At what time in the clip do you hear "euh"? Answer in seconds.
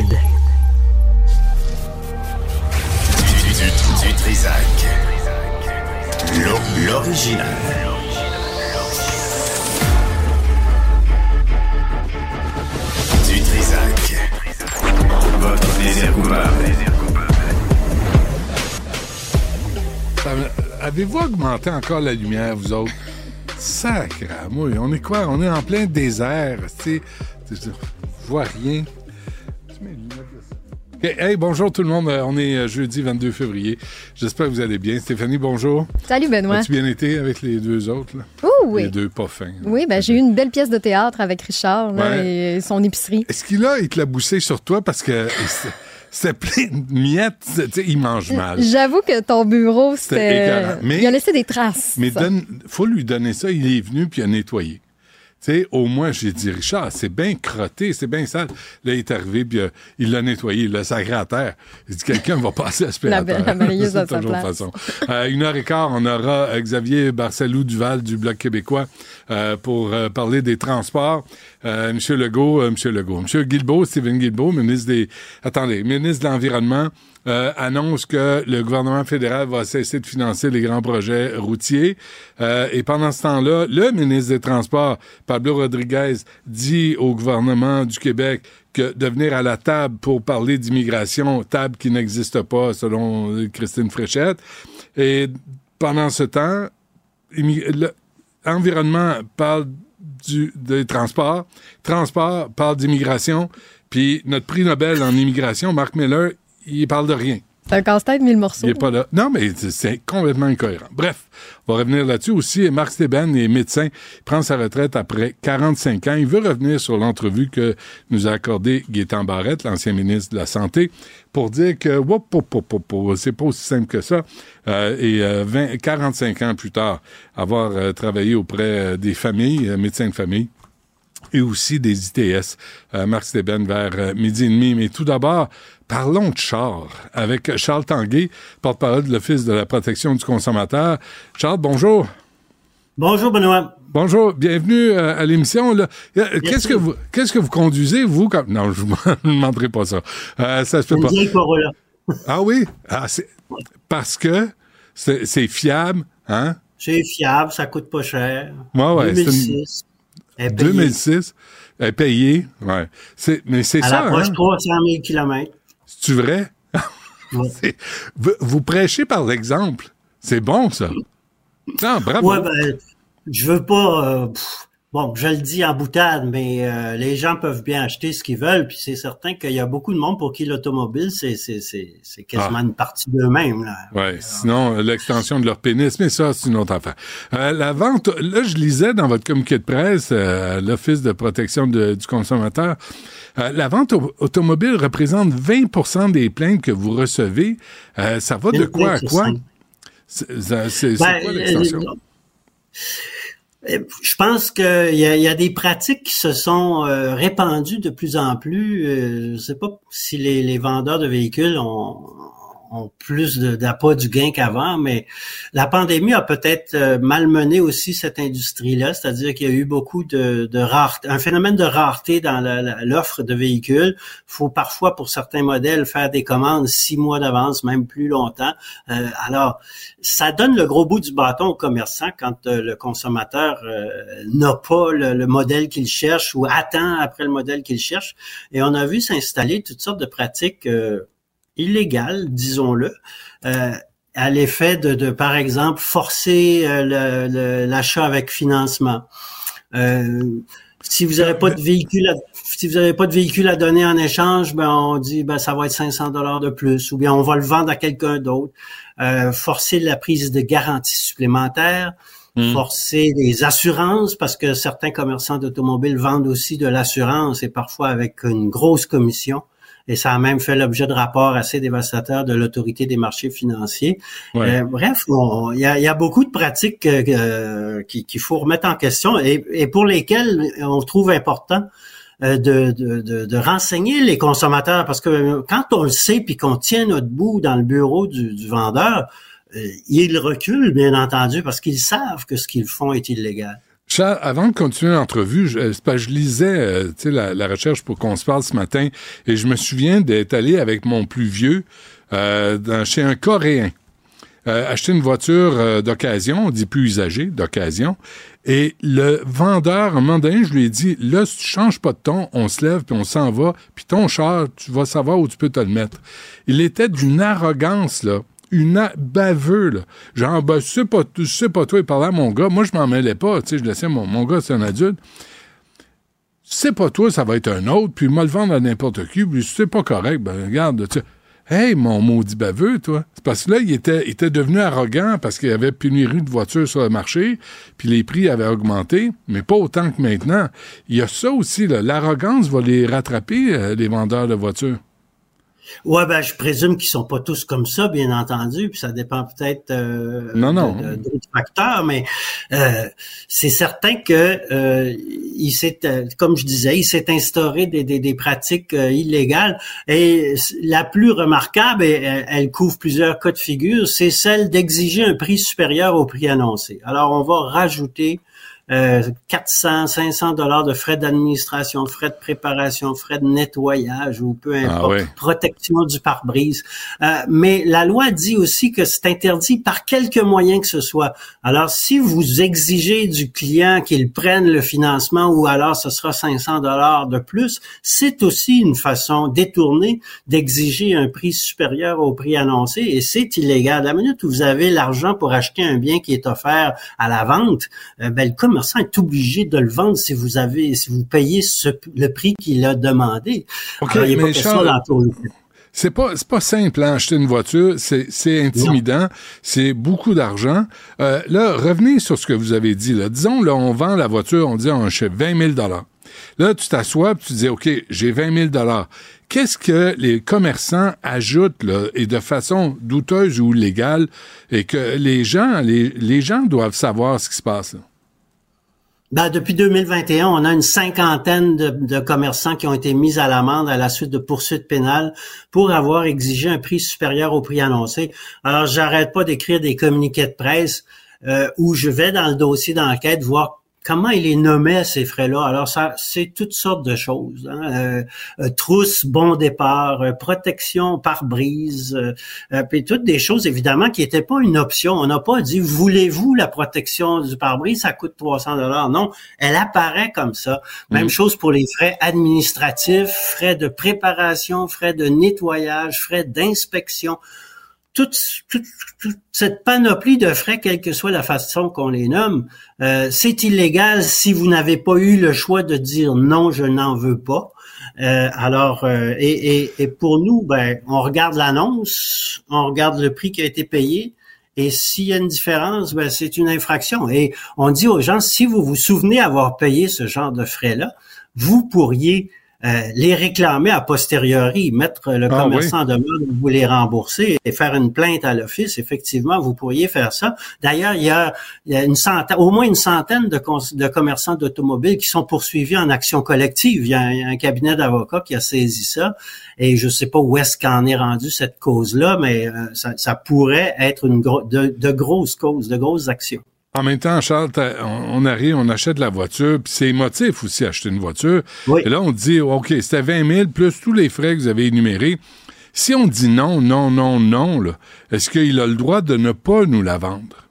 32.08-32.22, 32.56-32.68, 59.60-59.68, 65.08-65.30, 66.48-66.60, 69.30-69.56, 69.94-70.10, 71.64-71.92, 72.60-72.70, 77.26-77.52, 82.40-82.68, 124.66-124.96, 125.22-125.44, 127.76-127.92, 128.62-128.96, 129.68-129.76, 132.94-133.06, 133.94-134.14, 144.90-145.18, 174.24-174.28, 176.68-176.96, 184.78-184.82, 187.34-187.52, 203.68-203.84, 206.86-207.14, 208.86-209.20, 216.74-216.98, 228.90-229.08, 232.46-232.62, 233.64-233.88, 243.44-243.72, 246.66-247.66, 249.74-250.40, 259.00-259.30, 274.60-274.64, 276.86-277.82, 282.22-282.36, 289.56-289.66, 296.46-296.92, 302.12-302.84, 304.46-304.72, 305.56-305.82, 343.54-343.74, 349.70-350.32, 352.52-352.88, 354.52-354.94, 355.84-356.06, 358.74-358.90, 368.70-369.02, 377.02-377.06, 398.00-398.10, 411.00-411.22, 441.26-441.50, 447.72-448.04, 448.40-448.50, 450.02-450.12, 451.94-452.14, 452.52-452.62, 472.80-473.08, 478.00-478.30, 478.84-479.14, 492.64-492.82, 512.48-512.52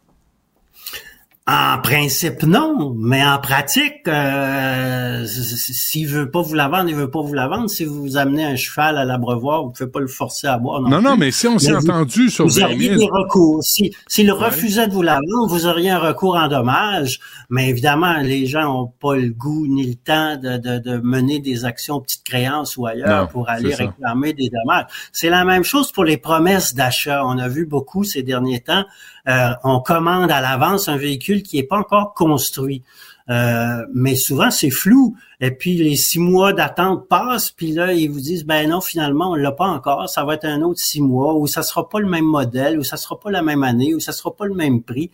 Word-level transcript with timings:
En 1.52 1.80
principe, 1.82 2.44
non, 2.44 2.94
mais 2.96 3.26
en 3.26 3.40
pratique, 3.40 4.08
euh, 4.08 5.26
s'il 5.26 6.08
veut 6.08 6.30
pas 6.30 6.44
vous 6.44 6.54
la 6.54 6.68
vendre, 6.68 6.90
il 6.90 6.96
veut 6.96 7.10
pas 7.10 7.22
vous 7.24 7.34
la 7.34 7.48
vendre. 7.48 7.68
Si 7.72 7.86
vous 7.86 8.18
amenez 8.18 8.46
un 8.46 8.56
cheval 8.56 9.00
à 9.00 9.04
l'abreuvoir, 9.06 9.64
vous 9.64 9.72
pouvez 9.72 9.90
pas 9.90 10.00
le 10.00 10.06
forcer 10.08 10.46
à 10.46 10.60
boire. 10.60 10.80
Non, 10.82 10.90
Non, 10.90 11.02
non, 11.02 11.18
mais 11.18 11.32
si 11.32 11.48
on 11.48 11.58
s'est 11.58 11.74
entendu 11.74 12.30
sur 12.30 12.46
Vous 12.46 12.60
20 12.60 12.66
auriez 12.66 12.90
000, 12.90 13.00
des 13.00 13.10
recours. 13.10 13.64
Si, 13.64 13.92
s'il 14.08 14.32
refusait 14.32 14.88
de 14.88 14.94
vous 14.94 15.02
la 15.02 15.16
vendre, 15.16 15.48
vous 15.48 15.66
auriez 15.66 15.90
un 15.90 15.98
recours 15.98 16.36
en 16.36 16.50
dommage. 16.50 17.20
Mais 17.50 17.68
évidemment, 17.70 18.18
les 18.22 18.46
gens 18.46 18.84
ont 18.84 18.94
pas 19.00 19.16
le 19.16 19.30
goût 19.30 19.66
ni 19.66 19.88
le 19.88 19.96
temps 19.96 20.38
de, 20.38 20.58
de, 20.58 20.78
de 20.78 20.98
mener 20.98 21.40
des 21.40 21.66
actions 21.66 22.00
petites 22.00 22.26
créances 22.26 22.78
ou 22.78 22.86
ailleurs 22.86 23.22
Non, 23.24 23.28
pour 23.28 23.50
aller 23.50 23.74
réclamer 23.74 24.34
des 24.34 24.50
dommages. 24.50 24.86
C'est 25.12 25.30
la 25.30 25.46
même 25.46 25.64
chose 25.64 25.92
pour 25.92 26.04
les 26.04 26.18
promesses 26.18 26.76
d'achat. 26.76 27.26
On 27.26 27.40
a 27.40 27.48
vu 27.48 27.66
beaucoup 27.66 28.04
ces 28.04 28.22
derniers 28.22 28.60
temps. 28.60 28.86
Euh, 29.28 29.52
on 29.64 29.80
commande 29.80 30.32
à 30.32 30.42
l'avance 30.42 30.88
un 30.88 30.98
véhicule 30.98 31.44
qui 31.44 31.58
n'est 31.58 31.64
pas 31.64 31.78
encore 31.78 32.14
construit. 32.14 32.84
Euh, 33.30 33.86
mais 33.94 34.16
souvent 34.16 34.50
c'est 34.50 34.72
flou. 34.72 35.16
Et 35.40 35.52
puis 35.52 35.76
les 35.76 35.96
six 35.96 36.18
mois 36.18 36.52
d'attente 36.52 37.08
passent, 37.08 37.52
puis 37.52 37.74
là 37.74 37.94
ils 37.94 38.10
vous 38.10 38.20
disent 38.20 38.44
ben 38.44 38.68
non 38.68 38.82
finalement 38.82 39.32
on 39.32 39.36
l'a 39.36 39.52
pas 39.52 39.68
encore, 39.68 40.10
ça 40.10 40.24
va 40.24 40.34
être 40.34 40.46
un 40.46 40.62
autre 40.64 40.80
six 40.80 41.00
mois, 41.00 41.36
ou 41.36 41.46
ça 41.46 41.62
sera 41.62 41.88
pas 41.88 42.00
le 42.00 42.08
même 42.08 42.26
modèle, 42.26 42.80
ou 42.80 42.84
ça 42.84 42.98
sera 42.98 43.20
pas 43.20 43.30
la 43.30 43.44
même 43.44 43.62
année, 43.62 43.94
ou 43.94 44.00
ça 44.00 44.14
sera 44.14 44.36
pas 44.36 44.48
le 44.48 44.56
même 44.56 44.82
prix. 44.82 45.12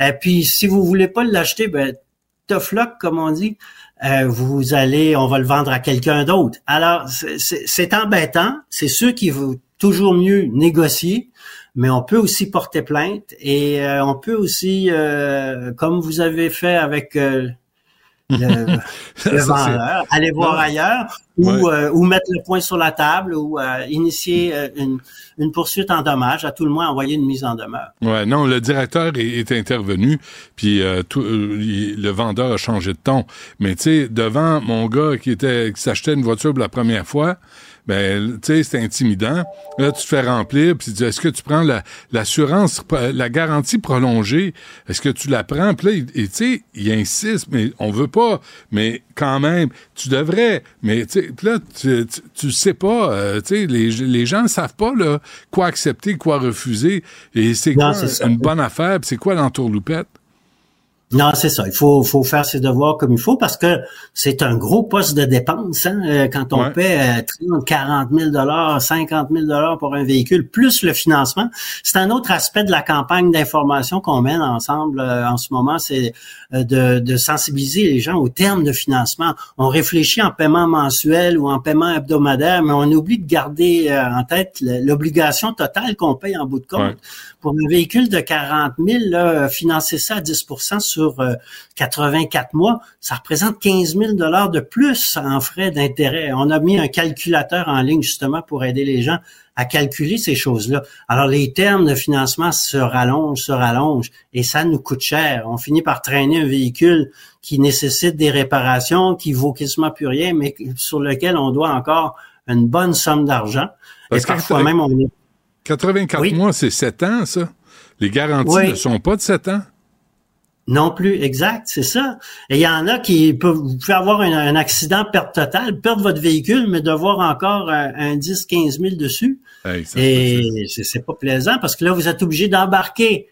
Et 0.00 0.12
puis 0.18 0.44
si 0.46 0.66
vous 0.66 0.82
voulez 0.82 1.08
pas 1.08 1.24
l'acheter, 1.24 1.68
ben 1.68 1.94
tough 2.46 2.72
luck 2.72 2.92
comme 2.98 3.18
on 3.18 3.30
dit. 3.32 3.58
Euh, 4.02 4.28
vous 4.28 4.74
allez, 4.74 5.16
on 5.16 5.26
va 5.26 5.38
le 5.38 5.44
vendre 5.44 5.70
à 5.70 5.80
quelqu'un 5.80 6.24
d'autre. 6.24 6.58
Alors 6.66 7.06
c'est- 7.08 7.94
embêtant. 7.94 8.56
C'est 8.70 8.88
sûr 8.88 9.14
qu'il 9.14 9.32
vaut 9.32 9.56
toujours 9.76 10.14
mieux 10.14 10.44
négocier 10.44 11.30
mais 11.80 11.88
on 11.90 12.02
peut 12.02 12.18
aussi 12.18 12.50
porter 12.50 12.82
plainte 12.82 13.34
et 13.40 13.80
euh, 13.86 14.04
on 14.04 14.14
peut 14.16 14.34
aussi, 14.34 14.88
euh, 14.90 15.72
comme 15.72 16.00
vous 16.00 16.20
avez 16.20 16.50
fait 16.50 16.74
avec 16.76 17.14
euh, 17.16 17.48
le, 18.30 18.66
le 19.32 19.40
vendeur, 19.40 20.04
aller 20.10 20.32
voir 20.32 20.54
Non. 20.54 20.58
ailleurs 20.58 21.18
ou, 21.38 21.48
Ouais. 21.50 21.72
euh, 21.72 21.90
ou 21.92 22.04
mettre 22.04 22.26
le 22.30 22.42
point 22.44 22.60
sur 22.60 22.76
la 22.76 22.90
table 22.90 23.32
ou 23.34 23.58
euh, 23.60 23.86
initier 23.88 24.50
euh, 24.52 24.68
une, 24.76 24.98
une 25.38 25.52
poursuite 25.52 25.90
en 25.92 26.02
dommage, 26.02 26.44
à 26.44 26.50
tout 26.50 26.64
le 26.64 26.70
moins 26.70 26.88
envoyer 26.88 27.14
une 27.14 27.24
mise 27.26 27.44
en 27.44 27.54
demeure. 27.54 27.90
Ouais, 28.02 28.26
non, 28.26 28.44
le 28.44 28.60
directeur 28.60 29.12
est, 29.16 29.38
est 29.38 29.52
intervenu, 29.52 30.18
puis 30.56 30.82
euh, 30.82 31.02
tout, 31.08 31.22
le 31.22 32.08
vendeur 32.10 32.52
a 32.52 32.56
changé 32.56 32.92
de 32.92 32.98
ton. 33.02 33.24
Mais 33.60 33.76
tu 33.76 33.82
sais, 33.84 34.08
devant 34.08 34.60
mon 34.60 34.86
gars 34.88 35.16
qui 35.16 35.30
était 35.30 35.72
qui 35.72 35.80
s'achetait 35.80 36.14
une 36.14 36.22
voiture 36.24 36.50
pour 36.52 36.60
la 36.60 36.68
première 36.68 37.06
fois, 37.06 37.36
ben 37.88 38.38
tu 38.40 38.46
sais, 38.46 38.62
c'était 38.62 38.78
intimidant. 38.78 39.44
Là, 39.78 39.92
tu 39.92 40.02
te 40.02 40.06
fais 40.06 40.20
remplir, 40.20 40.76
puis 40.76 40.86
tu 40.86 40.90
dis, 40.92 41.04
est-ce 41.04 41.20
que 41.20 41.28
tu 41.28 41.42
prends 41.42 41.62
la 41.62 41.82
l'assurance, 42.12 42.84
la 42.90 43.28
garantie 43.30 43.78
prolongée, 43.78 44.54
est-ce 44.88 45.00
que 45.00 45.08
tu 45.08 45.28
la 45.28 45.42
prends? 45.42 45.74
Puis 45.74 46.00
là, 46.00 46.06
tu 46.14 46.28
sais, 46.30 46.62
il 46.74 46.92
insiste, 46.92 47.46
mais 47.50 47.72
on 47.78 47.90
veut 47.90 48.06
pas, 48.06 48.40
mais 48.70 49.02
quand 49.14 49.40
même, 49.40 49.70
tu 49.94 50.10
devrais. 50.10 50.62
Mais 50.82 51.06
tu 51.06 51.32
là, 51.42 51.58
tu, 51.74 52.06
tu, 52.06 52.20
tu 52.34 52.50
sais 52.52 52.74
pas, 52.74 53.12
euh, 53.12 53.40
tu 53.40 53.56
sais, 53.56 53.66
les, 53.66 53.90
les 53.90 54.26
gens 54.26 54.42
ne 54.42 54.48
savent 54.48 54.74
pas 54.74 54.94
là, 54.94 55.20
quoi 55.50 55.66
accepter, 55.66 56.16
quoi 56.16 56.38
refuser. 56.38 57.02
Et 57.34 57.54
c'est 57.54 57.74
quoi 57.74 57.94
c'est 57.94 58.26
une 58.26 58.36
bonne 58.36 58.60
affaire, 58.60 59.00
puis 59.00 59.08
c'est 59.08 59.16
quoi 59.16 59.34
l'entourloupette? 59.34 60.08
Non, 61.10 61.30
c'est 61.32 61.48
ça. 61.48 61.64
Il 61.66 61.72
faut, 61.72 62.02
faut 62.02 62.22
faire 62.22 62.44
ses 62.44 62.60
devoirs 62.60 62.98
comme 62.98 63.12
il 63.12 63.18
faut 63.18 63.38
parce 63.38 63.56
que 63.56 63.78
c'est 64.12 64.42
un 64.42 64.56
gros 64.56 64.82
poste 64.82 65.16
de 65.16 65.24
dépense. 65.24 65.86
Hein? 65.86 66.02
euh, 66.06 66.28
Quand 66.30 66.52
on 66.52 66.64
Ouais. 66.64 66.70
paie 66.72 66.98
euh, 67.00 67.22
30, 67.48 67.64
40 67.64 68.08
000 68.12 68.30
dollars, 68.30 68.82
50 68.82 69.28
000 69.30 69.46
dollars 69.46 69.78
pour 69.78 69.94
un 69.94 70.04
véhicule, 70.04 70.46
plus 70.46 70.82
le 70.82 70.92
financement, 70.92 71.48
c'est 71.82 71.96
un 71.98 72.10
autre 72.10 72.30
aspect 72.30 72.62
de 72.62 72.70
la 72.70 72.82
campagne 72.82 73.30
d'information 73.32 74.02
qu'on 74.02 74.20
mène 74.20 74.42
ensemble 74.42 75.00
euh, 75.00 75.26
en 75.26 75.38
ce 75.38 75.48
moment, 75.54 75.78
c'est 75.78 76.12
euh, 76.52 76.62
de, 76.64 76.98
de 76.98 77.16
sensibiliser 77.16 77.84
les 77.84 78.00
gens 78.00 78.16
aux 78.16 78.28
termes 78.28 78.62
de 78.62 78.72
financement. 78.72 79.34
On 79.56 79.68
réfléchit 79.68 80.20
en 80.20 80.30
paiement 80.30 80.66
mensuel 80.68 81.38
ou 81.38 81.48
en 81.48 81.58
paiement 81.58 81.88
hebdomadaire, 81.88 82.62
mais 82.62 82.72
on 82.74 82.82
oublie 82.92 83.18
de 83.18 83.26
garder 83.26 83.86
euh, 83.88 84.04
en 84.14 84.24
tête 84.24 84.56
l'obligation 84.60 85.54
totale 85.54 85.96
qu'on 85.96 86.16
paye 86.16 86.36
en 86.36 86.44
bout 86.44 86.60
de 86.60 86.66
compte. 86.66 86.80
Ouais. 86.80 86.96
Pour 87.40 87.52
un 87.52 87.68
véhicule 87.68 88.08
de 88.08 88.18
40 88.18 88.72
000, 88.84 88.98
là, 89.10 89.48
financer 89.48 89.98
ça 89.98 90.16
à 90.16 90.20
10% 90.20 90.80
sur 90.80 91.20
euh, 91.20 91.34
84 91.76 92.54
mois, 92.54 92.80
ça 93.00 93.14
représente 93.14 93.60
15 93.60 93.96
000 93.96 94.12
dollars 94.14 94.50
de 94.50 94.58
plus 94.58 95.16
en 95.16 95.40
frais 95.40 95.70
d'intérêt. 95.70 96.32
On 96.32 96.50
a 96.50 96.58
mis 96.58 96.78
un 96.78 96.88
calculateur 96.88 97.68
en 97.68 97.80
ligne 97.82 98.02
justement 98.02 98.42
pour 98.42 98.64
aider 98.64 98.84
les 98.84 99.02
gens 99.02 99.18
à 99.54 99.64
calculer 99.64 100.18
ces 100.18 100.34
choses-là. 100.34 100.82
Alors 101.08 101.26
les 101.26 101.52
termes 101.52 101.84
de 101.84 101.94
financement 101.94 102.52
se 102.52 102.76
rallongent, 102.76 103.42
se 103.42 103.52
rallongent, 103.52 104.10
et 104.32 104.42
ça 104.42 104.64
nous 104.64 104.78
coûte 104.78 105.00
cher. 105.00 105.44
On 105.46 105.58
finit 105.58 105.82
par 105.82 106.00
traîner 106.02 106.42
un 106.42 106.46
véhicule 106.46 107.10
qui 107.42 107.58
nécessite 107.58 108.16
des 108.16 108.30
réparations, 108.30 109.16
qui 109.16 109.32
vaut 109.32 109.52
quasiment 109.52 109.90
plus 109.90 110.06
rien, 110.06 110.32
mais 110.32 110.54
sur 110.76 111.00
lequel 111.00 111.36
on 111.36 111.50
doit 111.50 111.70
encore 111.70 112.16
une 112.46 112.66
bonne 112.66 112.94
somme 112.94 113.24
d'argent. 113.24 113.68
Et 114.12 114.20
parfois 114.20 114.62
même 114.62 114.80
on 114.80 114.90
est 114.90 115.08
84 115.76 116.20
Oui. 116.22 116.34
mois, 116.34 116.52
c'est 116.52 116.70
7 116.70 117.02
ans, 117.02 117.26
ça. 117.26 117.48
Les 118.00 118.10
garanties 118.10 118.50
Oui. 118.54 118.70
ne 118.70 118.74
sont 118.74 118.98
pas 119.00 119.16
de 119.16 119.20
7 119.20 119.48
ans. 119.48 119.60
Non 120.66 120.90
plus, 120.90 121.22
exact, 121.22 121.62
c'est 121.66 121.82
ça. 121.82 122.18
Et 122.50 122.56
il 122.56 122.60
y 122.60 122.66
en 122.68 122.86
a 122.88 122.98
qui 122.98 123.32
peuvent, 123.32 123.56
vous 123.56 123.78
pouvez 123.78 123.94
avoir 123.94 124.20
un, 124.20 124.32
un 124.32 124.54
accident 124.54 125.04
perte 125.10 125.34
totale, 125.34 125.80
perdre 125.80 126.02
votre 126.02 126.20
véhicule, 126.20 126.66
mais 126.68 126.82
devoir 126.82 127.18
encore 127.20 127.70
un, 127.70 127.92
un 127.96 128.16
10, 128.16 128.44
15 128.44 128.78
000 128.78 128.96
dessus. 128.96 129.38
Hey, 129.64 129.84
Et 129.96 130.66
c'est- 130.68 131.04
pas 131.04 131.14
plaisant 131.14 131.56
parce 131.60 131.74
que 131.74 131.84
là, 131.86 131.92
vous 131.92 132.06
êtes 132.06 132.22
obligé 132.22 132.48
d'embarquer 132.48 133.28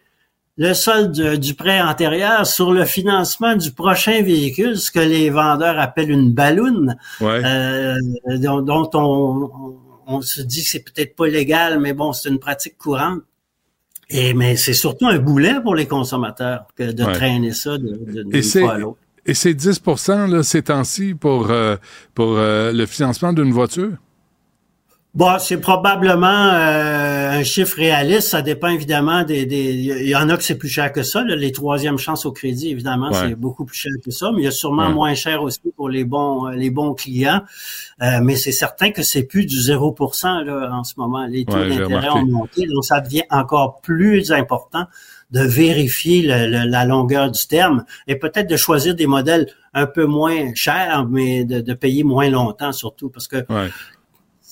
le 0.57 0.73
solde 0.73 1.37
du, 1.39 1.53
prêt 1.53 1.83
antérieur 1.83 2.47
sur 2.47 2.73
le 2.73 2.87
financement 2.87 3.55
du 3.55 3.71
prochain 3.71 4.23
véhicule, 4.23 4.79
ce 4.79 4.91
que 4.91 5.01
les 5.01 5.29
vendeurs 5.29 5.79
appellent 5.79 6.11
une 6.11 6.33
balloune. 6.33 6.97
Ouais. 7.21 7.43
euh, 7.45 7.97
dont, 8.39 8.63
dont 8.63 8.89
on, 8.95 9.51
on, 9.53 9.77
on 10.07 10.21
se 10.21 10.41
dit 10.41 10.63
que 10.63 10.69
c'est 10.69 10.85
peut-être 10.85 11.15
pas 11.17 11.27
légal, 11.27 11.81
mais 11.81 11.93
bon, 11.93 12.13
c'est 12.13 12.29
une 12.29 12.39
pratique 12.39 12.79
courante. 12.79 13.21
Et 14.09 14.35
mais 14.35 14.57
c'est 14.57 14.73
surtout 14.75 15.07
un 15.07 15.19
boulet 15.19 15.61
pour 15.63 15.75
les 15.75 15.87
consommateurs 15.87 16.67
que 16.77 16.93
de 16.93 17.05
Ouais. 17.05 17.13
traîner 17.13 17.53
ça 17.53 17.77
de, 17.77 17.89
de, 17.89 18.23
d'une 18.23 18.43
fois 18.43 18.75
à 18.75 18.79
l'autre. 18.79 18.99
Et 19.27 19.35
c'est 19.35 19.55
10 19.55 19.83
là, 20.29 20.43
ces 20.45 20.63
temps-ci 20.63 21.15
pour, 21.15 21.51
euh, 21.51 21.77
pour 22.15 22.37
euh, 22.39 22.73
le 22.73 22.87
financement 22.87 23.33
d'une 23.33 23.51
voiture? 23.53 23.93
Bon, 25.17 25.39
c'est 25.39 25.57
probablement 25.57 26.27
euh, 26.53 27.31
un 27.41 27.43
chiffre 27.43 27.75
réaliste. 27.79 28.29
Ça 28.29 28.43
dépend 28.43 28.69
évidemment 28.69 29.23
des. 29.25 29.47
des- 29.47 29.73
Il 29.73 30.09
y 30.09 30.15
en 30.15 30.29
a 30.29 30.37
que 30.37 30.43
c'est 30.45 30.59
plus 30.59 30.69
cher 30.69 30.93
que 30.93 31.03
ça. 31.03 31.25
là. 31.25 31.35
Les 31.37 31.53
troisièmes 31.53 31.97
chances 31.97 32.27
au 32.27 32.33
crédit, 32.33 32.69
évidemment, 32.71 33.09
Ouais. 33.09 33.15
c'est 33.31 33.35
beaucoup 33.35 33.65
plus 33.65 33.79
cher 33.79 33.93
que 34.05 34.11
ça. 34.11 34.31
Mais 34.35 34.43
il 34.43 34.45
y 34.45 34.49
a 34.49 34.51
sûrement 34.51 34.89
Ouais. 34.89 34.93
moins 34.93 35.15
cher 35.15 35.43
aussi 35.43 35.61
pour 35.75 35.89
les 35.89 36.05
bons 36.05 36.49
les 36.49 36.69
bons 36.69 36.93
clients. 36.93 37.41
Euh, 38.03 38.21
mais 38.23 38.37
c'est 38.37 38.53
certain 38.53 38.91
que 38.91 39.03
c'est 39.03 39.23
plus 39.23 39.47
du 39.47 39.57
0% 39.57 40.43
là, 40.43 40.69
en 40.71 40.85
ce 40.85 40.93
moment. 40.99 41.25
Les 41.27 41.47
taux 41.47 41.55
Ouais, 41.57 41.71
d'intérêt 41.71 42.11
ont 42.11 42.27
monté, 42.27 42.67
donc 42.67 42.85
ça 42.85 43.01
devient 43.01 43.25
encore 43.31 43.81
plus 43.81 44.33
important 44.33 44.85
de 45.31 45.41
vérifier 45.41 46.23
le- 46.23 46.47
le- 46.47 46.69
la 46.71 46.85
longueur 46.85 47.31
du 47.31 47.47
terme 47.47 47.85
et 48.07 48.17
peut-être 48.17 48.51
de 48.51 48.57
choisir 48.57 48.95
des 48.95 49.07
modèles 49.07 49.47
un 49.73 49.87
peu 49.87 50.05
moins 50.05 50.53
chers, 50.55 51.07
mais 51.11 51.45
de, 51.47 51.61
de 51.63 51.73
payer 51.75 52.05
moins 52.05 52.29
longtemps 52.29 52.73
surtout 52.73 53.09
parce 53.09 53.27
que 53.29 53.39
Ouais. 53.49 53.71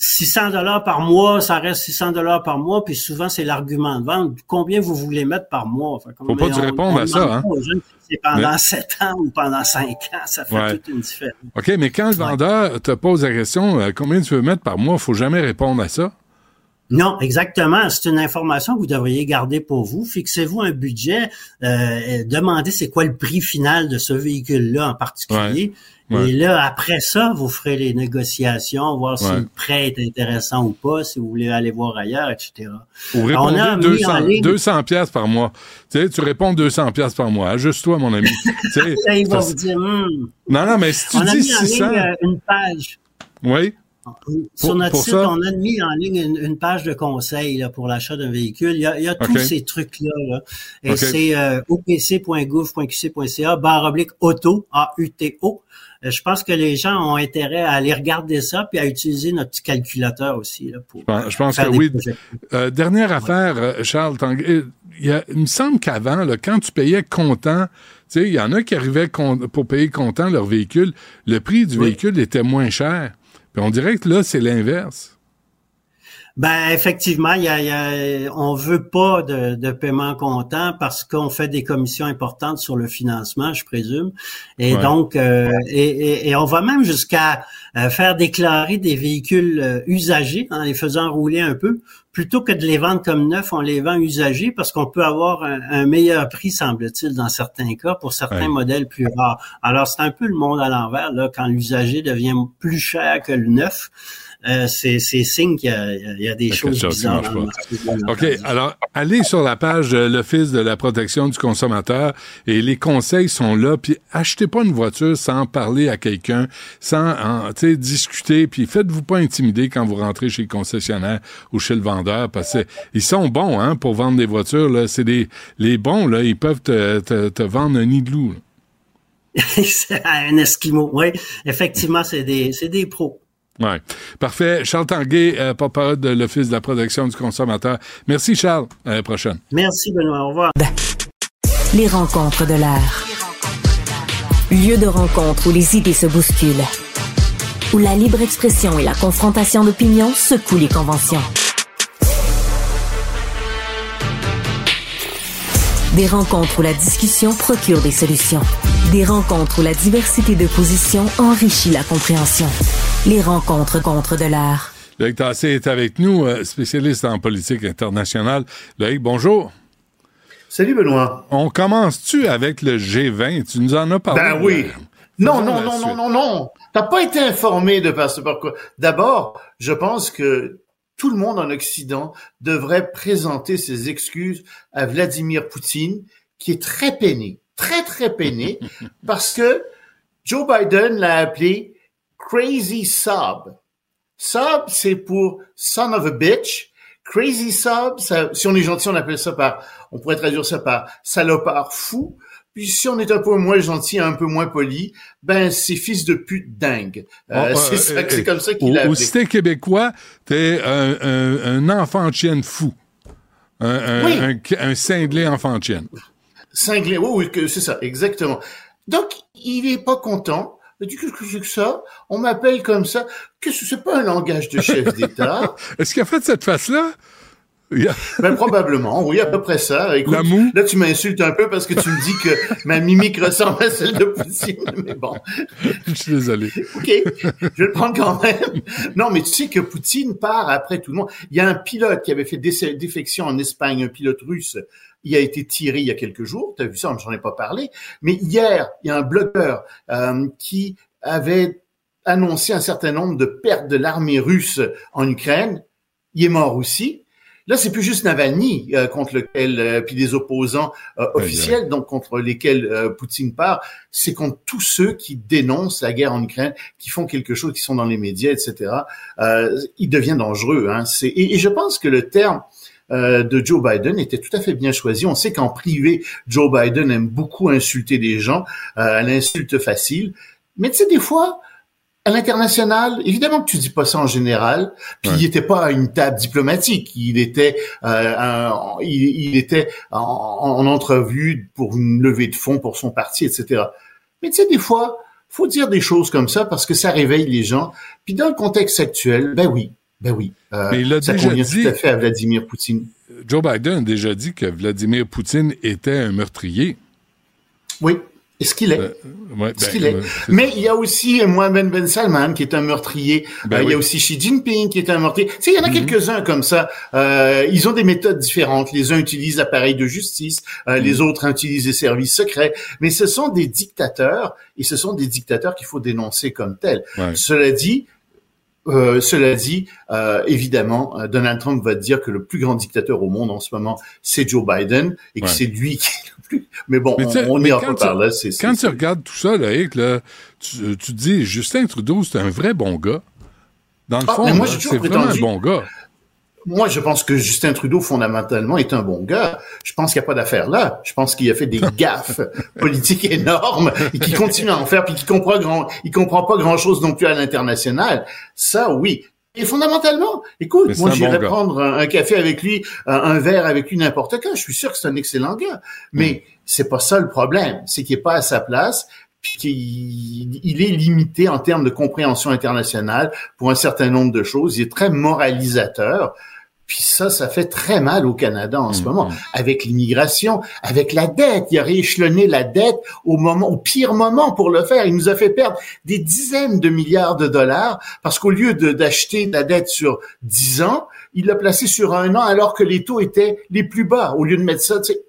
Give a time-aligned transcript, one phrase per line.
[0.07, 4.05] 600 dollars par mois, ça reste 600 dollars par mois, puis souvent c'est l'argument de
[4.05, 4.37] vente.
[4.47, 5.99] Combien vous voulez mettre par mois?
[6.17, 7.43] Comme- Faut pas tu on- répondre on à ça, hein.
[8.09, 10.73] C'est pendant Mais- 7 ans ou pendant 5 ans, ça fait Ouais.
[10.77, 11.33] toute une différence.
[11.57, 14.77] OK, mais quand le vendeur te pose la question euh, combien tu veux mettre par
[14.77, 16.13] mois, faut jamais répondre à ça?
[16.91, 17.89] Non, exactement.
[17.89, 20.05] C'est une information que vous devriez garder pour vous.
[20.05, 21.31] Fixez-vous un budget.
[21.63, 25.71] euh, demandez c'est quoi le prix final de ce véhicule-là en particulier.
[25.71, 25.73] Ouais,
[26.11, 26.29] ouais.
[26.31, 30.73] Et là, après ça, vous ferez les négociations, voir si le prêt est intéressant ou
[30.73, 32.71] pas, si vous voulez aller voir ailleurs, etc.
[33.15, 35.53] Ou répondez a mis 200, en ligne- 200 pièces par mois.
[35.91, 37.51] Tu sais, tu réponds 200 pièces par mois.
[37.51, 38.29] Ajuste-toi, mon ami.
[38.63, 41.21] Tu sais, Là, il va ça- vous dire, Hmm, non, non, mais si tu on
[41.21, 42.99] a dis mis en 600, ligne euh, une page.
[43.43, 43.73] oui,
[44.55, 45.31] Sur Pour- notre pour site, ça?
[45.31, 48.73] on a mis en ligne une, une page de conseil là, pour l'achat d'un véhicule.
[48.75, 50.11] Il y a, il y a tous ces trucs-là.
[50.29, 50.43] là.
[50.83, 55.63] Et c'est euh, opc.gouv.qc.ca, barre oblique auto, A-U-T-O.
[56.05, 59.33] Euh, Je pense que les gens ont intérêt à aller regarder ça puis à utiliser
[59.33, 60.71] notre petit calculateur aussi.
[60.71, 61.91] Là, pour, Je pense- je pense faire que des oui.
[62.53, 64.17] Euh, dernière affaire, euh, Charles
[65.01, 68.41] il, y a- il me semble qu'avant, quand tu payais comptant, tu sais, il y
[68.41, 70.93] en a qui arrivaient pour payer comptant leur véhicule,
[71.27, 71.87] le prix du Oui.
[71.87, 73.13] véhicule était moins cher.
[73.53, 75.14] Puis on dirait que là, c'est l'inverse.
[76.37, 81.05] Ben effectivement, y a, il y a- on veut pas de, de paiement comptant parce
[81.05, 84.11] qu'on fait des commissions importantes sur le financement, je présume,
[84.59, 84.83] et Ouais.
[84.83, 89.81] donc euh, et, et- et on va même jusqu'à euh, faire déclarer des véhicules euh,
[89.87, 91.79] usagés en les faisant rouler un peu,
[92.11, 95.45] plutôt que de les vendre comme neufs, on les vend usagés parce qu'on peut avoir
[95.45, 98.49] un, un meilleur prix, semble-t-il, dans certains cas pour certains Ouais.
[98.49, 99.39] modèles plus rares.
[99.63, 103.31] Alors c'est un peu le monde à l'envers là, quand l'usager devient plus cher que
[103.33, 103.91] le neuf.
[104.47, 108.13] Euh, c'est c'est signe qu'il y a, il y a des choses bizarres dans le
[108.13, 112.13] OK, alors, allez sur la page de l'Office de la protection du consommateur
[112.47, 113.77] et les conseils sont là.
[113.77, 116.49] Puis achetez pas une voiture sans parler à quelqu'un,
[116.79, 118.47] sans en, tu sais, discuter.
[118.47, 121.21] Puis faites-vous pas intimider quand vous rentrez chez le concessionnaire
[121.53, 124.69] ou chez le vendeur parce que ils sont bons hein, pour vendre des voitures.
[124.69, 124.89] Là.
[124.89, 128.35] C'est des, les bons, là, ils peuvent te, te, te vendre un nid de loup.
[130.05, 131.13] un Esquimau, oui.
[131.45, 133.21] Effectivement, c'est des, c'est des pros.
[133.61, 133.81] Ouais.
[134.19, 134.65] Parfait.
[134.65, 137.79] Charles Tanguay, euh, porte-parole de l'Office de la protection du consommateur.
[138.09, 138.67] Merci, Charles.
[138.85, 139.39] À la prochaine.
[139.53, 140.25] Merci, Benoît.
[140.25, 140.51] Au revoir.
[141.75, 143.05] Les rencontres de l'art.
[144.51, 146.65] Lieu de rencontre où les idées se bousculent.
[147.73, 151.23] Où la libre expression et la confrontation d'opinions secouent les conventions.
[155.97, 158.41] Des rencontres où la discussion procure des solutions.
[158.91, 162.47] Des rencontres où la diversité de positions enrichit la compréhension.
[163.07, 164.73] Les rencontres contre de l'art.
[164.99, 168.45] Loïc Tassé est avec nous, euh, spécialiste en politique internationale.
[168.81, 169.53] Loïc, bonjour.
[170.49, 171.27] Salut Benoît.
[171.31, 173.45] On commence-tu avec le G20?
[173.45, 174.21] Tu nous en as parlé.
[174.21, 174.67] Ben oui.
[175.21, 176.51] Non, non, non, non, non, non.
[176.73, 178.21] T'as pas été informé de par ce.
[178.79, 180.59] D'abord, je pense que
[181.05, 184.43] tout le monde en Occident devrait présenter ses excuses
[184.73, 186.03] à Vladimir Poutine,
[186.39, 188.59] qui est très peiné, très, très peiné,
[189.07, 189.63] parce que
[190.25, 191.75] Joe Biden l'a appelé
[192.17, 193.55] Crazy Sob.
[194.17, 196.73] Sob, c'est pour son of a bitch.
[197.05, 200.59] Crazy Sob, ça, si on est gentil, on appelle ça par, on pourrait traduire ça
[200.59, 202.17] par salopard fou.
[202.55, 204.93] Puis si on est un peu moins gentil, un peu moins poli,
[205.23, 207.05] ben c'est fils de pute dingue.
[207.33, 209.05] Euh, Oh, c'est euh, c'est euh, comme ça qu'il au- l'a Au appelé.
[209.05, 209.93] cité québécois,
[210.25, 211.37] t'es un, un,
[211.69, 212.73] un enfant de chienne fou.
[213.61, 214.13] Un, Oui.
[214.19, 215.89] un, un cinglé enfant de chienne.
[216.53, 218.39] Cinglé, oui, oui, c'est ça, exactement.
[218.87, 220.59] Donc, il est pas content.
[220.81, 221.83] Il dit, qu'est-ce que c'est que ça?
[222.11, 223.07] On m'appelle comme ça.
[223.41, 225.55] Qu'est-ce que c'est pas un langage de chef d'État?
[225.79, 226.93] Est-ce qu'il a fait cette face-là?
[228.21, 229.97] Ben, probablement, oui, à peu près ça.
[229.97, 230.17] Écoute,
[230.55, 233.71] là, tu m'insultes un peu parce que tu me dis que ma mimique ressemble à
[233.71, 235.15] celle de Poutine, mais bon.
[235.87, 236.51] Je suis désolé.
[236.77, 238.63] OK, je vais le prendre quand même.
[238.97, 241.11] Non, mais tu sais que Poutine part après tout le monde.
[241.31, 244.59] Il y a un pilote qui avait fait défection en Espagne, un pilote russe.
[245.03, 246.55] Il a été tiré il y a quelques jours.
[246.57, 247.71] Tu as vu ça, j'en ai pas parlé.
[248.01, 251.61] Mais hier, il y a un blogueur euh, qui avait
[252.07, 254.61] annoncé un certain nombre de pertes de l'armée russe
[254.93, 255.63] en Ukraine.
[256.15, 257.04] Il est mort aussi.
[257.47, 261.87] Là, c'est plus juste Navalny euh, contre lequel, euh, puis des opposants euh, officiels, donc
[261.87, 266.55] contre lesquels euh, Poutine part, c'est contre tous ceux qui dénoncent la guerre en Ukraine,
[266.79, 268.73] qui font quelque chose, qui sont dans les médias, etc.
[269.19, 270.69] Euh, il devient dangereux.
[270.71, 270.87] Hein.
[270.87, 272.43] C'est, et, et je pense que le terme
[272.91, 275.07] euh, de Joe Biden était tout à fait bien choisi.
[275.07, 278.45] On sait qu'en privé, Joe Biden aime beaucoup insulter les gens,
[278.79, 280.13] euh, à l'insulte facile.
[280.57, 281.41] Mais tu sais, des fois,
[282.07, 284.73] à l'international, évidemment que tu dis pas ça en général.
[285.03, 285.17] Puis Ouais.
[285.21, 286.93] il était pas à une table diplomatique.
[286.97, 292.59] Il était, euh, un- il, il était en, en entrevue pour une levée de fonds
[292.59, 293.63] pour son parti, etc.
[294.23, 294.99] Mais tu sais, des fois,
[295.31, 297.73] faut dire des choses comme ça parce que ça réveille les gens.
[298.05, 301.29] Puis dans le contexte actuel, ben oui, ben oui, euh, Mais il l'a ça déjà
[301.31, 301.63] convient dit.
[301.63, 302.87] tout à fait à Vladimir Poutine.
[303.27, 306.77] Joe Biden a déjà dit que Vladimir Poutine était un meurtrier.
[307.81, 307.97] Oui,
[308.41, 308.79] est-ce qu'il est?
[308.81, 308.89] Euh,
[309.39, 309.95] ouais, Ce ben, qu'il est.
[309.95, 313.27] euh, Mais il y a aussi euh, Mohamed Ben Salman qui est un meurtrier.
[313.47, 315.29] Ben Euh, Il y a aussi Xi Jinping qui est un meurtrier.
[315.29, 315.75] Tu sais, il y en a Mhm.
[315.87, 316.69] quelques-uns comme ça.
[316.95, 318.73] Euh, ils ont des méthodes différentes.
[318.73, 320.75] Les uns utilisent l'appareil de justice, Mhm.
[320.77, 322.53] les autres utilisent les services secrets.
[322.81, 326.83] Mais ce sont des dictateurs et ce sont des dictateurs qu'il faut dénoncer comme tels.
[326.99, 327.13] Ouais.
[327.15, 327.87] Cela dit,
[328.67, 333.11] euh, cela dit, euh, évidemment, Donald Trump va dire que le plus grand dictateur au
[333.11, 335.33] monde en ce moment, c'est Joe Biden et que Ouais.
[335.33, 336.49] c'est lui qui est le plus.
[336.69, 338.11] Mais bon, Mais on on n'ira quand pas par tu- là.
[338.11, 340.01] c'est- c'est- Quand tu regardes tout ça, Loïc, là,
[340.41, 343.03] tu, tu te dis, Justin Trudeau, c'est un vrai bon gars.
[343.89, 345.63] Dans le Ah, fond, c'est vraiment un bon gars.
[346.47, 349.39] Moi, je pense que Justin Trudeau, fondamentalement, est un bon gars.
[349.65, 350.81] Je pense qu'il n'y a pas d'affaire là.
[350.85, 352.21] Je pense qu'il a fait des gaffes
[352.59, 356.37] politiques énormes et qu'il continue à en faire, puis qu'il comprend grand, il comprend pas
[356.37, 358.05] grand chose non plus à l'international.
[358.35, 359.07] Ça, oui.
[359.37, 363.19] Et fondamentalement, écoute, Mais moi, bon j'irais prendre un, un café avec lui, un, un
[363.19, 364.35] verre avec lui n'importe quand.
[364.35, 365.61] Je suis sûr que c'est un excellent gars.
[365.93, 366.31] Mais Mm.
[366.47, 367.63] c'est pas ça le problème.
[367.67, 368.87] C'est qu'il est pas à sa place,
[369.21, 374.23] puis qu'il il est limité en termes de compréhension internationale pour un certain nombre de
[374.23, 374.59] choses.
[374.59, 376.15] Il est très moralisateur.
[376.67, 378.85] Puis ça, ça fait très mal au Canada en ce Mhm.
[378.87, 381.47] moment, avec l'immigration, avec la dette.
[381.51, 384.87] Il a rééchelonné la dette au moment, au pire moment pour le faire.
[384.87, 388.73] Il nous a fait perdre des dizaines de milliards de dollars parce qu'au lieu de-
[388.73, 392.83] d'acheter la dette sur 10 ans, il l'a placé sur un an alors que les
[392.83, 394.15] taux étaient les plus bas.
[394.17, 395.01] Au lieu de mettre ça, tu sais,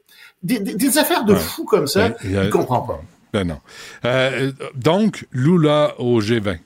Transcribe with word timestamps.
des, 0.44 0.60
des- 0.60 0.76
des 0.76 0.98
affaires 0.98 1.24
de 1.24 1.34
Ouais. 1.34 1.40
fous 1.40 1.66
comme 1.66 1.88
ça, 1.88 2.10
il 2.24 2.38
a- 2.38 2.44
il 2.44 2.50
comprend 2.50 2.82
pas. 2.82 3.02
Ben 3.34 3.48
non. 3.48 3.58
Euh, 4.06 4.52
donc, 4.76 5.26
Lula 5.32 5.96
au 6.00 6.22
G20. 6.22 6.58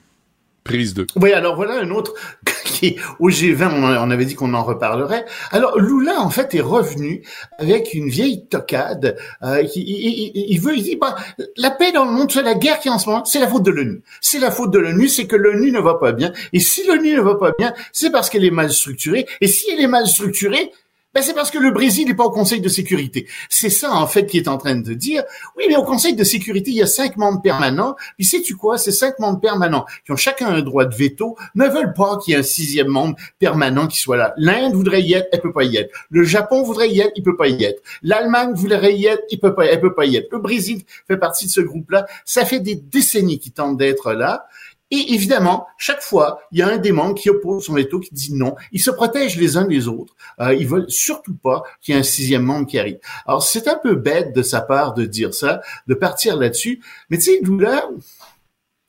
Prise 0.64 0.94
2. 0.94 1.06
Oui, 1.16 1.32
alors 1.32 1.56
voilà 1.56 1.78
un 1.80 1.90
autre 1.90 2.14
qui 2.64 2.96
au 3.18 3.30
G20, 3.30 3.70
on, 3.72 4.10
avait 4.10 4.24
dit 4.26 4.34
qu'on 4.34 4.52
en 4.54 4.62
reparlerait. 4.62 5.24
Alors 5.50 5.78
Lula, 5.78 6.20
en 6.20 6.30
fait, 6.30 6.54
est 6.54 6.60
revenu 6.60 7.22
avec 7.58 7.94
une 7.94 8.08
vieille 8.08 8.46
tocade. 8.46 9.16
Euh, 9.42 9.62
il, 9.74 9.82
il- 9.82 10.32
il 10.34 10.60
veut, 10.60 10.76
il 10.76 10.82
dit, 10.82 10.96
bah, 10.96 11.16
la 11.56 11.70
paix 11.70 11.92
dans 11.92 12.04
le 12.04 12.12
monde, 12.12 12.30
c'est 12.30 12.42
la 12.42 12.54
guerre 12.54 12.78
qui 12.78 12.88
est 12.88 12.90
en 12.90 12.98
ce 12.98 13.08
moment, 13.08 13.24
c'est 13.24 13.40
la 13.40 13.48
faute 13.48 13.62
de 13.62 13.70
l'ONU. 13.70 14.02
C'est 14.20 14.38
la 14.38 14.50
faute 14.50 14.70
de 14.70 14.78
l'ONU, 14.78 15.08
c'est 15.08 15.26
que 15.26 15.36
l'ONU 15.36 15.72
ne 15.72 15.80
va 15.80 15.94
pas 15.94 16.12
bien. 16.12 16.32
Et 16.52 16.60
si 16.60 16.86
l'ONU 16.86 17.14
ne 17.14 17.20
va 17.20 17.36
pas 17.36 17.52
bien, 17.58 17.72
c'est 17.92 18.10
parce 18.10 18.28
qu'elle 18.30 18.44
est 18.44 18.50
mal 18.50 18.70
structurée. 18.72 19.26
Et 19.40 19.48
si 19.48 19.66
elle 19.72 19.80
est 19.80 19.88
mal 19.88 20.06
structurée, 20.06 20.70
Ben 21.12 21.22
c'est 21.22 21.34
parce 21.34 21.50
que 21.50 21.58
le 21.58 21.72
Brésil 21.72 22.06
n'est 22.06 22.14
pas 22.14 22.24
au 22.24 22.30
Conseil 22.30 22.60
de 22.60 22.68
sécurité. 22.68 23.26
C'est 23.48 23.68
ça 23.68 23.92
en 23.92 24.06
fait 24.06 24.26
qui 24.26 24.38
est 24.38 24.46
en 24.46 24.58
train 24.58 24.76
de 24.76 24.94
dire. 24.94 25.24
Oui, 25.56 25.64
mais 25.68 25.74
au 25.74 25.82
Conseil 25.82 26.14
de 26.14 26.22
sécurité, 26.22 26.70
il 26.70 26.76
y 26.76 26.82
a 26.82 26.86
cinq 26.86 27.16
membres 27.16 27.42
permanents. 27.42 27.96
Puis 28.16 28.26
sais-tu 28.26 28.54
quoi? 28.54 28.78
Ces 28.78 28.92
cinq 28.92 29.18
membres 29.18 29.40
permanents 29.40 29.86
qui 30.04 30.12
ont 30.12 30.16
chacun 30.16 30.46
un 30.46 30.62
droit 30.62 30.84
de 30.84 30.94
veto 30.94 31.36
ne 31.56 31.66
veulent 31.66 31.94
pas 31.94 32.16
qu'il 32.18 32.32
y 32.32 32.36
ait 32.36 32.40
un 32.40 32.44
sixième 32.44 32.86
membre 32.86 33.16
permanent 33.40 33.88
qui 33.88 33.98
soit 33.98 34.16
là. 34.16 34.34
L'Inde 34.36 34.74
voudrait 34.74 35.02
y 35.02 35.14
être, 35.14 35.26
elle 35.32 35.40
peut 35.40 35.52
pas 35.52 35.64
y 35.64 35.76
être. 35.78 35.90
Le 36.10 36.22
Japon 36.22 36.62
voudrait 36.62 36.90
y 36.90 37.00
être, 37.00 37.12
il 37.16 37.24
peut 37.24 37.36
pas 37.36 37.48
y 37.48 37.64
être. 37.64 37.82
L'Allemagne 38.02 38.52
voudrait 38.54 38.94
y 38.94 39.06
être, 39.06 39.22
il 39.30 39.40
peut 39.40 39.54
pas, 39.54 39.66
elle 39.66 39.80
peut 39.80 39.94
pas 39.94 40.04
y 40.04 40.14
être. 40.14 40.28
Le 40.30 40.38
Brésil 40.38 40.82
fait 41.08 41.16
partie 41.16 41.46
de 41.46 41.50
ce 41.50 41.60
groupe-là. 41.60 42.06
Ça 42.24 42.44
fait 42.44 42.60
des 42.60 42.76
décennies 42.76 43.40
qu'ils 43.40 43.52
tentent 43.52 43.78
d'être 43.78 44.12
là. 44.12 44.46
Et 44.90 45.14
évidemment, 45.14 45.66
chaque 45.78 46.02
fois, 46.02 46.40
il 46.50 46.58
y 46.58 46.62
a 46.62 46.68
un 46.68 46.78
des 46.78 46.92
membres 46.92 47.14
qui 47.14 47.30
oppose 47.30 47.64
son 47.64 47.74
veto, 47.74 48.00
qui 48.00 48.12
dit 48.12 48.34
non. 48.34 48.56
Ils 48.72 48.82
se 48.82 48.90
protègent 48.90 49.36
les 49.36 49.56
uns 49.56 49.64
des 49.64 49.86
autres. 49.86 50.14
Euh, 50.40 50.54
ils 50.54 50.66
veulent 50.66 50.90
surtout 50.90 51.34
pas 51.34 51.62
qu'il 51.80 51.94
y 51.94 51.96
ait 51.96 52.00
un 52.00 52.04
sixième 52.04 52.42
membre 52.42 52.66
qui 52.66 52.78
arrive. 52.78 52.98
Alors, 53.26 53.42
c'est 53.42 53.68
un 53.68 53.76
peu 53.76 53.94
bête 53.94 54.34
de 54.34 54.42
sa 54.42 54.60
part 54.60 54.94
de 54.94 55.04
dire 55.04 55.32
ça, 55.32 55.60
de 55.86 55.94
partir 55.94 56.36
là-dessus. 56.36 56.80
Mais 57.08 57.18
tu 57.18 57.24
sais, 57.24 57.40
là, 57.58 57.88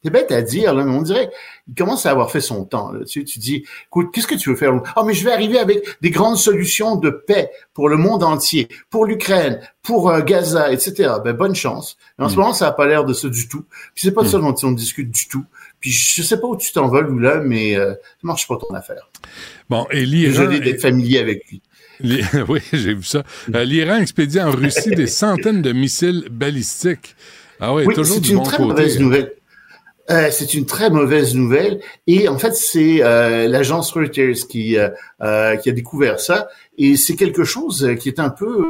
c'est 0.03 0.09
bête 0.09 0.31
à 0.31 0.41
dire, 0.41 0.73
là, 0.73 0.83
mais 0.83 0.91
on 0.91 1.03
dirait 1.03 1.29
il 1.67 1.75
commence 1.75 2.05
à 2.05 2.11
avoir 2.11 2.31
fait 2.31 2.41
son 2.41 2.65
temps. 2.65 2.91
Là. 2.91 3.05
Tu, 3.05 3.23
tu 3.23 3.39
dis, 3.39 3.63
écoute, 3.87 4.09
qu'est-ce 4.11 4.27
que 4.27 4.35
tu 4.35 4.49
veux 4.49 4.55
faire? 4.55 4.73
Oh, 4.97 5.03
mais 5.05 5.13
je 5.13 5.23
vais 5.23 5.31
arriver 5.31 5.57
avec 5.59 5.85
des 6.01 6.09
grandes 6.09 6.37
solutions 6.37 6.95
de 6.95 7.09
paix 7.09 7.51
pour 7.73 7.87
le 7.87 7.97
monde 7.97 8.23
entier, 8.23 8.67
pour 8.89 9.05
l'Ukraine, 9.05 9.59
pour 9.83 10.09
euh, 10.09 10.21
Gaza, 10.21 10.71
etc. 10.71 11.13
Ben 11.23 11.33
bonne 11.33 11.55
chance. 11.55 11.97
Mais 12.17 12.25
en 12.25 12.29
ce 12.29 12.35
mm. 12.35 12.39
moment, 12.39 12.53
ça 12.53 12.65
n'a 12.65 12.71
pas 12.71 12.87
l'air 12.87 13.05
de 13.05 13.13
ça 13.13 13.29
du 13.29 13.47
tout. 13.47 13.63
Puis 13.93 14.03
c'est 14.03 14.11
pas 14.11 14.23
de 14.23 14.27
ça 14.27 14.39
dont 14.39 14.55
on 14.63 14.71
discute 14.71 15.11
du 15.11 15.27
tout. 15.27 15.45
Puis 15.81 15.91
je 15.91 16.21
sais 16.21 16.39
pas 16.39 16.47
où 16.47 16.55
tu 16.55 16.71
t'envoles 16.71 17.09
ou 17.09 17.19
là, 17.19 17.41
mais 17.43 17.75
euh, 17.75 17.93
ça 17.93 18.19
marche 18.23 18.47
pas 18.47 18.55
ton 18.57 18.73
affaire. 18.73 19.09
Bon, 19.69 19.87
et 19.91 20.05
l'Iran... 20.05 20.31
Désolé 20.31 20.59
d'être 20.59 20.81
familier 20.81 21.19
avec 21.19 21.43
lui. 21.49 21.61
oui, 22.47 22.61
j'ai 22.71 22.93
vu 22.93 23.03
ça. 23.03 23.23
Euh, 23.53 23.63
L'Iran 23.63 23.97
expédie 23.97 24.39
en 24.39 24.51
Russie 24.51 24.91
des 24.91 25.07
centaines 25.07 25.61
de 25.61 25.71
missiles 25.71 26.27
balistiques. 26.31 27.15
Ah 27.59 27.73
oui, 27.73 27.85
toujours 27.93 28.19
c'est 28.23 28.29
une 28.29 28.43
très 28.43 28.59
mauvaise 28.59 28.99
nouvelle. 28.99 29.33
Euh, 30.09 30.29
c'est 30.31 30.55
une 30.55 30.65
très 30.65 30.89
mauvaise 30.89 31.35
nouvelle 31.35 31.79
et 32.07 32.27
en 32.27 32.37
fait 32.39 32.55
c'est 32.55 33.03
euh, 33.03 33.47
l'agence 33.47 33.91
Reuters 33.91 34.47
qui 34.49 34.77
euh, 34.77 34.89
euh, 35.21 35.55
qui 35.57 35.69
a 35.69 35.73
découvert 35.73 36.19
ça 36.19 36.49
et 36.77 36.97
c'est 36.97 37.15
quelque 37.15 37.43
chose 37.43 37.95
qui 37.99 38.09
est 38.09 38.19
un 38.19 38.31
peu 38.31 38.65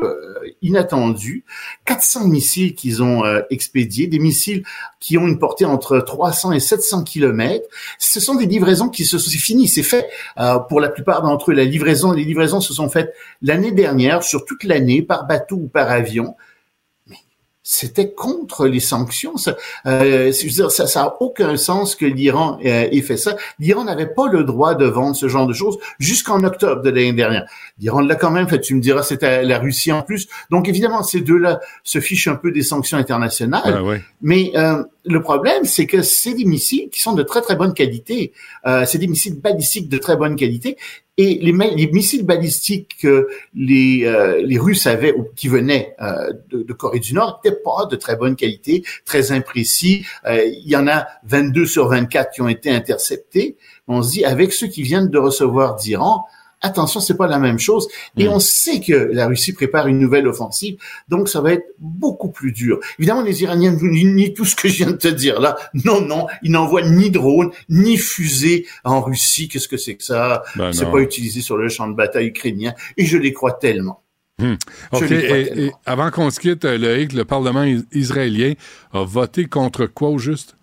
inattendu. 0.62 1.46
400 1.86 2.28
missiles 2.28 2.76
qu'ils 2.76 3.02
ont 3.02 3.24
expédiés, 3.50 4.08
des 4.08 4.20
missiles 4.20 4.63
qui 5.00 5.17
ont 5.17 5.28
une 5.28 5.39
portée 5.39 5.63
entre 5.63 6.00
300 6.00 6.52
et 6.52 6.60
700 6.60 7.04
kilomètres. 7.04 7.70
Ce 8.00 8.20
sont 8.20 8.36
des 8.36 8.48
livraisons 8.48 8.89
qui 8.89 9.06
se 9.06 9.17
sont 9.17 9.30
finies, 9.30 9.67
c'est 9.67 9.84
fait 9.84 10.10
pour 10.67 10.82
la 10.82 10.89
plupart 10.89 11.22
d'entre 11.22 11.52
eux. 11.52 11.54
La 11.54 11.63
livraison, 11.63 12.12
les 12.12 12.26
livraisons 12.26 12.60
se 12.60 12.74
sont 12.74 12.89
faites 12.89 13.13
l'année 13.41 13.72
dernière 13.72 14.24
sur 14.24 14.44
toute 14.44 14.65
l'année 14.65 15.02
par 15.02 15.26
bateau 15.26 15.56
ou 15.56 15.67
par 15.67 15.89
avion 15.89 16.36
c'était 17.71 18.12
contre 18.12 18.67
les 18.67 18.81
sanctions. 18.81 19.38
Ça, 19.38 19.55
euh, 19.86 20.34
ça, 20.34 20.88
ça 20.88 21.03
a 21.03 21.15
aucun 21.21 21.55
sens 21.55 21.95
que 21.95 22.05
l'Iran 22.05 22.60
euh, 22.65 22.89
ait 22.91 23.01
fait 23.01 23.15
ça. 23.15 23.38
L'Iran 23.60 23.86
n'avait 23.86 24.07
pas 24.13 24.27
le 24.27 24.43
droit 24.43 24.75
de 24.75 24.86
vendre 24.86 25.15
ce 25.15 25.29
genre 25.29 25.47
de 25.47 25.53
choses 25.53 25.77
jusqu'en 25.97 26.43
octobre 26.43 26.81
de 26.81 26.89
l'année 26.89 27.13
dernière. 27.13 27.45
L'Iran 27.79 28.01
l'a 28.01 28.15
quand 28.15 28.29
même 28.29 28.49
fait. 28.49 28.60
Tu 28.60 28.75
me 28.75 28.81
diras, 28.81 29.03
c'était 29.03 29.43
la 29.45 29.57
Russie 29.57 29.93
en 29.93 30.01
plus. 30.01 30.27
Donc 30.49 30.67
évidemment, 30.67 31.01
ces 31.01 31.21
deux-là 31.21 31.62
se 31.84 32.01
fichent 32.01 32.27
un 32.27 32.36
peu 32.36 32.51
des 32.51 32.62
sanctions 32.62 32.97
internationales. 32.97 33.81
Ah 33.81 33.97
Mais 34.21 34.51
euh, 34.55 34.84
le 35.04 35.22
problème, 35.22 35.66
c'est 35.66 35.88
que 35.88 36.02
c'est 36.02 36.34
des 36.34 36.46
missiles 36.46 36.90
qui 36.90 37.02
sont 37.02 37.14
de 37.14 37.24
très 37.24 37.42
très 37.42 37.56
bonne 37.56 37.74
qualité. 37.74 38.34
Euh, 38.66 38.86
c'est 38.86 38.98
des 38.98 39.08
missiles 39.08 39.40
balistiques 39.40 39.90
de 39.90 39.98
très 39.98 40.16
bonne 40.16 40.36
qualité. 40.36 40.78
Et 41.18 41.40
les, 41.42 41.52
les 41.52 41.88
missiles 41.92 42.26
balistiques 42.26 42.98
que 43.02 43.28
les, 43.54 44.06
euh, 44.06 44.42
les 44.44 44.58
Russes 44.58 44.88
avaient 44.88 45.14
ou 45.14 45.28
qui 45.36 45.50
venaient 45.50 45.96
euh, 46.02 46.32
de, 46.50 46.64
de, 46.64 46.74
Corée 46.74 47.00
du 47.00 47.14
Nord 47.14 47.42
n'étaient 47.44 47.58
pas 47.64 47.86
de 47.86 47.96
très 47.96 48.16
bonne 48.16 48.36
qualité, 48.36 48.84
très 49.06 49.32
imprécis. 49.32 50.06
Euh, 50.26 50.44
il 50.46 50.70
y 50.70 50.76
en 50.76 50.88
a 50.88 51.08
22 51.26 51.66
sur 51.66 51.90
24 51.90 52.32
qui 52.32 52.42
ont 52.42 52.48
été 52.48 52.72
interceptés. 52.72 53.58
On 53.88 54.02
se 54.02 54.12
dit, 54.12 54.26
avec 54.26 54.54
ceux 54.54 54.68
qui 54.68 54.84
viennent 54.84 55.10
de 55.10 55.18
recevoir 55.20 55.76
d'Iran, 55.76 56.26
attention, 56.62 57.00
c'est 57.00 57.17
pas 57.17 57.28
la 57.28 57.39
même 57.39 57.60
chose. 57.60 57.88
Et 58.17 58.28
mm. 58.28 58.32
on 58.32 58.39
sait 58.39 58.80
que 58.80 58.93
la 58.93 59.28
Russie 59.28 59.54
prépare 59.54 59.88
une 59.88 60.00
nouvelle 60.00 60.28
offensive, 60.28 60.78
donc 61.10 61.30
ça 61.30 61.41
va 61.41 61.54
être 61.54 61.65
beaucoup 61.80 62.30
plus 62.30 62.52
dur. 62.52 62.80
Évidemment, 63.00 63.21
les 63.21 63.43
Iraniens 63.43 63.76
ni 63.82 64.34
tout 64.34 64.45
ce 64.45 64.56
que 64.56 64.67
je 64.67 64.78
viens 64.78 64.91
de 64.91 64.97
te 64.97 65.08
dire 65.08 65.39
là. 65.39 65.58
Non, 65.86 66.02
non, 66.02 66.28
ils 66.43 66.52
n'envoient 66.52 66.84
ni 66.84 67.10
drones, 67.10 67.52
ni 67.69 67.97
fusées 67.97 68.65
en 68.84 69.02
Russie. 69.02 69.47
Qu'est-ce 69.47 69.67
que 69.67 69.78
c'est 69.78 69.95
que 69.95 70.04
ça? 70.04 70.43
Ben 70.56 70.71
C'est 70.74 70.89
pas 70.89 71.00
utilisé 71.00 71.41
sur 71.41 71.58
le 71.58 71.69
champ 71.69 71.88
de 71.88 71.95
bataille 71.95 72.28
ukrainien. 72.28 72.74
Et 72.97 73.06
je 73.06 73.17
les 73.17 73.34
crois 73.34 73.54
tellement. 73.54 74.04
Hmm. 74.39 74.56
OK. 74.91 75.12
Et, 75.12 75.71
avant 75.86 76.10
qu'on 76.12 76.30
se 76.30 76.39
quitte, 76.39 76.65
le, 76.65 77.04
le 77.04 77.26
Parlement 77.26 77.65
israélien 77.91 78.54
a 78.93 79.04
voté 79.04 79.45
contre 79.45 79.86
quoi 79.86 80.10
au 80.10 80.17
juste? 80.17 80.56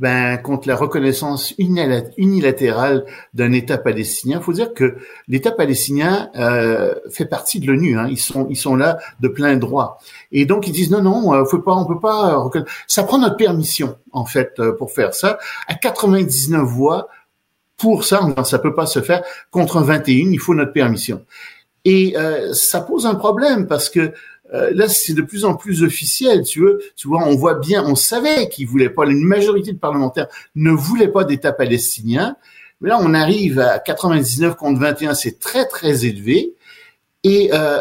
Ben, 0.00 0.36
contre 0.38 0.68
la 0.68 0.76
reconnaissance 0.76 1.54
unilatérale 1.58 3.04
d'un 3.34 3.52
État 3.52 3.78
palestinien. 3.78 4.38
Il 4.40 4.44
faut 4.44 4.52
dire 4.52 4.74
que 4.74 4.96
l'État 5.26 5.50
palestinien 5.50 6.30
euh, 6.36 6.94
fait 7.10 7.26
partie 7.26 7.60
de 7.60 7.66
l'ONU. 7.66 7.98
Hein. 7.98 8.06
Ils 8.10 8.18
sont 8.18 8.46
ils 8.48 8.56
sont 8.56 8.76
là 8.76 8.98
de 9.20 9.28
plein 9.28 9.56
droit. 9.56 9.98
Et 10.32 10.44
donc 10.44 10.66
ils 10.66 10.72
disent 10.72 10.90
non 10.90 11.02
non, 11.02 11.34
euh, 11.34 11.44
faut 11.44 11.58
pas, 11.58 11.74
on 11.74 11.84
peut 11.84 12.00
pas. 12.00 12.36
reconnaître. 12.36 12.70
Ça 12.86 13.02
prend 13.02 13.18
notre 13.18 13.36
permission 13.36 13.96
en 14.12 14.24
fait 14.24 14.54
euh, 14.58 14.76
pour 14.76 14.92
faire 14.92 15.14
ça. 15.14 15.38
À 15.66 15.74
99 15.74 16.62
voix 16.62 17.08
pour 17.76 18.04
ça, 18.04 18.20
ça 18.44 18.58
peut 18.58 18.74
pas 18.74 18.86
se 18.86 19.00
faire. 19.00 19.22
Contre 19.50 19.80
21, 19.80 20.32
il 20.32 20.40
faut 20.40 20.54
notre 20.54 20.72
permission. 20.72 21.24
Et 21.84 22.16
euh, 22.16 22.52
ça 22.52 22.80
pose 22.80 23.06
un 23.06 23.14
problème 23.14 23.66
parce 23.66 23.88
que 23.88 24.12
euh, 24.54 24.70
là, 24.72 24.88
c'est 24.88 25.12
de 25.12 25.22
plus 25.22 25.44
en 25.44 25.54
plus 25.54 25.82
officiel, 25.82 26.42
tu 26.42 26.60
veux. 26.60 26.80
Tu 26.96 27.08
vois, 27.08 27.22
on 27.26 27.36
voit 27.36 27.54
bien, 27.58 27.84
on 27.84 27.94
savait 27.94 28.48
qu'ils 28.48 28.66
voulaient 28.66 28.90
pas, 28.90 29.04
une 29.06 29.24
majorité 29.24 29.72
de 29.72 29.78
parlementaires 29.78 30.28
ne 30.54 30.70
voulaient 30.70 31.08
pas 31.08 31.24
d'État 31.24 31.52
palestinien. 31.52 32.36
Mais 32.80 32.90
là, 32.90 32.98
on 33.00 33.12
arrive 33.12 33.58
à 33.58 33.78
99 33.78 34.56
contre 34.56 34.80
21, 34.80 35.14
c'est 35.14 35.38
très, 35.38 35.66
très 35.66 36.04
élevé. 36.06 36.54
Et 37.24 37.50
euh, 37.52 37.80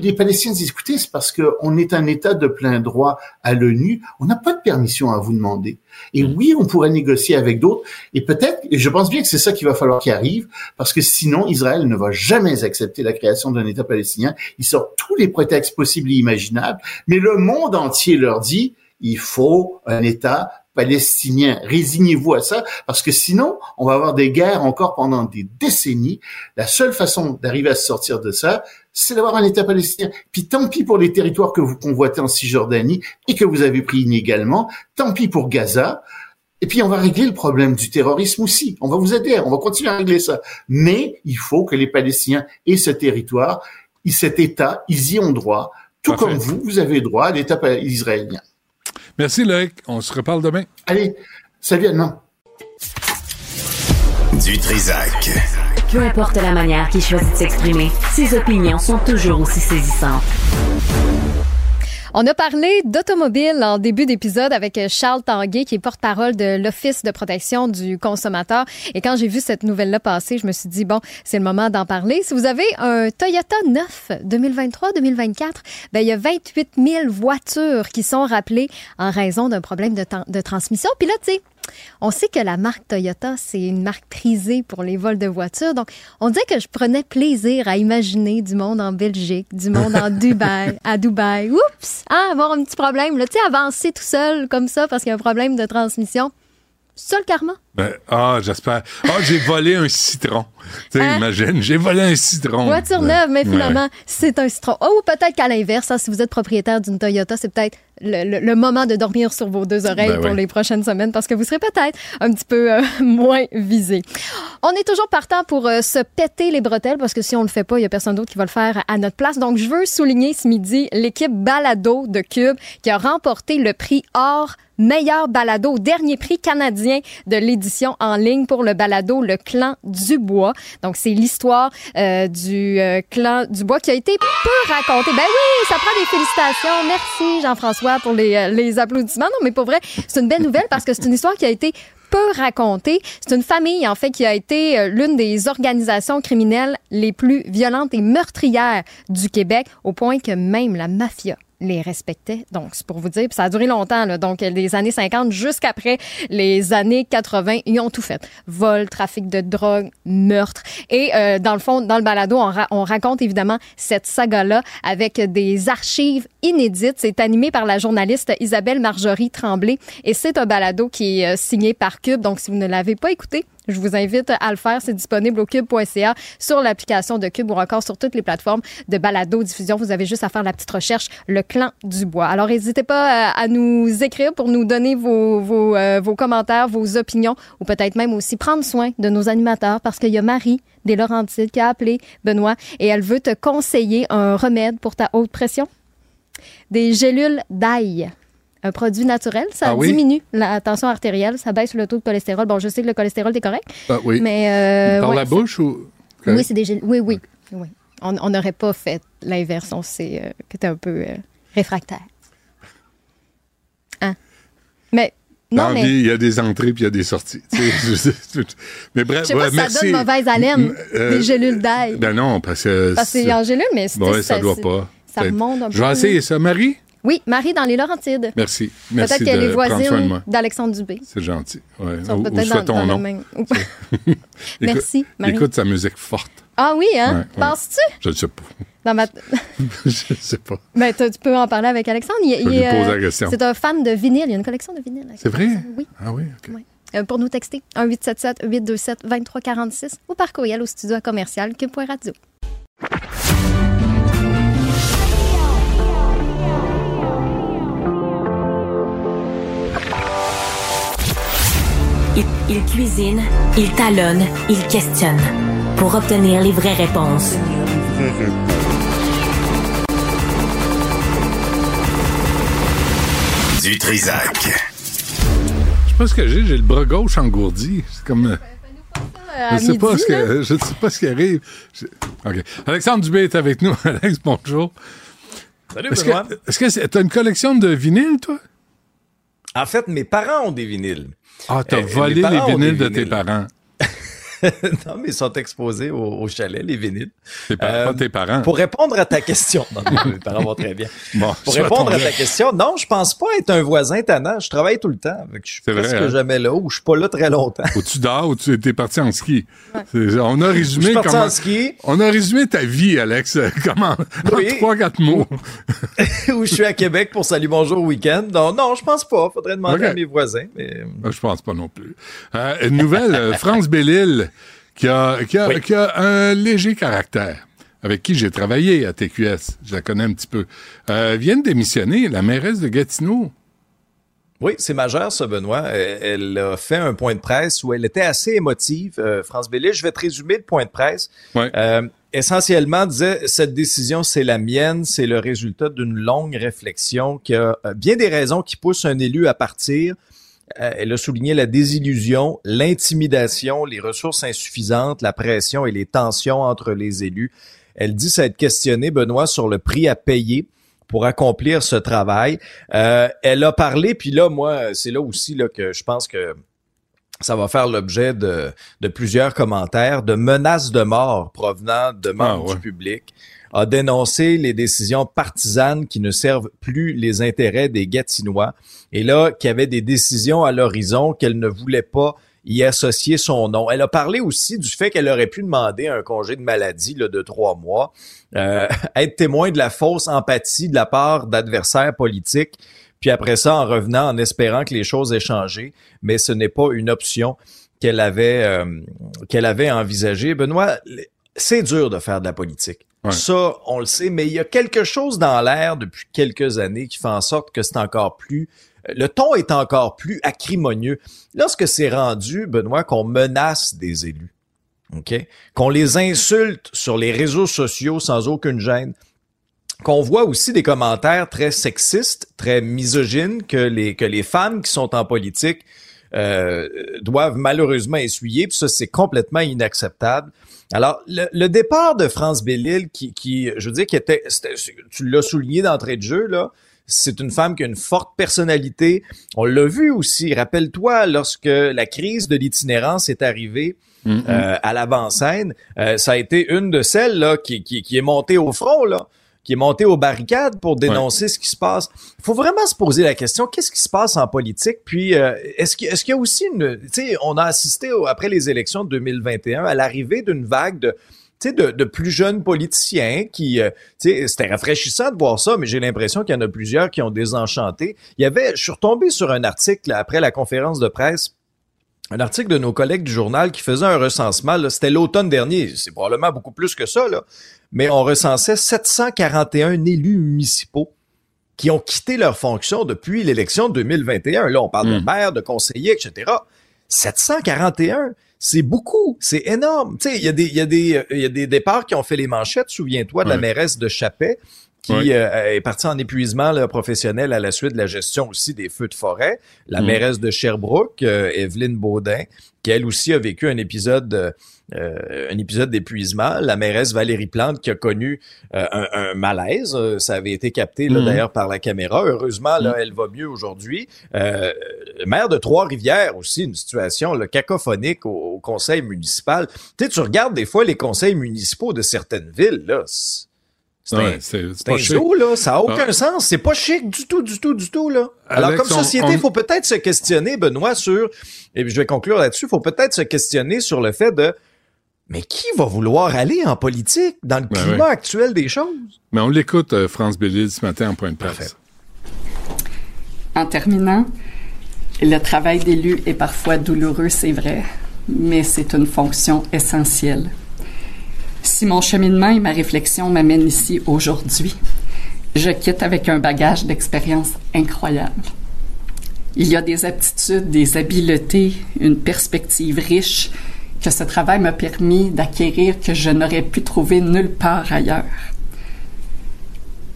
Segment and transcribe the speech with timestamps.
[0.00, 4.02] les Palestiniens disent, écoutez, c'est parce qu'on est un État de plein droit à l'ONU,
[4.18, 5.78] on n'a pas de permission à vous demander.
[6.14, 7.82] Et oui, on pourrait négocier avec d'autres,
[8.14, 10.92] et peut-être, et je pense bien que c'est ça qu'il va falloir qu'il arrive, parce
[10.92, 14.34] que sinon, Israël ne va jamais accepter la création d'un État palestinien.
[14.58, 19.18] Il sort tous les prétextes possibles et imaginables, mais le monde entier leur dit, il
[19.18, 21.60] faut un État palestinien.
[21.64, 26.20] Résignez-vous à ça, parce que sinon, on va avoir des guerres encore pendant des décennies.
[26.56, 28.64] La seule façon d'arriver à se sortir de ça,
[28.94, 30.10] c'est d'avoir un État palestinien.
[30.32, 33.82] Puis tant pis pour les territoires que vous convoitez en Cisjordanie et que vous avez
[33.82, 34.70] pris inégalement.
[34.96, 36.02] Tant pis pour Gaza.
[36.62, 38.78] Et puis on va régler le problème du terrorisme aussi.
[38.80, 40.40] On va vous aider, on va continuer à régler ça.
[40.66, 43.62] Mais il faut que les Palestiniens aient ce territoire,
[44.06, 45.72] cet État, ils y ont droit.
[46.02, 48.40] Tout comme vous, vous avez droit à l'État israélien.
[49.20, 50.62] Merci Loïc, on se reparle demain.
[50.86, 51.14] Allez,
[51.60, 52.22] salut Anna.
[54.42, 55.30] Du Trisac.
[55.92, 60.22] Peu importe la manière qu'il choisit de s'exprimer, ses opinions sont toujours aussi saisissantes.
[62.12, 67.04] On a parlé d'automobile en début d'épisode avec Charles Tanguay, qui est porte-parole de l'Office
[67.04, 68.64] de protection du consommateur.
[68.94, 71.70] Et quand j'ai vu cette nouvelle-là passer, je me suis dit, bon, c'est le moment
[71.70, 72.22] d'en parler.
[72.24, 75.52] Si vous avez un Toyota 9 2023-2024,
[75.92, 78.68] ben, il y a 28 000 voitures qui sont rappelées
[78.98, 80.90] en raison d'un problème de, transmission.
[80.98, 81.08] Puis
[82.00, 85.74] on sait que la marque Toyota, c'est une marque prisée pour les vols de voitures.
[85.74, 89.96] Donc, on disait que je prenais plaisir à imaginer du monde en Belgique, du monde
[89.96, 91.50] en Dubaï, à Dubaï.
[91.50, 92.04] Oups!
[92.08, 93.18] Ah, avoir un petit problème.
[93.18, 95.66] Là, tu sais, avancer tout seul comme ça parce qu'il y a un problème de
[95.66, 96.30] transmission.
[96.96, 97.54] Ça, le karma?
[97.74, 98.82] Ben, ah, j'espère.
[99.04, 100.44] Ah, j'ai volé un citron.
[100.90, 101.16] Tu sais, Hein?
[101.16, 102.66] imagine, j'ai volé un citron.
[102.66, 103.50] Voiture neuve, mais Ouais.
[103.52, 104.76] finalement, c'est un citron.
[104.82, 108.24] Oh, ou peut-être qu'à l'inverse, hein, si vous êtes propriétaire d'une Toyota, c'est peut-être le,
[108.24, 111.26] le- le moment de dormir sur vos deux oreilles Ben pour les prochaines semaines parce
[111.26, 114.02] que vous serez peut-être un petit peu euh, moins visé.
[114.62, 117.48] On est toujours partant pour euh, se péter les bretelles parce que si on le
[117.48, 119.38] fait pas, il y a personne d'autre qui va le faire à notre place.
[119.38, 124.02] Donc, je veux souligner ce midi l'équipe Balado de Cube qui a remporté le prix
[124.14, 129.74] Or meilleur balado, dernier prix canadien de l'édition en ligne pour le balado Le Clan
[129.84, 130.54] du Bois.
[130.82, 135.10] Donc, c'est l'histoire euh, du euh, Clan du Bois qui a été peu racontée.
[135.14, 136.88] Ben oui, ça prend des félicitations.
[136.88, 139.26] Merci, Jean-François, pour les, euh, les applaudissements.
[139.26, 141.50] Non, mais pour vrai, c'est une belle nouvelle parce que c'est une histoire qui a
[141.50, 141.72] été
[142.10, 143.00] peu racontée.
[143.26, 147.42] C'est une famille, en fait, qui a été euh, l'une des organisations criminelles les plus
[147.46, 152.44] violentes et meurtrières du Québec, au point que même la mafia les respectait.
[152.52, 155.32] Donc, c'est pour vous dire, puis ça a duré longtemps, là, donc des années 50
[155.32, 158.26] jusqu'après les années 80, ils ont tout fait.
[158.46, 160.62] Vol, trafic de drogue, meurtre.
[160.88, 165.20] Et euh, dans le fond, dans le balado, on, on raconte évidemment cette saga-là avec
[165.20, 166.96] des archives inédites.
[166.96, 171.36] C'est animé par la journaliste Isabelle Marjorie Tremblay et c'est un balado qui est euh,
[171.36, 172.20] signé par Cube.
[172.20, 174.80] Donc, si vous ne l'avez pas écouté, je vous invite à le faire.
[174.82, 178.98] C'est disponible au cube.ca, sur l'application de Cube ou encore sur toutes les plateformes de
[178.98, 179.76] balado diffusion.
[179.76, 182.26] Vous avez juste à faire la petite recherche, le clan du bois.
[182.26, 187.36] Alors, n'hésitez pas euh, à nous écrire pour nous donner euh, vos commentaires, vos opinions
[187.60, 190.96] ou peut-être même aussi prendre soin de nos animateurs parce qu'il y a Marie des
[190.96, 195.30] Laurentides qui a appelé Benoît et elle veut te conseiller un remède pour ta haute
[195.30, 195.68] pression.
[196.70, 198.10] Des gélules d'ail.
[198.62, 199.86] Un produit naturel, ça Ah oui?
[199.88, 202.44] diminue la tension artérielle, ça baisse le taux de cholestérol.
[202.46, 204.20] Bon, je sais que le cholestérol est correct, Ah, oui.
[204.20, 205.88] mais euh, Par ouais, la bouche ou.
[206.26, 206.84] Oui, c'est des gélules.
[206.84, 207.18] Oui, oui,
[207.52, 207.68] oui.
[208.02, 209.72] On n'aurait pas fait l'inverse.
[209.72, 211.16] On sait euh, que t'es un peu euh,
[211.54, 212.00] réfractaire.
[214.02, 214.14] Hein?
[214.92, 215.12] Mais
[215.52, 217.02] Dans non, la mais vie, il y a des entrées puis il y a des
[217.02, 217.42] sorties.
[217.52, 217.58] Tu
[218.94, 219.90] mais bref, je sais pas ouais, si ça merci.
[219.92, 221.96] donne mauvaise haleine, Euh, des gélules d'ail.
[221.96, 222.94] Ben non, parce que.
[222.94, 224.88] Parce que c'est en gélule, mais c'est Ouais, ça doit c'est- pas.
[225.14, 225.76] Ça remonte un peu.
[225.76, 226.38] Je vais essayer ça.
[226.38, 226.76] Marie?
[227.02, 228.30] Oui, Marie dans les Laurentides.
[228.36, 228.70] Merci.
[228.90, 231.00] Merci Peut-être qu'elle est voisine d'Alexandre Dubé.
[231.02, 231.60] C'est gentil.
[231.78, 231.98] Ouais.
[232.10, 232.98] Ou, ou soit ton nom.
[232.98, 233.22] même.
[234.60, 235.32] Merci, Marie.
[235.32, 236.30] Écoute sa musique forte.
[236.56, 237.12] Ah oui, hein?
[237.12, 237.24] Ouais, ouais.
[237.38, 237.80] Penses-tu?
[238.00, 238.42] Je ne sais pas.
[238.84, 239.06] Dans ma...
[239.86, 240.56] je ne sais pas.
[240.74, 242.18] Ben, tu peux en parler avec Alexandre.
[242.22, 243.28] Il, il euh, la question.
[243.30, 244.24] C'est un fan de vinyle.
[244.26, 245.06] Il y a une collection de vinyle.
[245.16, 245.48] C'est vrai?
[245.76, 245.86] Oui.
[245.98, 246.50] Ah oui, OK.
[246.94, 252.12] Euh, pour nous texter, 1-877-827-2346 ou par courriel au studio à commercial cube.radio.
[262.20, 263.22] Il, il cuisine,
[263.56, 265.20] il talonne, il questionne
[265.76, 267.34] pour obtenir les vraies réponses.
[273.62, 274.38] Du Trisac.
[274.42, 276.44] Je sais pas ce que j'ai.
[276.46, 277.84] J'ai le bras gauche engourdi.
[277.92, 278.26] C'est comme.
[278.26, 278.36] euh,
[279.36, 280.22] À Je sais pas midi, ce là.
[280.22, 281.40] que, je sais pas ce qui arrive.
[281.74, 281.86] Je-.
[282.66, 283.74] Alexandre Dubé est avec nous.
[283.84, 284.72] Alex, bonjour.
[285.74, 286.10] Salut, Est-ce que,
[286.48, 288.38] est-ce que c'est- t'as une collection de vinyles, toi?
[289.54, 291.08] En fait, mes parents ont des vinyles.
[291.48, 293.46] Ah, t'as Euh, volé les vinyles de tes parents.
[294.86, 297.10] non, mais ils sont exposés au, au chalet, les vinyles.
[297.48, 298.42] Tes parents, Euh, pas tes parents.
[298.42, 300.88] Pour répondre à ta question, non, mes parents vont très bien.
[301.14, 304.38] Bon, Pour je répondre à ta question, non, je pense pas être un voisin tannant.
[304.40, 305.26] Je travaille tout le temps.
[305.44, 306.08] Je suis C'est vrai, presque hein?
[306.08, 307.64] jamais là ou je suis pas là très longtemps.
[307.76, 309.44] Ou tu dors ou tu étais parti en ski.
[309.94, 311.24] On a Je résumé suis parti comment.
[311.24, 313.38] en ski On a résumé ta vie, Alex.
[313.64, 313.96] Comment?
[314.32, 314.48] Oui.
[314.52, 315.26] En trois, quatre mots.
[316.34, 318.24] ou je suis à Québec pour Salut Bonjour Week-end.
[318.32, 319.30] Non, non, je pense pas.
[319.32, 320.46] Faudrait demander à mes voisins.
[320.56, 320.78] Mais...
[321.04, 321.94] Euh, Je pense pas non plus.
[322.34, 324.29] Euh, une nouvelle, euh, France Bellil,
[324.74, 325.60] qui a, qui, a, Oui.
[325.60, 327.46] qui a un léger caractère,
[327.82, 330.46] avec qui j'ai travaillé à TQS, je la connais un petit peu,
[330.90, 333.32] euh, vient de démissionner, la mairesse de Gatineau.
[334.40, 335.64] Oui, c'est majeur, ça, Benoît.
[335.66, 338.94] Euh, Elle a fait un point de presse où elle était assez émotive.
[338.98, 341.10] Euh, France Bellil, je vais te résumer le point de presse.
[341.34, 341.50] Ouais.
[341.54, 341.82] Euh,
[342.14, 347.54] essentiellement, disait cette décision, c'est la mienne, c'est le résultat d'une longue réflexion qui a
[347.66, 349.94] euh, bien des raisons qui poussent un élu à partir.
[350.58, 356.42] Euh, elle a souligné la désillusion, l'intimidation, les ressources insuffisantes, la pression et les tensions
[356.42, 357.30] entre les élus.
[357.74, 360.48] Elle dit s'être questionnée, Benoît, sur le prix à payer
[360.88, 362.38] pour accomplir ce travail.
[362.74, 366.34] Euh, elle a parlé, puis là, moi, c'est là aussi là, que je pense que
[367.20, 372.48] ça va faire l'objet de, de plusieurs commentaires, de menaces de mort provenant de membres
[372.48, 372.54] ouais.
[372.54, 373.14] du public,
[373.52, 378.54] a dénoncé les décisions partisanes qui ne servent plus les intérêts des Gatinois,
[378.92, 383.18] et là, qu'il y avait des décisions à l'horizon qu'elle ne voulait pas y associer
[383.18, 383.70] son nom.
[383.70, 387.08] Elle a parlé aussi du fait qu'elle aurait pu demander un congé de maladie là,
[387.08, 387.92] de trois mois,
[388.36, 392.54] euh, être témoin de la fausse empathie de la part d'adversaires politiques
[393.00, 396.50] puis après ça, en revenant, en espérant que les choses aient changé, mais ce n'est
[396.50, 397.36] pas une option
[397.80, 398.82] qu'elle avait, euh,
[399.28, 400.34] qu'elle avait envisagée.
[400.34, 400.78] Benoît,
[401.34, 402.86] c'est dur de faire de la politique.
[403.08, 406.86] Ça, on le sait, mais il y a quelque chose dans l'air depuis quelques années
[406.86, 408.48] qui fait en sorte que c'est encore plus
[408.88, 410.98] le ton est encore plus acrimonieux.
[411.34, 414.32] Lorsque c'est rendu, Benoît, qu'on menace des élus?
[415.54, 418.94] Qu'on les insulte sur les réseaux sociaux sans aucune gêne,
[419.84, 424.70] qu'on voit aussi des commentaires très sexistes, très misogynes que les, que les femmes qui
[424.70, 425.64] sont en politique
[426.14, 426.68] euh,
[427.02, 428.48] doivent malheureusement essuyer.
[428.48, 430.32] Puis ça, c'est complètement inacceptable.
[430.72, 434.22] Alors, le, départ de France Bellil, qui, qui, je veux dire, qui était,
[434.90, 436.52] tu l'as souligné d'entrée de jeu, là,
[436.86, 439.02] c'est une femme qui a une forte personnalité.
[439.36, 440.32] On l'a vu aussi.
[440.34, 444.22] Rappelle-toi, lorsque la crise de l'itinérance est arrivée, mm-hmm.
[444.28, 448.02] euh, à l'avant-scène, euh, ça a été une de celles là qui, qui, qui est
[448.02, 449.08] montée au front là
[449.44, 451.88] qui est montée aux barricades pour dénoncer ce qui se passe.
[452.18, 454.78] Il faut vraiment se poser la question, qu'est-ce qui se passe en politique?
[454.84, 456.78] Puis, euh, est-ce qu'il est y a aussi une...
[456.80, 460.96] Tu sais, on a assisté, après les élections de 2021, à l'arrivée d'une vague de
[461.48, 466.22] de, de plus jeunes politiciens qui, euh, c'était rafraîchissant de voir ça, mais j'ai l'impression
[466.22, 467.96] qu'il y en a plusieurs qui ont désenchanté.
[468.18, 471.34] Il y avait, je suis retombé sur un article après la conférence de presse
[472.10, 475.92] un article de nos collègues du journal qui faisait un recensement, c'était l'automne dernier, c'est
[475.92, 477.24] probablement beaucoup plus que ça, là,
[477.72, 480.92] mais on recensait 741 élus municipaux
[481.56, 484.48] qui ont quitté leur fonction depuis l'élection de 2021.
[484.48, 485.04] Là, on parle de hmm.
[485.04, 486.32] maires, de conseillers, etc.
[486.88, 489.98] 741 c'est beaucoup, c'est énorme.
[489.98, 491.84] Tu sais, il y a des, il y a des, il y a des départs
[491.84, 492.70] qui ont fait les manchettes.
[492.70, 494.38] Souviens-toi de la mairesse de Chappet
[494.82, 498.68] qui euh, est partie en épuisement professionnel à la suite de la gestion aussi des
[498.68, 499.38] feux de forêt.
[499.68, 502.24] La mairesse de Sherbrooke, euh, Evelyne Baudin,
[502.62, 504.34] qui elle aussi a vécu un épisode
[504.76, 506.38] euh, un épisode d'épuisement.
[506.40, 508.20] La mairesse Valérie Plante qui a connu
[508.54, 509.76] euh, un, malaise.
[509.98, 511.06] Ça avait été capté là, mhm.
[511.06, 512.04] d'ailleurs par la caméra.
[512.04, 512.76] Heureusement, là, mhm.
[512.78, 513.88] elle va mieux aujourd'hui.
[514.14, 514.52] Euh,
[514.98, 519.46] le maire de Trois-Rivières aussi, une situation là, cacophonique au, conseil municipal.
[519.76, 522.84] Tu sais, tu regardes des fois les conseils municipaux de certaines villes, là.
[522.86, 523.26] C'est
[523.96, 525.36] un, show, là.
[525.36, 525.92] Ça n'a aucun ah.
[525.92, 526.26] sens.
[526.26, 528.08] C'est pas chic du tout, du tout, du tout, là.
[528.28, 531.10] Alors, comme société, il faut peut-être se questionner, Benoît, sur,
[531.54, 534.34] et je vais conclure là-dessus, il faut peut-être se questionner sur le fait de,
[535.08, 539.00] mais qui va vouloir aller en politique dans le ben climat actuel des choses?
[539.12, 541.56] Mais on l'écoute, euh, France Bellil, ce matin en point de presse.
[543.34, 544.06] En terminant,
[545.02, 547.64] le travail d'élu est parfois douloureux, c'est vrai,
[548.08, 550.30] mais c'est une fonction essentielle.
[551.42, 554.54] Si mon cheminement et ma réflexion m'amènent ici aujourd'hui,
[555.34, 558.22] je quitte avec un bagage d'expérience incroyable.
[559.36, 563.30] Il y a des aptitudes, des habiletés, une perspective riche
[563.82, 568.04] que ce travail m'a permis d'acquérir que je n'aurais pu trouver nulle part ailleurs.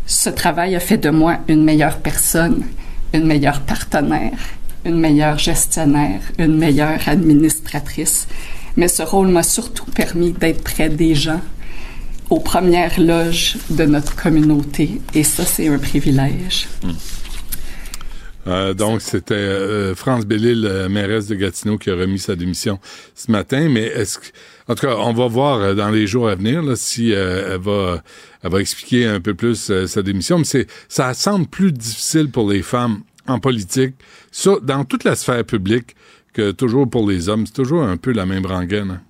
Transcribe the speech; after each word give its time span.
Ce 0.07 0.31
travail 0.31 0.75
a 0.77 0.81
fait 0.81 0.99
de 0.99 1.11
moi 1.11 1.39
une 1.49 1.65
meilleure 1.65 1.99
personne, 1.99 2.65
une 3.13 3.27
meilleure 3.27 3.61
partenaire, 3.61 4.39
une 4.85 4.99
meilleure 4.99 5.39
gestionnaire, 5.39 6.21
une 6.39 6.57
meilleure 6.57 7.09
administratrice. 7.09 8.29
Mais 8.77 8.89
ce 8.89 9.03
rôle 9.03 9.29
m'a 9.29 9.43
surtout 9.43 9.87
permis 9.87 10.33
d'être 10.33 10.63
près 10.63 10.89
des 10.89 11.15
gens, 11.15 11.41
aux 12.31 12.41
premières 12.41 12.99
loges 13.01 13.57
de 13.71 13.85
notre 13.85 14.17
communauté. 14.17 15.01
Et 15.15 15.23
ça, 15.23 15.45
c'est 15.45 15.69
un 15.69 15.79
privilège. 15.79 16.69
Hmm. 16.83 16.93
Euh, 18.47 18.75
donc, 18.75 19.01
c'était 19.01 19.35
euh, 19.35 19.95
France 19.95 20.27
Bellil, 20.27 20.67
euh, 20.67 20.89
mairesse 20.89 21.29
de 21.29 21.35
Gatineau, 21.35 21.79
qui 21.79 21.91
a 21.91 21.95
remis 21.95 22.19
sa 22.19 22.37
démission 22.37 22.79
ce 23.15 23.31
matin. 23.31 23.69
Mais 23.69 23.85
est-ce 23.85 24.19
que, 24.19 24.27
en 24.69 24.75
tout 24.75 24.87
cas, 24.87 24.97
on 24.99 25.13
va 25.13 25.27
voir 25.29 25.75
dans 25.75 25.91
les 25.91 26.07
jours 26.07 26.29
à 26.29 26.35
venir 26.35 26.63
si 26.77 27.11
elle 27.11 27.61
va, 27.61 28.03
elle 28.43 28.51
va 28.51 28.61
expliquer 28.61 29.07
un 29.07 29.21
peu 29.21 29.35
plus 29.35 29.73
sa 29.87 30.03
démission. 30.03 30.39
Mais 30.39 30.45
c'est, 30.45 30.67
ça 30.89 31.15
semble 31.15 31.47
plus 31.47 31.73
difficile 31.73 32.31
pour 32.31 32.51
les 32.51 32.63
femmes 32.63 33.01
en 33.27 33.39
politique, 33.39 33.95
ça, 34.31 34.57
dans 34.63 34.85
toute 34.85 35.05
la 35.05 35.17
sphère 35.17 35.45
publique, 35.45 35.97
que 36.35 36.51
toujours 36.51 36.91
pour 36.91 37.09
les 37.09 37.31
hommes. 37.31 37.47
C'est 37.47 37.55
toujours 37.55 37.83
un 37.83 37.97
peu 37.97 38.13
la 38.13 38.27
même 38.27 38.45
rengaine. 38.45 38.91
Hein. 38.91 39.03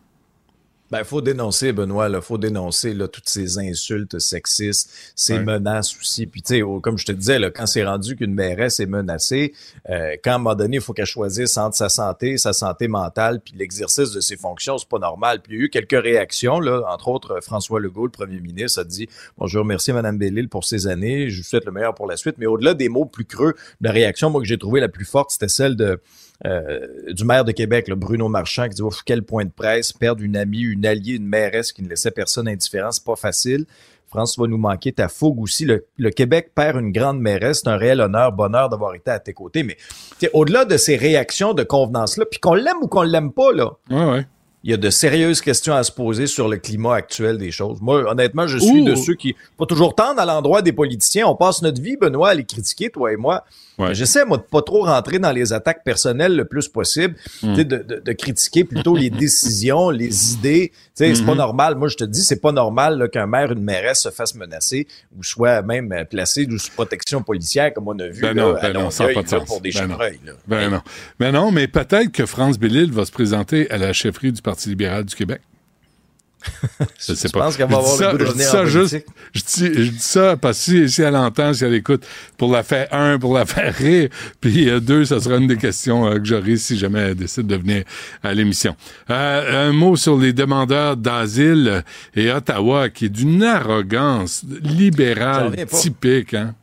Ben, 0.90 1.02
faut 1.02 1.22
dénoncer, 1.22 1.72
Benoît, 1.72 2.08
il 2.08 2.20
faut 2.20 2.38
dénoncer 2.38 2.92
là, 2.92 3.08
toutes 3.08 3.28
ces 3.28 3.58
insultes 3.58 4.18
sexistes, 4.20 5.12
ces 5.16 5.40
menaces 5.40 5.96
aussi. 5.98 6.26
Puis, 6.26 6.42
tu 6.42 6.56
sais, 6.56 6.62
comme 6.82 6.98
je 6.98 7.06
te 7.06 7.10
disais, 7.10 7.38
là, 7.38 7.50
quand 7.50 7.66
c'est 7.66 7.84
rendu 7.84 8.14
qu'une 8.14 8.34
mairesse 8.34 8.78
est 8.78 8.86
menacée, 8.86 9.54
euh, 9.88 10.14
quand 10.22 10.32
à 10.32 10.34
un 10.34 10.38
moment 10.38 10.54
donné, 10.54 10.76
il 10.76 10.82
faut 10.82 10.92
qu'elle 10.92 11.06
choisisse 11.06 11.56
entre 11.56 11.74
sa 11.74 11.88
santé, 11.88 12.36
sa 12.36 12.52
santé 12.52 12.86
mentale, 12.86 13.40
puis 13.40 13.54
l'exercice 13.56 14.12
de 14.12 14.20
ses 14.20 14.36
fonctions, 14.36 14.78
c'est 14.78 14.88
pas 14.88 15.00
normal. 15.00 15.40
Puis, 15.42 15.54
il 15.54 15.58
y 15.58 15.62
a 15.62 15.64
eu 15.64 15.70
quelques 15.70 16.00
réactions, 16.00 16.60
là, 16.60 16.82
entre 16.88 17.08
autres, 17.08 17.40
François 17.42 17.80
Legault, 17.80 18.04
le 18.04 18.12
premier 18.12 18.38
ministre, 18.38 18.82
a 18.82 18.84
dit 18.84 19.08
Bon, 19.38 19.46
je 19.46 19.58
remercie 19.58 19.92
Mme 19.92 20.18
Bellil 20.18 20.48
pour 20.48 20.64
ces 20.64 20.86
années, 20.86 21.28
je 21.28 21.38
vous 21.38 21.44
souhaite 21.44 21.64
le 21.64 21.72
meilleur 21.72 21.94
pour 21.94 22.06
la 22.06 22.16
suite. 22.16 22.36
Mais 22.38 22.46
au-delà 22.46 22.74
des 22.74 22.90
mots 22.90 23.06
plus 23.06 23.24
creux, 23.24 23.54
la 23.80 23.90
réaction, 23.90 24.30
moi, 24.30 24.40
que 24.40 24.46
j'ai 24.46 24.58
trouvé 24.58 24.80
la 24.80 24.88
plus 24.88 25.06
forte, 25.06 25.30
c'était 25.30 25.48
celle 25.48 25.74
de 25.74 25.98
euh, 26.44 27.12
du 27.12 27.24
maire 27.24 27.44
de 27.44 27.52
Québec, 27.52 27.90
Bruno 27.90 28.28
Marchand, 28.28 28.68
qui 28.68 28.76
dit 28.76 28.82
oh, 28.82 28.90
quel 29.04 29.22
point 29.22 29.44
de 29.44 29.50
presse, 29.50 29.92
perdre 29.92 30.22
une 30.22 30.36
amie, 30.36 30.62
une 30.62 30.84
alliée, 30.84 31.14
une 31.14 31.26
mairesse 31.26 31.72
qui 31.72 31.82
ne 31.82 31.88
laissait 31.88 32.10
personne 32.10 32.48
indifférent, 32.48 32.90
c'est 32.90 33.04
pas 33.04 33.16
facile. 33.16 33.66
France 34.08 34.38
va 34.38 34.46
nous 34.46 34.58
manquer 34.58 34.92
ta 34.92 35.08
fougue 35.08 35.40
aussi. 35.40 35.64
Le, 35.64 36.10
Québec 36.10 36.52
perd 36.54 36.78
une 36.78 36.92
grande 36.92 37.18
mairesse. 37.18 37.62
C'est 37.64 37.68
un 37.68 37.76
réel 37.76 38.00
honneur, 38.00 38.30
bonheur 38.30 38.68
d'avoir 38.68 38.94
été 38.94 39.10
à 39.10 39.18
tes 39.18 39.32
côtés. 39.32 39.64
Mais 39.64 39.76
au-delà 40.32 40.64
de 40.64 40.76
ces 40.76 40.94
réactions 40.94 41.52
de 41.52 41.64
convenance-là, 41.64 42.24
puis 42.30 42.38
qu'on 42.38 42.54
l'aime 42.54 42.76
ou 42.80 42.86
qu'on 42.86 43.02
l'aime 43.02 43.32
pas, 43.32 43.52
là, 43.52 43.72
ouais, 43.90 44.04
ouais 44.04 44.26
il 44.64 44.70
y 44.70 44.74
a 44.74 44.78
de 44.78 44.88
sérieuses 44.88 45.42
questions 45.42 45.74
à 45.74 45.82
se 45.82 45.92
poser 45.92 46.26
sur 46.26 46.48
le 46.48 46.56
climat 46.56 46.94
actuel 46.94 47.36
des 47.36 47.50
choses. 47.50 47.82
Moi, 47.82 48.10
honnêtement, 48.10 48.46
je 48.46 48.56
suis 48.56 48.82
de 48.82 48.94
ceux 48.94 49.14
qui 49.14 49.36
pas 49.58 49.66
toujours 49.66 49.94
tendre 49.94 50.18
à 50.18 50.24
l'endroit 50.24 50.62
des 50.62 50.72
politiciens. 50.72 51.26
On 51.26 51.36
passe 51.36 51.60
notre 51.60 51.82
vie, 51.82 51.98
Benoît, 51.98 52.30
à 52.30 52.34
les 52.34 52.44
critiquer, 52.44 52.88
toi 52.88 53.12
et 53.12 53.16
moi. 53.16 53.44
J'essaie, 53.92 54.24
moi, 54.24 54.36
de 54.36 54.42
pas 54.42 54.62
trop 54.62 54.84
rentrer 54.84 55.18
dans 55.18 55.32
les 55.32 55.52
attaques 55.52 55.82
personnelles 55.84 56.36
le 56.36 56.44
plus 56.44 56.68
possible, 56.68 57.16
mm. 57.42 57.54
de, 57.54 57.62
de, 57.62 58.02
de, 58.04 58.12
critiquer 58.12 58.64
plutôt 58.64 58.96
les 58.96 59.10
décisions, 59.24 59.90
les 59.90 60.32
idées. 60.32 60.72
C'est 60.94 61.12
pas 61.24 61.32
mm-hmm. 61.32 61.36
normal. 61.36 61.74
Moi, 61.74 61.88
je 61.88 61.96
te 61.96 62.04
dis, 62.04 62.22
c'est 62.22 62.40
pas 62.40 62.52
normal 62.52 63.08
qu'un 63.12 63.26
maire, 63.26 63.52
une 63.52 63.62
mairesse 63.62 64.02
se 64.02 64.10
fasse 64.10 64.34
menacer 64.34 64.86
ou 65.16 65.22
soit 65.22 65.62
même 65.62 65.92
placé 66.08 66.46
sous 66.56 66.70
protection 66.72 67.22
policière, 67.22 67.74
comme 67.74 67.88
on 67.88 67.98
a 67.98 68.06
vu 68.06 68.22
ben 68.22 68.34
là, 68.34 68.42
non, 68.42 68.54
ben 68.54 68.72
non, 68.72 68.88
pas 68.90 69.22
de 69.22 69.44
pour 69.44 69.60
des 69.60 69.70
ben 69.70 69.80
chevreuils. 69.80 70.20
Ben 70.46 70.70
non. 70.70 70.80
Ben 71.18 71.32
non, 71.32 71.50
mais 71.50 71.66
peut-être 71.68 72.12
que 72.12 72.26
France 72.26 72.58
Bellil 72.58 72.92
va 72.92 73.04
se 73.04 73.12
présenter 73.12 73.70
à 73.70 73.78
la 73.78 73.92
chefferie 73.92 74.32
du 74.32 74.42
Parti 74.42 74.68
libéral 74.68 75.04
du 75.04 75.14
Québec. 75.14 75.40
Je 76.98 77.14
sais 77.14 77.28
pas. 77.28 77.40
Je 77.40 77.44
pense 77.44 77.56
qu'elle 77.56 77.68
va 77.68 77.76
avoir 77.78 77.98
le 77.98 78.10
goût 78.10 78.18
de 78.18 78.24
revenir 78.24 78.46
ça, 78.46 78.64
juste, 78.64 79.04
je, 79.34 79.40
dis, 79.40 79.74
je 79.74 79.90
dis 79.90 79.98
ça 79.98 80.36
parce 80.36 80.58
que 80.58 80.86
si, 80.86 80.90
si 80.90 81.02
elle 81.02 81.16
entend, 81.16 81.52
si 81.52 81.64
elle 81.64 81.74
écoute, 81.74 82.04
pour 82.36 82.52
la 82.52 82.62
faire 82.62 82.88
un, 82.92 83.18
pour 83.18 83.34
la 83.34 83.46
faire 83.46 83.74
rire, 83.74 84.08
puis 84.40 84.68
euh, 84.68 84.80
deux, 84.80 85.04
ça 85.04 85.20
sera 85.20 85.36
une 85.36 85.46
des 85.46 85.56
questions 85.56 86.06
euh, 86.06 86.18
que 86.18 86.24
j'aurai 86.24 86.56
si 86.56 86.76
jamais 86.78 87.00
elle 87.00 87.14
décide 87.14 87.46
de 87.46 87.56
venir 87.56 87.84
à 88.22 88.34
l'émission. 88.34 88.76
Euh, 89.10 89.68
un 89.68 89.72
mot 89.72 89.96
sur 89.96 90.18
les 90.18 90.32
demandeurs 90.32 90.96
d'asile 90.96 91.84
et 92.14 92.30
Ottawa, 92.30 92.88
qui 92.88 93.06
est 93.06 93.10
d'une 93.10 93.42
arrogance 93.42 94.44
libérale 94.62 95.54
typique. 95.66 96.34
Hein? 96.34 96.54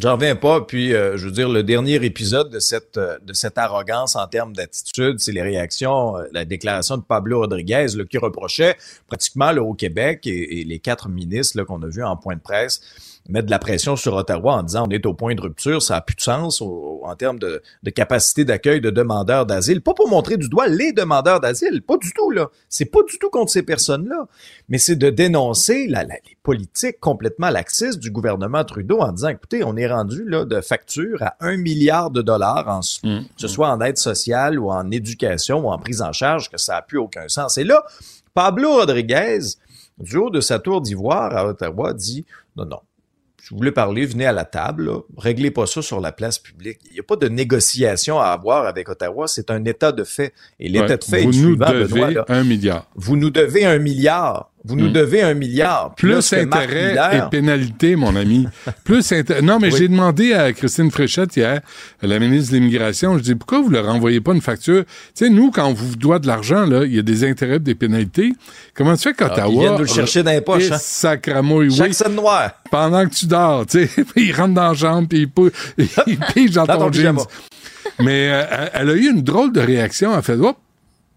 J'en 0.00 0.12
reviens 0.12 0.36
pas. 0.36 0.60
Puis, 0.60 0.94
euh, 0.94 1.16
je 1.16 1.24
veux 1.24 1.32
dire, 1.32 1.48
le 1.48 1.64
dernier 1.64 1.96
épisode 1.96 2.50
de 2.50 2.60
cette 2.60 2.96
euh, 2.98 3.18
de 3.20 3.32
cette 3.32 3.58
arrogance 3.58 4.14
en 4.14 4.28
termes 4.28 4.54
d'attitude, 4.54 5.18
c'est 5.18 5.32
les 5.32 5.42
réactions, 5.42 6.16
euh, 6.16 6.24
la 6.32 6.44
déclaration 6.44 6.98
de 6.98 7.02
Pablo 7.02 7.40
Rodriguez 7.40 7.88
là, 7.96 8.04
qui 8.04 8.16
reprochait 8.16 8.76
pratiquement 9.08 9.50
là, 9.50 9.60
au 9.60 9.74
Québec 9.74 10.24
et, 10.24 10.62
les 10.62 10.78
quatre 10.78 11.08
ministres 11.08 11.64
qu'on 11.64 11.82
a 11.82 11.88
vus 11.88 12.04
en 12.04 12.16
point 12.16 12.36
de 12.36 12.40
presse 12.40 12.80
mettre 13.28 13.46
de 13.46 13.50
la 13.50 13.58
pression 13.58 13.94
sur 13.94 14.14
Ottawa 14.14 14.56
en 14.56 14.62
disant 14.62 14.86
on 14.86 14.90
est 14.90 15.04
au 15.06 15.14
point 15.14 15.34
de 15.34 15.40
rupture, 15.40 15.82
ça 15.82 15.96
a 15.96 16.00
plus 16.00 16.16
de 16.16 16.20
sens 16.20 16.62
en 16.62 17.14
termes 17.16 17.38
de, 17.38 17.62
de 17.82 17.90
capacité 17.90 18.44
d'accueil 18.44 18.80
de 18.80 18.90
demandeurs 18.90 19.46
d'asile. 19.46 19.82
Pas 19.82 19.94
pour 19.94 20.08
montrer 20.08 20.36
du 20.36 20.48
doigt 20.48 20.66
les 20.66 20.92
demandeurs 20.92 21.40
d'asile, 21.40 21.82
pas 21.82 21.98
du 21.98 22.12
tout 22.12 22.30
là. 22.30 22.48
C'est 22.68 22.86
pas 22.86 23.02
du 23.08 23.18
tout 23.18 23.30
contre 23.30 23.52
ces 23.52 23.62
personnes-là, 23.62 24.26
mais 24.68 24.78
c'est 24.78 24.96
de 24.96 25.10
dénoncer 25.10 25.86
la, 25.86 26.04
les 26.04 26.36
politiques 26.42 27.00
complètement 27.00 27.50
laxistes 27.50 27.98
du 27.98 28.10
gouvernement 28.10 28.64
Trudeau 28.64 29.00
en 29.00 29.12
disant 29.12 29.28
écoutez, 29.28 29.62
on 29.64 29.76
est 29.76 29.86
rendu 29.86 30.28
là 30.28 30.44
de 30.44 30.60
facture 30.60 31.22
à 31.22 31.36
un 31.40 31.56
milliard 31.56 32.10
de 32.10 32.22
dollars, 32.22 32.68
en, 32.68 32.80
mmh, 32.80 33.20
que 33.20 33.24
ce 33.36 33.46
mmh. 33.46 33.48
soit 33.48 33.70
en 33.70 33.80
aide 33.80 33.98
sociale 33.98 34.58
ou 34.58 34.70
en 34.70 34.90
éducation 34.90 35.66
ou 35.66 35.70
en 35.70 35.78
prise 35.78 36.02
en 36.02 36.12
charge, 36.12 36.50
que 36.50 36.58
ça 36.58 36.76
a 36.76 36.82
plus 36.82 36.98
aucun 36.98 37.28
sens. 37.28 37.58
Et 37.58 37.64
là, 37.64 37.84
Pablo 38.34 38.74
Rodriguez, 38.74 39.40
du 39.98 40.16
haut 40.16 40.30
de 40.30 40.40
sa 40.40 40.58
tour 40.58 40.80
d'ivoire 40.80 41.36
à 41.36 41.46
Ottawa, 41.46 41.92
dit 41.92 42.24
non, 42.56 42.66
non, 42.66 42.80
si 43.48 43.54
vous 43.54 43.60
voulez 43.60 43.72
parler, 43.72 44.04
venez 44.04 44.26
à 44.26 44.32
la 44.32 44.44
table. 44.44 44.92
Réglez 45.16 45.50
pas 45.50 45.64
ça 45.64 45.80
sur 45.80 46.02
la 46.02 46.12
place 46.12 46.38
publique. 46.38 46.80
Il 46.90 46.92
n'y 46.92 47.00
a 47.00 47.02
pas 47.02 47.16
de 47.16 47.28
négociation 47.28 48.20
à 48.20 48.26
avoir 48.26 48.66
avec 48.66 48.90
Ottawa. 48.90 49.26
C'est 49.26 49.50
un 49.50 49.64
état 49.64 49.90
de 49.90 50.04
fait. 50.04 50.34
Et 50.60 50.68
l'état 50.68 50.98
de 50.98 51.04
fait 51.04 51.22
vous 51.22 51.30
est 51.34 51.42
nous 51.42 51.56
devez 51.56 52.18
un 52.28 52.44
milliard. 52.44 52.90
Vous 52.94 53.16
nous 53.16 53.30
devez 53.30 53.64
un 53.64 53.78
milliard. 53.78 54.50
Vous 54.64 54.74
nous 54.74 54.88
hmm. 54.88 54.92
devez 54.92 55.22
un 55.22 55.34
milliard. 55.34 55.94
Plus 55.94 56.32
intérêt 56.32 56.96
et 57.14 57.20
pénalité, 57.30 57.96
mon 57.96 58.16
ami. 58.16 58.46
Plus 58.84 59.12
Non, 59.42 59.58
mais 59.60 59.70
j'ai 59.70 59.88
demandé 59.88 60.32
à 60.32 60.52
Christine 60.52 60.90
Fréchette 60.90 61.36
hier, 61.36 61.60
la 62.02 62.18
ministre 62.18 62.52
de 62.52 62.58
l'Immigration, 62.58 63.16
je 63.18 63.22
dis 63.22 63.34
pourquoi 63.34 63.60
vous 63.60 63.70
leur 63.70 63.88
envoyez 63.88 64.20
pas 64.20 64.32
une 64.34 64.40
facture? 64.40 64.84
Tu 64.84 64.90
sais, 65.14 65.30
nous, 65.30 65.50
quand 65.50 65.66
on 65.66 65.74
vous 65.74 65.96
doit 65.96 66.18
de 66.18 66.26
l'argent, 66.26 66.66
là, 66.66 66.84
il 66.84 66.94
y 66.94 66.98
a 66.98 67.02
des 67.02 67.24
intérêts 67.24 67.60
des 67.60 67.74
pénalités. 67.74 68.32
Comment 68.74 68.96
tu 68.96 69.04
fais 69.04 69.14
qu'Ottawa. 69.14 69.44
Ah, 69.44 69.48
ils 69.48 69.58
viennent 69.58 69.72
nous 69.72 69.78
le 69.78 69.86
chercher 69.86 70.22
dans 70.22 70.32
les 70.32 70.40
poches. 70.40 70.72
Hein? 70.72 70.78
Sacramouille, 70.78 71.68
oui. 71.70 72.14
noir. 72.14 72.50
Pendant 72.70 73.06
que 73.08 73.14
tu 73.14 73.26
dors, 73.26 73.64
tu 73.64 73.86
sais. 73.86 74.04
puis 74.14 74.28
ils 74.28 74.32
rentrent 74.32 74.54
dans 74.54 74.68
la 74.68 74.74
chambre, 74.74 75.08
puis 75.08 75.30
ils, 75.78 76.18
pigent 76.34 76.54
dans, 76.54 76.66
ton, 76.66 76.92
jeans. 76.92 77.18
Mais 78.00 78.28
euh, 78.30 78.66
elle 78.72 78.90
a 78.90 78.94
eu 78.94 79.10
une 79.10 79.22
drôle 79.22 79.52
de 79.52 79.60
réaction. 79.60 80.12
Elle 80.12 80.18
a 80.18 80.22
fait, 80.22 80.34
Hop! 80.34 80.56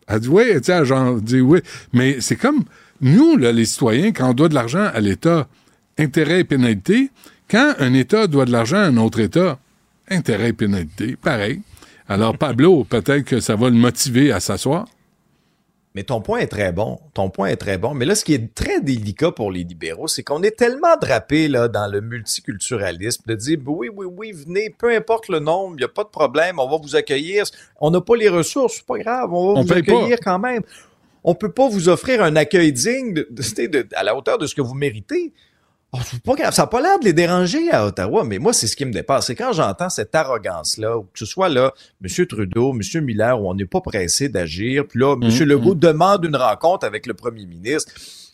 Elle 0.08 0.20
dit 0.20 0.28
oui, 0.28 0.44
tu 0.56 0.64
sais, 0.64 0.86
genre, 0.86 1.16
dit 1.16 1.42
oui. 1.42 1.60
Mais 1.94 2.18
c'est 2.20 2.36
comme, 2.36 2.64
nous, 3.02 3.36
là, 3.38 3.52
les 3.52 3.66
citoyens, 3.66 4.12
quand 4.12 4.30
on 4.30 4.34
doit 4.34 4.50
de 4.50 4.54
l'argent 4.54 4.90
à 4.94 5.00
l'État, 5.00 5.48
intérêt 5.98 6.42
et 6.42 6.44
pénalité, 6.44 7.10
quand 7.50 7.74
un 7.80 7.94
État 7.94 8.28
doit 8.28 8.46
de 8.46 8.52
l'argent 8.52 8.78
à 8.78 8.86
un 8.86 8.98
autre 8.98 9.20
État, 9.20 9.60
intérêt 10.10 10.50
et 10.50 10.54
pénalité, 10.54 11.16
pareil. 11.16 11.62
Alors, 12.08 12.38
Pablo, 12.38 12.84
peut-être 12.90 13.24
que 13.24 13.40
ça 13.40 13.56
va 13.56 13.70
le 13.70 13.76
motiver 13.76 14.32
à 14.32 14.40
s'asseoir. 14.40 14.88
Mais 15.94 16.04
ton 16.04 16.22
point 16.22 16.40
est 16.40 16.48
très 16.48 16.72
bon. 16.72 17.00
Ton 17.14 17.30
point 17.30 17.50
est 17.50 17.58
très 17.58 17.78
bon. 17.78 17.94
Mais 17.94 18.06
là, 18.06 18.16
ce 18.16 18.24
qui 18.24 18.34
est 18.34 18.54
très 18.56 18.80
délicat 18.80 19.32
pour 19.32 19.52
les 19.52 19.66
libéraux, 19.66 20.08
c'est 20.08 20.24
qu'on 20.24 20.42
est 20.42 20.56
tellement 20.56 20.96
drapé 21.02 21.50
là, 21.50 21.68
dans 21.68 21.92
le 21.92 22.00
multiculturalisme 22.00 23.24
de 23.28 23.36
dire 23.36 23.58
oui, 23.66 23.90
oui, 23.94 24.06
oui, 24.10 24.32
venez, 24.32 24.70
peu 24.70 24.96
importe 24.96 25.28
le 25.28 25.40
nombre, 25.40 25.74
il 25.76 25.80
n'y 25.80 25.84
a 25.84 25.90
pas 25.90 26.06
de 26.06 26.10
problème, 26.10 26.60
on 26.60 26.70
va 26.70 26.78
vous 26.82 26.96
accueillir. 26.96 27.44
On 27.82 27.92
n'a 27.92 28.00
pas 28.00 28.16
les 28.16 28.30
ressources, 28.30 28.76
c'est 28.76 28.86
pas 28.86 29.00
grave, 29.00 29.34
on 29.34 29.54
va 29.56 29.62
vous 29.62 29.74
accueillir 29.74 30.18
quand 30.24 30.40
même 30.40 30.62
on 31.24 31.36
peut 31.36 31.52
pas 31.52 31.70
vous 31.70 31.90
offrir 31.90 32.24
un 32.24 32.36
accueil 32.36 32.72
digne 32.72 33.14
de, 33.14 33.88
à 33.96 34.04
la 34.04 34.16
hauteur 34.16 34.38
de 34.38 34.48
ce 34.48 34.56
que 34.56 34.62
vous 34.62 34.74
méritez. 34.74 35.34
Oh, 35.94 35.98
ça 36.52 36.62
n'a 36.62 36.68
pas 36.68 36.82
l'air 36.82 37.00
de 37.00 37.06
les 37.06 37.12
déranger 37.12 37.70
à 37.70 37.86
Ottawa, 37.86 38.24
mais 38.24 38.40
moi, 38.40 38.54
c'est 38.54 38.68
ce 38.68 38.78
qui 38.78 38.86
me 38.86 38.94
dépasse. 38.94 39.28
C'est 39.28 39.36
quand 39.36 39.52
j'entends 39.52 39.90
cette 39.90 40.16
arrogance-là, 40.16 41.02
que 41.02 41.20
ce 41.20 41.26
soit 41.26 41.50
là, 41.50 41.74
M. 42.02 42.26
Trudeau, 42.28 42.74
M. 42.74 43.04
Miller, 43.04 43.42
où 43.42 43.50
on 43.50 43.54
n'est 43.54 43.66
pas 43.66 43.82
pressé 43.82 44.30
d'agir, 44.30 44.88
puis 44.88 45.00
là, 45.02 45.18
M. 45.22 45.28
Mmh, 45.28 45.44
Legault 45.44 45.76
mmh. 45.76 45.80
demande 45.80 46.26
une 46.26 46.38
rencontre 46.38 46.86
avec 46.86 47.06
le 47.08 47.14
premier 47.14 47.46
ministre. 47.46 47.92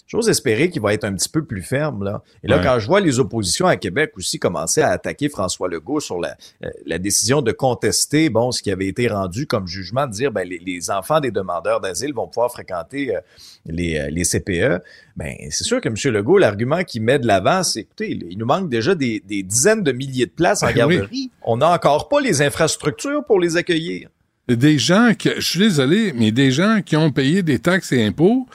J'ose 0.07 0.29
espérer 0.29 0.69
qu'il 0.69 0.81
va 0.81 0.93
être 0.93 1.03
un 1.03 1.13
petit 1.13 1.27
peu 1.27 1.43
plus 1.43 1.61
ferme. 1.61 2.03
Là. 2.03 2.23
Et 2.41 2.47
là, 2.47 2.59
quand 2.59 2.79
je 2.79 2.87
vois 2.87 3.01
les 3.01 3.19
oppositions 3.19 3.67
à 3.67 3.75
Québec 3.75 4.13
aussi 4.15 4.39
commencer 4.39 4.81
à 4.81 4.89
attaquer 4.89 5.27
François 5.27 5.67
Legault 5.67 5.99
sur 5.99 6.17
la, 6.19 6.37
euh, 6.63 6.69
la 6.85 6.97
décision 6.97 7.41
de 7.41 7.51
contester 7.51 8.29
bon 8.29 8.51
ce 8.53 8.61
qui 8.61 8.71
avait 8.71 8.87
été 8.87 9.09
rendu 9.09 9.47
comme 9.47 9.67
jugement, 9.67 10.07
de 10.07 10.13
dire 10.13 10.31
ben, 10.31 10.47
les, 10.47 10.91
enfants 10.91 11.19
des 11.19 11.31
demandeurs 11.31 11.81
d'asile 11.81 12.13
vont 12.13 12.27
pouvoir 12.27 12.51
fréquenter 12.51 13.15
euh, 13.15 13.19
les, 13.65 13.97
euh, 13.97 14.09
les 14.09 14.23
CPE, 14.23 14.81
ben 15.17 15.35
c'est 15.49 15.65
sûr 15.65 15.81
que 15.81 15.89
M. 15.89 15.95
Legault, 16.13 16.37
l'argument 16.37 16.83
qu'il 16.83 17.01
met 17.01 17.19
de 17.19 17.27
l'avant, 17.27 17.63
c'est 17.63 17.81
écoutez, 17.81 18.17
il 18.29 18.37
nous 18.37 18.45
manque 18.45 18.69
déjà 18.69 18.95
des, 18.95 19.21
des, 19.25 19.43
dizaines 19.43 19.83
de 19.83 19.91
milliers 19.91 20.25
de 20.25 20.31
places 20.31 20.63
en 20.63 20.67
ben 20.67 20.75
garderie. 20.75 21.31
On 21.41 21.57
n'a 21.57 21.73
encore 21.73 22.07
pas 22.07 22.21
les 22.21 22.41
infrastructures 22.41 23.25
pour 23.25 23.39
les 23.39 23.57
accueillir 23.57 24.09
des 24.47 24.79
gens 24.79 25.11
qui, 25.17 25.29
je 25.35 25.41
suis 25.41 25.59
désolé, 25.59 26.13
mais 26.13 26.31
des 26.31 26.51
gens 26.51 26.79
qui 26.81 26.95
ont 26.95 27.11
payé 27.11 27.43
des 27.43 27.59
taxes 27.59 27.91
et 27.91 28.05
impôts, 28.05 28.47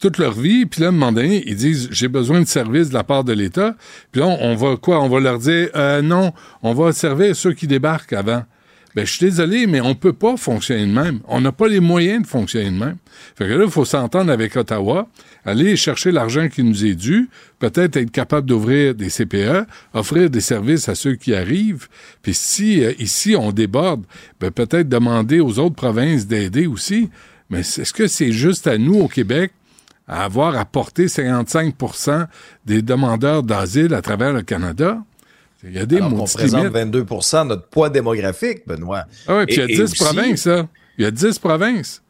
toute 0.00 0.18
leur 0.18 0.32
vie, 0.32 0.66
puis 0.66 0.80
là, 0.80 0.88
un 0.88 0.92
moment 0.92 1.12
donné, 1.12 1.44
ils 1.46 1.56
disent 1.56 1.88
j'ai 1.90 2.08
besoin 2.08 2.40
de 2.40 2.46
services 2.46 2.88
de 2.88 2.94
la 2.94 3.04
part 3.04 3.22
de 3.22 3.32
l'État. 3.32 3.76
Puis 4.10 4.20
là, 4.20 4.26
on, 4.26 4.56
va 4.56 4.76
quoi? 4.76 5.00
On 5.02 5.08
va 5.08 5.20
leur 5.20 5.38
dire 5.38 5.68
euh, 5.76 6.02
non, 6.02 6.32
on 6.62 6.72
va 6.72 6.92
servir 6.92 7.36
ceux 7.36 7.52
qui 7.52 7.66
débarquent 7.66 8.14
avant. 8.14 8.44
Ben, 8.96 9.06
je 9.06 9.12
suis 9.12 9.26
désolé, 9.26 9.68
mais 9.68 9.80
on 9.80 9.94
peut 9.94 10.12
pas 10.12 10.36
fonctionner 10.36 10.84
de 10.84 10.92
même. 10.92 11.20
On 11.28 11.40
n'a 11.40 11.52
pas 11.52 11.68
les 11.68 11.78
moyens 11.78 12.22
de 12.22 12.26
fonctionner 12.26 12.70
de 12.70 12.84
même. 12.84 12.96
Fait 13.36 13.46
que 13.46 13.52
là, 13.52 13.64
il 13.64 13.70
faut 13.70 13.84
s'entendre 13.84 14.32
avec 14.32 14.56
Ottawa, 14.56 15.06
aller 15.44 15.76
chercher 15.76 16.10
l'argent 16.10 16.48
qui 16.48 16.64
nous 16.64 16.84
est 16.84 16.96
dû, 16.96 17.28
peut-être 17.60 17.96
être 17.96 18.10
capable 18.10 18.48
d'ouvrir 18.48 18.96
des 18.96 19.08
CPE, 19.08 19.66
offrir 19.94 20.28
des 20.28 20.40
services 20.40 20.88
à 20.88 20.96
ceux 20.96 21.14
qui 21.14 21.34
arrivent. 21.34 21.86
Puis 22.22 22.34
si 22.34 22.82
euh, 22.82 22.92
ici 22.98 23.36
on 23.36 23.52
déborde, 23.52 24.04
ben, 24.40 24.50
peut-être 24.50 24.88
demander 24.88 25.38
aux 25.38 25.60
autres 25.60 25.76
provinces 25.76 26.26
d'aider 26.26 26.66
aussi. 26.66 27.10
Mais 27.48 27.60
est-ce 27.60 27.92
que 27.92 28.08
c'est 28.08 28.32
juste 28.32 28.66
à 28.66 28.76
nous 28.76 28.98
au 28.98 29.08
Québec 29.08 29.52
à 30.10 30.24
avoir 30.24 30.56
apporté 30.58 31.06
55% 31.06 32.26
des 32.66 32.82
demandeurs 32.82 33.44
d'asile 33.44 33.94
à 33.94 34.02
travers 34.02 34.32
le 34.32 34.42
Canada. 34.42 34.98
Il 35.62 35.72
y 35.72 35.78
a 35.78 35.86
des 35.86 35.98
Alors 35.98 36.10
qu'on 36.10 36.24
présente 36.24 36.66
22 36.66 37.04
de 37.04 37.44
notre 37.44 37.68
poids 37.68 37.90
démographique, 37.90 38.66
Benoît. 38.66 39.04
Ah 39.28 39.36
oui, 39.38 39.46
puis 39.46 39.56
il 39.56 39.76
y 39.76 39.80
a 39.80 39.86
10 39.86 39.94
provinces, 39.94 40.40
ça. 40.40 40.66
Il 40.98 41.04
y 41.04 41.06
a 41.06 41.12
10 41.12 41.38
provinces. 41.38 42.02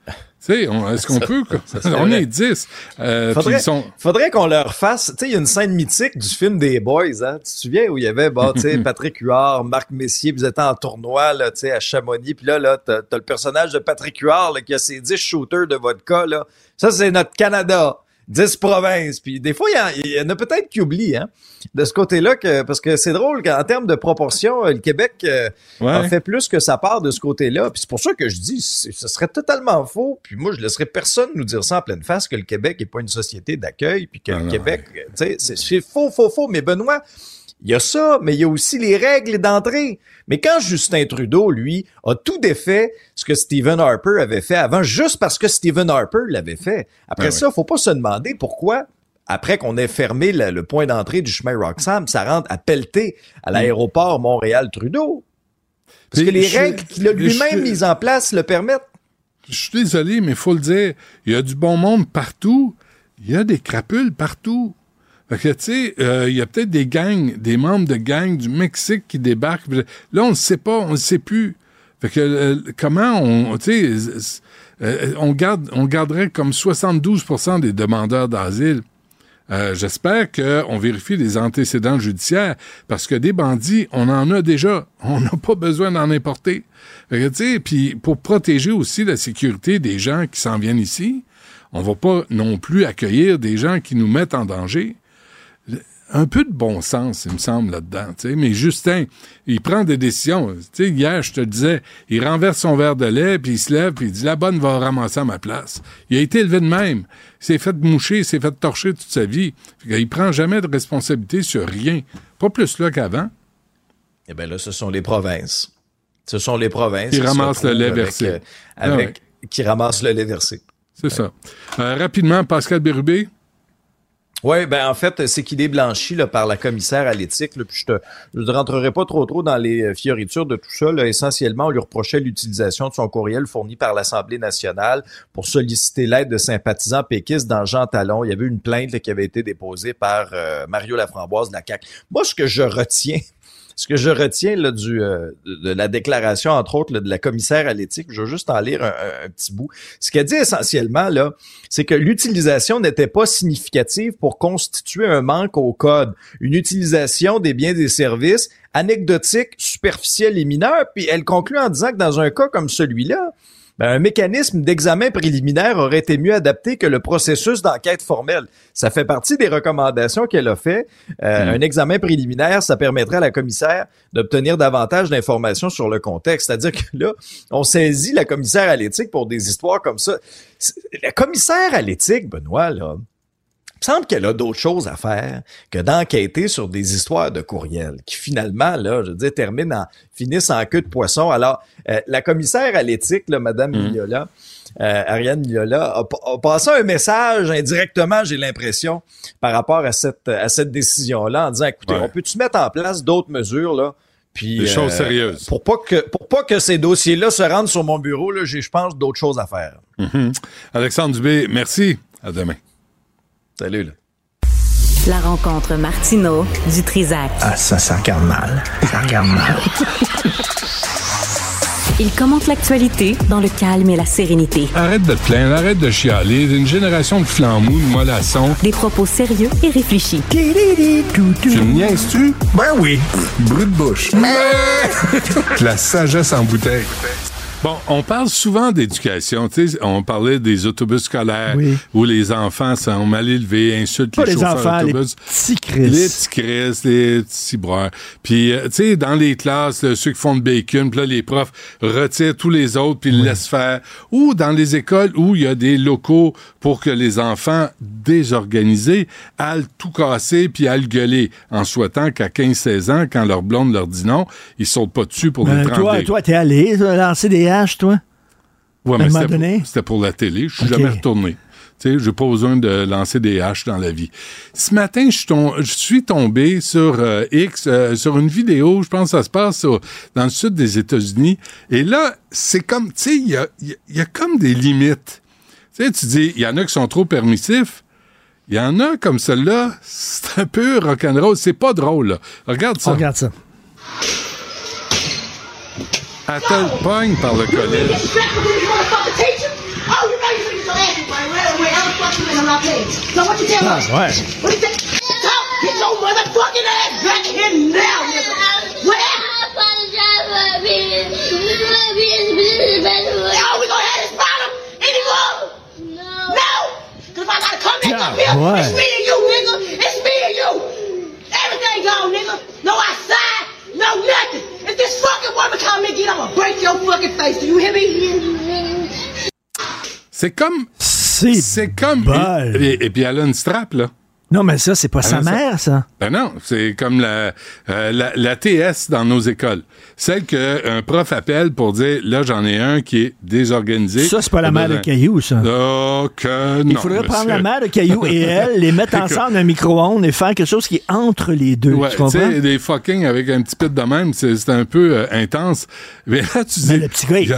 Tu 0.45 0.55
sais, 0.55 0.62
est-ce 0.62 1.07
qu'on 1.07 1.20
peut? 1.20 1.43
on 1.84 2.11
est 2.11 2.24
10. 2.24 2.68
Euh, 2.99 3.34
faudrait, 3.34 3.61
faudrait 3.99 4.30
qu'on 4.30 4.47
leur 4.47 4.74
fasse. 4.74 5.07
Tu 5.07 5.12
sais, 5.18 5.28
il 5.28 5.32
y 5.32 5.34
a 5.34 5.38
une 5.38 5.47
scène 5.47 5.72
mythique 5.72 6.16
du 6.16 6.28
film 6.28 6.59
des 6.59 6.80
Boys, 6.80 7.22
hein. 7.22 7.38
Tu 7.38 7.45
te 7.45 7.59
souviens 7.59 7.88
où 7.88 7.99
il 7.99 8.05
y 8.05 8.07
avait, 8.07 8.30
bon, 8.30 8.53
tu 8.55 8.62
sais, 8.62 8.78
Patrick 8.82 9.18
Huard, 9.18 9.64
Marc 9.64 9.91
Messier, 9.91 10.32
puis 10.32 10.41
vous 10.41 10.49
étiez 10.49 10.62
en 10.62 10.74
tournoi, 10.74 11.34
là, 11.34 11.51
tu 11.51 11.61
sais, 11.61 11.72
à 11.72 11.80
Chamonix, 11.80 12.34
puis 12.34 12.47
là, 12.47 12.59
là, 12.59 12.78
t'as, 12.78 13.01
as 13.11 13.16
le 13.16 13.20
personnage 13.20 13.72
de 13.72 13.78
Patrick 13.78 14.18
Huard, 14.20 14.55
là, 14.55 14.62
qui 14.62 14.72
a 14.72 14.78
ses 14.78 15.03
10 15.03 15.16
shooters 15.16 15.66
de 15.66 15.76
vodka, 15.76 16.24
là. 16.24 16.47
Ça, 16.78 16.91
c'est 16.91 17.11
notre 17.11 17.32
Canada. 17.36 17.99
10 18.31 18.57
provinces. 18.57 19.20
Puis 19.20 19.41
des 19.41 19.53
fois, 19.53 19.66
il 19.97 20.07
y, 20.07 20.20
en 20.20 20.28
a 20.28 20.37
peut-être 20.37 20.68
qui 20.68 20.81
oublient, 20.81 21.16
hein, 21.16 21.28
de 21.74 21.85
ce 21.85 21.93
côté-là, 21.93 22.37
que, 22.37 22.62
parce 22.62 22.81
que 22.81 22.97
c'est 22.97 23.12
drôle 23.12 23.43
qu'en 23.43 23.62
termes 23.64 23.87
de 23.87 23.97
proportion, 23.97 24.64
euh, 24.64 24.72
le 24.72 24.78
Québec 24.78 25.14
euh, 25.24 25.51
a 25.81 26.09
fait 26.09 26.20
plus 26.20 26.49
que 26.49 26.61
sa 26.61 26.78
part 26.78 27.03
de 27.03 27.11
ce 27.11 27.20
côté-là. 27.20 27.70
Puis 27.70 27.81
c'est 27.81 27.89
pour 27.89 28.01
ça 28.01 28.14
que 28.14 28.28
je 28.28 28.41
dis, 28.41 28.61
ce 28.61 29.09
serait 29.09 29.28
totalement 29.28 29.85
faux. 29.85 30.20
Puis 30.22 30.37
moi, 30.37 30.53
je 30.57 30.61
laisserai 30.61 30.87
personne 30.87 31.31
nous 31.35 31.45
dire 31.45 31.64
ça 31.64 31.78
en 31.78 31.83
pleine 31.83 32.03
face, 32.03 32.28
que 32.28 32.37
le 32.37 32.43
Québec 32.43 32.78
n'est 32.78 32.87
pas 32.87 33.01
une 33.01 33.09
société 33.09 33.57
d'accueil, 33.57 34.07
puis 34.07 34.20
que 34.20 34.33
le 34.33 34.49
Québec, 34.49 34.85
tu 34.95 35.03
sais, 35.16 35.37
c'est 35.39 35.81
faux, 35.81 36.11
faux, 36.11 36.31
faux. 36.31 36.47
Mais 36.47 36.62
Benoît, 36.62 37.03
il 37.63 37.71
y 37.71 37.75
a 37.75 37.81
ça, 37.81 38.19
mais 38.23 38.35
il 38.35 38.41
y 38.41 38.45
a 38.45 38.49
aussi 38.49 38.79
les 38.79 38.97
règles 38.97 39.39
d'entrée. 39.39 39.99
Mais 40.29 40.41
quand 40.41 40.61
Justin 40.61 41.05
Trudeau, 41.05 41.51
lui, 41.51 41.85
a 42.05 42.15
tout 42.15 42.39
défait 42.39 42.93
ce 43.15 43.25
que 43.25 43.35
Stephen 43.35 43.81
Harper 43.81 44.21
avait 44.21 44.41
fait 44.41 44.57
avant, 44.57 44.83
juste 44.83 45.19
parce 45.19 45.39
que 45.39 45.47
Stephen 45.47 45.91
Harper 45.91 46.25
l'avait 46.29 46.57
fait. 46.57 46.89
Après 47.09 47.27
ben 47.27 47.33
ça, 47.33 47.51
faut 47.51 47.65
pas 47.65 47.77
se 47.77 47.91
demander 47.91 48.35
pourquoi, 48.35 48.87
après 49.27 49.59
qu'on 49.59 49.77
ait 49.77 49.89
fermé 49.89 50.33
le, 50.33 50.63
point 50.63 50.87
d'entrée 50.87 51.21
du 51.21 51.31
chemin 51.31 51.57
Roxham, 51.57 52.09
ça 52.09 52.25
rentre 52.25 52.51
à 52.51 52.57
pelleter 52.57 53.17
à 53.43 53.51
l'aéroport 53.51 54.21
Montréal-Trudeau. 54.21 55.23
Parce 56.11 56.25
que 56.25 56.31
les 56.31 56.49
règles 56.49 56.83
qu'il 56.85 57.07
a 57.07 57.13
lui-même 57.13 57.63
mises 57.63 57.85
en 57.85 57.95
place 57.95 58.33
le 58.33 58.43
permettent. 58.43 58.89
Je 59.49 59.55
suis 59.55 59.83
désolé, 59.83 60.21
mais 60.21 60.35
faut 60.35 60.55
le 60.55 60.61
dire, 60.61 60.95
il 61.27 61.33
y 61.33 61.37
a 61.37 61.43
du 61.43 61.55
bon 61.55 61.77
monde 61.77 62.09
partout. 62.09 62.75
Il 63.23 63.31
y 63.31 63.37
a 63.37 63.45
des 63.45 63.59
crapules 63.59 64.13
partout. 64.13 64.75
Fait 65.31 65.39
que, 65.39 65.49
tu 65.51 65.55
sais, 65.61 65.95
euh, 66.01 66.28
il 66.28 66.37
y 66.37 66.41
a 66.41 66.47
peut-être 66.47 66.70
des 66.70 66.87
gangs, 66.87 67.37
des 67.37 67.57
membres 67.57 67.87
de 67.87 67.95
gangs 67.95 68.37
du 68.37 68.49
Mexique 68.49 69.05
qui 69.07 69.20
débarquent. 69.20 69.68
Là, 70.12 70.24
on 70.24 70.31
ne 70.31 70.35
sait 70.35 70.57
pas, 70.57 70.78
on 70.81 70.93
ne 70.93 70.97
sait 70.97 71.20
plus. 71.20 71.57
Fait 72.01 72.09
que, 72.09 72.20
euh, 72.20 72.57
comment 72.76 73.22
on, 73.22 73.57
tu 73.57 73.97
sais, 73.99 74.41
euh, 74.83 75.12
on, 75.18 75.33
garde, 75.33 75.68
on 75.72 75.85
garderait 75.85 76.31
comme 76.31 76.51
72% 76.51 77.61
des 77.61 77.72
demandeurs 77.72 78.28
d'asile. 78.28 78.83
Euh, 79.53 79.74
J'espère 79.74 80.33
qu'on 80.33 80.78
vérifie 80.78 81.16
les 81.16 81.37
antécédents 81.37 81.99
judiciaires 81.99 82.57
parce 82.89 83.07
que 83.07 83.14
des 83.14 83.33
bandits, 83.33 83.87
on 83.93 84.09
en 84.09 84.31
a 84.33 84.43
déjà. 84.43 84.87
On 85.03 85.20
n'a 85.20 85.31
pas 85.31 85.55
besoin 85.55 85.93
d'en 85.93 86.11
importer. 86.11 86.64
Puis 87.64 87.95
pour 87.97 88.16
protéger 88.16 88.72
aussi 88.72 89.05
la 89.05 89.16
sécurité 89.16 89.78
des 89.78 89.99
gens 89.99 90.26
qui 90.26 90.41
s'en 90.41 90.59
viennent 90.59 90.78
ici, 90.78 91.24
on 91.72 91.83
va 91.83 91.95
pas 91.95 92.24
non 92.31 92.59
plus 92.59 92.85
accueillir 92.85 93.39
des 93.39 93.57
gens 93.57 93.81
qui 93.81 93.95
nous 93.95 94.09
mettent 94.09 94.35
en 94.35 94.45
danger 94.45 94.97
un 96.13 96.27
peu 96.27 96.45
de 96.45 96.53
bon 96.53 96.81
sens, 96.81 97.25
il 97.25 97.33
me 97.33 97.39
semble, 97.39 97.73
là-dedans. 97.73 98.15
Mais 98.37 98.53
Justin, 98.53 99.05
il 99.47 99.61
prend 99.61 99.85
des 99.85 99.97
décisions. 99.97 100.57
hier, 100.79 101.23
je 101.23 101.33
te 101.33 101.41
disais, 101.41 101.83
il 102.09 102.27
renverse 102.27 102.59
son 102.59 102.77
verre 102.77 102.97
de 102.97 103.07
lait, 103.07 103.39
puis 103.39 103.53
il 103.53 103.59
se 103.59 103.73
lève, 103.73 103.95
puis 103.95 104.07
il 104.07 104.13
dit, 104.13 104.25
la 104.25 104.37
bonne 104.37 104.59
va 104.59 104.79
ramasser 104.79 105.21
à 105.21 105.25
ma 105.25 105.39
place. 105.39 105.83
Il 106.09 106.19
a 106.19 106.21
été 106.21 106.41
élevé 106.41 106.61
de 106.61 106.67
même. 106.67 107.05
Il 107.41 107.45
s'est 107.45 107.59
fait 107.59 107.77
moucher, 107.77 108.19
il 108.19 108.25
s'est 108.25 108.41
fait 108.41 108.53
torcher 108.53 108.91
toute 108.91 109.11
sa 109.11 109.25
vie. 109.25 109.55
Il 109.87 110.09
prend 110.09 110.33
jamais 110.33 110.61
de 110.61 110.69
responsabilité 110.71 111.43
sur 111.43 111.67
rien. 111.69 112.01
Pas 112.39 112.51
plus 112.51 112.79
là 112.79 112.91
qu'avant. 112.91 113.31
Eh 114.29 114.35
bien 114.35 114.47
là, 114.47 114.59
ce 114.59 114.71
sont 114.71 114.91
les 114.91 115.03
provinces. 115.03 115.73
Ce 116.27 116.39
sont 116.39 116.57
les 116.57 116.69
provinces. 116.69 117.11
Qui, 117.11 117.21
ramassent 117.21 117.65
le 117.65 117.73
lait 117.73 117.91
versé. 117.91 118.29
Euh, 118.29 118.39
avec, 118.77 119.23
ah 119.25 119.47
Qui 119.49 119.63
ramassent 119.63 120.03
le 120.03 120.13
lait 120.13 120.25
versé. 120.25 120.63
C'est 120.95 121.11
ça. 121.11 121.33
Euh, 121.79 121.97
rapidement, 121.97 122.45
Pascal 122.45 122.81
Bérubé. 122.81 123.29
Oui, 124.43 124.64
ben 124.64 124.88
en 124.88 124.95
fait, 124.95 125.26
c'est 125.26 125.43
qu'il 125.43 125.61
est 125.61 125.68
blanchi 125.68 126.14
là, 126.14 126.26
par 126.26 126.47
la 126.47 126.57
commissaire 126.57 127.07
à 127.07 127.12
l'éthique. 127.12 127.53
Puis 127.53 127.80
je, 127.80 127.84
te, 127.84 128.01
je 128.32 128.41
ne 128.41 128.51
rentrerai 128.51 128.91
pas 128.91 129.05
trop 129.05 129.26
trop 129.26 129.43
dans 129.43 129.59
les 129.59 129.82
euh, 129.82 129.95
fioritures 129.95 130.47
de 130.47 130.57
tout 130.57 130.70
ça. 130.70 130.91
Là. 130.93 131.07
Essentiellement, 131.07 131.66
on 131.66 131.70
lui 131.70 131.78
reprochait 131.78 132.20
l'utilisation 132.20 132.88
de 132.88 132.95
son 132.95 133.07
courriel 133.09 133.47
fourni 133.47 133.76
par 133.76 133.93
l'Assemblée 133.93 134.38
nationale 134.38 135.05
pour 135.34 135.47
solliciter 135.47 136.07
l'aide 136.07 136.30
de 136.30 136.38
sympathisants 136.38 137.03
péquistes 137.03 137.49
dans 137.49 137.66
Jean 137.66 137.86
Talon. 137.86 138.24
Il 138.24 138.30
y 138.30 138.32
avait 138.32 138.47
une 138.47 138.61
plainte 138.61 138.99
qui 138.99 139.11
avait 139.11 139.26
été 139.26 139.43
déposée 139.43 139.93
par 139.93 140.30
euh, 140.32 140.66
Mario 140.68 140.97
Laframboise 140.97 141.51
de 141.51 141.55
la 141.55 141.62
CAQ. 141.66 141.86
Moi, 142.11 142.24
ce 142.24 142.34
que 142.34 142.47
je 142.47 142.62
retiens 142.62 143.20
ce 143.81 143.89
que 143.89 143.97
je 143.97 144.11
retiens 144.11 144.57
là, 144.57 144.72
du, 144.72 145.03
euh, 145.03 145.31
de 145.47 145.72
la 145.72 145.89
déclaration, 145.89 146.51
entre 146.51 146.74
autres, 146.74 147.01
de 147.01 147.09
la 147.09 147.18
commissaire 147.18 147.66
à 147.66 147.72
l'éthique, 147.72 148.09
je 148.11 148.20
vais 148.20 148.28
juste 148.28 148.51
en 148.51 148.61
lire 148.61 148.85
un, 148.85 149.31
petit 149.31 149.55
bout. 149.55 149.70
Ce 150.01 150.11
qu'elle 150.11 150.26
dit 150.26 150.35
essentiellement, 150.35 151.09
là, 151.09 151.33
c'est 151.70 151.87
que 151.87 151.95
l'utilisation 151.95 152.78
n'était 152.78 153.07
pas 153.07 153.24
significative 153.24 154.12
pour 154.12 154.37
constituer 154.37 155.07
un 155.07 155.22
manque 155.22 155.57
au 155.57 155.72
code. 155.72 156.12
Une 156.41 156.53
utilisation 156.53 157.39
des 157.39 157.55
biens 157.55 157.70
et 157.70 157.74
des 157.74 157.89
services 157.89 158.51
anecdotique, 158.74 159.55
superficielle 159.57 160.37
et 160.37 160.45
mineure. 160.45 160.85
Puis 160.95 161.09
elle 161.11 161.24
conclut 161.24 161.59
en 161.59 161.70
disant 161.70 161.93
que 161.93 161.97
dans 161.97 162.20
un 162.20 162.28
cas 162.28 162.49
comme 162.49 162.68
celui-là, 162.68 163.33
un 163.81 163.99
mécanisme 163.99 164.61
d'examen 164.61 165.11
préliminaire 165.11 165.78
aurait 165.78 165.99
été 165.99 166.18
mieux 166.18 166.35
adapté 166.35 166.76
que 166.76 166.87
le 166.87 167.01
processus 167.01 167.62
d'enquête 167.62 168.03
formelle. 168.03 168.45
Ça 168.74 168.91
fait 168.91 169.05
partie 169.05 169.37
des 169.37 169.49
recommandations 169.49 170.26
qu'elle 170.26 170.49
a 170.49 170.57
fait. 170.57 170.87
Euh, 171.22 171.47
hmm. 171.47 171.49
Un 171.49 171.61
examen 171.61 171.99
préliminaire, 171.99 172.62
ça 172.62 172.76
permettrait 172.76 173.16
à 173.16 173.20
la 173.20 173.31
commissaire 173.31 173.87
d'obtenir 174.12 174.57
davantage 174.57 175.09
d'informations 175.09 175.70
sur 175.70 175.89
le 175.89 175.99
contexte. 175.99 176.47
C'est-à-dire 176.49 176.72
que 176.72 176.85
là, 176.93 177.12
on 177.51 177.64
saisit 177.64 178.12
la 178.12 178.24
commissaire 178.24 178.68
à 178.68 178.76
l'éthique 178.76 179.11
pour 179.11 179.26
des 179.26 179.49
histoires 179.49 179.81
comme 179.81 179.99
ça. 179.99 180.18
La 181.03 181.12
commissaire 181.12 181.72
à 181.72 181.81
l'éthique, 181.81 182.28
Benoît, 182.28 182.70
là, 182.70 182.97
il 183.81 183.85
semble 183.85 184.07
qu'elle 184.07 184.26
a 184.26 184.33
d'autres 184.33 184.59
choses 184.59 184.89
à 184.89 184.97
faire 184.97 185.43
que 185.70 185.78
d'enquêter 185.78 186.49
sur 186.49 186.68
des 186.68 186.95
histoires 186.95 187.31
de 187.31 187.41
courriels 187.41 187.97
qui 188.05 188.16
finalement, 188.16 188.76
là, 188.76 189.03
je 189.05 189.11
veux 189.11 189.16
dire, 189.16 189.33
terminent 189.33 189.74
en, 189.74 189.87
finissent 190.12 190.51
en 190.51 190.64
queue 190.66 190.83
de 190.83 190.89
poisson. 190.89 191.31
Alors, 191.31 191.62
euh, 191.89 192.01
la 192.07 192.20
commissaire 192.20 192.76
à 192.76 192.83
l'éthique, 192.83 193.24
là, 193.28 193.39
Madame 193.39 193.70
mmh. 193.70 193.83
Mignola, 193.83 194.28
euh, 194.81 195.03
Ariane 195.07 195.41
Mignola, 195.41 195.97
a, 195.97 196.39
passé 196.39 196.70
un 196.70 196.83
message 196.83 197.51
indirectement, 197.51 198.22
j'ai 198.24 198.37
l'impression, 198.37 199.03
par 199.41 199.53
rapport 199.53 199.85
à 199.85 199.93
cette, 199.93 200.28
à 200.28 200.49
cette 200.49 200.70
décision-là, 200.70 201.49
en 201.49 201.51
disant, 201.51 201.66
écoutez, 201.66 201.95
on 201.95 202.09
peut-tu 202.09 202.37
mettre 202.37 202.59
en 202.59 202.68
place 202.68 203.03
d'autres 203.03 203.31
mesures, 203.31 203.74
là? 203.74 203.95
Puis, 204.33 204.59
Des 204.61 204.66
choses 204.66 204.93
euh, 204.93 204.97
sérieuses. 204.97 205.45
Pour 205.47 205.64
pas 205.64 205.76
que 205.85 206.09
pour 206.09 206.28
pas 206.28 206.45
que 206.45 206.61
ces 206.61 206.78
dossiers-là 206.78 207.33
se 207.33 207.43
rendent 207.43 207.68
sur 207.68 207.83
mon 207.83 207.99
bureau, 207.99 208.33
j'ai, 208.45 208.61
je 208.61 208.70
pense, 208.70 208.97
d'autres 208.97 209.18
choses 209.18 209.41
à 209.41 209.47
faire. 209.47 209.81
Mmh. 209.99 210.31
Alexandre 210.72 211.16
Dubé, 211.16 211.49
merci. 211.49 211.99
À 212.22 212.31
demain. 212.31 212.55
Salut. 213.61 213.85
Là. 213.85 213.93
La 215.07 215.21
rencontre 215.21 215.75
Martino 215.75 216.47
du 216.75 216.83
Trisac. 216.83 217.31
Ah, 217.43 217.55
ça, 217.57 217.79
ça 217.79 217.99
regarde 217.99 218.25
mal. 218.25 218.65
Ça 218.91 219.03
regarde 219.03 219.27
mal. 219.27 219.59
Il 222.01 222.11
commente 222.13 222.47
l'actualité 222.47 223.19
dans 223.29 223.39
le 223.39 223.51
calme 223.51 223.91
et 223.91 223.97
la 223.97 224.07
sérénité. 224.07 224.67
Arrête 224.75 225.03
de 225.03 225.13
te 225.13 225.23
plaindre, 225.27 225.57
arrête 225.57 225.79
de 225.79 225.91
chialer. 225.91 226.47
D'une 226.47 226.67
génération 226.67 227.21
de 227.21 227.27
flambous, 227.27 227.79
de 227.79 227.93
mollassons. 227.93 228.57
Des 228.63 228.71
propos 228.71 229.05
sérieux 229.05 229.51
et 229.63 229.69
réfléchis. 229.69 230.23
Tu 230.31 230.39
me 230.39 231.73
niaises-tu? 231.75 232.33
Ben 232.55 232.73
oui. 232.79 232.99
Brut 233.41 233.71
de 233.71 233.77
bouche. 233.77 234.13
la 235.61 235.77
sagesse 235.77 236.33
en 236.33 236.45
bouteille. 236.45 236.87
Bon, 237.63 237.77
on 237.89 238.03
parle 238.03 238.31
souvent 238.31 238.73
d'éducation. 238.73 239.47
On 239.83 240.03
parlait 240.03 240.39
des 240.39 240.65
autobus 240.65 241.03
scolaires 241.03 241.57
où 241.93 242.05
les 242.07 242.33
enfants 242.33 242.75
sont 242.75 243.05
mal 243.05 243.29
élevés, 243.29 243.77
insultent 243.77 244.17
les, 244.17 244.33
chauffeurs 244.33 244.57
enfants, 244.57 244.81
d'autobus. 244.81 245.15
Les 245.19 245.55
petits 245.55 245.61
Chris. 245.61 245.91
Les 245.91 246.09
petits 246.09 246.29
Chris, 246.31 246.81
les 246.85 247.23
petits 247.23 247.57
breurs. 247.59 247.91
Puis, 248.23 248.53
euh, 248.53 248.65
tu 248.65 248.71
sais, 248.73 248.97
dans 248.97 249.15
les 249.15 249.37
classes, 249.37 249.85
ceux 249.95 250.13
qui 250.13 250.19
font 250.19 250.37
de 250.37 250.41
bacon, 250.41 250.91
puis 250.91 251.01
là, 251.01 251.07
les 251.07 251.23
profs 251.23 251.53
retirent 251.83 252.35
tous 252.35 252.49
les 252.49 252.79
autres 252.79 253.01
puis 253.01 253.11
laissent 253.11 253.47
faire. 253.47 253.81
Ou 254.11 254.33
dans 254.33 254.53
les 254.53 254.77
écoles 254.77 255.13
où 255.15 255.37
il 255.37 255.43
y 255.43 255.47
a 255.47 255.55
des 255.55 255.77
locaux 255.77 256.33
pour 256.61 256.81
que 256.81 256.91
les 256.91 257.19
enfants 257.19 257.69
désorganisés 257.81 259.07
aillent 259.37 259.67
tout 259.77 259.91
casser 259.91 260.49
puis 260.49 260.67
aillent 260.67 260.89
gueuler 260.89 261.31
en 261.51 261.65
souhaitant 261.65 262.11
qu'à 262.11 262.29
15-16 262.29 262.91
ans, 262.91 263.07
quand 263.11 263.27
leur 263.27 263.43
blonde 263.43 263.75
leur 263.75 263.87
dit 263.87 264.07
non, 264.07 264.25
ils 264.59 264.67
sautent 264.67 264.93
pas 264.93 265.05
dessus 265.05 265.31
pour 265.31 265.45
ben, 265.45 265.59
les 265.59 265.65
prendre. 265.65 265.83
Toi, 265.83 266.03
toi, 266.03 266.23
t'es 266.23 266.35
allé 266.35 266.77
lancer 266.77 267.29
des 267.29 267.49
toi? 267.78 268.01
Oui, 268.84 268.96
mais 268.98 269.11
c'était 269.64 269.82
pour, 269.82 270.03
la 270.03 270.12
télé. 270.12 270.48
Je 270.48 270.57
suis 270.57 270.68
jamais 270.68 270.88
retourné. 270.88 271.36
Tu 271.78 271.98
sais, 271.98 272.05
j'ai 272.05 272.12
pas 272.12 272.26
besoin 272.26 272.57
de 272.57 272.84
lancer 272.84 273.20
des 273.20 273.40
haches 273.40 273.64
dans 273.64 273.78
la 273.78 273.90
vie. 273.90 274.11
Ce 274.53 274.74
matin, 274.74 275.09
je, 275.09 275.62
suis 275.62 276.03
tombé 276.03 276.61
sur 276.61 276.96
euh, 276.98 277.24
X, 277.32 277.64
euh, 277.66 277.94
sur 277.94 278.18
une 278.18 278.28
vidéo, 278.28 278.82
je 278.82 278.88
pense 278.88 279.11
que 279.12 279.16
ça 279.16 279.22
se 279.22 279.30
passe 279.30 279.64
dans 280.14 280.24
le 280.24 280.30
sud 280.30 280.55
des 280.55 280.78
États-Unis. 280.78 281.38
Et 281.70 281.82
là, 281.82 282.16
c'est 282.30 282.61
comme, 282.61 282.88
tu 282.88 282.92
sais, 282.96 283.16
il 283.16 283.28
y 283.28 283.36
a, 283.36 283.46
y 283.88 284.01
a, 284.01 284.05
comme 284.05 284.38
des 284.38 284.55
limites. 284.55 285.22
Tu 285.74 285.84
sais, 285.84 285.90
tu 285.90 286.07
dis, 286.07 286.32
il 286.36 286.42
y 286.42 286.46
en 286.46 286.57
a 286.59 286.64
qui 286.64 286.72
sont 286.72 286.86
trop 286.86 287.07
permissifs. 287.07 287.82
Il 288.48 288.57
y 288.57 288.61
en 288.61 288.78
a 288.80 288.96
comme 288.98 289.18
celle-là, 289.18 289.74
c'est 289.80 290.38
un 290.40 290.46
peu 290.46 290.80
rock'n'roll. 290.80 291.36
C'est 291.36 291.53
pas 291.53 291.72
drôle, 291.72 292.09
là. 292.09 292.18
Regarde 292.46 292.80
ça. 292.80 292.92
Regarde 292.92 293.16
ça. 293.16 293.30
Attends 296.31 296.62
le 296.62 296.68
pogne 296.85 297.16
par 297.16 297.35
le 297.35 297.45
collège. 297.45 297.91
Ah, 303.62 303.81
ouais. 303.93 304.12
Get 305.61 305.76
your 305.78 305.93
motherfucking 306.01 306.68
ass 306.70 307.03
back 307.03 307.26
here 307.26 307.51
now, 307.51 308.07
nigga. 308.07 308.33
Where? 308.87 309.20
Yo, 313.35 313.59
we 313.59 313.66
gonna 313.66 313.83
have 313.83 314.01
this 314.01 314.14
problem 314.14 314.51
anymore? 314.87 315.35
No. 315.99 316.31
No? 316.31 316.55
Cause 317.12 317.24
if 317.24 317.28
I 317.28 317.41
gotta 317.41 317.59
come 317.59 317.81
back 317.83 318.01
up 318.01 318.14
here, 318.16 318.39
what? 318.41 318.61
it's 318.61 318.70
me 318.72 318.87
and 318.87 319.05
you, 319.05 319.16
nigga. 319.35 319.55
It's 319.83 319.99
me 320.07 320.14
and 320.26 320.35
you. 320.39 320.51
Everything 321.35 321.83
gone, 321.83 322.14
nigga. 322.14 322.39
No 322.62 322.78
outside, 322.78 323.47
no 323.81 323.91
nothing. 324.05 324.45
If 324.68 324.76
this 324.76 325.01
fucking 325.01 325.35
woman 325.35 325.59
come 325.59 325.85
and 325.85 325.97
get, 325.97 326.09
I'm 326.09 326.18
gonna 326.18 326.37
break 326.37 326.62
your 326.62 326.76
fucking 326.87 327.16
face. 327.16 327.41
Do 327.41 327.47
you 327.47 327.59
hear 327.59 327.72
me? 327.72 328.89
C'est 330.11 330.33
comme. 330.33 330.66
C'est 330.78 331.74
comme. 331.74 332.05
Et, 332.61 332.85
et, 332.85 332.91
puis 332.91 333.03
elle 333.03 333.20
a 333.20 333.24
une 333.24 333.35
strap, 333.35 333.74
là. 333.74 333.91
Non, 334.33 334.45
mais 334.45 334.59
ça, 334.59 334.76
c'est 334.76 334.89
pas 334.89 335.03
sa 335.03 335.20
mère, 335.22 335.59
ça. 335.59 335.87
Ben 335.99 336.11
non, 336.11 336.33
c'est 336.41 336.76
comme 336.78 337.01
la, 337.01 337.35
euh, 337.68 337.91
la, 337.91 338.12
la, 338.14 338.37
TS 338.37 338.89
dans 338.89 339.05
nos 339.05 339.18
écoles. 339.18 339.62
Celle 339.97 340.22
qu'un 340.24 340.83
prof 340.87 341.12
appelle 341.12 341.51
pour 341.51 341.72
dire, 341.72 342.01
là, 342.05 342.22
j'en 342.22 342.45
ai 342.45 342.59
un 342.59 342.81
qui 342.81 343.03
est 343.03 343.14
désorganisé. 343.22 344.05
Ça, 344.05 344.22
c'est 344.22 344.31
pas 344.31 344.41
la 344.41 344.53
mère 344.53 344.68
de 344.68 344.76
Caillou, 344.76 345.20
ça. 345.20 345.43
Oh, 345.45 346.09
que 346.14 346.62
non, 346.62 346.70
Il 346.70 346.76
faudrait 346.76 347.03
prendre 347.03 347.28
la 347.28 347.43
mère 347.43 347.61
de 347.61 347.66
Caillou 347.66 348.07
et 348.07 348.20
elle, 348.20 348.61
les 348.61 348.70
mettre 348.70 348.95
ensemble 348.97 349.33
dans 349.33 349.41
un 349.41 349.45
micro-ondes 349.45 350.05
et 350.05 350.12
faire 350.12 350.35
quelque 350.35 350.47
chose 350.47 350.68
qui 350.68 350.76
est 350.76 350.85
entre 350.89 351.33
les 351.33 351.57
deux. 351.57 351.72
Ouais, 351.72 351.89
tu 351.91 351.97
comprends? 351.97 352.28
des 352.28 352.61
fucking 352.61 353.07
avec 353.07 353.28
un 353.31 353.43
petit 353.43 353.57
peu 353.57 353.68
de 353.68 353.83
même, 353.83 354.12
c'est 354.12 354.49
un 354.49 354.64
peu 354.64 354.93
euh, 354.97 355.07
intense. 355.11 355.66
Mais 356.07 356.20
là, 356.20 356.45
tu 356.45 356.61
dis... 356.61 356.68
Mais 356.68 356.76
le 356.78 356.89
petit 356.89 357.07
gars, 357.07 357.18
il 357.18 357.35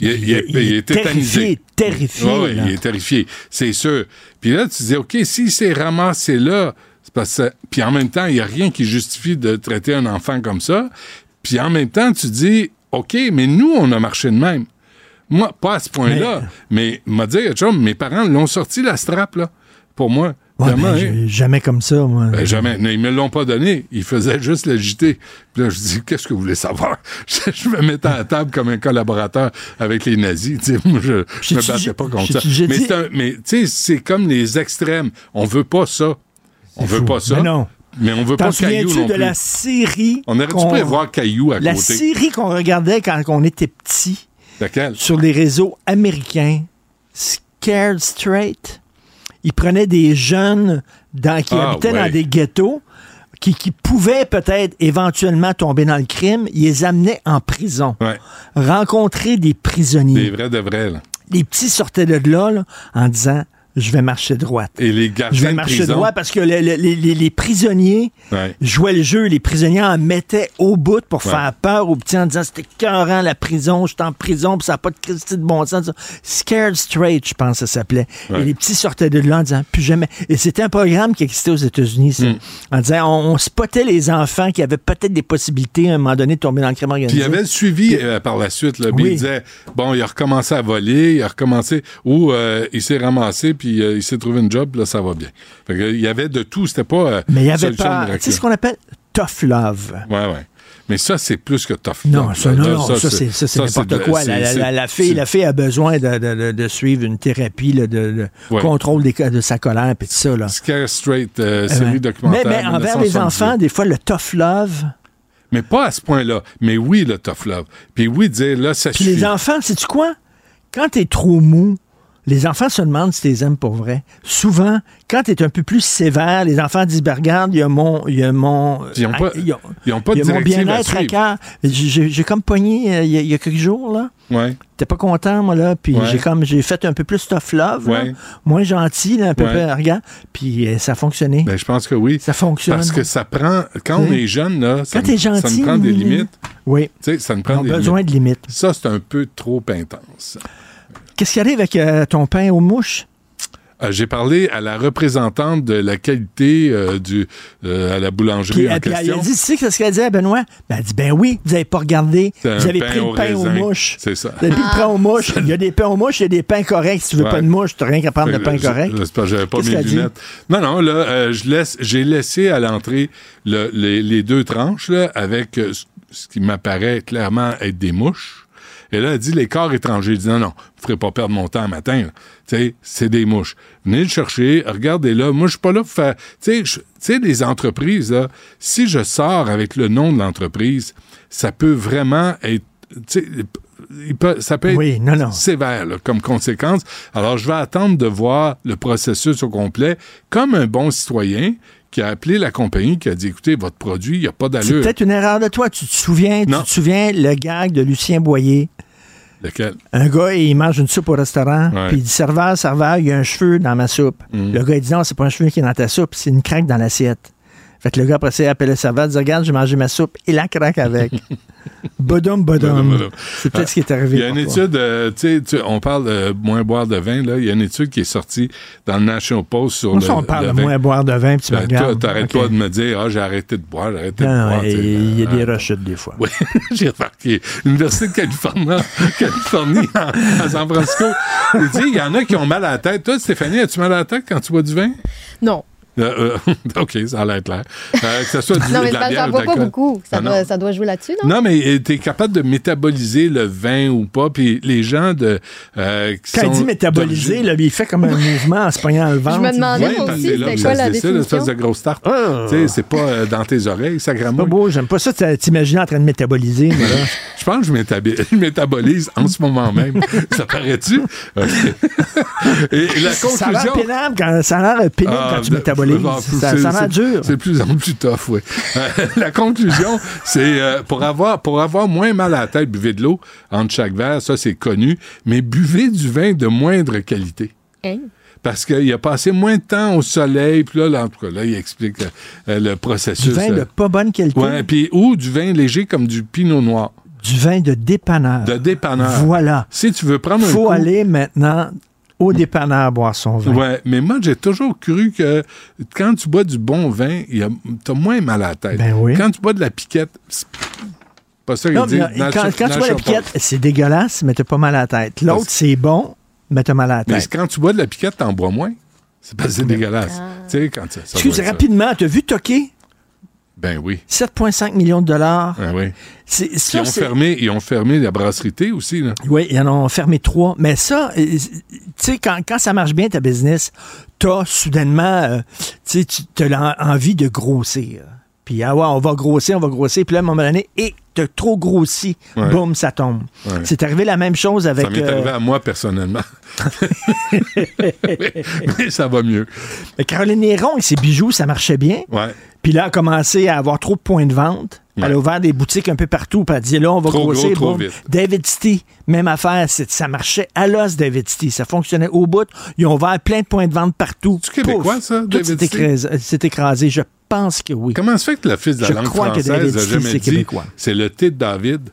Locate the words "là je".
25.62-25.78, 266.88-267.44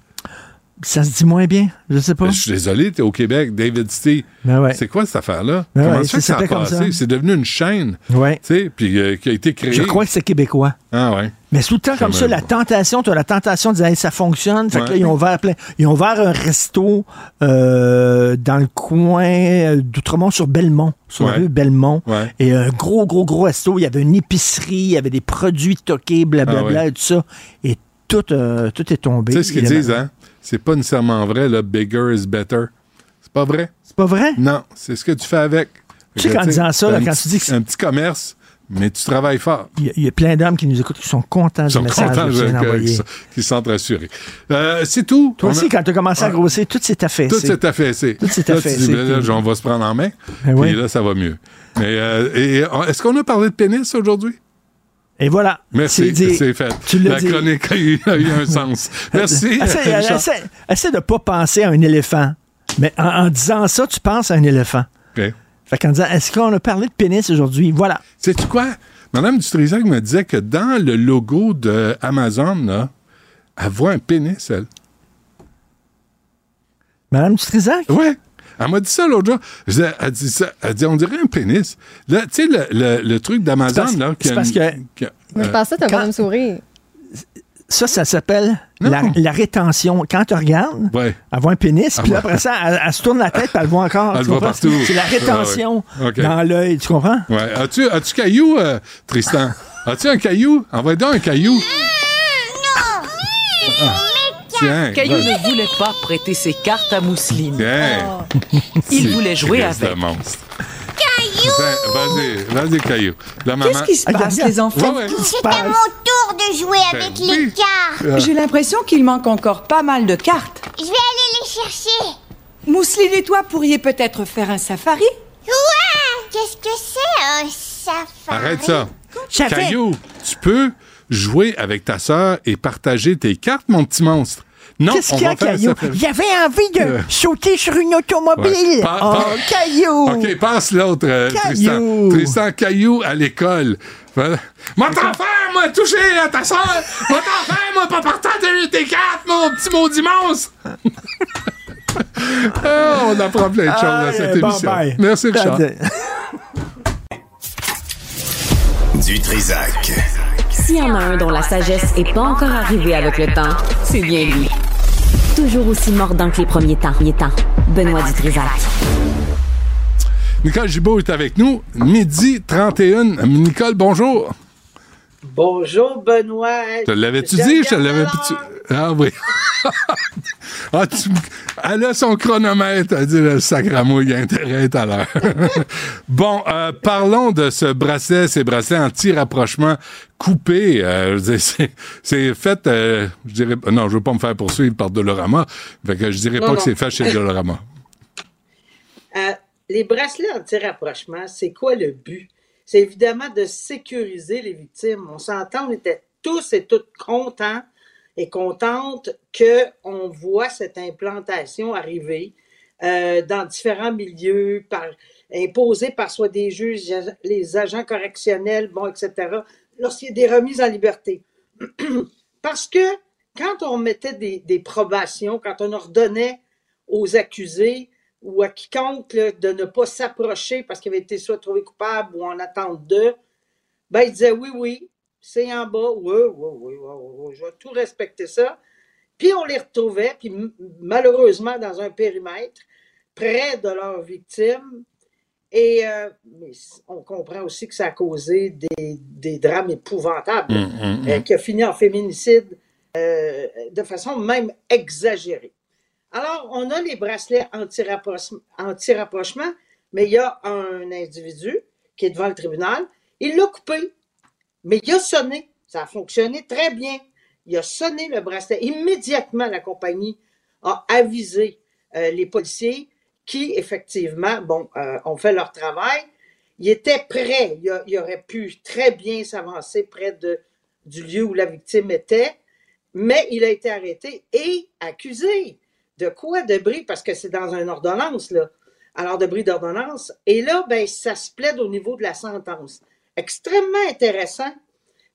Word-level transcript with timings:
Ça 0.83 1.03
se 1.03 1.15
dit 1.17 1.25
moins 1.25 1.45
bien. 1.45 1.67
Je 1.89 1.99
sais 1.99 2.15
pas. 2.15 2.25
Ben, 2.25 2.31
je 2.31 2.39
suis 2.41 2.51
désolé, 2.51 2.91
t'es 2.91 3.01
au 3.01 3.11
Québec, 3.11 3.53
David 3.53 3.91
City. 3.91 4.25
Ben 4.43 4.59
ouais. 4.61 4.73
C'est 4.73 4.87
quoi 4.87 5.05
cette 5.05 5.17
affaire-là? 5.17 5.65
Ben 5.75 5.83
Comment 5.83 5.97
ouais, 5.99 6.03
ça 6.05 6.33
que 6.35 6.43
a 6.43 6.47
passé? 6.47 6.91
C'est 6.91 7.07
devenu 7.07 7.33
une 7.33 7.45
chaîne, 7.45 7.97
Ouais. 8.11 8.37
tu 8.45 8.55
sais, 8.55 8.71
puis 8.75 8.97
euh, 8.97 9.15
qui 9.15 9.29
a 9.29 9.31
été 9.33 9.53
créée. 9.53 9.73
Je 9.73 9.83
crois 9.83 10.05
que 10.05 10.11
c'est 10.11 10.21
québécois. 10.21 10.75
Ah 10.91 11.15
ouais. 11.15 11.31
Mais 11.51 11.61
tout 11.61 11.75
le 11.75 11.79
temps 11.81 11.97
comme 11.97 12.13
ça, 12.13 12.27
la 12.27 12.41
tentation, 12.41 13.03
tu 13.03 13.11
as 13.11 13.15
la 13.15 13.23
tentation 13.23 13.71
de 13.71 13.75
dire 13.77 13.85
hey, 13.87 13.95
ça 13.95 14.09
fonctionne. 14.09 14.69
Fait 14.69 14.79
que 14.79 14.89
là, 14.91 14.95
ils 14.95 15.05
ont 15.05 15.13
ouvert 15.13 15.37
plein. 15.37 15.53
Ils 15.77 15.85
ont 15.85 15.91
ouvert 15.93 16.19
un 16.19 16.31
resto 16.31 17.05
euh, 17.43 18.35
dans 18.37 18.57
le 18.57 18.67
coin 18.67 19.75
d'Outremont 19.77 20.31
sur 20.31 20.47
Belmont, 20.47 20.93
sur 21.09 21.27
la 21.27 21.33
rue 21.33 21.49
Belmont. 21.49 22.01
Ouais. 22.07 22.33
Et 22.39 22.53
un 22.53 22.69
gros, 22.69 23.05
gros, 23.05 23.25
gros 23.25 23.43
resto. 23.43 23.77
Il 23.77 23.81
y 23.83 23.85
avait 23.85 24.01
une 24.01 24.15
épicerie, 24.15 24.75
il 24.75 24.91
y 24.91 24.97
avait 24.97 25.09
des 25.09 25.21
produits 25.21 25.75
toqués, 25.75 26.25
blablabla, 26.25 26.79
Ah 26.81 26.85
et 26.87 26.91
tout 26.91 27.01
ça. 27.01 27.25
Et 27.63 27.77
tout, 28.07 28.23
euh, 28.31 28.71
tout 28.71 28.91
est 28.91 28.97
tombé. 28.97 29.33
Tu 29.33 29.37
sais 29.39 29.43
ce 29.43 29.53
qu'ils 29.53 29.63
disent, 29.63 29.91
hein? 29.91 30.09
C'est 30.41 30.57
pas 30.57 30.75
nécessairement 30.75 31.25
vrai, 31.25 31.47
le 31.47 31.61
bigger 31.61 32.13
is 32.13 32.25
better. 32.27 32.65
C'est 33.21 33.31
pas 33.31 33.45
vrai? 33.45 33.71
C'est 33.83 33.95
pas 33.95 34.05
vrai? 34.05 34.31
Non, 34.37 34.63
c'est 34.75 34.95
ce 34.95 35.05
que 35.05 35.11
tu 35.11 35.27
fais 35.27 35.37
avec. 35.37 35.69
Tu 36.15 36.27
sais 36.27 36.35
qu'en 36.35 36.45
disant 36.45 36.71
ça, 36.71 36.91
là, 36.91 36.99
quand 37.03 37.13
tu 37.13 37.27
dis 37.29 37.39
que 37.39 37.45
c'est- 37.45 37.53
Un 37.53 37.61
petit 37.61 37.77
commerce, 37.77 38.35
mais 38.69 38.89
tu 38.89 39.03
travailles 39.03 39.37
fort. 39.37 39.69
Il 39.77 39.85
y, 39.85 39.89
a- 39.89 39.93
il 39.95 40.03
y 40.03 40.07
a 40.07 40.11
plein 40.11 40.35
d'hommes 40.35 40.57
qui 40.57 40.65
nous 40.67 40.79
écoutent 40.79 40.97
qui 40.99 41.07
sont 41.07 41.21
contents 41.21 41.63
Ils 41.65 41.67
du 41.67 41.73
sont 41.73 41.81
message 41.83 42.09
contents 42.09 42.27
que 42.27 42.33
tu 42.33 42.45
que- 42.45 42.51
d'envoyer. 42.51 42.99
qu'ils 43.33 43.43
sont- 43.43 43.61
rassurés. 43.61 44.09
Euh, 44.51 44.81
c'est 44.85 45.03
tout. 45.03 45.35
Toi 45.37 45.49
On 45.49 45.51
aussi, 45.51 45.65
a- 45.65 45.69
quand 45.69 45.83
tu 45.83 45.91
as 45.91 45.93
commencé 45.93 46.23
à 46.23 46.27
Ah. 46.27 46.29
grossir, 46.31 46.65
tout 46.67 46.79
s'est 46.81 47.01
affaissé. 47.03 47.29
Tout 47.33 47.39
s'est 47.39 47.65
affaissé. 47.65 48.15
Tout 48.15 48.27
s'est 48.27 48.51
affaissé, 48.51 48.87
ben 48.91 49.21
là, 49.21 49.33
on 49.35 49.41
va 49.41 49.55
se 49.55 49.61
prendre 49.61 49.85
en 49.85 49.93
main. 49.95 50.09
Ben 50.43 50.53
oui. 50.57 50.73
là, 50.73 50.87
ça 50.87 51.01
va 51.01 51.13
mieux. 51.13 51.37
Mais, 51.79 51.93
et, 51.93 51.97
euh, 52.65 52.83
est-ce 52.89 53.01
qu'on 53.01 53.15
a 53.15 53.23
parlé 53.23 53.49
de 53.49 53.53
pénis 53.55 53.93
aujourd'hui? 53.95 54.37
Et 55.21 55.29
voilà. 55.29 55.61
Merci, 55.71 56.13
C'est 56.35 56.53
fait. 56.53 56.73
Tu 56.87 56.99
La 56.99 57.19
dit. 57.19 57.27
chronique 57.27 57.71
a 57.71 57.75
eu, 57.77 57.99
a 58.07 58.15
eu 58.17 58.29
un 58.31 58.45
sens. 58.47 58.89
Merci. 59.13 59.59
Essaie, 59.61 59.95
Richard. 59.97 60.17
essaie- 60.17 60.43
essaie 60.67 60.91
de 60.91 60.99
pas 60.99 61.19
penser 61.19 61.63
à 61.63 61.69
un 61.69 61.79
éléphant. 61.81 62.33
Mais 62.79 62.91
en, 62.97 63.05
en 63.25 63.29
disant 63.29 63.67
ça, 63.67 63.85
tu 63.87 63.99
penses 63.99 64.31
à 64.31 64.33
un 64.33 64.43
éléphant. 64.43 64.83
OK. 65.15 65.23
Fait 65.65 65.77
qu'en 65.77 65.89
disant, 65.89 66.07
est-ce 66.11 66.31
qu'on 66.31 66.51
a 66.51 66.59
parlé 66.59 66.87
de 66.87 66.91
pénis 66.93 67.29
aujourd'hui? 67.29 67.71
Voilà. 67.71 68.01
Sais-tu 68.17 68.47
quoi? 68.47 68.67
Madame 69.13 69.37
Dutrisac 69.37 69.83
me 69.83 70.01
disait 70.01 70.25
que 70.25 70.37
dans 70.37 70.83
le 70.83 70.95
logo 70.95 71.53
de 71.53 71.95
Amazon, 72.01 72.55
là, 72.65 72.89
elle 73.57 73.69
voit 73.69 73.91
un 73.91 73.99
pénis, 73.99 74.49
elle. 74.49 74.65
Madame 77.11 77.35
Dutrisac? 77.35 77.89
Ouais. 77.89 78.17
Elle 78.63 78.71
m'a 78.71 78.79
dit 78.79 78.89
ça 78.89 79.07
l'autre 79.07 79.31
jour. 79.31 79.39
Je 79.67 79.71
disais- 79.73 79.93
Elle 79.99 80.11
dit 80.11 80.29
ça. 80.29 80.51
Elle 80.61 80.73
dit, 80.73 80.85
on 80.85 80.95
dirait 80.95 81.17
un 81.21 81.25
pénis. 81.27 81.77
Là, 82.07 82.21
tu 82.21 82.27
sais, 82.31 82.47
le, 82.47 82.67
le- 82.71 83.01
le 83.01 83.19
truc 83.19 83.43
d'Amazon, 83.43 83.85
là. 83.97 84.13
qui 84.19 84.27
c'est 84.27 84.35
parce 84.35 84.51
que- 84.51 84.73
qui 84.95 85.05
a- 85.05 85.11
Je 85.35 85.41
euh, 85.41 85.47
pensais 85.51 85.75
que 85.75 85.81
t'as 85.81 85.87
quand- 85.87 85.97
pas 85.99 86.05
me 86.07 86.11
sourire. 86.11 86.59
Ça, 87.69 87.87
ça 87.87 88.03
s'appelle 88.03 88.59
la, 88.81 89.01
la 89.15 89.31
rétention. 89.31 90.03
Quand 90.11 90.25
tu 90.25 90.33
regardes, 90.33 90.93
ouais. 90.93 91.15
elle 91.31 91.39
voit 91.39 91.53
un 91.53 91.55
pénis, 91.55 91.95
Ah 91.97 92.01
puis 92.03 92.11
ouais. 92.11 92.17
après 92.17 92.37
ça, 92.37 92.53
elle, 92.65 92.81
elle 92.85 92.91
se 92.91 93.01
tourne 93.01 93.17
la 93.17 93.31
tête, 93.31 93.43
puis 93.49 93.51
elle 93.55 93.61
le 93.61 93.67
voit 93.69 93.85
encore. 93.85 94.13
Elle 94.17 94.25
tu 94.25 94.31
le 94.31 94.37
voit 94.37 94.41
partout. 94.49 94.73
C'est 94.85 94.93
la 94.93 95.03
rétention 95.03 95.81
Ah 95.97 96.03
ouais. 96.05 96.11
Dans 96.11 96.43
l'œil, 96.43 96.77
tu 96.79 96.89
comprends? 96.89 97.19
Ouais. 97.29 97.53
As-tu, 97.55 97.87
as-tu 97.89 98.13
caillou, 98.13 98.57
euh, 98.59 98.77
Tristan? 99.07 99.51
As-tu 99.85 100.09
un 100.09 100.17
caillou? 100.17 100.65
Envoie 100.73 100.97
donc 100.97 101.15
un 101.15 101.19
caillou. 101.19 101.57
Ah. 102.75 104.03
Tiens. 104.61 104.91
Caillou 104.93 105.17
ne 105.17 105.49
voulait 105.49 105.67
pas 105.77 105.91
prêter 106.01 106.33
ses 106.33 106.53
cartes 106.53 106.91
à 106.93 107.01
Mousseline. 107.01 107.55
Tiens. 107.57 108.25
Il 108.91 109.09
voulait 109.13 109.35
jouer 109.35 109.63
avec. 109.63 109.95
monstre. 109.97 110.39
Caillou! 110.97 111.51
Vas-y, 111.93 112.43
vas-y, 112.53 112.79
caillou. 112.79 113.13
La 113.45 113.55
maman. 113.55 113.71
Qu'est-ce 113.71 113.83
qui 113.83 113.95
se 113.95 114.03
Ah, 114.07 114.13
passe, 114.13 114.37
les 114.37 114.59
enfants? 114.59 114.93
Ouais, 114.93 115.05
ouais. 115.05 115.15
C'est 115.23 115.45
à 115.45 115.63
mon 115.63 115.73
tour 115.73 116.37
de 116.37 116.57
jouer 116.57 116.77
Ben 116.91 117.01
avec 117.01 117.13
oui. 117.19 117.27
les 117.47 117.51
cartes. 117.51 118.19
J'ai 118.19 118.33
l'impression 118.33 118.79
qu'il 118.85 119.03
manque 119.03 119.25
encore 119.27 119.63
pas 119.63 119.81
mal 119.81 120.05
de 120.05 120.15
cartes. 120.15 120.61
Je 120.77 120.83
vais 120.83 120.89
aller 120.89 121.39
les 121.41 121.47
chercher. 121.49 122.17
Mousseline 122.67 123.13
et 123.13 123.23
toi 123.23 123.41
pourriez 123.47 123.79
peut-être 123.79 124.25
faire 124.25 124.51
un 124.51 124.57
safari? 124.59 125.01
Ouais! 125.01 126.29
Qu'est-ce 126.31 126.57
que 126.57 126.69
c'est 126.77 127.43
un 127.43 127.49
safari? 127.49 128.05
Arrête 128.45 128.63
ça. 128.63 128.87
Caillou, 129.49 129.91
tu 130.23 130.35
peux 130.37 130.71
jouer 131.09 131.55
avec 131.57 131.83
ta 131.83 131.97
sœur 131.99 132.37
et 132.45 132.55
partager 132.55 133.17
tes 133.17 133.35
cartes, 133.35 133.65
mon 133.67 133.83
petit 133.83 134.03
monstre. 134.03 134.45
Non, 134.81 134.93
Qu'est-ce 134.93 135.09
qu'il 135.13 135.21
y 135.21 135.25
a, 135.25 135.35
Caillou? 135.35 135.73
J'avais 135.93 136.23
envie 136.45 136.71
de 136.73 136.81
Euh. 136.81 136.99
sauter 137.07 137.55
sur 137.55 137.75
une 137.77 137.93
automobile. 137.95 138.83
Oh, 139.01 139.13
Caillou! 139.49 140.09
OK, 140.09 140.39
passe 140.39 140.71
l'autre, 140.71 141.05
euh, 141.07 141.29
Tristan. 141.29 141.69
Caillou. 141.69 142.09
Tristan 142.11 142.51
Caillou 142.51 143.01
à 143.05 143.13
l'école. 143.13 143.77
Voilà. 144.15 144.37
Moi, 144.75 144.87
t'en 144.89 145.13
faire, 145.13 145.25
moi, 145.53 145.69
toucher 145.69 145.97
à 146.23 146.27
ta 146.29 146.43
soeur. 146.43 146.65
Moi, 147.09 147.19
t'en 147.19 147.53
faire, 147.53 147.63
moi, 147.75 147.87
pas 147.87 148.01
partager 148.01 148.69
tes 148.71 148.85
cartes, 148.85 149.21
mon 149.27 149.51
petit 149.51 149.69
maudit 149.71 150.01
monstre. 150.01 150.51
Ah, 152.63 152.99
on 153.07 153.19
apprend 153.19 153.49
plein 153.49 153.65
de 153.65 153.71
choses 153.77 153.83
à 153.83 154.13
cette 154.13 154.39
bye 154.39 154.49
émission. 154.49 154.71
bye. 154.71 154.95
Merci, 154.97 155.27
Richard. 155.27 155.57
Du 159.05 159.19
Trisac. 159.19 159.91
S'il 160.49 160.77
y 160.77 160.81
en 160.81 160.95
a 160.95 160.99
un 160.99 161.17
dont 161.17 161.29
la 161.29 161.41
sagesse 161.41 161.91
est 161.97 162.13
pas 162.13 162.21
encore 162.21 162.51
arrivée 162.51 162.95
avec 162.95 163.17
le 163.17 163.27
temps, 163.33 163.57
c'est 163.83 163.99
bien 163.99 164.23
lui. 164.25 164.49
Toujours 165.35 165.67
aussi 165.67 165.91
mordant 165.91 166.29
que 166.29 166.37
les 166.37 166.45
premiers 166.45 166.75
temps. 166.75 166.91
Temps. 167.17 167.31
Benoîd 167.69 168.03
Dutrisac. 168.03 168.43
Nicole 170.43 170.67
Gibault 170.67 170.99
est 170.99 171.09
avec 171.09 171.37
nous. 171.37 171.61
Midi 171.75 172.41
31. 172.45 173.25
Nicole, 173.25 173.75
bonjour. 173.75 174.33
Bonjour, 175.23 176.01
Benoît. 176.01 176.83
Te 176.85 176.91
l'avais-tu 176.91 177.37
Je 177.37 177.43
dit? 177.43 177.63
Je 177.63 177.69
te 177.69 177.75
regarde 177.75 177.83
l'avais 177.87 178.03
l'heure. 178.03 178.25
tu- 178.27 178.73
Ah 178.73 178.91
oui. 178.91 179.09
ah, 180.73 180.87
tu... 180.87 181.09
Elle 181.63 181.85
a 181.85 181.93
son 181.93 182.15
chronomètre. 182.15 182.95
Elle 182.97 183.05
dit 183.05 183.19
le 183.19 183.39
sacramouille 183.39 184.13
a 184.13 184.17
intérêt 184.17 184.67
à 184.75 184.85
l'heure. 184.85 185.07
bon, 186.07 186.41
euh, 186.47 186.71
parlons 186.71 187.31
de 187.31 187.51
ce 187.51 187.71
bracelet, 187.71 188.27
ces 188.27 188.43
bracelets 188.43 188.79
anti-rapprochement 188.79 189.75
coupés. 190.17 190.83
Euh, 190.83 191.19
je 191.19 191.37
c'est, 191.37 191.71
c'est 192.01 192.33
fait, 192.33 192.65
euh, 192.65 193.07
je 193.27 193.33
dirais, 193.33 193.55
non, 193.71 193.89
je 193.89 193.95
veux 193.97 194.01
pas 194.03 194.13
me 194.13 194.19
faire 194.19 194.35
poursuivre 194.35 194.75
par 194.75 194.89
Dolorama. 194.89 195.45
Fait 195.85 195.95
que 195.97 196.09
je 196.09 196.17
dirais 196.17 196.39
Non, 196.39 196.47
pas 196.47 196.51
non. 196.53 196.55
que 196.57 196.63
c'est 196.63 196.75
fait 196.75 196.89
chez 196.89 197.11
Dolorama. 197.13 197.59
Euh, 199.15 199.31
les 199.69 199.83
bracelets 199.83 200.31
anti-rapprochement, 200.35 201.27
c'est 201.27 201.53
quoi 201.53 201.75
le 201.75 201.91
but? 201.91 202.27
C'est 202.71 202.79
évidemment 202.79 203.27
de 203.27 203.43
sécuriser 203.43 204.41
les 204.41 204.53
victimes. 204.53 205.09
On 205.13 205.17
s'entend, 205.17 205.67
on 205.67 205.71
était 205.71 206.03
tous 206.21 206.53
et 206.53 206.65
toutes 206.65 206.95
contents 206.97 207.61
et 208.15 208.29
contentes 208.29 209.09
qu'on 209.37 210.07
voit 210.07 210.47
cette 210.47 210.77
implantation 210.77 211.73
arriver 211.73 212.33
euh, 212.81 213.23
dans 213.23 213.45
différents 213.45 213.91
milieux, 213.91 214.65
par, 214.69 214.85
imposée 215.35 215.91
par 215.91 216.09
soit 216.09 216.29
des 216.29 216.49
juges, 216.49 216.93
les 217.25 217.57
agents 217.57 217.83
correctionnels, 217.83 218.69
bon, 218.69 218.87
etc., 218.87 219.39
lorsqu'il 219.77 220.07
y 220.07 220.11
a 220.11 220.27
des 220.27 220.33
remises 220.33 220.61
en 220.61 220.69
liberté. 220.69 221.23
Parce 222.41 222.67
que 222.67 222.87
quand 223.35 223.63
on 223.63 223.77
mettait 223.77 224.13
des, 224.13 224.39
des 224.39 224.59
probations, 224.59 225.41
quand 225.43 225.57
on 225.59 225.73
ordonnait 225.73 226.39
aux 226.87 227.17
accusés 227.17 227.89
ou 228.21 228.43
à 228.43 228.49
quiconque 228.49 229.13
là, 229.13 229.31
de 229.31 229.51
ne 229.51 229.65
pas 229.65 229.85
s'approcher 229.85 230.63
parce 230.63 230.79
qu'il 230.79 230.91
avait 230.91 231.01
été 231.01 231.17
soit 231.17 231.37
trouvé 231.39 231.63
coupable 231.63 232.15
ou 232.15 232.25
en 232.25 232.37
attente 232.39 232.85
de, 232.87 233.15
ben 233.89 234.01
il 234.01 234.11
disait 234.11 234.31
oui, 234.31 234.49
oui, 234.55 234.89
c'est 235.19 235.51
en 235.53 235.65
bas, 235.65 235.91
oui, 235.91 236.13
oui, 236.13 236.49
oui, 236.61 236.75
oui, 236.75 236.75
oui, 236.79 237.13
oui, 237.17 237.35
je 237.35 237.45
vais 237.45 237.51
tout 237.59 237.69
respecter 237.71 238.27
ça. 238.27 238.59
Puis 239.17 239.33
on 239.33 239.45
les 239.45 239.57
retrouvait, 239.57 240.15
puis 240.19 240.31
malheureusement 240.79 241.57
dans 241.59 241.79
un 241.79 241.89
périmètre 241.91 242.61
près 243.15 243.57
de 243.57 243.69
leurs 243.69 244.01
victimes. 244.01 244.83
Et 245.51 245.85
euh, 245.85 246.09
on 246.87 247.01
comprend 247.03 247.41
aussi 247.43 247.67
que 247.67 247.75
ça 247.75 247.87
a 247.87 247.91
causé 247.91 248.51
des, 248.51 248.97
des 249.01 249.37
drames 249.37 249.69
épouvantables, 249.69 250.53
Hum, 250.53 250.71
hum, 250.81 251.07
euh, 251.07 251.17
hum. 251.17 251.23
qui 251.23 251.33
a 251.33 251.37
fini 251.37 251.63
en 251.65 251.73
féminicide 251.73 252.57
euh, 252.95 253.47
de 253.71 253.83
façon 253.83 254.17
même 254.17 254.53
exagérée. 254.69 255.51
Alors, 256.11 256.49
on 256.51 256.69
a 256.71 256.81
les 256.81 256.95
bracelets 256.95 257.47
anti-rapprochement, 257.53 259.53
mais 259.93 260.05
il 260.05 260.11
y 260.11 260.17
a 260.17 260.39
un 260.43 260.91
individu 260.91 261.59
qui 261.95 262.07
est 262.07 262.09
devant 262.09 262.27
le 262.27 262.35
tribunal. 262.35 262.85
Il 263.19 263.35
l'a 263.37 263.47
coupé, 263.47 263.93
mais 264.63 264.79
il 264.83 264.91
a 264.93 264.99
sonné. 264.99 265.49
Ça 265.67 265.83
a 265.83 265.87
fonctionné 265.87 266.45
très 266.45 266.71
bien. 266.73 266.97
Il 267.45 267.57
a 267.57 267.63
sonné 267.63 268.09
le 268.09 268.19
bracelet. 268.21 268.59
Immédiatement, 268.61 269.45
la 269.45 269.59
compagnie 269.61 270.17
a 270.63 270.85
avisé 270.89 271.59
euh, 271.95 272.11
les 272.11 272.25
policiers 272.25 272.89
qui, 273.25 273.53
effectivement, 273.55 274.41
euh, 274.75 274.99
ont 275.05 275.17
fait 275.17 275.31
leur 275.31 275.51
travail. 275.51 276.01
Il 276.59 276.67
était 276.69 277.05
prêt. 277.09 277.57
Il, 277.63 277.69
a- 277.69 278.01
aurait 278.01 278.23
pu 278.27 278.59
très 278.63 278.91
bien 278.91 279.23
s'avancer 279.23 279.83
près 279.83 280.17
du 280.85 281.03
lieu 281.03 281.23
où 281.23 281.33
la 281.33 281.45
victime 281.45 281.89
était, 281.91 282.35
mais 282.93 283.27
il 283.31 283.43
a 283.45 283.49
été 283.49 283.69
arrêté 283.71 284.23
et 284.33 284.67
accusé. 284.79 285.57
De 286.01 286.09
quoi? 286.09 286.41
De 286.41 286.57
bris, 286.57 286.83
parce 286.83 287.03
que 287.03 287.13
c'est 287.13 287.29
dans 287.29 287.53
une 287.53 287.69
ordonnance, 287.69 288.31
là. 288.31 288.49
Alors, 288.95 289.17
de 289.19 289.25
bris 289.27 289.43
d'ordonnance. 289.43 290.11
Et 290.25 290.41
là, 290.41 290.65
ben, 290.67 290.85
ça 290.87 291.15
se 291.15 291.31
plaide 291.31 291.59
au 291.59 291.69
niveau 291.69 291.95
de 291.95 292.01
la 292.01 292.13
sentence. 292.15 292.81
Extrêmement 293.15 293.87
intéressant, 293.89 294.51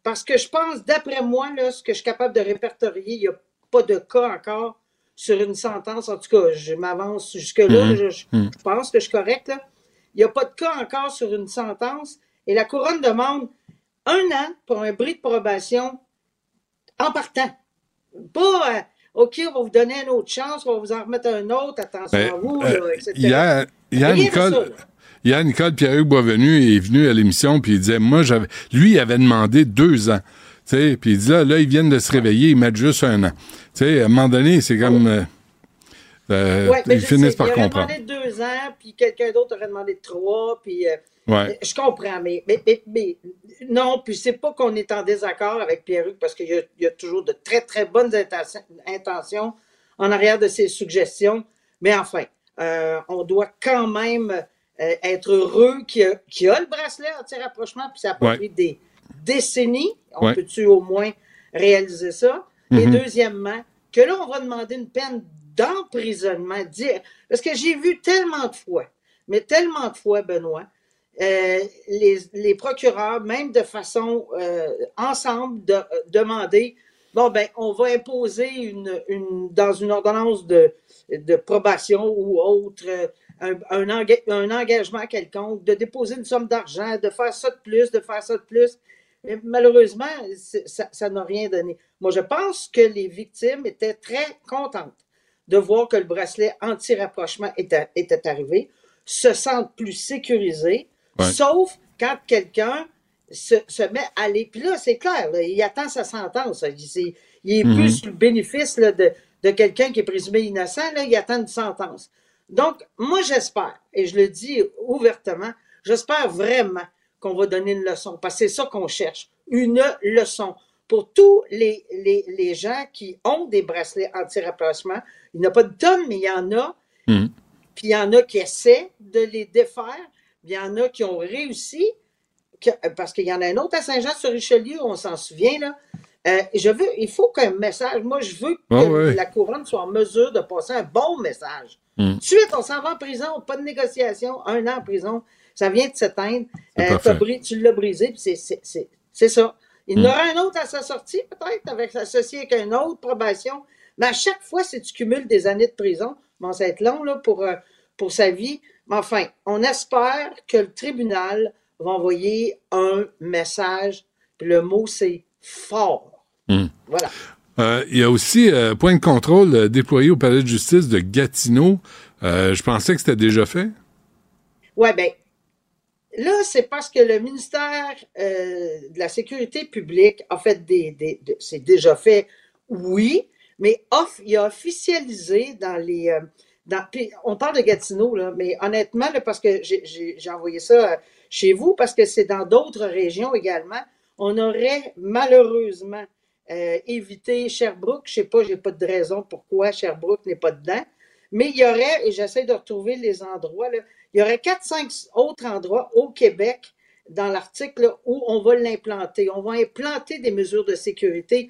parce 0.04 0.22
que 0.22 0.38
je 0.38 0.48
pense, 0.48 0.84
d'après 0.84 1.22
moi, 1.22 1.48
là, 1.56 1.72
ce 1.72 1.82
que 1.82 1.92
je 1.92 1.96
suis 1.96 2.04
capable 2.04 2.34
de 2.34 2.40
répertorier, 2.40 3.14
il 3.14 3.20
n'y 3.20 3.28
a 3.28 3.34
pas 3.70 3.82
de 3.82 3.98
cas 3.98 4.30
encore 4.32 4.78
sur 5.16 5.40
une 5.42 5.54
sentence. 5.56 6.08
En 6.08 6.18
tout 6.18 6.30
cas, 6.30 6.52
je 6.52 6.74
m'avance 6.74 7.32
jusque-là. 7.36 7.84
Mhm. 7.86 7.96
Je, 7.96 8.08
je 8.10 8.26
Mhm. 8.32 8.50
pense 8.62 8.90
que 8.90 8.98
je 9.00 9.04
suis 9.04 9.12
correct, 9.12 9.48
là. 9.48 9.60
Il 10.14 10.18
n'y 10.18 10.24
a 10.24 10.28
pas 10.28 10.44
de 10.44 10.54
cas 10.54 10.74
encore 10.80 11.10
sur 11.10 11.34
une 11.34 11.48
sentence. 11.48 12.18
Et 12.46 12.54
la 12.54 12.64
couronne 12.64 13.00
demande 13.00 13.48
un 14.06 14.24
an 14.32 14.54
pour 14.66 14.80
un 14.82 14.92
bris 14.92 15.16
de 15.16 15.20
probation 15.20 15.98
en 17.00 17.10
partant. 17.12 17.50
Pas, 18.32 18.76
euh, 18.76 18.80
OK, 19.16 19.40
on 19.48 19.52
va 19.52 19.60
vous 19.60 19.70
donner 19.70 19.94
une 20.02 20.10
autre 20.10 20.30
chance, 20.30 20.64
on 20.66 20.74
va 20.74 20.78
vous 20.78 20.92
en 20.92 21.02
remettre 21.04 21.28
un 21.28 21.48
autre, 21.50 21.74
attention 21.78 22.18
Ben, 22.18 22.34
à 22.34 22.36
vous, 22.36 22.62
euh, 22.62 22.68
là, 22.68 22.94
etc. 22.94 23.12
Hier, 23.16 23.66
hier, 23.90 24.14
Nicole, 24.14 24.72
hier, 25.24 25.42
Nicole 25.42 25.74
Pierre-Hugues 25.74 26.06
Boisvenu 26.06 26.76
est 26.76 26.78
venu 26.78 27.08
à 27.08 27.14
l'émission 27.14 27.58
puis 27.60 27.72
il 27.72 27.80
disait, 27.80 27.98
moi, 27.98 28.22
j'avais, 28.22 28.46
lui, 28.72 28.92
il 28.92 28.98
avait 28.98 29.18
demandé 29.18 29.64
deux 29.64 30.10
ans. 30.10 30.20
Puis 30.68 30.98
il 31.04 31.18
dit 31.18 31.30
là, 31.30 31.44
là, 31.44 31.58
ils 31.58 31.68
viennent 31.68 31.88
de 31.88 31.98
se 31.98 32.12
réveiller, 32.12 32.50
ils 32.50 32.56
mettent 32.56 32.76
juste 32.76 33.04
un 33.04 33.24
an. 33.24 33.32
À 33.80 33.84
un 33.84 34.08
moment 34.08 34.28
donné, 34.28 34.60
c'est 34.60 34.78
comme, 34.78 35.06
euh, 35.06 35.22
euh, 36.30 36.68
Ouais, 36.68 36.82
ils 36.86 37.00
finissent 37.00 37.30
sais, 37.30 37.36
par 37.36 37.46
il 37.48 37.52
aurait 37.52 37.62
comprendre. 37.62 37.86
demandé 37.86 38.04
deux 38.04 38.40
ans, 38.42 38.74
puis 38.78 38.92
quelqu'un 38.94 39.30
d'autre 39.32 39.56
aurait 39.56 39.68
demandé 39.68 39.98
trois, 40.02 40.60
puis 40.62 40.86
euh, 40.86 40.96
Ouais. 41.28 41.58
je 41.62 41.74
comprends, 41.74 42.20
mais, 42.22 42.44
mais, 42.46 42.62
mais, 42.66 42.82
mais 42.86 43.16
non, 43.68 44.00
puis 44.04 44.14
c'est 44.16 44.34
pas 44.34 44.52
qu'on 44.52 44.74
est 44.76 44.92
en 44.92 45.02
désaccord 45.02 45.60
avec 45.60 45.84
Pierre-Hugues, 45.84 46.18
parce 46.20 46.34
qu'il 46.34 46.46
y, 46.48 46.82
y 46.82 46.86
a 46.86 46.90
toujours 46.92 47.24
de 47.24 47.32
très, 47.32 47.62
très 47.62 47.84
bonnes 47.84 48.14
intentions, 48.86 49.54
en 49.98 50.12
arrière 50.12 50.38
de 50.38 50.46
ses 50.48 50.68
suggestions, 50.68 51.44
mais 51.80 51.94
enfin, 51.96 52.24
euh, 52.60 53.00
on 53.08 53.24
doit 53.24 53.50
quand 53.60 53.86
même 53.86 54.30
euh, 54.80 54.94
être 55.02 55.32
heureux 55.32 55.82
qu'il 55.88 56.20
y, 56.40 56.44
y 56.44 56.48
a 56.48 56.60
le 56.60 56.66
bracelet 56.66 57.08
anti-rapprochement, 57.20 57.88
puis 57.90 58.00
ça 58.00 58.10
a 58.12 58.14
pas 58.14 58.26
Ouais. 58.30 58.36
pris 58.36 58.48
des 58.50 58.78
décennies. 59.24 59.94
On 60.12 60.26
Ouais. 60.26 60.34
peut-tu 60.34 60.66
au 60.66 60.80
moins 60.80 61.10
réaliser 61.54 62.12
ça? 62.12 62.46
Et 62.70 62.86
Mhm. 62.86 62.90
deuxièmement, 62.98 63.64
que 63.92 64.00
là, 64.02 64.14
on 64.22 64.26
va 64.28 64.40
demander 64.40 64.74
une 64.74 64.88
peine 64.88 65.24
d'emprisonnement. 65.56 66.62
Dire- 66.64 67.00
Parce 67.28 67.40
que 67.40 67.54
j'ai 67.54 67.74
vu 67.76 68.00
tellement 68.00 68.46
de 68.48 68.54
fois, 68.54 68.84
mais 69.28 69.40
tellement 69.40 69.88
de 69.88 69.96
fois, 69.96 70.22
Benoît, 70.22 70.64
euh, 71.20 71.60
les, 71.88 72.54
procureurs, 72.54 73.20
même 73.22 73.50
de 73.52 73.62
façon 73.62 74.26
euh, 74.38 74.68
ensemble, 74.96 75.64
de, 75.64 75.74
euh, 75.74 75.84
demander 76.08 76.76
bon, 77.14 77.30
ben, 77.30 77.48
on 77.56 77.72
va 77.72 77.86
imposer 77.86 78.48
une, 78.48 79.00
dans 79.50 79.72
une 79.72 79.90
ordonnance 79.90 80.46
de, 80.46 80.74
probation 81.46 82.04
ou 82.06 82.38
autre 82.40 82.84
un, 83.40 83.54
un, 83.70 83.86
enga- 83.86 84.22
un 84.28 84.50
engagement 84.50 85.06
quelconque, 85.06 85.64
de 85.64 85.74
déposer 85.74 86.16
une 86.16 86.24
somme 86.24 86.46
d'argent, 86.46 86.98
de 87.02 87.08
faire 87.08 87.32
ça 87.32 87.50
de 87.50 87.58
plus, 87.64 87.90
de 87.90 88.00
faire 88.00 88.22
ça 88.22 88.36
de 88.36 88.42
plus. 88.42 88.78
Malheureusement, 89.42 90.04
ça 90.66 91.10
n'a 91.10 91.24
rien 91.24 91.48
donné. 91.48 91.78
Moi, 92.00 92.10
je 92.10 92.20
pense 92.20 92.68
que 92.68 92.82
les 92.82 93.08
victimes 93.08 93.64
étaient 93.64 93.94
très 93.94 94.38
contentes 94.46 94.92
de 95.48 95.56
voir 95.56 95.88
que 95.88 95.96
le 95.96 96.04
bracelet 96.04 96.54
anti-rapprochement 96.60 97.52
était, 97.56 97.88
était 97.96 98.28
arrivé, 98.28 98.68
se 99.04 99.32
sentent 99.32 99.74
plus 99.76 99.92
sécurisés, 99.92 100.88
Ouais. 101.18 101.32
sauf 101.32 101.78
quand 101.98 102.16
quelqu'un 102.26 102.86
se, 103.30 103.56
se 103.66 103.82
met 103.84 104.00
à 104.16 104.22
aller. 104.24 104.48
Puis 104.50 104.60
là, 104.62 104.76
c'est 104.78 104.98
clair, 104.98 105.30
là, 105.32 105.42
il 105.42 105.60
attend 105.62 105.88
sa 105.88 106.04
sentence. 106.04 106.62
là. 106.62 106.68
Il, 106.68 107.14
il 107.44 107.60
est 107.60 107.64
Mhm. 107.64 107.74
plus 107.76 107.98
sur 107.98 108.06
le 108.06 108.12
bénéfice 108.12 108.76
là, 108.78 108.92
de, 108.92 109.10
de 109.42 109.50
quelqu'un 109.50 109.90
qui 109.92 110.00
est 110.00 110.04
présumé 110.04 110.40
innocent, 110.40 110.92
là, 110.94 111.04
il 111.04 111.14
attend 111.16 111.38
une 111.40 111.46
sentence. 111.48 112.10
Donc, 112.48 112.76
moi, 112.98 113.22
j'espère, 113.22 113.80
et 113.92 114.06
je 114.06 114.14
le 114.16 114.28
dis 114.28 114.62
ouvertement, 114.86 115.52
j'espère 115.84 116.28
vraiment 116.28 116.84
qu'on 117.18 117.34
va 117.34 117.46
donner 117.46 117.72
une 117.72 117.82
leçon, 117.84 118.18
parce 118.20 118.34
que 118.34 118.38
c'est 118.40 118.54
ça 118.54 118.66
qu'on 118.66 118.86
cherche, 118.86 119.28
une 119.48 119.82
leçon 120.02 120.54
pour 120.86 121.12
tous 121.12 121.42
les, 121.50 121.84
les, 121.90 122.24
les 122.28 122.54
gens 122.54 122.84
qui 122.92 123.18
ont 123.24 123.46
des 123.46 123.62
bracelets 123.62 124.10
anti-rapprochement. 124.14 125.00
Il 125.34 125.40
n'y 125.40 125.46
en 125.46 125.50
a 125.50 125.52
pas 125.52 125.64
de 125.64 125.74
tonnes, 125.74 126.06
mais 126.08 126.16
il 126.16 126.22
y 126.22 126.30
en 126.30 126.52
a. 126.52 126.76
Mhm. 127.08 127.30
Puis 127.74 127.88
il 127.88 127.90
y 127.90 127.96
en 127.96 128.12
a 128.12 128.22
qui 128.22 128.38
essaient 128.38 128.90
de 129.00 129.20
les 129.20 129.46
défaire. 129.46 129.98
Il 130.46 130.52
y 130.52 130.58
en 130.58 130.76
a 130.76 130.88
qui 130.88 131.04
ont 131.04 131.18
réussi. 131.18 131.84
que- 132.58 132.88
parce 132.96 133.12
qu'il 133.12 133.26
y 133.26 133.32
en 133.34 133.42
a 133.42 133.46
un 133.48 133.56
autre 133.58 133.76
à 133.76 133.82
Saint-Jean-sur-Richelieu, 133.82 134.78
on 134.82 134.96
s'en 134.96 135.14
souvient, 135.18 135.58
là. 135.60 135.76
Euh, 136.26 136.40
je 136.54 136.70
veux, 136.70 136.88
il 136.96 137.10
faut 137.10 137.28
qu'un 137.28 137.50
message, 137.50 138.02
moi, 138.02 138.20
je 138.20 138.34
veux 138.36 138.54
que 138.56 139.10
Ah 139.10 139.14
la 139.14 139.26
couronne 139.26 139.66
soit 139.66 139.82
en 139.82 139.86
mesure 139.88 140.32
de 140.32 140.40
passer 140.40 140.72
un 140.72 140.82
bon 140.82 141.18
message. 141.18 141.78
Mm. 141.98 142.14
De 142.16 142.22
suite, 142.22 142.48
on 142.56 142.62
s'en 142.62 142.80
va 142.80 142.94
en 142.94 142.96
prison, 142.96 143.26
pas 143.46 143.58
de 143.58 143.62
négociation, 143.62 144.44
un 144.46 144.66
an 144.68 144.78
en 144.78 144.82
prison, 144.82 145.22
ça 145.54 145.68
vient 145.68 145.86
de 145.88 145.94
s'éteindre. 145.96 146.46
Euh, 146.78 146.96
tu 147.44 147.60
l'as 147.60 147.72
brisé, 147.72 148.08
puis 148.08 148.18
c'est- 148.18 148.36
ça. 149.28 149.56
Il 149.86 149.98
y 149.98 150.00
en 150.00 150.02
Mm. 150.02 150.06
aura 150.06 150.22
un 150.22 150.42
autre 150.46 150.58
à 150.58 150.64
sa 150.64 150.80
sortie, 150.80 151.20
peut-être, 151.28 151.68
avec 151.70 151.94
associé 151.94 152.38
avec 152.38 152.54
une 152.54 152.74
autre 152.74 153.00
probation. 153.00 153.62
Mais 153.98 154.06
à 154.06 154.12
chaque 154.14 154.40
fois, 154.42 154.64
si 154.64 154.80
tu 154.80 154.94
cumules 154.94 155.26
des 155.28 155.46
années 155.46 155.68
de 155.68 155.72
prison, 155.74 156.16
bon, 156.40 156.52
ça 156.54 156.64
va 156.64 156.70
être 156.70 156.80
long 156.80 157.04
là, 157.04 157.16
pour, 157.16 157.42
euh, 157.42 157.54
pour 157.98 158.10
sa 158.12 158.30
vie. 158.30 158.62
Mais 158.88 158.96
enfin, 158.96 159.26
on 159.46 159.62
espère 159.62 160.32
que 160.46 160.58
le 160.58 160.72
tribunal 160.72 161.52
va 161.78 161.90
envoyer 161.92 162.60
un 162.70 163.06
message. 163.20 164.04
Le 164.40 164.60
mot, 164.62 164.86
c'est 164.86 165.24
fort. 165.40 166.24
Mm. 166.48 166.66
Voilà. 166.86 167.10
Euh, 167.58 167.84
il 167.90 167.98
y 167.98 168.02
a 168.02 168.10
aussi 168.10 168.50
euh, 168.50 168.74
point 168.74 168.94
de 168.94 169.00
contrôle 169.00 169.54
euh, 169.54 169.68
déployé 169.68 170.10
au 170.10 170.16
palais 170.16 170.42
de 170.42 170.46
justice 170.46 170.88
de 170.88 170.98
Gatineau. 171.00 171.80
Euh, 172.22 172.54
je 172.54 172.62
pensais 172.62 172.92
que 172.94 173.00
c'était 173.00 173.16
déjà 173.16 173.46
fait. 173.46 173.68
Ouais, 174.76 174.92
ben, 174.92 175.10
là, 176.18 176.32
c'est 176.44 176.68
parce 176.68 176.90
que 176.90 177.00
le 177.00 177.18
ministère 177.18 177.94
de 178.16 178.98
la 178.98 179.08
Sécurité 179.08 179.64
publique 179.64 180.22
a 180.28 180.38
fait 180.38 180.64
des. 180.64 180.90
des- 180.92 181.20
de- 181.24 181.36
c'est 181.40 181.60
déjà 181.60 181.96
fait, 181.96 182.26
oui, 182.68 183.26
mais 183.58 183.84
off, 183.90 184.20
il 184.24 184.36
a 184.36 184.46
officialisé 184.46 185.54
dans 185.60 185.76
les. 185.76 186.14
On 187.24 187.36
parle 187.36 187.56
de 187.56 187.62
Gatineau, 187.62 188.14
là, 188.16 188.32
mais 188.36 188.56
honnêtement, 188.60 189.06
parce 189.24 189.40
que 189.40 189.62
j'ai- 189.62 190.16
envoyé 190.30 190.58
ça 190.58 190.92
euh, 190.92 190.96
chez 191.30 191.52
vous, 191.52 191.74
parce 191.74 191.94
que 191.94 192.04
c'est 192.04 192.24
dans 192.24 192.44
d'autres 192.44 192.86
régions 192.86 193.34
également, 193.34 193.80
on 194.18 194.36
aurait 194.38 194.92
malheureusement 194.96 196.04
euh, 196.50 196.78
évité 196.86 197.48
Sherbrooke. 197.48 198.02
Je 198.06 198.14
sais 198.14 198.24
pas, 198.24 198.42
j'ai 198.44 198.56
pas 198.56 198.70
de 198.70 198.86
raison 198.86 199.22
pourquoi 199.22 199.72
Sherbrooke 199.72 200.24
n'est 200.26 200.36
pas 200.36 200.52
dedans. 200.52 200.84
Mais 201.32 201.50
il 201.50 201.56
y 201.56 201.64
aurait, 201.64 202.06
et 202.06 202.12
j'essaie 202.12 202.44
de 202.44 202.52
retrouver 202.52 202.96
les 202.96 203.22
endroits, 203.22 203.68
il 204.14 204.20
y 204.20 204.22
aurait 204.22 204.38
4-5 204.38 205.08
autres 205.14 205.44
endroits 205.44 205.90
au 205.94 206.10
Québec 206.10 206.72
dans 207.08 207.28
l'article 207.28 207.94
où 208.04 208.22
on 208.28 208.40
va 208.42 208.54
l'implanter. 208.54 209.28
On 209.30 209.42
va 209.42 209.52
implanter 209.52 210.18
des 210.18 210.30
mesures 210.30 210.64
de 210.64 210.74
sécurité. 210.74 211.48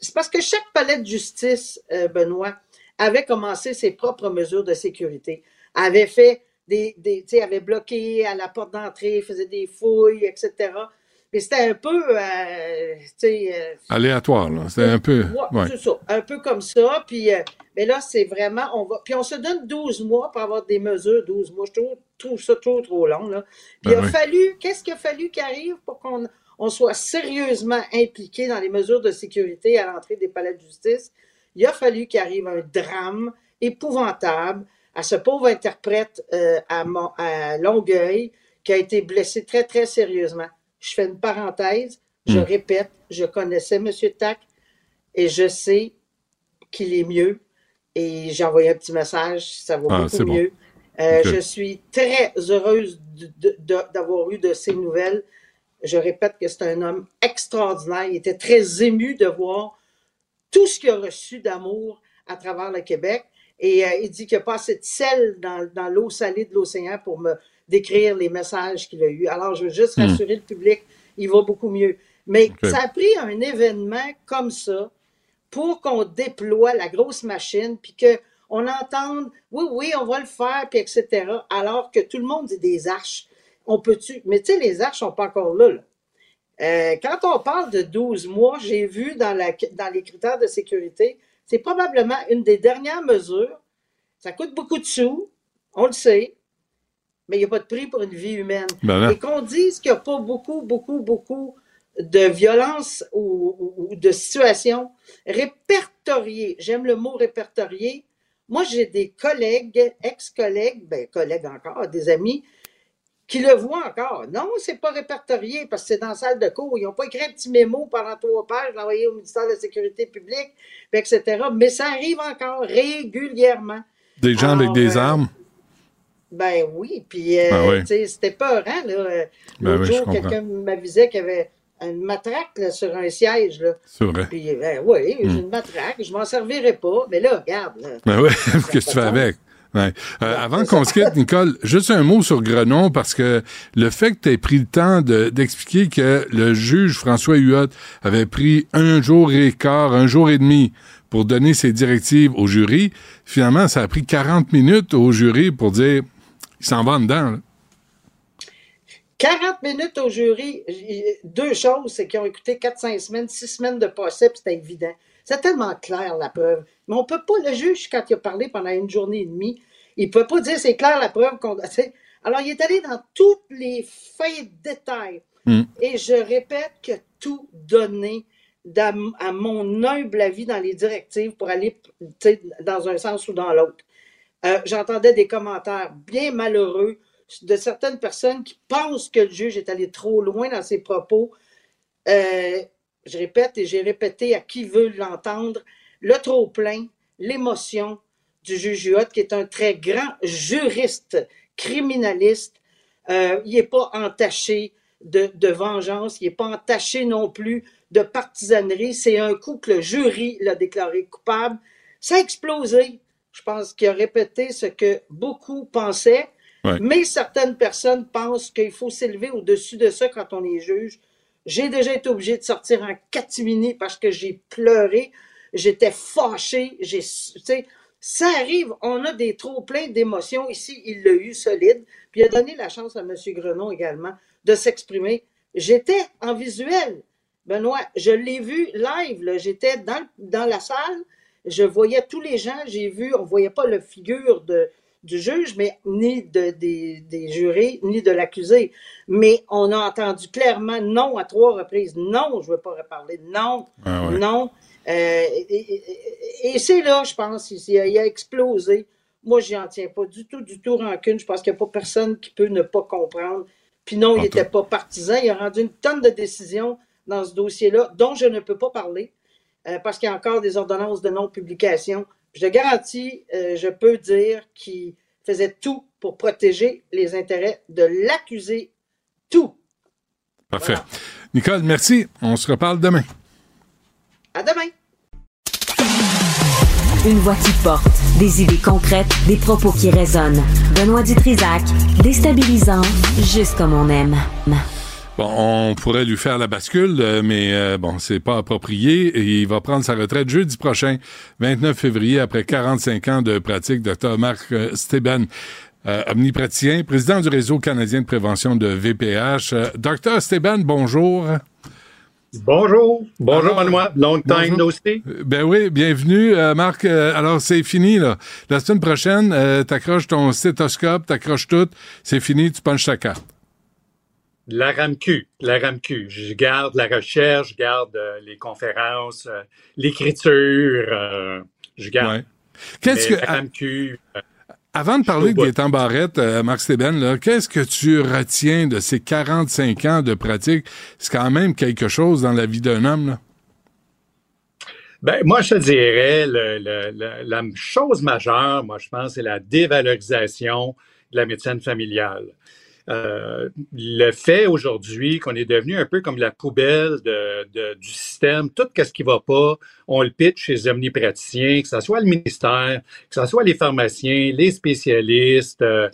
C'est 0.00 0.14
parce 0.14 0.28
que 0.28 0.40
chaque 0.40 0.66
palais 0.74 0.98
de 0.98 1.06
justice, 1.06 1.80
euh, 1.92 2.08
Benoît, 2.08 2.56
avait 2.98 3.24
commencé 3.24 3.74
ses 3.74 3.92
propres 3.92 4.28
mesures 4.30 4.64
de 4.64 4.74
sécurité, 4.74 5.42
avait 5.74 6.06
fait 6.06 6.42
des, 6.66 6.94
des 6.98 7.22
tu 7.22 7.36
sais, 7.36 7.42
avait 7.42 7.60
bloqué 7.60 8.26
à 8.26 8.34
la 8.34 8.48
porte 8.48 8.72
d'entrée, 8.72 9.22
faisait 9.22 9.46
des 9.46 9.66
fouilles, 9.66 10.24
etc. 10.26 10.72
Mais 11.32 11.40
c'était 11.40 11.68
un 11.68 11.74
peu, 11.74 12.16
euh, 12.16 12.94
tu 12.98 13.04
sais, 13.18 13.50
euh, 13.54 13.74
Aléatoire, 13.90 14.48
là. 14.50 14.68
C'était 14.68 14.88
un 14.88 14.98
peu. 14.98 15.24
Ouais, 15.24 15.58
ouais. 15.60 15.66
C'est 15.68 15.76
ça, 15.76 15.98
un 16.08 16.22
peu 16.22 16.40
comme 16.40 16.62
ça. 16.62 17.04
Puis, 17.06 17.32
euh, 17.34 17.40
mais 17.76 17.84
là, 17.84 18.00
c'est 18.00 18.24
vraiment, 18.24 18.64
on 18.74 18.84
va, 18.84 19.00
puis 19.04 19.14
on 19.14 19.22
se 19.22 19.34
donne 19.34 19.66
12 19.66 20.04
mois 20.04 20.30
pour 20.32 20.40
avoir 20.40 20.64
des 20.64 20.78
mesures, 20.78 21.22
12 21.26 21.52
mois. 21.52 21.66
Je 21.66 21.72
trouve, 21.80 21.96
trouve 22.16 22.40
ça 22.40 22.56
trop, 22.56 22.80
trop 22.80 23.06
long. 23.06 23.28
Là. 23.28 23.42
Puis 23.82 23.92
Ben 23.92 23.92
il 23.92 23.96
a 23.96 24.00
oui. 24.00 24.08
fallu, 24.08 24.56
qu'est-ce 24.58 24.82
qu'il 24.82 24.94
a 24.94 24.96
fallu 24.96 25.28
qu'il 25.30 25.42
arrive 25.42 25.76
pour 25.84 25.98
qu'on 25.98 26.26
on 26.58 26.70
soit 26.70 26.94
sérieusement 26.94 27.80
impliqué 27.92 28.48
dans 28.48 28.58
les 28.58 28.70
mesures 28.70 29.02
de 29.02 29.10
sécurité 29.10 29.78
à 29.78 29.86
l'entrée 29.92 30.16
des 30.16 30.28
palais 30.28 30.54
de 30.54 30.60
justice? 30.60 31.12
Il 31.58 31.66
a 31.66 31.72
fallu 31.72 32.06
qu'il 32.06 32.20
arrive 32.20 32.46
un 32.46 32.62
drame 32.72 33.32
épouvantable 33.60 34.64
à 34.94 35.02
ce 35.02 35.16
pauvre 35.16 35.46
interprète 35.48 36.24
euh, 36.32 36.60
à, 36.68 36.84
Mon- 36.84 37.10
à 37.18 37.58
Longueuil 37.58 38.30
qui 38.64 38.72
a 38.72 38.76
été 38.76 39.02
blessé 39.02 39.44
très, 39.44 39.64
très 39.64 39.84
sérieusement. 39.86 40.48
Je 40.78 40.94
fais 40.94 41.06
une 41.06 41.18
parenthèse, 41.18 42.00
je 42.26 42.38
Mm. 42.38 42.42
répète, 42.44 42.90
je 43.10 43.24
connaissais 43.24 43.76
M. 43.76 43.90
Tac 44.16 44.38
et 45.14 45.28
je 45.28 45.48
sais 45.48 45.92
qu'il 46.70 46.94
est 46.94 47.04
mieux. 47.04 47.40
Et 47.94 48.30
j'ai 48.30 48.44
envoyé 48.44 48.70
un 48.70 48.74
petit 48.74 48.92
message, 48.92 49.52
ça 49.54 49.76
va 49.76 49.86
Ah, 49.90 50.02
beaucoup 50.04 50.24
bon. 50.24 50.34
mieux. 50.34 50.52
Euh. 51.00 51.22
Je 51.24 51.40
suis 51.40 51.80
très 51.90 52.32
heureuse 52.36 53.00
d'avoir 53.92 54.30
eu 54.30 54.38
de 54.38 54.52
ces 54.52 54.72
nouvelles. 54.74 55.24
Je 55.82 55.96
répète 55.96 56.34
que 56.40 56.48
c'est 56.48 56.62
un 56.62 56.82
homme 56.82 57.06
extraordinaire. 57.22 58.04
Il 58.04 58.16
était 58.16 58.34
très 58.36 58.82
ému 58.82 59.14
de 59.14 59.26
voir 59.26 59.77
tout 60.50 60.66
ce 60.66 60.78
qu'il 60.80 60.90
a 60.90 60.96
reçu 60.96 61.40
d'amour 61.40 62.00
à 62.26 62.36
travers 62.36 62.70
le 62.70 62.80
Québec. 62.80 63.24
Et 63.60 63.84
euh, 63.84 63.88
il 64.02 64.10
dit 64.10 64.26
qu'il 64.26 64.36
n'y 64.38 64.42
a 64.42 64.44
pas 64.44 64.54
assez 64.54 64.76
de 64.76 64.84
sel 64.84 65.36
dans, 65.40 65.68
dans 65.74 65.88
l'eau 65.88 66.10
salée 66.10 66.44
de 66.44 66.54
l'océan 66.54 66.98
pour 67.02 67.18
me 67.18 67.34
décrire 67.68 68.16
les 68.16 68.28
messages 68.28 68.88
qu'il 68.88 69.02
a 69.02 69.08
eus. 69.08 69.26
Alors, 69.26 69.54
je 69.54 69.64
veux 69.64 69.70
juste 69.70 69.96
Hmm. 69.96 70.02
rassurer 70.02 70.36
le 70.36 70.42
public, 70.42 70.82
il 71.16 71.28
va 71.28 71.42
beaucoup 71.42 71.68
mieux. 71.68 71.96
Mais 72.26 72.50
ça 72.62 72.82
a 72.84 72.88
pris 72.88 73.16
un 73.18 73.40
événement 73.40 74.12
comme 74.26 74.50
ça 74.50 74.90
pour 75.50 75.80
qu'on 75.80 76.04
déploie 76.04 76.74
la 76.74 76.88
grosse 76.88 77.22
machine, 77.22 77.78
puis 77.78 77.96
qu'on 77.98 78.66
entende, 78.68 79.30
oui, 79.50 79.64
oui, 79.70 79.92
on 80.00 80.04
va 80.04 80.20
le 80.20 80.26
faire, 80.26 80.66
puis 80.70 80.78
etc., 80.78 81.26
alors 81.48 81.90
que 81.90 82.00
tout 82.00 82.18
le 82.18 82.24
monde 82.24 82.46
dit 82.46 82.58
des 82.58 82.86
arches. 82.86 83.26
On 83.66 83.80
peut-tu... 83.80 84.22
Mais 84.26 84.40
tu 84.40 84.52
sais, 84.52 84.58
les 84.58 84.80
arches 84.82 84.98
sont 84.98 85.12
pas 85.12 85.24
encore 85.24 85.54
là, 85.54 85.70
là. 85.70 85.80
Euh, 86.60 86.96
quand 87.02 87.18
on 87.22 87.38
parle 87.40 87.70
de 87.70 87.82
12 87.82 88.26
mois, 88.26 88.58
j'ai 88.60 88.86
vu 88.86 89.14
dans, 89.14 89.32
la, 89.36 89.52
dans 89.72 89.92
les 89.92 90.02
critères 90.02 90.38
de 90.38 90.46
sécurité, 90.46 91.18
c'est 91.46 91.58
probablement 91.58 92.16
une 92.30 92.42
des 92.42 92.58
dernières 92.58 93.02
mesures. 93.02 93.60
Ça 94.18 94.32
coûte 94.32 94.54
beaucoup 94.54 94.78
de 94.78 94.84
sous, 94.84 95.30
on 95.74 95.86
le 95.86 95.92
sait, 95.92 96.34
mais 97.28 97.36
il 97.36 97.40
n'y 97.40 97.44
a 97.44 97.48
pas 97.48 97.60
de 97.60 97.64
prix 97.64 97.86
pour 97.86 98.02
une 98.02 98.10
vie 98.10 98.32
humaine. 98.32 98.66
Ben. 98.82 99.10
Et 99.10 99.18
qu'on 99.18 99.42
dise 99.42 99.78
qu'il 99.80 99.92
n'y 99.92 99.96
a 99.96 100.00
pas 100.00 100.18
beaucoup, 100.18 100.62
beaucoup, 100.62 101.00
beaucoup 101.00 101.54
de 101.98 102.20
violence 102.28 103.04
ou, 103.12 103.54
ou- 103.58 103.86
ou 103.90 103.94
de 103.94 104.10
situations 104.10 104.90
répertoriées. 105.26 106.56
J'aime 106.58 106.84
le 106.86 106.96
mot 106.96 107.12
répertorié. 107.16 108.04
Moi, 108.48 108.64
j'ai 108.64 108.86
des 108.86 109.10
collègues, 109.10 109.94
ex-collègues, 110.02 110.86
ben, 110.86 111.06
collègues 111.06 111.46
encore, 111.46 111.86
des 111.88 112.08
amis, 112.08 112.42
qui 113.28 113.40
le 113.40 113.52
voient 113.54 113.86
encore. 113.86 114.24
Non, 114.32 114.48
c'est 114.56 114.80
pas 114.80 114.90
répertorié 114.90 115.66
parce 115.66 115.82
que 115.82 115.88
c'est 115.88 115.98
dans 115.98 116.08
la 116.08 116.14
salle 116.14 116.38
de 116.38 116.48
cours. 116.48 116.78
Ils 116.78 116.84
n'ont 116.84 116.92
pas 116.92 117.04
écrit 117.04 117.20
un 117.20 117.30
petit 117.30 117.50
mémo 117.50 117.86
pendant 117.90 118.16
trois 118.16 118.46
pages, 118.46 118.72
l'envoyer 118.74 119.06
au 119.06 119.12
ministère 119.12 119.44
de 119.44 119.50
la 119.52 119.56
Sécurité 119.56 120.06
publique, 120.06 120.54
etc. 120.94 121.22
Mais 121.54 121.68
ça 121.68 121.86
arrive 121.92 122.18
encore 122.20 122.62
régulièrement. 122.62 123.80
Des 124.20 124.34
gens 124.34 124.58
avec 124.58 124.72
des 124.72 124.96
euh, 124.96 125.00
armes? 125.00 125.28
Ben 126.32 126.64
oui, 126.74 127.04
puis 127.08 127.38
euh, 127.38 127.50
Ben 127.50 127.84
oui. 127.88 128.06
c'était 128.08 128.30
peurant. 128.32 128.82
Là. 128.84 128.94
Euh, 128.94 129.24
Ben 129.60 129.70
L'autre 129.72 129.80
oui, 129.82 129.86
je 129.86 129.92
jour, 130.04 130.10
quelqu'un 130.12 130.42
m'avisait 130.42 131.08
qu'il 131.08 131.20
y 131.20 131.22
avait 131.22 131.50
une 131.80 132.02
matraque 132.02 132.50
là, 132.56 132.70
sur 132.70 132.94
un 132.96 133.08
siège. 133.08 133.60
Là. 133.60 133.74
C'est 133.86 134.04
vrai. 134.04 134.26
Puis, 134.28 134.54
ben 134.56 134.82
oui, 134.84 135.16
j'ai 135.20 135.26
Hmm. 135.26 135.38
une 135.38 135.48
matraque, 135.48 135.96
je 136.00 136.12
m'en 136.12 136.24
servirai 136.24 136.72
pas. 136.74 137.06
Mais 137.10 137.20
là, 137.20 137.38
regarde. 137.38 137.80
Là. 137.80 137.88
Ben 138.04 138.20
oui, 138.20 138.30
qu'est-ce 138.72 138.86
que 138.86 138.90
tu 138.90 138.98
fais 138.98 139.06
avec? 139.06 139.36
Euh, 139.76 139.90
avant 140.20 140.64
qu'on 140.64 140.82
se 140.84 140.92
quitte, 140.92 141.14
Nicole, 141.14 141.56
juste 141.62 141.90
un 141.90 142.02
mot 142.02 142.22
sur 142.22 142.42
Grenon, 142.42 142.90
parce 142.90 143.14
que 143.14 143.42
le 143.76 143.90
fait 143.90 144.12
que 144.12 144.20
tu 144.22 144.28
aies 144.30 144.38
pris 144.38 144.58
le 144.58 144.64
temps 144.64 145.02
de- 145.02 145.28
d'expliquer 145.28 145.88
que 145.88 146.26
le 146.32 146.54
juge 146.54 146.96
François 146.98 147.36
Huot 147.36 147.68
avait 148.02 148.26
pris 148.26 148.66
un 148.72 149.00
jour 149.02 149.30
et 149.30 149.52
quart, 149.52 149.92
un 149.92 150.06
jour 150.06 150.30
et 150.30 150.38
demi 150.38 150.72
pour 151.10 151.24
donner 151.24 151.54
ses 151.54 151.72
directives 151.72 152.32
au 152.34 152.46
jury, 152.46 152.92
finalement, 153.24 153.68
ça 153.68 153.82
a 153.82 153.88
pris 153.88 154.04
40 154.04 154.52
minutes 154.52 154.94
au 154.94 155.12
jury 155.12 155.50
pour 155.52 155.70
dire 155.70 156.02
il 156.60 156.66
s'en 156.66 156.82
va 156.82 156.98
dedans. 156.98 157.30
là. 157.32 157.38
40 159.18 159.62
minutes 159.64 159.98
au 159.98 160.08
jury, 160.08 160.62
deux 161.24 161.52
choses, 161.52 161.92
c'est 161.92 162.06
qu'ils 162.06 162.20
ont 162.20 162.24
écouté 162.26 162.56
4-5 162.60 163.00
semaines, 163.00 163.28
6 163.28 163.48
semaines 163.48 163.78
de 163.78 163.86
procès, 163.88 164.28
puis 164.28 164.38
c'était 164.38 164.54
évident. 164.56 164.94
C'est 165.28 165.42
tellement 165.42 165.74
clair, 165.74 166.16
la 166.16 166.30
preuve. 166.30 166.64
Mais 166.86 166.96
on 166.96 167.04
peut 167.04 167.20
pas, 167.26 167.34
le 167.44 167.52
juge, 167.52 167.90
quand 167.90 168.02
il 168.08 168.14
a 168.14 168.16
parlé 168.16 168.48
pendant 168.48 168.70
une 168.70 168.88
journée 168.88 169.20
et 169.20 169.26
demie, 169.26 169.60
il 169.98 170.10
peut 170.10 170.26
pas 170.26 170.40
dire 170.40 170.58
c'est 170.58 170.74
clair 170.74 170.98
la 170.98 171.10
preuve 171.10 171.38
qu'on. 171.38 171.54
Alors, 172.24 172.40
il 172.40 172.52
est 172.52 172.60
allé 172.62 172.80
dans 172.80 172.98
tous 173.12 173.42
les 173.50 173.86
fins 173.86 174.42
de 174.42 174.48
détail. 174.62 175.20
Mm. 175.44 175.64
Et 175.82 175.98
je 175.98 176.14
répète 176.14 176.72
que 176.82 176.92
tout 177.20 177.46
donné 177.52 178.24
à 178.74 179.32
mon 179.32 179.84
humble 179.84 180.18
avis 180.18 180.46
dans 180.46 180.62
les 180.62 180.72
directives 180.72 181.32
pour 181.32 181.50
aller 181.50 181.78
dans 182.62 182.88
un 182.88 182.96
sens 182.96 183.28
ou 183.28 183.34
dans 183.34 183.52
l'autre. 183.52 183.84
Euh, 184.46 184.60
J'entendais 184.64 185.12
des 185.12 185.28
commentaires 185.28 185.92
bien 185.94 186.32
malheureux 186.32 187.00
de 187.42 187.56
certaines 187.56 187.98
personnes 187.98 188.44
qui 188.44 188.58
pensent 188.66 189.10
que 189.10 189.20
le 189.20 189.30
juge 189.30 189.58
est 189.58 189.68
allé 189.68 189.90
trop 189.90 190.22
loin 190.22 190.48
dans 190.48 190.62
ses 190.62 190.78
propos. 190.78 191.32
Euh, 192.08 192.62
je 193.08 193.18
répète 193.18 193.58
et 193.58 193.66
j'ai 193.66 193.82
répété 193.82 194.34
à 194.34 194.40
qui 194.40 194.64
veut 194.64 194.88
l'entendre, 194.96 195.60
le 196.00 196.14
trop-plein, 196.14 196.86
l'émotion 197.18 197.98
du 198.44 198.56
juge 198.56 198.86
Huot, 198.86 199.06
qui 199.12 199.20
est 199.20 199.32
un 199.32 199.44
très 199.46 199.74
grand 199.74 200.14
juriste, 200.22 201.26
criminaliste. 201.56 202.56
Euh, 203.10 203.40
il 203.44 203.54
n'est 203.54 203.62
pas 203.64 203.90
entaché 203.92 204.72
de, 205.04 205.30
de 205.34 205.48
vengeance, 205.48 206.20
il 206.20 206.24
n'est 206.24 206.30
pas 206.34 206.46
entaché 206.46 207.04
non 207.04 207.30
plus 207.30 207.64
de 207.90 208.02
partisanerie. 208.02 208.94
C'est 208.94 209.18
un 209.18 209.34
coup 209.34 209.58
que 209.58 209.72
le 209.72 209.80
jury 209.80 210.38
l'a 210.40 210.54
déclaré 210.54 211.04
coupable. 211.04 211.58
Ça 212.00 212.16
a 212.16 212.18
explosé. 212.18 213.00
Je 213.32 213.42
pense 213.42 213.72
qu'il 213.72 213.88
a 213.88 213.92
répété 213.92 214.52
ce 214.52 214.66
que 214.66 215.00
beaucoup 215.10 215.64
pensaient, 215.64 216.28
Ouais. 216.64 216.78
mais 216.80 217.04
certaines 217.04 217.56
personnes 217.56 218.04
pensent 218.06 218.50
qu'il 218.50 218.72
faut 218.72 218.90
s'élever 218.90 219.30
au-dessus 219.30 219.76
de 219.76 219.90
ça 219.90 220.08
quand 220.08 220.32
on 220.32 220.42
est 220.44 220.58
juge. 220.58 220.98
J'ai 221.48 221.70
déjà 221.70 221.94
été 221.94 222.10
obligé 222.10 222.36
de 222.36 222.42
sortir 222.42 222.82
en 222.82 222.94
catimini 223.10 223.72
parce 223.72 223.96
que 223.96 224.10
j'ai 224.10 224.42
pleuré, 224.50 225.12
j'étais 225.54 225.90
fâché, 225.90 226.76
j'ai, 226.78 226.98
tu 226.98 227.40
sais, 227.42 227.66
ça 228.00 228.28
arrive, 228.38 228.74
on 228.82 229.02
a 229.06 229.14
des 229.14 229.34
trop 229.34 229.62
pleins 229.62 229.88
d'émotions 229.88 230.50
ici, 230.50 230.82
il 230.84 231.02
l'a 231.02 231.12
eu 231.12 231.32
solide, 231.32 231.86
puis 232.12 232.20
il 232.20 232.24
a 232.24 232.28
donné 232.28 232.54
la 232.54 232.68
chance 232.68 232.96
à 232.96 233.00
M. 233.00 233.14
Grenon 233.28 233.70
également 233.70 234.12
de 234.44 234.54
s'exprimer. 234.54 235.24
J'étais 235.54 236.02
en 236.20 236.34
visuel, 236.34 237.00
Benoît, 237.46 237.80
je 237.96 238.10
l'ai 238.10 238.40
vu 238.40 238.68
live, 238.74 239.38
j'étais 239.38 239.78
dans, 239.78 240.06
dans 240.18 240.44
la 240.44 240.60
salle, 240.60 241.02
je 241.46 241.62
voyais 241.62 242.04
tous 242.06 242.20
les 242.20 242.36
gens, 242.36 242.60
j'ai 242.66 242.90
vu, 242.90 243.14
on 243.14 243.24
voyait 243.24 243.48
pas 243.48 243.66
la 243.66 243.80
figure 243.80 244.42
de, 244.42 244.70
du 245.08 245.18
juge, 245.18 245.56
mais 245.56 245.78
ni 245.84 246.22
de, 246.22 246.50
des, 246.50 247.00
des 247.00 247.28
jurés, 247.32 247.80
ni 247.82 248.02
de 248.02 248.10
l'accusé. 248.12 248.72
Mais 249.08 249.42
on 249.48 249.72
a 249.72 249.78
entendu 249.78 250.28
clairement 250.28 250.80
non 250.80 251.16
à 251.16 251.24
trois 251.24 251.52
reprises. 251.56 251.94
Non, 251.96 252.40
je 252.42 252.50
veux 252.52 252.58
pas 252.58 252.74
reparler. 252.76 253.18
Non, 253.24 253.66
Ah 253.84 254.08
ouais. 254.08 254.18
non. 254.18 254.50
Euh, 254.86 254.92
et 254.92 255.46
et- 255.50 255.74
et- 255.74 256.54
et 256.54 256.58
c'est 256.58 256.82
là, 256.82 257.02
je 257.04 257.14
pense, 257.14 257.50
il, 257.50 257.58
il 257.68 257.78
a, 257.80 257.86
il 257.86 257.98
a 257.98 258.06
explosé. 258.06 258.86
Moi, 259.24 259.40
j'y 259.40 259.56
en 259.56 259.66
tiens 259.68 259.88
pas 259.88 260.06
du 260.06 260.26
tout, 260.26 260.40
du 260.42 260.60
tout 260.60 260.76
rancune. 260.76 261.18
Je 261.18 261.26
pense 261.26 261.42
qu'il 261.42 261.52
n'y 261.52 261.56
a 261.56 261.58
pas 261.58 261.66
personne 261.66 262.18
qui 262.18 262.30
peut 262.30 262.46
ne 262.46 262.62
pas 262.62 262.82
comprendre. 262.82 263.44
Puis 263.84 263.96
non, 263.96 264.16
il 264.16 264.22
n'était 264.22 264.44
pas 264.44 264.62
partisan. 264.62 265.16
Il 265.22 265.30
a 265.30 265.34
rendu 265.34 265.62
une 265.62 265.70
tonne 265.70 266.00
de 266.00 266.10
décisions 266.10 266.78
dans 267.06 267.24
ce 267.24 267.34
dossier-là, 267.34 267.90
dont 267.96 268.14
je 268.14 268.26
ne 268.26 268.38
peux 268.40 268.56
pas 268.58 268.70
parler, 268.70 269.12
euh, 269.66 269.78
parce 269.78 269.98
qu'il 269.98 270.08
y 270.08 270.12
a 270.12 270.14
encore 270.14 270.40
des 270.40 270.56
ordonnances 270.58 271.00
de 271.02 271.08
non-publication. 271.10 272.04
Je 272.38 272.46
te 272.46 272.52
garantis, 272.52 273.24
euh, 273.34 273.56
je 273.56 273.66
peux 273.66 273.98
dire 273.98 274.44
qu'il 274.54 274.94
faisait 275.26 275.56
tout 275.60 275.84
pour 275.98 276.16
protéger 276.16 276.84
les 276.92 277.16
intérêts 277.16 277.62
de 277.68 277.82
l'accusé. 278.06 278.70
Tout. 279.28 279.56
Parfait. 280.48 280.76
Nicole, 281.34 281.64
merci. 281.64 282.06
On 282.22 282.36
se 282.36 282.48
reparle 282.48 282.78
demain. 282.78 283.02
À 284.34 284.44
demain. 284.44 284.70
Une 287.04 287.18
voix 287.18 287.34
qui 287.34 287.50
porte, 287.64 287.88
des 288.20 288.42
idées 288.42 288.62
concrètes, 288.64 289.12
des 289.26 289.36
propos 289.36 289.72
qui 289.72 289.90
résonnent. 289.90 290.44
Benoît 290.76 291.02
Dutrisac, 291.02 291.62
déstabilisant, 292.04 292.82
juste 293.20 293.56
comme 293.56 293.72
on 293.72 293.88
aime. 293.88 294.16
Bon, 295.18 295.34
on 295.36 295.74
pourrait 295.74 296.04
lui 296.04 296.16
faire 296.16 296.38
la 296.38 296.46
bascule, 296.46 296.96
euh, 297.00 297.22
mais 297.24 297.52
euh, 297.52 297.76
bon, 297.76 297.98
c'est 297.98 298.20
pas 298.20 298.38
approprié. 298.38 299.08
Et 299.08 299.40
il 299.40 299.48
va 299.48 299.60
prendre 299.60 299.84
sa 299.84 299.96
retraite 299.96 300.28
jeudi 300.28 300.56
prochain, 300.56 300.98
29 301.40 301.76
février, 301.76 302.20
après 302.20 302.44
45 302.44 303.08
ans 303.08 303.22
de 303.22 303.40
pratique. 303.40 303.82
Dr. 303.82 304.16
Marc 304.16 304.52
euh, 304.52 304.70
Steben, 304.74 305.26
euh, 305.86 306.04
omnipraticien, 306.06 306.84
président 306.84 307.20
du 307.20 307.28
réseau 307.28 307.58
canadien 307.58 308.02
de 308.02 308.06
prévention 308.06 308.54
de 308.54 308.68
VPH. 308.68 309.52
Euh, 309.52 309.66
Dr. 309.76 310.22
Steben, 310.22 310.62
bonjour. 310.62 311.26
Bonjour. 312.44 313.04
Bonjour, 313.18 313.54
Benoît. 313.54 313.90
Long 313.96 314.20
time 314.20 314.56
no 314.56 314.70
see. 314.70 315.02
Ben 315.24 315.42
oui, 315.42 315.70
bienvenue, 315.70 316.34
euh, 316.34 316.54
Marc. 316.54 316.84
Euh, 316.84 317.16
alors, 317.16 317.40
c'est 317.40 317.62
fini, 317.62 317.98
là. 317.98 318.18
La 318.50 318.60
semaine 318.60 318.80
prochaine, 318.80 319.32
euh, 319.32 319.64
t'accroches 319.64 320.06
ton 320.06 320.30
stéthoscope, 320.32 321.06
t'accroches 321.06 321.48
tout, 321.48 321.68
c'est 322.02 322.20
fini, 322.20 322.52
tu 322.52 322.60
punches 322.60 322.84
ta 322.84 322.96
carte. 322.96 323.24
La 324.50 324.72
RAMQ, 324.72 325.28
la 325.40 325.58
RAMQ. 325.58 326.06
Je 326.08 326.32
garde 326.32 326.74
la 326.74 326.86
recherche, 326.86 327.50
je 327.50 327.54
garde 327.56 327.94
euh, 327.96 328.18
les 328.24 328.36
conférences, 328.38 329.26
euh, 329.26 329.42
l'écriture, 329.76 330.86
euh, 330.90 331.40
je 331.76 331.90
garde. 331.90 332.24
Qu'est-ce 332.80 333.08
que- 333.08 333.14
la 333.14 333.26
RAMQ, 333.26 334.00
Avant 334.74 334.98
de 334.98 335.04
parler 335.04 335.34
de. 335.34 335.42
Gaétan 335.42 335.68
Barrette, 335.70 336.18
euh, 336.18 336.42
Marc 336.42 336.60
Steben, 336.60 337.18
qu'est-ce 337.18 337.48
que 337.48 337.60
tu 337.60 338.00
retiens 338.00 338.66
de 338.68 338.80
ces 338.80 339.00
45 339.00 339.84
ans 339.84 340.02
de 340.02 340.14
pratique? 340.14 340.66
C'est 340.98 341.12
quand 341.12 341.30
même 341.30 341.54
quelque 341.54 341.88
chose 341.88 342.22
dans 342.22 342.32
la 342.32 342.46
vie 342.46 342.60
d'un 342.60 342.84
homme, 342.84 343.06
là. 343.08 343.20
Ben, 345.02 345.20
moi, 345.24 345.42
je 345.42 345.50
te 345.54 345.60
dirais, 345.60 346.26
le- 346.26 346.58
le- 346.58 346.90
le- 346.92 347.22
la 347.24 347.42
chose 347.54 348.02
majeure, 348.02 348.64
moi, 348.64 348.78
je 348.78 348.88
pense, 348.88 349.14
c'est 349.14 349.22
la 349.22 349.38
dévalorisation 349.38 350.74
de 351.12 351.16
la 351.16 351.26
médecine 351.26 351.60
familiale. 351.60 352.26
Euh, 352.88 353.50
le 353.72 354.12
fait 354.12 354.46
aujourd'hui 354.46 355.18
qu'on 355.18 355.34
est 355.34 355.44
devenu 355.44 355.76
un 355.76 355.86
peu 355.86 356.00
comme 356.00 356.18
la 356.18 356.30
poubelle 356.30 356.96
de, 357.04 357.44
de- 357.52 357.74
du 357.74 357.88
système, 357.88 358.50
tout 358.50 358.68
ce 358.76 358.92
qui 358.92 359.02
va 359.02 359.20
pas, 359.20 359.56
on 359.88 360.02
le 360.02 360.10
pitch 360.10 360.44
chez 360.44 360.54
les 360.54 360.68
omnipraticiens, 360.68 361.62
que 361.62 361.68
ce 361.68 361.80
soit 361.80 362.00
le 362.00 362.06
ministère, 362.06 362.82
que 363.10 363.14
ce 363.20 363.26
soit 363.26 363.44
les 363.44 363.54
pharmaciens, 363.54 364.32
les 364.34 364.50
spécialistes, 364.52 365.62
euh, 365.62 365.90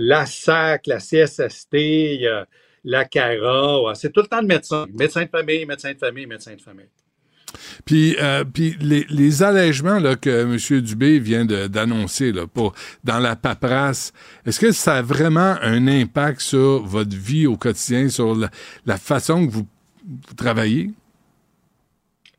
la 0.00 0.26
SAC, 0.26 0.86
la 0.88 0.98
CSST, 0.98 1.74
euh, 2.24 2.44
la 2.84 3.04
CARA, 3.04 3.94
c'est 3.94 4.12
tout 4.12 4.22
le 4.22 4.26
temps 4.28 4.40
le 4.40 4.46
médecin. 4.48 4.86
Médecin 4.92 5.24
de 5.24 5.30
famille, 5.30 5.66
médecin 5.66 5.92
de 5.92 5.98
famille, 5.98 6.26
médecin 6.26 6.54
de 6.56 6.60
famille. 6.60 6.88
Puis, 7.84 8.16
euh, 8.20 8.44
les, 8.80 9.06
les 9.08 9.42
allègements 9.42 9.98
là, 9.98 10.16
que 10.16 10.42
M. 10.42 10.80
Dubé 10.80 11.18
vient 11.18 11.44
d'annoncer 11.44 12.32
dans 12.32 13.18
la 13.18 13.36
paperasse, 13.36 14.12
est-ce 14.46 14.60
que 14.60 14.72
ça 14.72 14.96
a 14.96 15.02
vraiment 15.02 15.56
un 15.62 15.86
impact 15.86 16.40
sur 16.40 16.84
votre 16.84 17.16
vie 17.16 17.46
au 17.46 17.56
quotidien, 17.56 18.08
sur 18.08 18.34
la, 18.34 18.50
la 18.86 18.96
façon 18.96 19.46
que 19.46 19.52
vous, 19.52 19.66
vous 20.06 20.34
travaillez? 20.34 20.90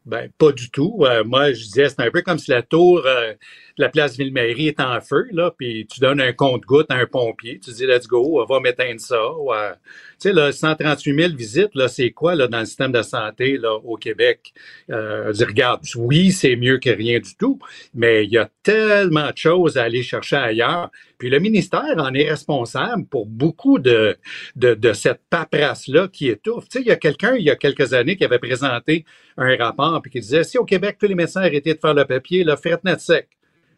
Ben, 0.05 0.30
pas 0.38 0.51
du 0.51 0.70
tout. 0.70 0.99
Euh, 1.01 1.24
moi, 1.24 1.51
je 1.51 1.63
disais, 1.63 1.89
c'est 1.89 2.01
un 2.01 2.11
peu 2.11 2.22
comme 2.22 2.38
si 2.38 2.51
la 2.51 2.61
tour 2.61 3.01
euh, 3.05 3.34
la 3.78 3.89
place 3.89 4.17
Ville-Marie 4.17 4.67
est 4.67 4.80
en 4.80 5.01
feu, 5.01 5.28
là, 5.32 5.51
puis 5.57 5.88
tu 5.91 5.99
donnes 5.99 6.21
un 6.21 6.34
compte-goutte 6.34 6.89
à 6.89 6.95
un 6.95 7.05
pompier. 7.05 7.59
Tu 7.59 7.71
dis, 7.71 7.86
let's 7.86 8.07
go, 8.07 8.45
va 8.45 8.59
m'éteindre 8.59 9.01
ça. 9.01 9.34
Ouais. 9.34 9.71
Tu 10.19 10.30
sais, 10.30 10.34
là, 10.34 10.51
138 10.51 11.13
000 11.13 11.36
visites, 11.36 11.76
là, 11.76 11.88
c'est 11.88 12.11
quoi, 12.11 12.36
là, 12.36 12.47
dans 12.47 12.59
le 12.59 12.65
système 12.65 12.91
de 12.91 13.01
santé, 13.01 13.57
là, 13.57 13.76
au 13.76 13.97
Québec? 13.97 14.53
Euh, 14.89 15.28
je 15.28 15.38
dis, 15.39 15.43
regarde, 15.43 15.82
oui, 15.95 16.32
c'est 16.32 16.55
mieux 16.55 16.78
que 16.78 16.89
rien 16.89 17.19
du 17.19 17.36
tout, 17.36 17.59
mais 17.93 18.23
il 18.23 18.32
y 18.32 18.38
a 18.38 18.49
tellement 18.63 19.30
de 19.32 19.38
choses 19.38 19.78
à 19.78 19.84
aller 19.84 20.03
chercher 20.03 20.38
ailleurs. 20.38 20.89
Puis 21.17 21.30
le 21.30 21.39
ministère 21.39 21.97
en 21.97 22.13
est 22.13 22.30
responsable 22.30 23.05
pour 23.07 23.26
beaucoup 23.26 23.80
de, 23.80 24.17
de, 24.55 24.73
de 24.73 24.93
cette 24.93 25.21
paperasse-là 25.30 26.07
qui 26.07 26.30
étouffe. 26.30 26.67
Tu 26.69 26.80
sais, 26.80 26.82
il 26.82 26.88
y 26.88 26.91
a 26.91 26.97
quelqu'un, 26.97 27.36
il 27.36 27.43
y 27.43 27.49
a 27.49 27.55
quelques 27.55 27.93
années, 27.93 28.15
qui 28.15 28.26
avait 28.26 28.39
présenté 28.39 29.05
un 29.38 29.55
rapport 29.57 30.01
puis 30.01 30.11
qui 30.11 30.19
disait, 30.19 30.43
si 30.43 30.57
au 30.57 30.65
Québec, 30.65 30.97
tous 30.99 31.07
les 31.07 31.15
médecins 31.15 31.41
arrêtaient 31.41 31.73
de 31.73 31.80
faire 31.80 31.93
le 31.93 32.05
papier, 32.05 32.43
là, 32.43 32.57
fret 32.57 32.80
net 32.84 32.99
sec. 32.99 33.30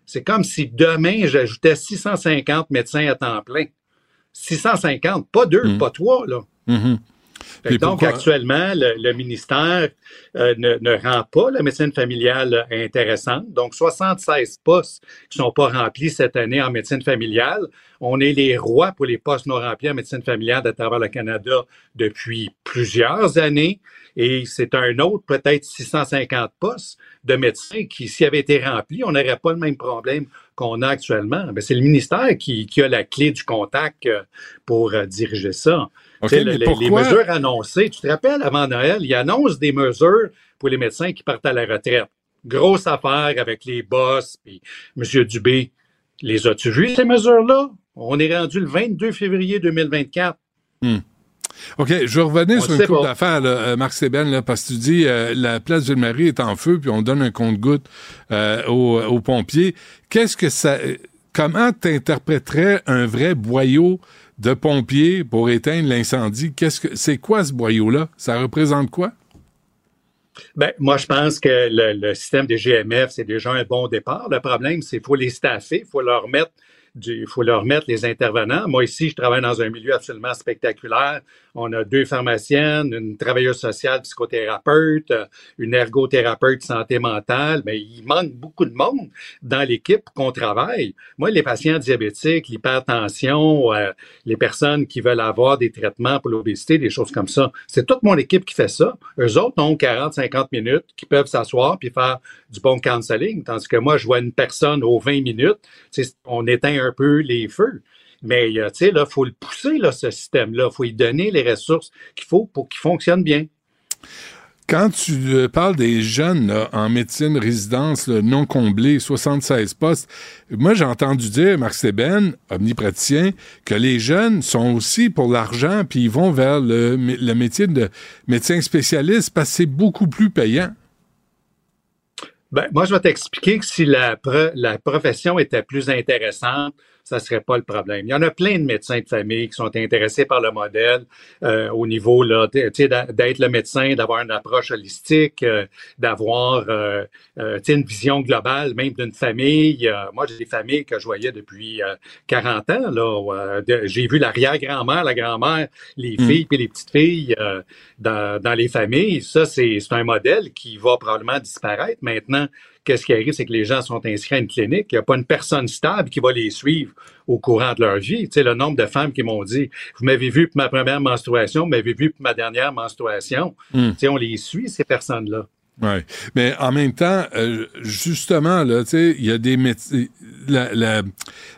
C'est 0.07 0.23
comme 0.23 0.45
si 0.45 0.67
demain, 0.67 1.27
j'ajoutais 1.27 1.75
650 1.75 2.71
médecins 2.71 3.05
à 3.07 3.15
temps 3.15 3.41
plein. 3.43 3.65
650, 4.31 5.29
pas 5.29 5.45
deux, 5.45 5.77
pas 5.77 5.91
trois, 5.91 6.25
là. 6.25 6.39
Mhm. 6.67 6.99
Puis 7.63 7.77
donc, 7.77 7.99
pourquoi- 7.99 8.09
actuellement, 8.09 8.73
le, 8.75 8.93
le 8.97 9.13
ministère 9.13 9.89
euh, 10.35 10.55
ne, 10.57 10.77
ne 10.81 10.95
rend 10.97 11.23
pas 11.23 11.51
la 11.51 11.61
médecine 11.63 11.91
familiale 11.93 12.67
intéressante. 12.71 13.51
Donc, 13.51 13.75
76 13.75 14.59
postes 14.63 15.03
qui 15.29 15.37
sont 15.37 15.51
pas 15.51 15.67
remplis 15.69 16.09
cette 16.09 16.35
année 16.35 16.61
en 16.61 16.71
médecine 16.71 17.01
familiale. 17.01 17.61
On 17.99 18.19
est 18.19 18.33
les 18.33 18.57
rois 18.57 18.91
pour 18.91 19.05
les 19.05 19.17
postes 19.17 19.45
non 19.47 19.55
remplis 19.55 19.89
en 19.89 19.93
médecine 19.95 20.21
familiale 20.21 20.67
à 20.67 20.73
travers 20.73 20.99
le 20.99 21.07
Canada 21.07 21.63
depuis 21.95 22.51
plusieurs 22.63 23.37
années. 23.37 23.79
Et 24.15 24.45
c'est 24.45 24.73
un 24.73 24.97
autre, 24.99 25.23
peut-être 25.27 25.63
650 25.63 26.51
postes 26.59 26.97
de 27.23 27.35
médecins 27.35 27.85
qui, 27.85 28.07
s'ils 28.07 28.25
avaient 28.25 28.39
été 28.39 28.63
remplis, 28.63 29.03
on 29.03 29.11
n'aurait 29.11 29.37
pas 29.41 29.51
le 29.51 29.59
même 29.59 29.77
problème 29.77 30.25
qu'on 30.55 30.81
a 30.81 30.87
actuellement. 30.89 31.47
Mais 31.53 31.61
c'est 31.61 31.75
le 31.75 31.81
ministère 31.81 32.35
qui, 32.37 32.65
qui 32.65 32.81
a 32.81 32.87
la 32.87 33.03
clé 33.03 33.31
du 33.31 33.43
contact 33.43 34.05
euh, 34.07 34.23
pour 34.65 34.93
euh, 34.93 35.05
diriger 35.05 35.51
ça. 35.53 35.89
Mais 36.31 36.43
les, 36.43 36.65
pourquoi- 36.65 36.83
les 36.83 36.89
mesures 37.09 37.29
annoncées, 37.29 37.89
tu 37.89 38.01
te 38.01 38.07
rappelles, 38.07 38.41
avant 38.43 38.67
Noël, 38.67 38.97
il 39.01 39.13
annonce 39.13 39.59
des 39.59 39.71
mesures 39.71 40.29
pour 40.59 40.69
les 40.69 40.77
médecins 40.77 41.13
qui 41.13 41.23
partent 41.23 41.45
à 41.45 41.53
la 41.53 41.65
retraite. 41.65 42.05
Grosse 42.45 42.87
affaire 42.87 43.33
avec 43.37 43.65
les 43.65 43.83
boss, 43.83 44.37
puis 44.43 44.61
M. 44.97 45.23
Dubé. 45.25 45.71
Les 46.21 46.47
as-tu 46.47 46.71
vues, 46.71 46.89
ces 46.95 47.05
mesures-là? 47.05 47.69
On 47.95 48.17
est 48.19 48.35
rendu 48.35 48.59
le 48.59 48.67
22 48.67 49.11
février 49.11 49.59
2024. 49.59 50.37
Hmm. 50.81 50.97
OK, 51.79 51.87
je 52.05 52.19
On 52.21 52.61
sur 52.61 52.71
une 52.73 52.87
pas. 52.87 53.01
d'affaires, 53.03 53.41
euh, 53.43 53.75
Marc 53.75 53.93
Sébène, 53.93 54.29
là, 54.31 54.41
parce 54.41 54.63
que 54.63 54.67
tu 54.73 54.79
dis 54.79 55.03
euh, 55.07 55.33
la 55.35 55.59
place 55.59 55.85
Ville-Marie 55.85 56.27
est 56.27 56.39
en 56.39 56.55
feu, 56.55 56.79
puis 56.79 56.89
on 56.89 57.01
donne 57.01 57.21
un 57.21 57.31
compte-goutte 57.31 57.85
euh, 58.31 58.63
aux, 58.67 59.01
aux 59.01 59.21
pompiers. 59.21 59.75
Qu'est-ce 60.09 60.37
que 60.37 60.49
ça... 60.49 60.77
Comment 61.33 61.71
t'interpréterais 61.71 62.81
un 62.87 63.05
vrai 63.05 63.35
boyau 63.35 63.99
de 64.37 64.53
pompiers 64.53 65.23
pour 65.23 65.49
éteindre 65.49 65.89
l'incendie? 65.89 66.53
Qu'est-ce 66.53 66.81
que 66.81 66.95
c'est 66.95 67.17
quoi 67.17 67.43
ce 67.43 67.53
boyau-là? 67.53 68.09
Ça 68.17 68.39
représente 68.39 68.89
quoi? 68.89 69.11
Ben, 70.55 70.71
moi, 70.77 70.97
je 70.97 71.05
pense 71.07 71.39
que 71.39 71.67
le, 71.71 72.13
système 72.13 72.45
des 72.45 72.57
GMF, 72.57 73.11
c'est 73.11 73.23
déjà 73.23 73.51
un 73.51 73.63
bon 73.63 73.87
départ. 73.87 74.27
Le 74.29 74.39
problème, 74.39 74.81
c'est 74.81 74.97
qu'il 74.97 75.05
faut 75.05 75.15
les 75.15 75.29
staffer, 75.29 75.81
il 75.83 75.89
faut 75.89 76.01
leur 76.01 76.27
mettre 76.27 76.51
il 77.05 77.27
faut 77.27 77.43
leur 77.43 77.65
mettre 77.65 77.85
les 77.87 78.05
intervenants. 78.05 78.67
Moi, 78.67 78.83
ici, 78.85 79.09
je 79.09 79.15
travaille 79.15 79.41
dans 79.41 79.61
un 79.61 79.69
milieu 79.69 79.93
absolument 79.93 80.33
spectaculaire. 80.33 81.21
On 81.55 81.71
a 81.73 81.83
deux 81.83 82.05
pharmaciennes, 82.05 82.93
une 82.93 83.17
travailleuse 83.17 83.59
sociale 83.59 84.01
psychothérapeute, 84.01 85.11
une 85.57 85.73
ergothérapeute 85.73 86.63
santé 86.63 86.99
mentale. 86.99 87.63
Mais 87.65 87.79
il 87.79 88.03
manque 88.05 88.33
beaucoup 88.33 88.65
de 88.65 88.73
monde 88.73 89.09
dans 89.41 89.67
l'équipe 89.67 90.03
qu'on 90.15 90.31
travaille. 90.31 90.93
Moi, 91.17 91.31
les 91.31 91.43
patients 91.43 91.79
diabétiques, 91.79 92.47
l'hypertension, 92.47 93.73
euh, 93.73 93.91
les 94.25 94.37
personnes 94.37 94.85
qui 94.85 95.01
veulent 95.01 95.19
avoir 95.19 95.57
des 95.57 95.71
traitements 95.71 96.19
pour 96.19 96.31
l'obésité, 96.31 96.77
des 96.77 96.89
choses 96.89 97.11
comme 97.11 97.27
ça, 97.27 97.51
c'est 97.67 97.85
toute 97.85 98.03
mon 98.03 98.17
équipe 98.17 98.45
qui 98.45 98.53
fait 98.53 98.67
ça. 98.67 98.97
Eux 99.19 99.37
autres 99.37 99.61
ont 99.61 99.75
40, 99.75 100.13
50 100.13 100.51
minutes 100.51 100.85
qui 100.95 101.05
peuvent 101.05 101.27
s'asseoir 101.27 101.77
puis 101.79 101.89
faire 101.89 102.19
du 102.49 102.59
bon 102.59 102.79
counseling, 102.79 103.43
tandis 103.43 103.67
que 103.67 103.77
moi, 103.77 103.97
je 103.97 104.05
vois 104.05 104.19
une 104.19 104.31
personne 104.31 104.83
aux 104.83 104.99
20 104.99 105.21
minutes, 105.21 105.59
on 106.25 106.47
éteint 106.47 106.85
un 106.85 106.86
peu 106.91 107.19
les 107.19 107.47
feux. 107.47 107.81
Mais 108.23 108.57
euh, 108.57 108.69
tu 108.69 108.85
sais, 108.85 108.93
il 108.95 109.05
faut 109.09 109.25
le 109.25 109.31
pousser, 109.31 109.79
ce 109.91 110.11
système-là. 110.11 110.69
Il 110.71 110.75
faut 110.75 110.83
lui 110.83 110.93
donner 110.93 111.31
les 111.31 111.49
ressources 111.49 111.91
qu'il 112.15 112.27
faut 112.27 112.45
pour 112.45 112.67
qu'il 112.69 112.79
fonctionne 112.79 113.23
bien. 113.23 113.45
Quand 114.67 114.89
tu 114.89 115.13
euh, 115.27 115.47
parles 115.47 115.77
des 115.77 116.01
jeunes 116.01 116.53
en 116.73 116.89
médecine 116.89 117.37
résidence 117.37 118.09
non 118.09 118.45
comblés, 118.45 118.99
76 118.99 119.75
postes, 119.75 120.09
moi 120.51 120.73
j'ai 120.73 120.83
entendu 120.83 121.29
dire, 121.29 121.57
Marc 121.57 121.73
Sében, 121.73 122.35
omnipraticien, 122.49 123.31
que 123.63 123.75
les 123.75 123.97
jeunes 123.97 124.41
sont 124.41 124.73
aussi 124.73 125.09
pour 125.09 125.31
l'argent, 125.31 125.83
puis 125.87 126.03
ils 126.03 126.09
vont 126.09 126.31
vers 126.31 126.59
le, 126.59 126.97
le 126.97 127.33
métier 127.33 127.67
de 127.67 127.89
médecin 128.27 128.59
spécialiste 128.59 129.29
parce 129.29 129.51
que 129.51 129.55
c'est 129.55 129.65
beaucoup 129.65 130.07
plus 130.07 130.31
payant. 130.31 130.73
Ben, 132.51 132.67
moi, 132.71 132.85
je 132.85 132.93
vais 132.93 132.99
t'expliquer 132.99 133.59
que 133.59 133.65
si 133.65 133.85
la, 133.85 134.17
la 134.55 134.77
profession 134.77 135.37
était 135.37 135.63
plus 135.63 135.89
intéressante, 135.89 136.73
ça 137.09 137.19
serait 137.19 137.41
pas 137.41 137.57
le 137.57 137.63
problème. 137.63 138.05
Il 138.05 138.09
y 138.09 138.13
en 138.13 138.21
a 138.21 138.31
plein 138.31 138.57
de 138.59 138.63
médecins 138.65 138.99
de 138.99 139.07
famille 139.07 139.47
qui 139.49 139.53
sont 139.53 139.75
intéressés 139.75 140.25
par 140.25 140.41
le 140.41 140.51
modèle 140.51 141.05
euh, 141.43 141.69
au 141.71 141.87
niveau 141.87 142.23
là, 142.23 142.47
tu 142.51 142.61
sais, 142.73 142.87
d'a- 142.87 143.05
d'être 143.05 143.39
le 143.39 143.49
médecin, 143.49 143.93
d'avoir 143.95 144.21
une 144.21 144.31
approche 144.31 144.71
holistique, 144.71 145.43
euh, 145.43 145.65
d'avoir 145.97 146.65
euh, 146.69 147.05
euh, 147.39 147.59
une 147.67 147.83
vision 147.83 148.21
globale, 148.21 148.73
même 148.75 148.93
d'une 148.93 149.11
famille. 149.13 149.87
Euh, 149.87 150.05
moi, 150.13 150.25
j'ai 150.27 150.37
des 150.37 150.45
familles 150.45 150.85
que 150.85 150.99
je 150.99 151.05
voyais 151.05 151.31
depuis 151.31 151.81
euh, 151.81 151.95
40 152.27 152.69
ans. 152.69 152.91
Là, 152.91 153.61
euh, 153.67 153.81
j'ai 153.85 154.07
vu 154.07 154.17
l'arrière-grand-mère, 154.19 155.03
la 155.03 155.13
grand-mère, 155.13 155.67
les 155.95 156.17
Mm. 156.17 156.27
filles 156.27 156.45
puis 156.45 156.57
les 156.57 156.67
petites 156.67 156.91
filles 156.91 157.35
euh, 157.39 157.61
dans, 157.99 158.41
dans 158.41 158.53
les 158.53 158.67
familles. 158.67 159.21
Ça, 159.21 159.45
c'est 159.45 159.79
c'est 159.79 159.93
un 159.93 160.03
modèle 160.03 160.51
qui 160.53 160.77
va 160.77 160.97
probablement 160.97 161.39
disparaître 161.39 161.99
maintenant 162.01 162.47
qu'est-ce 162.87 163.05
qui 163.05 163.13
arrive, 163.13 163.33
c'est 163.33 163.45
que 163.45 163.51
les 163.51 163.65
gens 163.65 163.81
sont 163.81 164.03
inscrits 164.05 164.35
à 164.35 164.39
une 164.39 164.47
clinique. 164.47 164.87
Il 164.91 164.95
n'y 164.95 164.99
a 164.99 165.03
pas 165.03 165.15
une 165.15 165.25
personne 165.25 165.67
stable 165.67 166.09
qui 166.09 166.21
va 166.21 166.31
les 166.31 166.49
suivre 166.49 166.93
au 167.27 167.37
courant 167.37 167.73
de 167.73 167.81
leur 167.81 167.97
vie. 167.97 168.29
Tu 168.29 168.35
sais, 168.35 168.43
le 168.43 168.53
nombre 168.53 168.77
de 168.77 168.85
femmes 168.85 169.11
qui 169.11 169.23
m'ont 169.23 169.43
dit, 169.43 169.69
vous 169.99 170.05
m'avez 170.05 170.29
vu 170.29 170.47
pour 170.47 170.57
ma 170.57 170.69
première 170.69 171.01
menstruation, 171.01 171.63
vous 171.63 171.69
m'avez 171.69 171.93
vu 171.93 172.11
pour 172.11 172.21
ma 172.21 172.33
dernière 172.33 172.71
menstruation. 172.71 173.55
Mm. 173.73 173.91
Tu 173.91 173.97
sais, 173.97 174.07
on 174.07 174.15
les 174.15 174.37
suit, 174.37 174.69
ces 174.69 174.85
personnes-là. 174.85 175.47
Ouais. 175.79 176.05
Mais 176.35 176.55
en 176.59 176.71
même 176.71 176.93
temps, 176.93 177.25
euh, 177.35 177.67
justement, 177.83 178.63
là, 178.63 178.83
tu 178.83 178.89
sais, 178.91 179.15
il 179.19 179.25
y 179.25 179.31
a 179.31 179.37
des. 179.37 179.57
La, 180.47 180.73
la, 180.73 181.03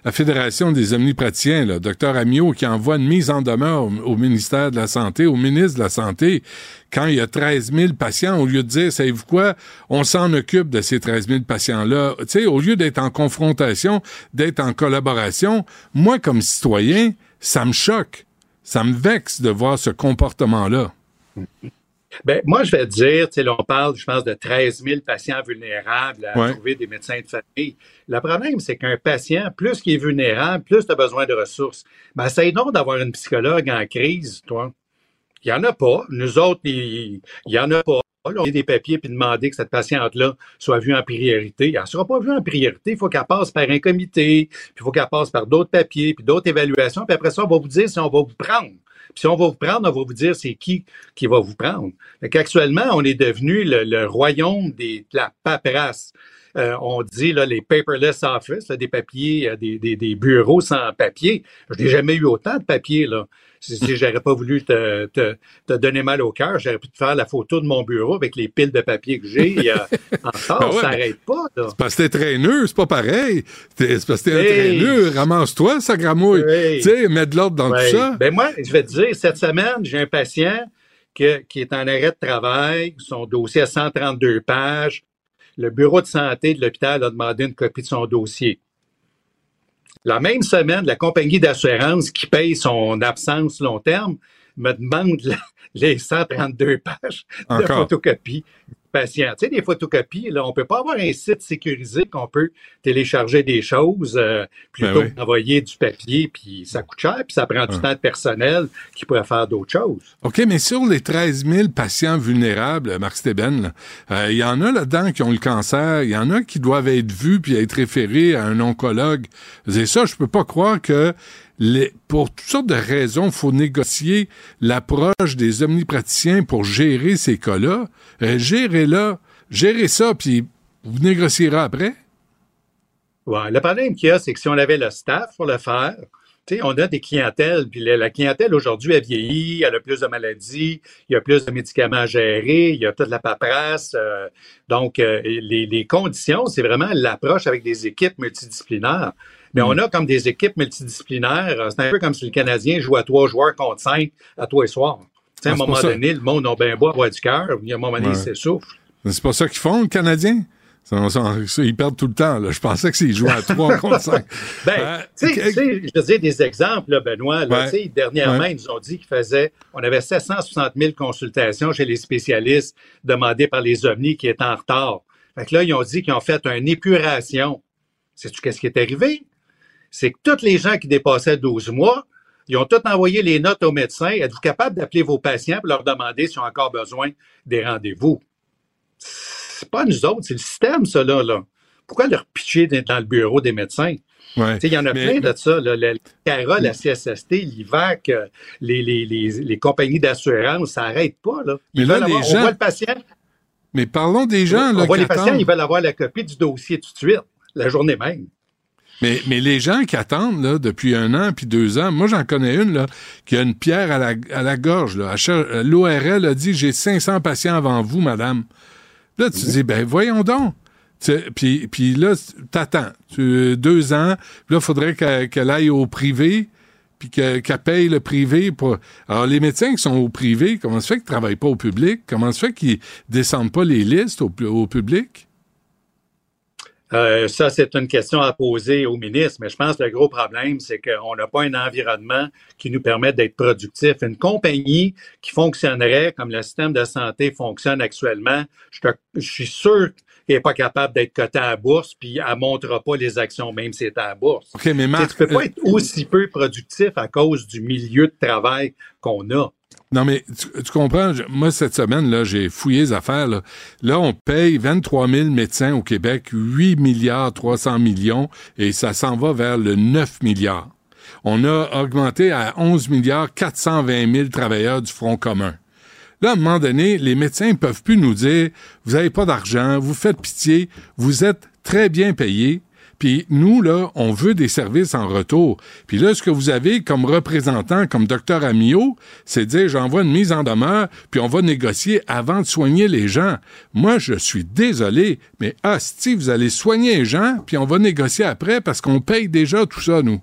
la 0.04 0.12
Fédération 0.12 0.72
des 0.74 0.94
omnipraticiens, 0.94 1.66
là, 1.66 1.80
docteur 1.80 2.18
Amiot, 2.18 2.52
qui 2.52 2.66
envoie 2.66 2.98
une 2.98 3.08
mise 3.08 3.30
en 3.30 3.42
demeure 3.42 3.84
au, 3.84 4.18
ministère 4.18 4.72
de 4.72 4.76
la 4.76 4.88
Santé, 4.88 5.26
au 5.26 5.38
ministre 5.38 5.78
de 5.78 5.84
la 5.84 5.90
Santé, 5.90 6.44
quand 6.92 7.06
il 7.06 7.16
y 7.16 7.22
a 7.22 7.28
13 7.28 7.72
000 7.72 7.94
patients, 7.94 8.38
au 8.40 8.46
lieu 8.46 8.64
de 8.64 8.68
dire, 8.68 8.92
savez-vous 8.92 9.26
quoi, 9.26 9.56
on 9.90 10.04
s'en 10.04 10.34
occupe 10.34 10.70
de 10.70 10.82
ces 10.82 11.00
13 11.00 11.28
000 11.28 11.42
patients-là. 11.42 12.16
Tu 12.20 12.26
sais, 12.28 12.46
au 12.46 12.60
lieu 12.60 12.76
d'être 12.76 12.98
en 12.98 13.12
confrontation, 13.12 14.02
d'être 14.34 14.60
en 14.60 14.74
collaboration, 14.74 15.66
moi, 15.94 16.20
comme 16.20 16.42
citoyen, 16.42 17.14
ça 17.40 17.64
me 17.64 17.74
choque. 17.74 18.26
Ça 18.64 18.84
me 18.84 18.94
vexe 18.94 19.42
de 19.42 19.50
voir 19.50 19.80
ce 19.80 19.92
comportement-là. 19.92 20.92
Ben, 22.26 22.42
moi, 22.46 22.64
je 22.64 22.72
vais 22.72 22.86
te 22.88 22.92
dire, 22.92 23.30
tu 23.30 23.42
sais, 23.42 23.48
on 23.50 23.56
parle, 23.64 23.96
je 23.96 24.04
pense, 24.04 24.24
de 24.24 24.34
13 24.34 24.84
000 24.84 25.02
patients 25.02 25.42
vulnérables 25.48 26.26
à 26.26 26.38
Ouais. 26.40 26.54
trouver 26.54 26.76
des 26.76 26.88
médecins 26.88 27.20
de 27.22 27.28
famille. 27.28 27.76
Le 28.08 28.20
problème, 28.20 28.60
c'est 28.60 28.78
qu'un 28.78 28.98
patient, 28.98 29.50
plus 29.56 29.80
qu'il 29.82 29.94
est 29.94 29.98
vulnérable, 29.98 30.64
plus 30.64 30.86
tu 30.86 30.92
as 30.92 30.96
besoin 30.96 31.26
de 31.26 31.34
ressources. 31.34 31.84
Ben, 32.16 32.26
essaye 32.26 32.52
donc 32.54 32.74
d'avoir 32.74 32.98
une 32.98 33.12
psychologue 33.12 33.70
en 33.70 33.86
crise, 33.86 34.42
toi. 34.48 34.72
Il 35.44 35.48
n'y 35.48 35.54
en 35.54 35.64
a 35.64 35.72
pas. 35.72 36.04
Nous 36.10 36.38
autres, 36.40 36.62
il 36.66 37.22
n'y 37.46 37.60
en 37.60 37.72
a 37.72 37.84
pas. 37.84 38.02
Là, 38.26 38.42
on 38.42 38.48
a 38.48 38.52
des 38.52 38.64
papiers 38.64 38.98
puis 38.98 39.10
demander 39.10 39.50
que 39.50 39.56
cette 39.56 39.70
patiente-là 39.70 40.36
soit 40.60 40.80
vue 40.80 40.94
en 40.94 41.02
priorité. 41.02 41.72
Elle 41.74 41.82
ne 41.82 41.86
sera 41.86 42.06
pas 42.06 42.20
vue 42.20 42.32
en 42.32 42.42
priorité. 42.44 42.92
Il 42.92 42.98
faut 42.98 43.08
qu'elle 43.08 43.24
passe 43.24 43.50
par 43.50 43.64
un 43.70 43.80
comité, 43.80 44.50
puis 44.52 44.74
il 44.76 44.84
faut 44.84 44.92
qu'elle 44.92 45.08
passe 45.10 45.30
par 45.30 45.48
d'autres 45.48 45.70
papiers, 45.70 46.14
puis 46.14 46.26
d'autres 46.26 46.48
évaluations. 46.50 47.06
Puis 47.06 47.16
après 47.16 47.32
ça, 47.32 47.46
on 47.46 47.48
va 47.48 47.58
vous 47.58 47.68
dire 47.70 47.90
si 47.90 47.98
on 47.98 48.10
va 48.10 48.20
vous 48.20 48.36
prendre. 48.38 48.72
Puis 49.14 49.22
si 49.22 49.28
on 49.28 49.36
va 49.36 49.48
vous 49.48 49.56
prendre, 49.56 49.90
on 49.90 49.92
va 49.92 50.04
vous 50.06 50.14
dire 50.14 50.36
c'est 50.36 50.56
qui 50.56 50.86
qui 51.16 51.28
va 51.28 51.40
vous 51.40 51.56
prendre. 51.56 51.92
Fait 52.20 52.30
qu'actuellement, 52.30 52.90
on 52.94 53.04
est 53.04 53.14
devenu 53.14 53.64
le, 53.64 54.06
royaume 54.06 54.72
des, 54.72 55.06
de 55.12 55.18
la 55.18 55.34
paperasse. 55.44 56.14
Euh, 56.58 56.76
on 56.82 57.04
dit 57.04 57.32
là, 57.32 57.46
les 57.46 57.62
paperless 57.62 58.24
office, 58.24 58.70
des 58.70 58.88
papiers, 58.88 59.50
euh, 59.50 59.56
des, 59.56 60.16
bureaux 60.16 60.62
sans 60.62 60.94
papier. 60.94 61.44
Je 61.70 61.84
n'ai 61.84 61.90
jamais 61.90 62.16
eu 62.16 62.26
autant 62.26 62.58
de 62.58 62.64
papier. 62.64 63.08
Si, 63.62 63.98
j'aurais 63.98 64.22
pas 64.22 64.34
voulu 64.34 64.64
te, 64.64 65.08
te, 65.08 65.36
te 65.68 65.74
donner 65.74 66.02
mal 66.02 66.22
au 66.22 66.32
cœur, 66.32 66.60
j'aurais 66.60 66.80
pu 66.80 66.88
te 66.88 66.98
faire 66.98 67.14
la 67.16 67.26
photo 67.26 67.60
de 67.60 67.66
mon 67.66 67.84
bureau 67.84 68.16
avec 68.16 68.36
les 68.38 68.48
piles 68.48 68.72
de 68.72 68.80
papier 68.82 69.20
que 69.20 69.28
j'ai. 69.28 69.70
Euh, 69.72 69.76
encore, 70.24 70.60
Ben 70.60 70.68
ouais, 70.70 70.76
ça 70.82 70.90
n'arrête 70.92 71.20
pas. 71.26 71.44
Là. 71.58 71.66
C'est 71.68 71.78
parce 71.78 71.96
que 71.96 72.04
t'es 72.04 72.10
traîneux, 72.10 72.68
c'est 72.68 72.76
pas 72.76 72.88
pareil. 72.88 73.44
C'est 73.78 74.06
parce 74.08 74.22
que 74.22 74.30
t'es 74.30 74.40
Hey! 74.72 74.78
traîneux. 74.80 75.10
Ramasse-toi, 75.10 75.82
ça 75.82 75.98
gramouille. 75.98 76.44
Hey! 76.48 76.78
Tu 76.82 76.90
sais, 76.90 77.08
mets 77.10 77.26
de 77.26 77.36
l'ordre 77.36 77.58
dans 77.58 77.70
Ouais. 77.72 77.92
tout 77.92 77.98
ça. 77.98 78.16
Ben 78.20 78.34
moi, 78.34 78.50
je 78.64 78.72
vais 78.72 78.84
te 78.84 78.90
dire, 78.90 79.14
cette 79.16 79.38
semaine, 79.38 79.84
j'ai 79.84 80.00
un 80.00 80.08
patient 80.08 80.64
que- 81.14 81.40
qui 81.50 81.60
est 81.60 81.74
en 81.74 81.82
arrêt 81.88 82.12
de 82.22 82.28
travail, 82.28 82.96
son 82.98 83.26
dossier 83.26 83.62
a 83.62 83.66
132 83.66 84.40
pages. 84.42 85.04
Le 85.58 85.70
bureau 85.70 86.02
de 86.02 86.08
santé 86.08 86.54
de 86.54 86.62
l'hôpital 86.62 87.04
a 87.04 87.10
demandé 87.10 87.44
une 87.44 87.56
copie 87.56 87.82
de 87.82 87.88
son 87.88 88.06
dossier. 88.06 88.62
La 90.06 90.20
même 90.20 90.42
semaine, 90.42 90.86
la 90.86 90.96
compagnie 90.96 91.40
d'assurance 91.40 92.12
qui 92.12 92.26
paye 92.26 92.56
son 92.56 93.02
absence 93.02 93.60
long 93.60 93.80
terme 93.80 94.18
me 94.58 94.72
demande 94.74 95.20
la- 95.24 95.38
les 95.76 95.98
132 96.00 96.80
pages 96.80 97.26
de 97.50 97.56
Encore. 97.56 97.78
photocopie 97.80 98.44
patient. 98.92 99.32
Tu 99.38 99.46
sais, 99.46 99.50
des 99.50 99.62
photocopies, 99.62 100.30
là, 100.32 100.46
on 100.46 100.54
peut 100.54 100.66
pas 100.66 100.80
avoir 100.80 100.96
un 100.98 101.14
site 101.14 101.42
sécurisé 101.42 102.04
qu'on 102.06 102.28
peut 102.28 102.50
télécharger 102.84 103.44
des 103.44 103.62
choses 103.62 104.18
euh, 104.20 104.46
plutôt 104.72 104.94
Ben 104.94 105.00
oui. 105.06 105.10
que 105.12 105.16
d'envoyer 105.16 105.62
du 105.62 105.78
papier, 105.78 106.28
puis 106.34 106.66
ça 106.66 106.82
coûte 106.84 107.00
cher, 107.00 107.18
puis 107.28 107.34
ça 107.34 107.46
prend 107.46 107.66
du 107.66 107.76
Ouais. 107.76 107.82
temps 107.82 107.92
de 107.94 107.98
personnel 107.98 108.68
qui 108.96 109.06
pourrait 109.06 109.24
faire 109.24 109.48
d'autres 109.48 109.72
choses. 109.72 110.16
OK, 110.24 110.42
mais 110.48 110.60
sur 110.60 110.86
les 110.86 111.02
13 111.02 111.46
000 111.46 111.70
patients 111.70 112.18
vulnérables, 112.18 112.98
Marc 113.00 113.18
Steben, 113.18 113.62
là, 113.62 113.72
euh, 114.12 114.32
il 114.32 114.38
y 114.38 114.44
en 114.44 114.62
a 114.62 114.72
là-dedans 114.72 115.12
qui 115.12 115.24
ont 115.24 115.32
le 115.32 115.38
cancer, 115.38 116.04
il 116.04 116.10
y 116.10 116.18
en 116.18 116.30
a 116.32 116.42
qui 116.44 116.60
doivent 116.60 116.88
être 116.88 117.12
vus 117.12 117.40
puis 117.40 117.56
être 117.56 117.74
référés 117.74 118.36
à 118.36 118.44
un 118.46 118.60
oncologue. 118.60 119.26
C'est 119.68 119.86
ça, 119.86 120.06
je 120.06 120.16
peux 120.16 120.28
pas 120.28 120.44
croire 120.46 120.82
que 120.82 121.14
pour 122.08 122.30
toutes 122.30 122.48
sortes 122.48 122.68
de 122.68 122.76
raisons, 122.76 123.26
il 123.26 123.32
faut 123.32 123.52
négocier 123.52 124.30
l'approche 124.62 125.36
des 125.36 125.64
omnipraticiens 125.64 126.44
pour 126.44 126.64
gérer 126.64 127.18
ces 127.18 127.38
cas-là. 127.38 127.88
Euh, 128.22 128.38
gérez-la, 128.38 129.20
gérez 129.50 129.88
ça, 129.88 130.14
puis 130.14 130.46
vous 130.84 131.00
négocierez 131.00 131.58
après. 131.58 131.96
Ouais, 133.26 133.52
le 133.52 133.60
problème 133.60 133.96
qu'il 133.96 134.10
y 134.10 134.12
a, 134.12 134.20
c'est 134.20 134.34
que 134.34 134.40
si 134.40 134.48
on 134.48 134.58
avait 134.58 134.78
le 134.78 134.90
staff 134.90 135.36
pour 135.36 135.46
le 135.46 135.58
faire, 135.58 135.96
on 136.64 136.78
a 136.78 136.88
des 136.88 137.00
clientèles, 137.00 137.68
puis 137.70 137.80
la, 137.80 138.10
clientèle 138.10 138.54
aujourd'hui, 138.54 138.94
elle 138.94 139.04
vieillit, 139.04 139.64
elle 139.64 139.76
a 139.76 139.80
plus 139.80 140.00
de 140.00 140.08
maladies, 140.08 140.82
il 141.08 141.14
y 141.14 141.16
a 141.16 141.22
plus 141.22 141.46
de 141.46 141.52
médicaments 141.52 141.98
à 141.98 142.06
gérer, 142.06 142.72
il 142.72 142.80
y 142.80 142.86
a 142.86 142.94
toute 142.94 143.10
la 143.10 143.20
paperasse. 143.20 143.94
euh, 143.96 144.28
donc, 144.68 145.00
euh, 145.00 145.22
les, 145.24 145.66
les 145.66 145.86
conditions, 145.86 146.48
c'est 146.48 146.62
vraiment 146.62 146.90
l'approche 146.94 147.48
avec 147.48 147.64
des 147.64 147.88
équipes 147.88 148.18
multidisciplinaires. 148.18 149.14
Mais 149.54 149.62
on 149.62 149.72
a 149.72 149.88
comme 149.90 150.06
des 150.06 150.28
équipes 150.28 150.58
multidisciplinaires, 150.58 151.56
euh, 151.60 151.70
c'est 151.70 151.82
un 151.88 151.90
peu 151.92 152.00
comme 152.00 152.14
si 152.14 152.26
le 152.26 152.32
Canadien 152.32 152.80
jouait 152.80 153.00
à 153.00 153.04
trois 153.04 153.28
joueurs 153.28 153.56
contre 153.56 153.82
cinq 153.82 154.12
à 154.38 154.46
toi 154.48 154.64
et 154.64 154.68
soir. 154.68 155.00
Tu 155.02 155.44
sais, 155.44 155.50
à 155.50 155.52
Ah, 155.52 155.54
un 155.56 155.58
moment 155.58 155.80
donné, 155.82 156.14
le 156.14 156.20
monde 156.20 156.46
a 156.48 156.56
bien 156.56 156.76
beau 156.76 156.90
avoir 156.90 157.10
du 157.10 157.20
cœur, 157.20 157.48
puis 157.60 157.72
à 157.72 157.76
un 157.76 157.78
moment 157.78 157.94
donné, 157.98 158.10
Ouais. 158.10 158.14
il 158.14 158.18
s'essouffle. 158.20 158.68
C'est 159.06 159.24
pas 159.24 159.34
ça 159.34 159.48
qu'ils 159.48 159.60
font, 159.60 159.82
le 159.82 159.88
Canadien? 159.88 160.44
Ils 160.92 161.76
perdent 161.76 161.96
tout 161.96 162.08
le 162.08 162.14
temps. 162.14 162.40
Là. 162.40 162.50
Je 162.52 162.60
pensais 162.60 162.90
que 162.90 162.98
c'est 162.98 163.12
jouent 163.14 163.30
à 163.30 163.42
3 163.44 163.78
contre 163.80 164.02
5. 164.02 164.26
Ben, 164.66 165.04
tu 165.18 165.28
sais, 165.28 165.34
tu 165.34 165.52
sais, 165.54 165.82
je 165.84 165.90
te 165.90 166.00
dis 166.00 166.18
des 166.20 166.42
exemples, 166.42 166.90
là, 166.92 167.00
Benoît. 167.00 167.46
Là, 167.46 167.60
Ouais. 167.60 167.66
tu 167.66 167.78
sais, 167.78 167.92
Dernièrement, 167.96 168.40
Ouais. 168.40 168.52
ils 168.54 168.56
nous 168.56 168.70
ont 168.72 168.80
dit 168.80 168.98
qu'ils 168.98 169.06
faisaient, 169.08 169.52
on 169.74 169.80
avait 169.84 170.02
760 170.02 170.74
000 170.76 170.94
consultations 170.94 171.72
chez 171.74 171.86
les 171.86 171.96
spécialistes 171.96 172.76
demandées 173.04 173.48
par 173.48 173.62
les 173.62 173.86
OVNI 173.86 174.18
qui 174.18 174.28
étaient 174.28 174.44
en 174.44 174.56
retard. 174.56 175.02
Fait 175.38 175.46
que 175.46 175.56
là, 175.56 175.64
ils 175.64 175.74
ont 175.74 175.84
dit 175.84 176.02
qu'ils 176.02 176.14
ont 176.14 176.20
fait 176.22 176.44
une 176.48 176.68
épuration. 176.68 177.62
Sais-tu 178.16 178.42
qu'est-ce 178.42 178.60
qui 178.60 178.66
est 178.66 178.78
arrivé? 178.78 179.26
C'est 179.92 180.12
que 180.12 180.18
tous 180.24 180.44
les 180.44 180.58
gens 180.58 180.78
qui 180.78 180.88
dépassaient 180.88 181.38
12 181.38 181.70
mois, 181.70 182.06
ils 182.48 182.58
ont 182.58 182.66
tous 182.66 182.82
envoyé 182.86 183.22
les 183.22 183.40
notes 183.40 183.64
aux 183.64 183.72
médecins. 183.72 184.10
Êtes-vous 184.12 184.40
capable 184.40 184.76
d'appeler 184.78 185.04
vos 185.04 185.20
patients 185.20 185.58
pour 185.60 185.68
leur 185.68 185.84
demander 185.84 186.28
s'ils 186.28 186.40
ont 186.40 186.44
encore 186.44 186.72
besoin 186.72 187.10
des 187.46 187.64
rendez-vous? 187.66 188.20
C'est 188.98 189.70
pas 189.70 189.86
nous 189.86 190.06
autres, 190.06 190.22
c'est 190.24 190.34
le 190.34 190.40
système, 190.40 190.86
ça, 190.86 191.04
là. 191.04 191.24
là. 191.24 191.44
Pourquoi 191.88 192.08
leur 192.08 192.26
pitcher 192.26 192.68
dans 192.68 193.00
le 193.00 193.06
bureau 193.06 193.42
des 193.42 193.52
médecins? 193.52 193.96
Ouais. 194.38 194.58
Il 194.62 194.72
y 194.72 194.78
en 194.78 194.86
a 194.86 194.94
Mais- 194.94 195.20
plein 195.20 195.32
de 195.32 195.36
ça. 195.36 195.60
Là. 195.60 195.76
Le 195.76 195.98
CARA, 196.24 196.60
la 196.60 196.74
CSST, 196.74 197.32
l'IVAC, 197.32 198.10
euh, 198.10 198.28
les, 198.62 198.84
les, 198.84 199.06
les, 199.06 199.32
les 199.42 199.60
compagnies 199.60 200.00
d'assurance, 200.00 200.72
ça 200.74 200.82
n'arrête 200.84 201.18
pas. 201.22 201.42
Là. 201.46 201.58
Ils 201.74 201.82
Mais 201.82 201.88
là, 201.88 201.98
les 202.00 202.04
avoir- 202.06 202.24
gens- 202.24 202.38
On 202.38 202.42
voit 202.42 202.52
le 202.52 202.58
patient. 202.58 202.94
Mais 203.74 203.86
parlons 203.88 204.26
des 204.28 204.46
gens 204.46 204.70
on 204.72 204.78
là, 204.78 204.86
voit 204.86 204.98
les 204.98 205.06
patients, 205.08 205.36
ils 205.36 205.46
veulent 205.46 205.60
avoir 205.62 205.82
la 205.82 205.94
copie 205.94 206.24
du 206.24 206.36
dossier 206.38 206.80
tout 206.80 206.92
de 206.94 206.98
suite, 206.98 207.22
la 207.56 207.70
journée 207.70 207.96
même. 207.96 208.28
Mais, 209.02 209.22
mais 209.28 209.40
les 209.40 209.60
gens 209.62 209.84
qui 209.86 209.96
attendent 209.96 210.44
là, 210.44 210.58
depuis 210.60 210.94
un 210.94 211.14
an 211.14 211.32
puis 211.32 211.46
deux 211.46 211.78
ans, 211.78 211.92
moi 211.92 212.08
j'en 212.08 212.26
connais 212.26 212.56
une 212.56 212.74
là, 212.74 212.86
qui 213.26 213.38
a 213.38 213.42
une 213.42 213.56
pierre 213.56 213.92
à 213.92 213.98
la, 213.98 214.14
à 214.34 214.42
la 214.44 214.58
gorge. 214.58 215.00
cher- 215.16 215.64
L'ORL 215.64 216.26
a 216.26 216.34
dit 216.34 216.54
j'ai 216.54 216.72
500 216.74 217.22
patients 217.22 217.56
avant 217.56 217.82
vous, 217.82 218.02
madame. 218.02 218.44
Là, 219.18 219.30
tu 219.30 219.46
dis 219.46 219.64
ben 219.64 219.86
voyons 219.86 220.22
donc. 220.24 220.54
Puis, 221.34 221.68
puis 221.68 221.96
là, 221.96 222.14
t'attends. 222.52 222.90
Deux 223.18 223.94
ans. 223.94 224.16
Là, 224.16 224.18
il 224.50 224.60
faudrait 224.60 224.96
qu'elle 224.96 225.50
aille 225.50 225.70
au 225.70 225.88
privé, 225.88 226.50
puis 227.00 227.10
que- 227.10 227.40
qu'elle 227.40 227.58
paye 227.60 227.88
le 227.88 228.02
privé. 228.02 228.52
pour. 228.52 228.78
Alors, 229.08 229.26
les 229.26 229.40
médecins 229.40 229.72
qui 229.72 229.82
sont 229.82 229.96
au 229.96 230.10
privé, 230.10 230.60
comment 230.62 230.82
se 230.82 230.88
fait 230.88 230.96
qu'ils 230.96 231.04
ne 231.04 231.08
travaillent 231.08 231.36
pas 231.38 231.48
au 231.48 231.56
public? 231.56 232.02
Comment 232.06 232.34
se 232.34 232.40
fait 232.48 232.52
qu'ils 232.54 232.80
descendent 233.08 233.54
pas 233.54 233.64
les 233.64 233.86
listes 233.86 234.22
au, 234.22 234.30
au 234.50 234.68
public? 234.68 235.29
Euh, 236.94 237.28
ça, 237.28 237.50
c'est 237.50 237.76
une 237.76 237.88
question 237.88 238.22
à 238.22 238.34
poser 238.34 238.86
au 238.86 238.98
ministre, 238.98 239.38
mais 239.42 239.50
je 239.50 239.56
pense 239.56 239.78
que 239.78 239.84
le 239.84 239.92
gros 239.92 240.10
problème, 240.10 240.60
c'est 240.60 240.80
qu'on 240.80 241.16
n'a 241.16 241.28
pas 241.28 241.44
un 241.44 241.54
environnement 241.54 242.28
qui 242.58 242.72
nous 242.72 242.82
permet 242.82 243.14
d'être 243.14 243.36
productif. 243.36 243.96
Une 244.02 244.18
compagnie 244.18 244.96
qui 245.22 245.32
fonctionnerait 245.32 246.14
comme 246.14 246.32
le 246.32 246.42
système 246.42 246.74
de 246.74 246.84
santé 246.86 247.32
fonctionne 247.32 247.82
actuellement, 247.82 248.44
je, 248.72 248.82
te- 248.82 248.98
je 249.16 249.32
suis 249.32 249.46
sûr 249.48 249.90
qu'elle 250.28 250.38
n'est 250.38 250.42
pas 250.42 250.54
capable 250.54 250.94
d'être 250.94 251.14
cotée 251.14 251.40
à 251.40 251.52
la 251.52 251.58
bourse, 251.58 251.94
puis 251.94 252.18
elle 252.18 252.34
ne 252.34 252.40
montrera 252.40 252.82
pas 252.82 252.96
les 252.96 253.20
actions, 253.20 253.54
même 253.54 253.74
si 253.74 253.80
c'est 253.80 253.98
à 253.98 254.08
la 254.10 254.16
bourse. 254.16 254.50
OK, 254.56 254.66
mais 254.76 254.88
Marc, 254.88 255.12
tu 255.12 255.16
peux 255.18 255.28
pas 255.28 255.42
euh, 255.42 255.46
être 255.46 255.60
aussi 255.64 256.06
peu 256.06 256.28
productif 256.28 256.92
à 256.96 257.08
cause 257.08 257.46
du 257.48 257.62
milieu 257.62 258.08
de 258.08 258.16
travail 258.20 258.74
qu'on 259.00 259.30
a. 259.32 259.52
Non, 259.92 260.06
mais 260.06 260.24
tu, 260.38 260.72
comprends, 260.72 261.14
je- 261.14 261.24
moi, 261.30 261.50
cette 261.52 261.74
semaine, 261.76 262.10
là, 262.12 262.24
j'ai 262.24 262.50
fouillé 262.50 262.82
les 262.82 262.94
affaires. 262.94 263.28
Là. 263.28 263.42
là, 263.82 264.00
on 264.00 264.14
paye 264.14 264.58
23 264.58 265.08
000 265.08 265.30
médecins 265.32 265.74
au 265.74 265.82
Québec, 265.82 266.28
8 266.32 266.76
milliards 266.80 267.34
300 267.34 267.80
millions, 267.80 268.30
et 268.58 268.72
ça 268.72 268.94
s'en 268.94 269.16
va 269.18 269.34
vers 269.34 269.58
le 269.58 269.76
9 269.76 270.22
milliards. 270.22 270.70
On 271.24 271.44
a 271.44 271.70
augmenté 271.82 272.32
à 272.32 272.54
11 272.58 272.90
milliards 272.90 273.34
420 273.34 274.14
000 274.14 274.28
travailleurs 274.30 274.82
du 274.84 274.92
Front 274.92 275.18
commun. 275.18 275.56
Là, 276.22 276.32
à 276.32 276.34
un 276.34 276.36
moment 276.36 276.60
donné, 276.60 276.98
les 277.00 277.16
médecins 277.16 277.50
ne 277.50 277.58
peuvent 277.58 277.82
plus 277.82 277.98
nous 277.98 278.14
dire, 278.14 278.50
vous 278.86 278.94
n'avez 278.94 279.10
pas 279.10 279.26
d'argent, 279.26 279.80
vous 279.80 279.94
faites 279.96 280.22
pitié, 280.22 280.70
vous 280.98 281.24
êtes 281.24 281.50
très 281.64 281.90
bien 281.90 282.14
payés, 282.14 282.62
puis 283.00 283.26
nous, 283.30 283.62
là, 283.62 283.92
on 283.96 284.12
veut 284.12 284.34
des 284.34 284.50
services 284.50 284.94
en 284.94 285.08
retour. 285.08 285.58
Puis 285.88 285.98
là, 285.98 286.14
ce 286.14 286.22
que 286.22 286.30
vous 286.30 286.50
avez 286.50 286.84
comme 286.84 287.06
représentant, 287.06 287.88
comme 287.88 288.06
docteur 288.06 288.44
Amio, 288.44 288.98
c'est 289.26 289.46
de 289.46 289.50
dire, 289.50 289.70
j'envoie 289.70 290.04
une 290.04 290.12
mise 290.12 290.34
en 290.34 290.44
demeure, 290.44 290.90
puis 291.10 291.22
on 291.22 291.28
va 291.28 291.42
négocier 291.42 292.02
avant 292.08 292.42
de 292.42 292.46
soigner 292.46 292.90
les 292.90 293.08
gens. 293.08 293.38
Moi, 293.74 294.00
je 294.00 294.16
suis 294.16 294.44
désolé, 294.44 295.20
mais 295.40 295.56
hostie, 295.64 296.16
vous 296.16 296.30
allez 296.30 296.50
soigner 296.50 296.98
les 296.98 297.06
gens, 297.06 297.38
puis 297.46 297.58
on 297.58 297.66
va 297.66 297.80
négocier 297.80 298.26
après 298.26 298.60
parce 298.60 298.82
qu'on 298.82 299.00
paye 299.00 299.30
déjà 299.30 299.66
tout 299.66 299.82
ça, 299.82 300.02
nous. 300.02 300.20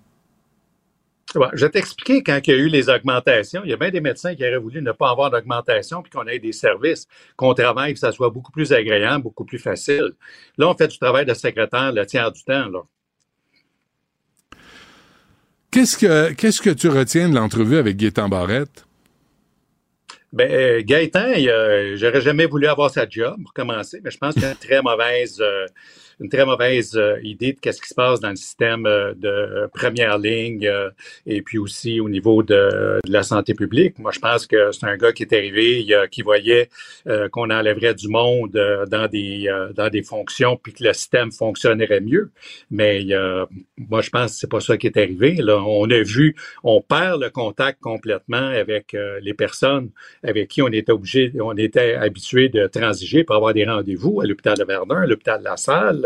Je 1.34 1.64
vais 1.64 1.70
t'expliquer 1.70 2.22
quand 2.22 2.38
il 2.46 2.50
y 2.50 2.52
a 2.54 2.56
eu 2.56 2.68
les 2.68 2.88
augmentations. 2.88 3.62
Il 3.64 3.70
y 3.70 3.72
a 3.72 3.76
bien 3.76 3.90
des 3.90 4.00
médecins 4.00 4.34
qui 4.34 4.42
auraient 4.46 4.58
voulu 4.58 4.80
ne 4.80 4.92
pas 4.92 5.10
avoir 5.10 5.30
d'augmentation 5.30 6.02
puis 6.02 6.10
qu'on 6.10 6.26
ait 6.26 6.38
des 6.38 6.52
services, 6.52 7.06
qu'on 7.36 7.52
travaille, 7.52 7.94
que 7.94 7.98
ça 7.98 8.12
soit 8.12 8.30
beaucoup 8.30 8.52
plus 8.52 8.72
agréable, 8.72 9.24
beaucoup 9.24 9.44
plus 9.44 9.58
facile. 9.58 10.12
Là, 10.56 10.68
on 10.68 10.74
fait 10.74 10.88
du 10.88 10.98
travail 10.98 11.26
de 11.26 11.34
secrétaire 11.34 11.92
le 11.92 12.06
tiers 12.06 12.30
du 12.30 12.42
temps. 12.44 12.68
Là. 12.68 12.80
Qu'est-ce 15.70 15.98
que, 15.98 16.32
qu'est-ce 16.32 16.62
que 16.62 16.70
tu 16.70 16.88
retiens 16.88 17.28
de 17.28 17.34
l'entrevue 17.34 17.76
avec 17.76 17.96
Gaétan 17.96 18.28
Barrette? 18.28 18.86
Ben, 20.32 20.50
euh, 20.50 20.82
Gaëtan, 20.84 21.34
j'aurais 21.96 22.20
jamais 22.20 22.46
voulu 22.46 22.66
avoir 22.66 22.90
sa 22.90 23.08
job 23.08 23.36
pour 23.42 23.52
commencer, 23.52 24.00
mais 24.02 24.10
je 24.10 24.18
pense 24.18 24.34
qu'il 24.34 24.44
a 24.44 24.50
une 24.50 24.56
très 24.56 24.82
mauvaise, 24.82 25.40
euh, 25.40 25.66
une 26.20 26.28
très 26.28 26.46
mauvaise 26.46 26.96
euh, 26.96 27.18
idée 27.22 27.52
de 27.52 27.60
qu'est-ce 27.60 27.80
qui 27.80 27.88
se 27.88 27.94
passe 27.94 28.20
dans 28.20 28.30
le 28.30 28.36
système 28.36 28.86
euh, 28.86 29.12
de 29.14 29.68
première 29.74 30.18
ligne 30.18 30.66
euh, 30.66 30.90
et 31.26 31.42
puis 31.42 31.58
aussi 31.58 32.00
au 32.00 32.08
niveau 32.08 32.42
de, 32.42 33.00
de, 33.04 33.12
la 33.12 33.22
santé 33.22 33.54
publique. 33.54 33.98
Moi, 33.98 34.12
je 34.12 34.18
pense 34.18 34.46
que 34.46 34.72
c'est 34.72 34.86
un 34.86 34.96
gars 34.96 35.12
qui 35.12 35.24
est 35.24 35.32
arrivé, 35.32 35.86
qui 36.10 36.22
voyait 36.22 36.68
qu'on 37.32 37.50
enlèverait 37.50 37.94
du 37.94 38.08
monde 38.08 38.52
dans 38.90 39.08
des 39.08 39.48
dans 39.74 39.88
des 39.88 40.02
fonctions 40.02 40.56
puis 40.56 40.72
que 40.72 40.84
le 40.84 40.92
système 40.92 41.32
fonctionnerait 41.32 42.00
mieux. 42.00 42.30
Mais 42.70 43.06
moi, 43.76 44.00
je 44.00 44.10
pense 44.10 44.32
que 44.32 44.38
c'est 44.38 44.50
pas 44.50 44.60
ça 44.60 44.76
qui 44.76 44.86
est 44.86 44.96
arrivé. 44.96 45.36
Là, 45.36 45.62
on 45.62 45.90
a 45.90 46.02
vu, 46.02 46.34
on 46.62 46.80
perd 46.80 47.22
le 47.22 47.30
contact 47.30 47.80
complètement 47.80 48.36
avec 48.48 48.96
les 49.22 49.34
personnes 49.34 49.90
avec 50.22 50.48
qui 50.48 50.62
on 50.62 50.68
était 50.68 50.92
obligé, 50.92 51.32
on 51.40 51.56
était 51.56 51.94
habitué 51.94 52.48
de 52.48 52.66
transiger 52.66 53.24
pour 53.24 53.36
avoir 53.36 53.54
des 53.54 53.64
rendez-vous 53.64 54.20
à 54.20 54.26
l'hôpital 54.26 54.56
de 54.56 54.64
Verdun, 54.64 55.02
à 55.02 55.06
l'hôpital 55.06 55.40
de 55.40 55.44
La 55.44 55.56
Salle, 55.56 56.05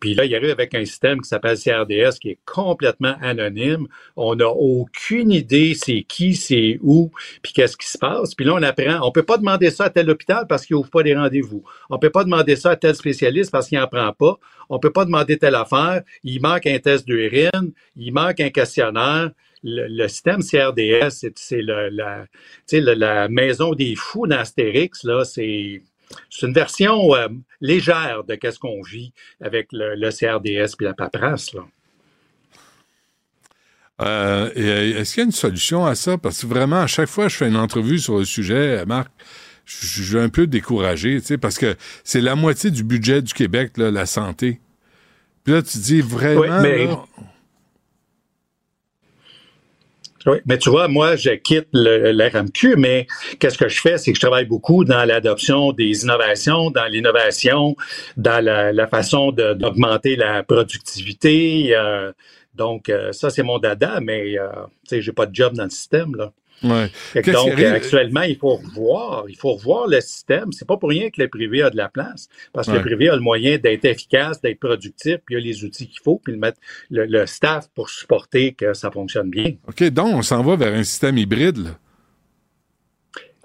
puis 0.00 0.14
là, 0.14 0.24
il 0.24 0.34
arrive 0.34 0.50
avec 0.50 0.74
un 0.74 0.84
système 0.84 1.20
qui 1.20 1.28
s'appelle 1.28 1.58
CRDS 1.58 2.18
qui 2.20 2.30
est 2.30 2.38
complètement 2.44 3.14
anonyme. 3.20 3.86
On 4.16 4.34
n'a 4.34 4.48
aucune 4.48 5.30
idée 5.30 5.74
c'est 5.74 6.02
qui, 6.02 6.34
c'est 6.34 6.78
où, 6.82 7.10
puis 7.42 7.52
qu'est-ce 7.52 7.76
qui 7.76 7.88
se 7.88 7.98
passe. 7.98 8.34
Puis 8.34 8.44
là, 8.44 8.54
on 8.54 8.62
apprend. 8.62 9.06
On 9.06 9.12
peut 9.12 9.22
pas 9.22 9.38
demander 9.38 9.70
ça 9.70 9.84
à 9.84 9.90
tel 9.90 10.08
hôpital 10.10 10.46
parce 10.48 10.66
qu'il 10.66 10.76
ouvre 10.76 10.90
pas 10.90 11.02
des 11.02 11.14
rendez-vous. 11.14 11.62
On 11.90 11.98
peut 11.98 12.10
pas 12.10 12.24
demander 12.24 12.56
ça 12.56 12.70
à 12.70 12.76
tel 12.76 12.94
spécialiste 12.94 13.50
parce 13.50 13.68
qu'il 13.68 13.78
n'en 13.78 13.86
prend 13.86 14.12
pas. 14.12 14.38
On 14.68 14.78
peut 14.78 14.92
pas 14.92 15.04
demander 15.04 15.38
telle 15.38 15.54
affaire. 15.54 16.02
Il 16.24 16.40
manque 16.42 16.66
un 16.66 16.78
test 16.78 17.06
d'urine. 17.06 17.72
Il 17.96 18.12
manque 18.12 18.40
un 18.40 18.50
questionnaire. 18.50 19.30
Le, 19.64 20.06
système 20.06 20.40
CRDS, 20.40 21.26
c'est 21.34 21.62
la 21.62 23.28
maison 23.28 23.74
des 23.74 23.96
fous 23.96 24.28
d'Astérix, 24.28 25.02
là, 25.02 25.24
c'est 25.24 25.82
c'est 26.30 26.46
une 26.46 26.52
version 26.52 27.14
euh, 27.14 27.28
légère 27.60 28.24
de 28.24 28.38
ce 28.50 28.58
qu'on 28.58 28.82
vit 28.82 29.12
avec 29.40 29.68
le, 29.72 30.10
CRDS 30.10 30.74
et 30.80 30.84
la 30.84 30.94
paperasse. 30.94 31.50
Euh, 34.00 34.50
est-ce 34.54 35.14
qu'il 35.14 35.22
y 35.22 35.24
a 35.24 35.26
une 35.26 35.32
solution 35.32 35.84
à 35.84 35.94
ça? 35.94 36.18
Parce 36.18 36.42
que 36.42 36.46
vraiment, 36.46 36.80
à 36.80 36.86
chaque 36.86 37.08
fois 37.08 37.24
que 37.26 37.32
je 37.32 37.36
fais 37.36 37.48
une 37.48 37.56
entrevue 37.56 37.98
sur 37.98 38.18
le 38.18 38.24
sujet, 38.24 38.84
Marc, 38.86 39.10
je 39.64 40.02
suis 40.02 40.18
un 40.18 40.28
peu 40.28 40.46
découragé, 40.46 41.20
parce 41.40 41.58
que 41.58 41.76
c'est 42.04 42.20
la 42.20 42.34
moitié 42.34 42.70
du 42.70 42.84
budget 42.84 43.20
du 43.20 43.34
Québec, 43.34 43.72
la 43.76 44.06
santé. 44.06 44.60
Puis 45.44 45.52
là, 45.52 45.62
tu 45.62 45.78
dis 45.78 46.00
vraiment... 46.00 46.40
Oui, 46.40 46.48
mais 46.62 46.88
tu 50.60 50.70
vois, 50.70 50.88
moi, 50.88 51.16
je 51.16 51.30
quitte 51.30 51.68
l'RMQ, 51.72 52.76
mais 52.76 53.06
qu'est-ce 53.38 53.58
que 53.58 53.68
je 53.68 53.80
fais? 53.80 53.98
C'est 53.98 54.12
que 54.12 54.16
je 54.16 54.20
travaille 54.20 54.46
beaucoup 54.46 54.84
dans 54.84 55.04
l'adoption 55.04 55.72
des 55.72 56.02
innovations, 56.02 56.70
dans 56.70 56.86
l'innovation, 56.86 57.76
dans 58.16 58.44
la, 58.44 58.86
façon 58.88 59.32
d'augmenter 59.32 60.16
la 60.16 60.42
productivité. 60.42 61.76
Euh, 61.76 62.12
donc, 62.54 62.88
euh, 62.88 63.12
ça, 63.12 63.30
c'est 63.30 63.42
mon 63.42 63.58
dada, 63.58 64.00
mais 64.00 64.38
euh, 64.38 64.48
sais, 64.84 65.00
j'ai 65.00 65.12
pas 65.12 65.26
de 65.26 65.34
job 65.34 65.54
dans 65.54 65.64
le 65.64 65.70
système, 65.70 66.14
là. 66.16 66.32
Ouais. 66.62 66.90
Donc, 67.14 67.60
actuellement, 67.60 68.22
il 68.22 68.36
faut 68.36 68.56
revoir, 68.56 69.24
il 69.28 69.36
faut 69.36 69.54
revoir 69.54 69.86
le 69.86 70.00
système. 70.00 70.52
C'est 70.52 70.66
pas 70.66 70.76
pour 70.76 70.88
rien 70.88 71.10
que 71.10 71.20
le 71.20 71.28
privé 71.28 71.62
a 71.62 71.70
de 71.70 71.76
la 71.76 71.88
place, 71.88 72.28
parce 72.52 72.66
que 72.66 72.72
le 72.72 72.80
privé 72.80 73.08
a 73.08 73.14
le 73.14 73.20
moyen 73.20 73.58
d'être 73.58 73.84
efficace, 73.84 74.40
d'être 74.40 74.58
productif, 74.58 75.18
puis 75.24 75.36
il 75.36 75.38
a 75.38 75.40
les 75.40 75.64
outils 75.64 75.88
qu'il 75.88 76.00
faut, 76.02 76.20
puis 76.22 76.32
le, 76.32 76.38
mettre, 76.38 76.58
le, 76.90 77.26
staff 77.26 77.68
pour 77.74 77.90
supporter 77.90 78.54
que 78.54 78.74
ça 78.74 78.90
fonctionne 78.90 79.30
bien. 79.30 79.54
OK, 79.68 79.82
donc 79.84 80.14
on 80.14 80.22
s'en 80.22 80.42
va 80.42 80.56
vers 80.56 80.74
un 80.74 80.82
système 80.82 81.18
hybride, 81.18 81.58
là. 81.58 81.70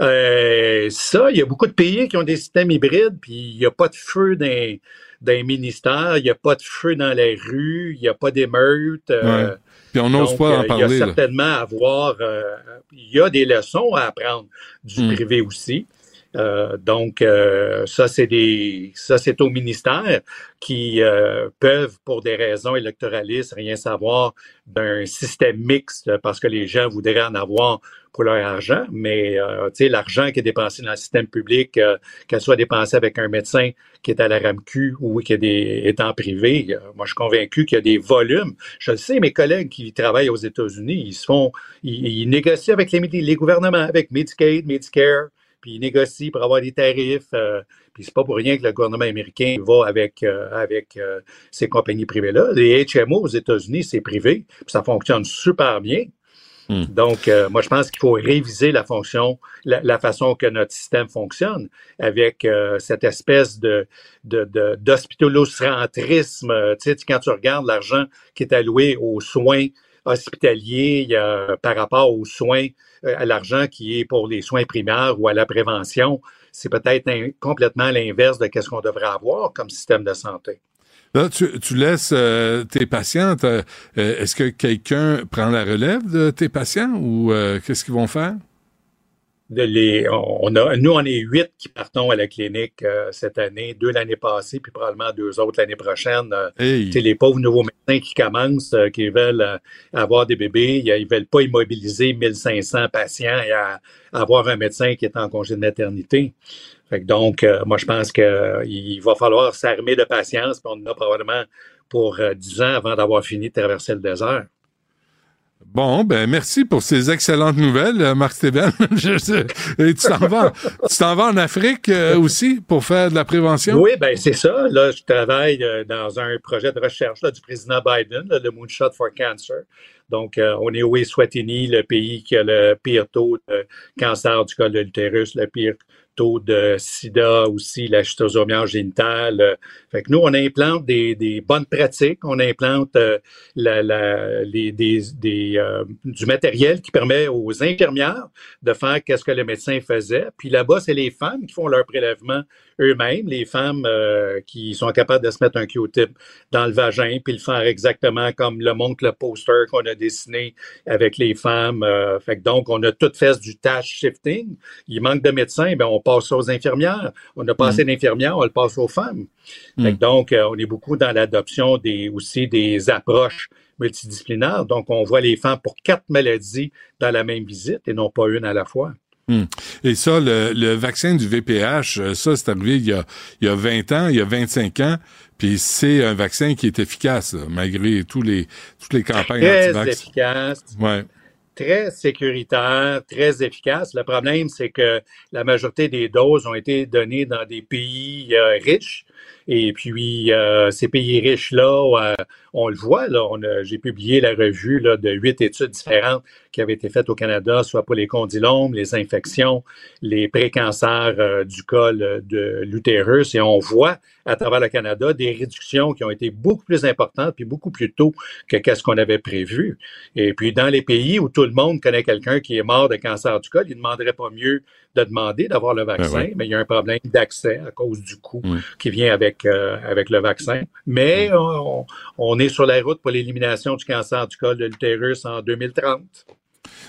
Euh, 0.02 0.90
ça, 0.90 1.30
il 1.30 1.38
y 1.38 1.41
a 1.41 1.45
beaucoup 1.45 1.68
de 1.68 1.72
pays 1.72 2.07
qui 2.07 2.18
ont 2.18 2.23
des 2.23 2.35
systèmes 2.35 2.72
hybrides, 2.72 3.19
puis 3.22 3.52
il 3.53 3.57
n'y 3.57 3.65
a 3.65 3.72
pas 3.72 3.88
de 3.88 3.95
feu 3.95 4.35
dans, 4.35 4.45
les 4.45 5.44
ministères, 5.44 6.18
il 6.18 6.23
n'y 6.23 6.30
a 6.30 6.35
pas 6.35 6.56
de 6.56 6.64
feu 6.64 6.95
dans 6.95 7.14
les 7.14 7.35
rues, 7.35 7.94
il 7.95 8.02
n'y 8.02 8.07
a 8.07 8.14
pas 8.14 8.31
d'émeutes. 8.31 9.11
Euh, 9.11 9.56
puis 9.94 10.02
on 10.02 10.10
n'ose 10.10 10.36
pas 10.36 10.57
en 10.57 10.64
parler. 10.64 10.95
Il 10.95 10.99
y 10.99 11.02
a 11.03 11.06
certainement 11.06 11.44
à 11.44 11.61
avoir, 11.61 12.15
euh, 12.20 12.41
il 12.91 13.11
y 13.11 13.22
a 13.22 13.30
des 13.30 13.45
leçons 13.45 13.94
à 13.94 14.06
apprendre 14.06 14.48
du 14.84 15.03
hmm. 15.03 15.14
privé 15.14 15.41
aussi. 15.41 15.86
Euh, 16.35 16.77
donc, 16.77 17.22
euh, 17.22 17.85
ça, 17.85 18.07
c'est 18.07 19.41
au 19.41 19.49
ministère 19.49 20.22
qui 20.60 21.01
euh, 21.01 21.49
peuvent, 21.60 21.97
pour 22.05 22.22
des 22.22 22.35
raisons 22.35 22.76
électoralistes, 22.76 23.53
rien 23.53 23.76
savoir 23.76 24.34
d'un 24.65 25.05
système 25.05 25.57
mixte 25.57 26.18
parce 26.18 26.39
que 26.39 26.47
les 26.47 26.68
gens 26.68 26.89
voudraient 26.89 27.22
en 27.22 27.35
avoir 27.35 27.81
pour 28.14 28.23
leur 28.23 28.45
argent. 28.45 28.85
Mais, 28.91 29.38
tu 29.68 29.85
sais, 29.85 29.89
l'argent 29.89 30.31
qui 30.31 30.39
est 30.39 30.43
dépensé 30.43 30.84
dans 30.84 30.91
le 30.91 30.97
système 30.97 31.26
public, 31.26 31.80
qu'elle 32.27 32.41
soit 32.41 32.55
dépensée 32.55 32.95
avec 32.95 33.18
un 33.18 33.27
médecin 33.27 33.72
qui 34.03 34.11
est 34.11 34.22
à 34.22 34.27
la 34.27 34.38
RAMQ 34.38 34.95
ou 34.99 35.19
qui 35.22 35.34
est 35.34 35.99
en 35.99 36.14
privé, 36.14 36.77
moi, 36.95 37.05
je 37.05 37.10
suis 37.10 37.15
convaincu 37.15 37.65
qu'il 37.65 37.76
y 37.76 37.80
a 37.80 37.81
des 37.81 37.97
volumes. 37.97 38.53
Je 38.77 38.91
le 38.91 38.97
sais, 38.97 39.19
mes 39.19 39.34
collègues 39.34 39.69
qui 39.69 39.91
travaillent 39.93 40.30
aux 40.30 40.35
États-Unis, 40.35 41.03
ils 41.07 41.14
se 41.14 41.26
font, 41.26 41.51
ils, 41.81 42.30
négocient 42.30 42.73
avec 42.73 42.91
les, 42.91 42.99
les 42.99 43.35
gouvernements, 43.35 43.77
avec 43.77 44.11
Medicaid, 44.11 44.68
Medicare, 44.68 45.30
puis 45.64 45.76
ils 45.76 45.80
négocient 45.80 46.30
pour 46.30 46.44
avoir 46.44 46.60
des 46.60 46.73
tarifs. 46.73 47.30
Euh, 47.34 47.61
puis 47.94 48.03
c'est 48.03 48.14
pas 48.14 48.26
pour 48.26 48.35
rien 48.35 48.57
que 48.57 48.64
le 48.64 48.73
gouvernement 48.73 49.06
américain 49.06 49.56
va 49.65 49.88
avec 49.88 50.22
euh, 50.22 50.49
avec 50.52 50.98
euh, 50.98 51.22
ces 51.52 51.69
compagnies 51.69 52.06
privées-là. 52.06 52.49
Les 52.53 52.85
HMO 52.85 53.22
aux 53.22 53.27
États-Unis, 53.27 53.85
c'est 53.85 54.02
privé, 54.02 54.45
puis 54.49 54.65
ça 54.68 54.84
fonctionne 54.84 55.23
super 55.23 55.80
bien. 55.80 56.03
Hmm. 56.69 56.85
Donc, 56.85 57.30
moi, 57.49 57.61
je 57.61 57.68
pense 57.68 57.91
qu'il 57.91 57.99
faut 57.99 58.14
réviser 58.14 58.72
la 58.72 58.85
fonction, 58.85 59.38
la, 59.65 59.99
façon 59.99 60.34
que 60.34 60.45
notre 60.45 60.72
système 60.72 61.10
fonctionne 61.10 61.68
avec 61.99 62.48
cette 62.80 63.03
espèce 63.03 63.60
de, 63.60 63.85
de, 64.23 64.45
de 64.45 64.77
d'hospitalocentrisme. 64.80 66.76
tu 66.81 66.91
sais, 66.91 66.95
quand 67.06 67.19
tu 67.19 67.31
regardes 67.31 67.65
l'argent 67.65 68.06
qui 68.34 68.44
est 68.44 68.53
alloué 68.53 68.95
aux 68.95 69.19
soins 69.19 69.68
hospitaliers 70.06 71.08
par 71.62 71.76
rapport 71.76 72.14
aux 72.14 72.26
soins 72.26 72.68
euh, 73.06 73.16
à 73.18 73.26
l'argent 73.26 73.68
qui 73.68 74.00
est 74.00 74.06
pour 74.06 74.28
les 74.28 74.42
soins 74.42 74.64
primaires 74.64 75.20
ou 75.20 75.28
à 75.28 75.34
la 75.34 75.46
prévention. 75.46 76.22
C'est 76.52 76.70
peut-être 76.70 77.10
complètement 77.40 77.90
l'inverse 77.90 78.40
de 78.40 78.50
ce 78.54 78.70
qu'on 78.70 78.80
devrait 78.80 79.08
avoir 79.08 79.52
comme 79.52 79.70
système 79.70 80.04
de 80.04 80.14
santé. 80.14 80.62
Là, 81.14 81.30
tu, 81.30 81.76
laisses 81.76 82.12
euh, 82.14 82.64
tes 82.64 82.86
patientes. 82.86 83.44
Euh, 83.44 83.62
est-ce 83.96 84.36
que 84.36 84.50
quelqu'un 84.50 85.26
prend 85.30 85.50
la 85.50 85.64
relève 85.64 86.10
de 86.10 86.32
tes 86.32 86.50
patients 86.50 86.94
ou 86.96 87.32
qu'est-ce 87.66 87.84
qu'ils 87.84 87.94
vont 87.94 88.08
faire? 88.08 88.36
Les, 89.49 90.07
on 90.10 90.56
a, 90.56 90.76
nous, 90.78 90.91
on 90.91 91.03
est 91.03 91.20
huit 91.20 91.52
qui 91.57 91.70
partons 91.70 92.10
à 92.11 92.15
la 92.15 92.28
clinique 92.28 92.82
euh, 92.84 93.10
cette 93.11 93.38
année, 93.38 93.74
deux 93.74 93.91
l'année 93.91 94.15
passée, 94.15 94.60
puis 94.60 94.72
probablement 94.72 95.11
deux 95.11 95.40
autres 95.40 95.60
l'année 95.60 95.76
prochaine. 95.76 96.32
Euh, 96.34 96.49
c'est 96.57 97.02
les 97.02 97.15
pauvres 97.15 97.40
nouveaux 97.40 97.64
médecins 97.64 98.03
qui 98.03 98.14
commencent, 98.14 98.74
euh, 98.74 98.90
qui 98.90 99.10
veulent 99.10 99.60
avoir 99.91 100.26
des 100.26 100.36
bébés, 100.36 100.82
ils 100.86 101.07
veulent 101.07 101.26
pas 101.26 101.41
immobiliser 101.41 102.14
1500 102.14 102.88
patients 102.91 103.40
et 103.45 103.52
avoir 104.11 104.48
un 104.48 104.56
médecin 104.56 104.95
qui 104.95 105.06
est 105.06 105.18
en 105.18 105.30
congé 105.30 105.56
de 105.56 105.60
maternité. 105.60 106.34
donc, 107.02 107.45
moi, 107.65 107.78
je 107.78 107.86
pense 107.86 108.11
qu'il 108.11 109.02
va 109.02 109.15
falloir 109.15 109.53
s'armer 109.56 109.95
de 109.95 110.03
patience, 110.03 110.60
puis 110.60 110.72
on 110.74 110.82
en 110.82 110.91
a 110.91 110.94
probablement 110.94 111.44
pour 111.90 112.20
dix 112.36 112.61
ans 112.61 112.76
avant 112.76 112.95
d'avoir 112.95 113.24
fini 113.24 113.49
de 113.49 113.53
traverser 113.53 113.94
le 113.94 113.99
désert. 113.99 114.45
Bon, 115.68 116.03
ben 116.03 116.30
merci 116.30 116.65
pour 116.65 116.81
ces 116.81 117.10
excellentes 117.10 117.57
nouvelles, 117.57 118.02
euh, 118.02 118.15
Marc. 118.15 118.44
Et 118.44 119.94
tu 119.94 120.07
t'en 120.07 120.18
vas, 120.27 120.52
tu 120.90 120.98
t'en 120.98 121.15
vas 121.15 121.26
en 121.26 121.38
Afrique 121.38 121.90
euh, 121.90 122.18
aussi 122.18 122.61
pour 122.61 122.84
faire 122.84 123.10
de 123.10 123.15
la 123.15 123.26
prévention? 123.26 123.81
Oui, 123.81 123.91
ben 123.99 124.15
c'est 124.18 124.34
ça. 124.34 124.68
Là, 124.69 124.91
je 124.91 125.03
travaille 125.03 125.64
euh, 125.64 125.84
dans 125.84 126.19
un 126.19 126.38
projet 126.41 126.72
de 126.72 126.80
recherche 126.80 127.22
là, 127.22 127.31
du 127.31 127.41
président 127.41 127.80
Biden, 127.85 128.27
le 128.30 128.49
Moonshot 128.52 128.91
for 128.91 129.10
Cancer. 129.18 129.64
Donc, 130.10 130.38
on 130.38 130.72
est 130.73 130.84
au 130.84 130.95
Eswatini, 130.95 131.68
le 131.68 131.81
pays 131.81 132.23
qui 132.23 132.35
a 132.35 132.44
le 132.44 132.76
pire 132.76 133.07
taux 133.07 133.38
de 133.48 133.65
cancer 133.98 134.45
du 134.45 134.53
col 134.53 134.72
de 134.72 134.81
l'utérus, 134.81 135.34
le 135.34 135.48
pire 135.48 135.73
taux 136.15 136.40
de 136.40 136.76
sida 136.77 137.48
aussi, 137.48 137.88
la 137.88 138.03
schistosomiase 138.03 138.69
génitale. 138.72 139.41
Euh, 139.41 139.56
fait 139.91 140.03
que 140.03 140.11
nous, 140.11 140.19
on 140.19 140.34
implante 140.34 140.85
des, 140.85 141.15
des 141.15 141.41
bonnes 141.41 141.65
pratiques, 141.65 142.23
on 142.23 142.40
implante 142.40 142.95
euh, 142.95 143.19
euh, 143.57 144.45
du 146.06 146.26
matériel 146.26 146.81
qui 146.81 146.91
permet 146.91 147.27
aux 147.27 147.64
infirmières 147.64 148.27
de 148.61 148.73
faire 148.73 149.03
qu'est-ce 149.03 149.23
que 149.23 149.31
le 149.31 149.44
médecin 149.44 149.80
faisait. 149.80 150.27
Puis 150.38 150.49
là-bas, 150.49 150.80
c'est 150.80 150.94
les 150.94 151.11
femmes 151.11 151.45
qui 151.45 151.53
font 151.53 151.68
leur 151.68 151.85
prélèvement 151.85 152.44
eux-mêmes, 152.80 153.28
les 153.28 153.45
femmes 153.45 153.88
qui 154.45 154.74
sont 154.74 154.91
capables 154.91 155.24
de 155.24 155.32
se 155.32 155.44
mettre 155.44 155.58
un 155.58 155.66
Q-tip 155.66 156.18
dans 156.52 156.66
le 156.66 156.72
vagin 156.72 157.20
puis 157.24 157.34
le 157.34 157.40
faire 157.40 157.62
exactement 157.62 158.32
comme 158.34 158.60
le 158.62 158.74
montre 158.74 159.04
le 159.04 159.12
poster 159.12 159.66
qu'on 159.70 159.86
a 159.86 159.95
dessiné 159.95 160.56
avec 160.86 161.18
les 161.18 161.36
femmes. 161.36 161.86
fait 162.22 162.38
que 162.38 162.44
donc, 162.44 162.70
on 162.70 162.82
a 162.84 162.91
tout 162.91 163.12
fait 163.14 163.40
du 163.40 163.58
task 163.58 163.88
shifting. 163.88 164.56
Il 164.88 165.02
manque 165.02 165.24
de 165.24 165.32
médecins, 165.32 165.76
ben 165.76 165.86
on 165.86 166.00
passe 166.00 166.32
aux 166.32 166.50
infirmières. 166.50 167.12
On 167.36 167.48
a 167.48 167.56
passé 167.56 167.84
d'infirmières, 167.84 168.36
mm. 168.36 168.40
on 168.40 168.44
le 168.44 168.50
passe 168.50 168.78
aux 168.78 168.88
femmes. 168.88 169.26
Mm. 169.78 169.91
donc, 169.91 170.32
euh, 170.32 170.48
on 170.50 170.58
est 170.58 170.66
beaucoup 170.66 170.98
dans 170.98 171.12
l'adoption 171.12 171.78
des 171.78 172.10
aussi 172.10 172.48
des 172.48 172.90
approches 172.90 173.50
multidisciplinaire. 173.80 174.66
Donc, 174.66 174.90
on 174.90 175.04
voit 175.04 175.22
les 175.22 175.36
femmes 175.36 175.60
pour 175.62 175.76
quatre 175.84 176.06
maladies 176.10 176.72
dans 177.00 177.12
la 177.12 177.24
même 177.24 177.44
visite 177.44 177.88
et 177.88 177.94
non 177.94 178.10
pas 178.10 178.28
une 178.30 178.45
à 178.45 178.54
la 178.54 178.66
fois. 178.66 178.94
Hmm. 179.28 179.44
Et 179.84 179.95
ça, 179.95 180.20
le, 180.20 180.74
vaccin 180.74 181.16
du 181.16 181.28
VPH, 181.28 181.98
euh, 182.00 182.14
ça, 182.14 182.36
c'est 182.36 182.50
arrivé 182.50 182.76
il 182.76 182.86
y, 182.86 182.94
a, 182.94 183.06
il 183.40 183.48
y 183.48 183.50
a 183.50 183.56
20 183.56 183.91
ans, 183.94 184.08
il 184.10 184.18
y 184.18 184.22
a 184.22 184.26
25 184.26 184.80
ans, 184.82 184.98
puis 185.38 185.58
c'est 185.58 186.04
un 186.04 186.14
vaccin 186.14 186.56
qui 186.56 186.68
est 186.68 186.78
efficace, 186.80 187.34
malgré 187.50 188.04
tous 188.04 188.22
les, 188.22 188.48
toutes 188.82 188.94
les 188.94 189.04
campagnes 189.04 189.41
Très 189.41 189.90
efficace. 189.90 190.64
Ouais 190.80 191.06
très 191.56 191.91
sécuritaire, 191.91 193.02
très 193.10 193.44
efficace. 193.44 193.94
Le 193.94 194.04
problème, 194.04 194.50
c'est 194.50 194.70
que 194.70 195.02
la 195.32 195.44
majorité 195.44 195.88
des 195.88 196.10
doses 196.10 196.48
ont 196.48 196.54
été 196.54 196.86
données 196.86 197.26
dans 197.26 197.45
des 197.45 197.62
pays 197.62 198.36
euh, 198.36 198.58
riches. 198.64 199.06
Et 199.48 199.73
puis, 199.73 200.31
euh, 200.31 200.72
ces 200.72 200.88
pays 200.88 201.19
riches-là, 201.19 202.15
euh, 202.19 202.23
on 202.53 202.69
le 202.69 202.76
voit, 202.76 203.07
j'ai 203.64 203.77
publié 203.77 204.22
la 204.22 204.31
revue 204.31 204.81
de 204.81 205.11
huit 205.11 205.41
études 205.41 205.72
différentes 205.72 206.23
qui 206.52 206.61
avaient 206.61 206.73
été 206.73 206.90
faites 206.90 207.10
au 207.10 207.15
Canada, 207.15 207.64
soit 207.64 207.84
pour 207.84 207.95
les 207.95 208.07
condylomes, 208.07 208.73
les 208.73 208.95
infections, 208.95 209.64
les 210.02 210.27
précancers 210.27 211.15
euh, 211.18 211.44
du 211.44 211.64
col 211.64 212.23
de 212.26 212.61
l'utérus. 212.64 213.35
Et 213.35 213.41
on 213.41 213.60
voit 213.60 213.98
à 214.26 214.35
travers 214.35 214.60
le 214.60 214.69
Canada 214.69 215.14
des 215.14 215.31
réductions 215.31 215.94
qui 215.94 216.03
ont 216.03 216.11
été 216.11 216.30
beaucoup 216.30 216.64
plus 216.64 216.85
importantes 216.85 217.35
puis 217.35 217.44
beaucoup 217.44 217.72
plus 217.72 217.91
tôt 217.91 218.14
que 218.48 218.57
qu'est-ce 218.57 218.84
qu'on 218.84 218.98
avait 218.98 219.18
prévu. 219.18 219.77
Et 220.15 220.34
puis, 220.34 220.53
dans 220.53 220.68
les 220.68 220.81
pays 220.81 221.19
où 221.19 221.27
tout 221.27 221.44
le 221.44 221.52
monde 221.52 221.81
connaît 221.81 222.03
quelqu'un 222.03 222.40
qui 222.40 222.56
est 222.56 222.64
mort 222.64 222.88
de 222.88 222.95
cancer 222.95 223.40
du 223.40 223.49
col, 223.49 223.65
il 223.68 223.72
ne 223.72 223.76
demanderait 223.76 224.14
pas 224.14 224.30
mieux 224.30 224.64
de 224.95 225.03
demander 225.03 225.48
d'avoir 225.48 225.74
le 225.74 225.86
ben 225.86 225.98
vaccin, 225.98 226.30
mais 226.36 226.45
il 226.45 226.52
y 226.52 226.56
a 226.56 226.60
un 226.60 226.65
problème 226.65 226.99
d'accès 227.06 227.61
à 227.65 227.72
cause 227.72 228.02
du 228.02 228.18
coût 228.18 228.41
qui 228.80 228.90
vient 228.90 229.14
avec, 229.14 229.45
euh, 229.45 229.78
avec 229.88 230.10
le 230.10 230.20
vaccin. 230.20 230.61
Mais 230.86 231.32
on, 231.34 231.86
on 232.18 232.40
est 232.40 232.49
sur 232.49 232.65
la 232.65 232.82
route 232.82 233.02
pour 233.02 233.11
l'élimination 233.11 233.76
du 233.76 233.86
cancer 233.86 234.28
du 234.28 234.38
col 234.38 234.57
de 234.57 234.65
l'utérus 234.65 235.26
en 235.26 235.41
2030. 235.41 236.02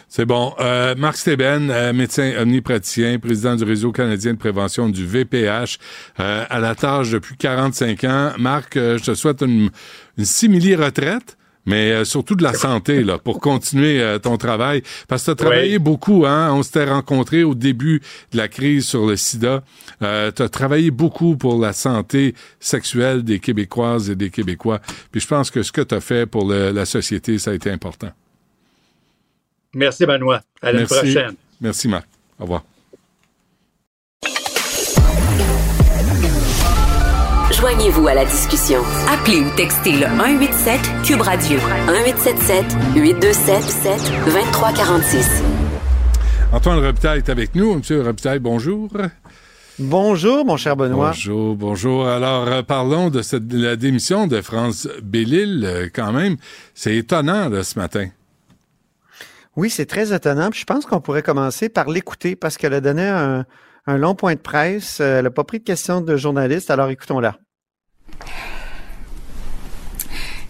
C'est 0.08 0.26
bon. 0.26 0.54
Euh, 0.60 0.94
Marc 0.96 1.16
Steben, 1.16 1.70
euh, 1.70 1.92
médecin 1.92 2.34
omnipraticien, 2.38 3.18
président 3.18 3.56
du 3.56 3.64
Réseau 3.64 3.90
canadien 3.90 4.34
de 4.34 4.38
prévention 4.38 4.88
du 4.88 5.04
VPH, 5.06 5.78
à 6.16 6.60
la 6.60 6.74
tâche 6.74 7.10
depuis 7.10 7.36
45 7.36 8.04
ans. 8.04 8.32
Marc, 8.38 8.74
je 8.74 9.02
te 9.02 9.14
souhaite 9.14 9.42
une, 9.42 9.70
une 10.18 10.24
simili-retraite 10.24 11.36
mais 11.66 12.04
surtout 12.04 12.34
de 12.34 12.42
la 12.42 12.54
santé 12.54 13.02
là 13.04 13.18
pour 13.18 13.40
continuer 13.40 14.18
ton 14.22 14.36
travail 14.36 14.82
parce 15.08 15.22
que 15.22 15.26
tu 15.26 15.30
as 15.30 15.34
travaillé 15.34 15.78
beaucoup 15.78 16.26
hein 16.26 16.52
on 16.52 16.62
s'était 16.62 16.84
rencontrés 16.84 17.44
au 17.44 17.54
début 17.54 18.00
de 18.32 18.36
la 18.36 18.48
crise 18.48 18.86
sur 18.86 19.06
le 19.06 19.16
sida 19.16 19.62
euh, 20.02 20.30
tu 20.30 20.42
as 20.42 20.48
travaillé 20.48 20.90
beaucoup 20.90 21.36
pour 21.36 21.58
la 21.58 21.72
santé 21.72 22.34
sexuelle 22.60 23.22
des 23.22 23.38
Québécoises 23.38 24.10
et 24.10 24.16
des 24.16 24.30
Québécois 24.30 24.80
puis 25.10 25.20
je 25.20 25.26
pense 25.26 25.50
que 25.50 25.62
ce 25.62 25.72
que 25.72 25.80
tu 25.80 25.94
as 25.94 26.00
fait 26.00 26.26
pour 26.26 26.46
la 26.48 26.84
société 26.84 27.38
ça 27.38 27.50
a 27.50 27.54
été 27.54 27.70
important 27.70 28.10
Merci, 29.74 30.06
Benoît. 30.06 30.40
À 30.62 30.72
la 30.72 30.84
prochaine. 30.86 31.34
Merci, 31.60 31.88
Marc. 31.88 32.08
Au 32.38 32.44
revoir. 32.44 32.64
Joignez-vous 37.64 38.08
à 38.08 38.12
la 38.12 38.26
discussion. 38.26 38.80
Appelez 39.08 39.40
ou 39.40 39.48
textez 39.56 39.92
le 39.92 40.04
187 40.04 40.80
Cube 41.02 41.22
Radio 41.22 41.58
1877 41.86 42.62
827 42.94 44.12
2346. 44.26 45.42
Antoine 46.52 46.84
Robitaille 46.84 47.18
est 47.20 47.30
avec 47.30 47.54
nous. 47.54 47.76
Monsieur 47.76 48.02
Robitaille, 48.02 48.38
bonjour. 48.38 48.90
Bonjour, 49.78 50.44
mon 50.44 50.58
cher 50.58 50.76
Benoît. 50.76 51.12
Bonjour, 51.12 51.56
bonjour. 51.56 52.06
Alors, 52.06 52.46
euh, 52.48 52.62
parlons 52.62 53.08
de, 53.08 53.22
cette, 53.22 53.50
la 53.50 53.76
démission 53.76 54.26
de 54.26 54.42
France 54.42 54.86
Bellil, 55.02 55.64
euh, 55.64 55.88
quand 55.90 56.12
même. 56.12 56.36
C'est 56.74 56.94
étonnant, 56.94 57.48
là, 57.48 57.64
ce 57.64 57.78
matin. 57.78 58.08
Oui, 59.56 59.70
c'est 59.70 59.86
très 59.86 60.12
étonnant. 60.12 60.50
je 60.52 60.64
pense 60.64 60.84
qu'on 60.84 61.00
pourrait 61.00 61.22
commencer 61.22 61.70
par 61.70 61.88
l'écouter 61.88 62.36
parce 62.36 62.58
qu'elle 62.58 62.74
a 62.74 62.82
donné 62.82 63.08
un, 63.08 63.46
long 63.86 64.14
point 64.14 64.34
de 64.34 64.40
presse. 64.40 64.98
Euh, 65.00 65.20
elle 65.20 65.24
n'a 65.24 65.30
pas 65.30 65.44
pris 65.44 65.60
de 65.60 65.64
questions 65.64 66.02
de 66.02 66.14
journalistes, 66.18 66.70
alors 66.70 66.90
écoutons-la. 66.90 67.38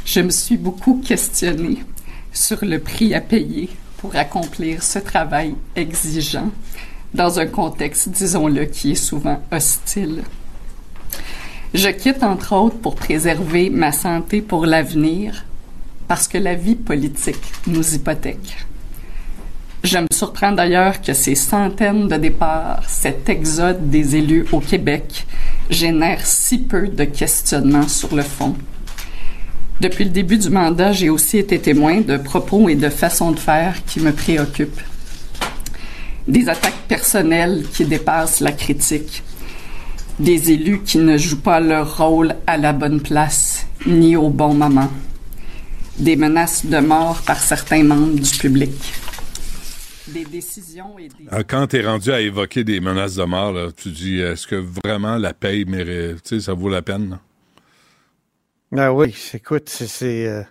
Je 0.05 0.21
me 0.21 0.31
suis 0.31 0.59
beaucoup 0.59 1.01
questionnée 1.05 1.83
sur 2.33 2.63
le 2.63 2.79
prix 2.79 3.15
à 3.15 3.21
payer 3.21 3.71
pour 3.97 4.15
accomplir 4.17 4.83
ce 4.83 4.99
travail 4.99 5.55
exigeant 5.75 6.51
dans 7.15 7.39
un 7.39 7.47
contexte, 7.47 8.11
disons-le, 8.11 8.67
qui 8.67 8.93
est 8.93 8.97
souvent 8.97 9.41
hostile. 9.51 10.23
Je 11.73 11.89
quitte 11.89 12.23
entre 12.23 12.55
autres 12.55 12.79
pour 12.79 12.97
préserver 12.97 13.71
ma 13.71 13.93
santé 13.93 14.43
pour 14.43 14.67
l'avenir 14.67 15.47
parce 16.07 16.29
que 16.29 16.39
la 16.39 16.55
vie 16.55 16.75
politique 16.75 17.53
nous 17.67 17.95
hypothèque. 17.95 18.59
Je 19.83 19.99
me 19.99 20.07
surprends 20.13 20.53
d'ailleurs 20.53 21.01
que 21.01 21.15
ces 21.15 21.35
centaines 21.35 22.09
de 22.09 22.17
départs, 22.17 22.83
cet 22.89 23.29
exode 23.29 23.91
des 23.91 24.17
élus 24.17 24.47
au 24.53 24.61
Québec, 24.61 25.27
génèrent 25.71 26.27
si 26.27 26.59
peu 26.59 26.89
de 26.89 27.05
questionnements 27.05 27.89
sur 27.89 28.15
le 28.15 28.23
fond. 28.23 28.55
Depuis 29.81 30.05
le 30.05 30.11
début 30.11 30.39
du 30.39 30.51
mandat, 30.51 30.93
j'ai 30.93 31.11
aussi 31.11 31.39
été 31.39 31.59
témoin 31.59 32.01
de 32.01 32.17
propos 32.17 32.69
et 32.69 32.77
de 32.77 32.89
façons 32.89 33.33
de 33.33 33.39
faire 33.39 33.85
qui 33.85 34.01
me 34.01 34.13
préoccupent. 34.13 34.81
Des 36.29 36.49
attaques 36.49 36.87
personnelles 36.89 37.65
qui 37.73 37.85
dépassent 37.85 38.41
la 38.41 38.53
critique. 38.53 39.23
Des 40.21 40.53
élus 40.53 40.83
qui 40.83 40.99
ne 40.99 41.19
jouent 41.19 41.41
pas 41.41 41.61
leur 41.61 41.99
rôle 41.99 42.37
à 42.47 42.57
la 42.57 42.73
bonne 42.73 43.01
place 43.01 43.67
ni 43.87 44.17
au 44.17 44.31
bon 44.31 44.55
moment. 44.55 44.91
Des 45.99 46.17
menaces 46.17 46.65
de 46.65 46.79
mort 46.79 47.21
par 47.27 47.41
certains 47.41 47.83
membres 47.83 48.21
du 48.21 48.37
public 48.39 48.73
des 50.15 50.25
décisions 50.25 50.99
et 50.99 51.09
des... 51.09 51.27
Ah, 51.31 51.43
quand 51.43 51.67
tu 51.67 51.77
es 51.77 51.87
rendu 51.87 52.13
à 52.13 52.21
évoquer 52.21 52.63
des 52.65 52.81
menaces 52.81 53.17
de 53.17 53.25
mort, 53.25 53.73
tu 53.75 53.91
dis 53.91 54.21
est-ce 54.21 54.47
que 54.47 54.57
vraiment 54.85 55.17
la 55.17 55.35
paye 55.35 55.65
mérite, 55.65 56.41
ça 56.41 56.55
vaut 56.55 56.69
la 56.69 56.83
peine? 56.83 57.19
Ah 58.77 58.93
oui, 58.93 59.15
écoute, 59.35 59.69
c'est 59.69 60.27
euh, 60.27 60.43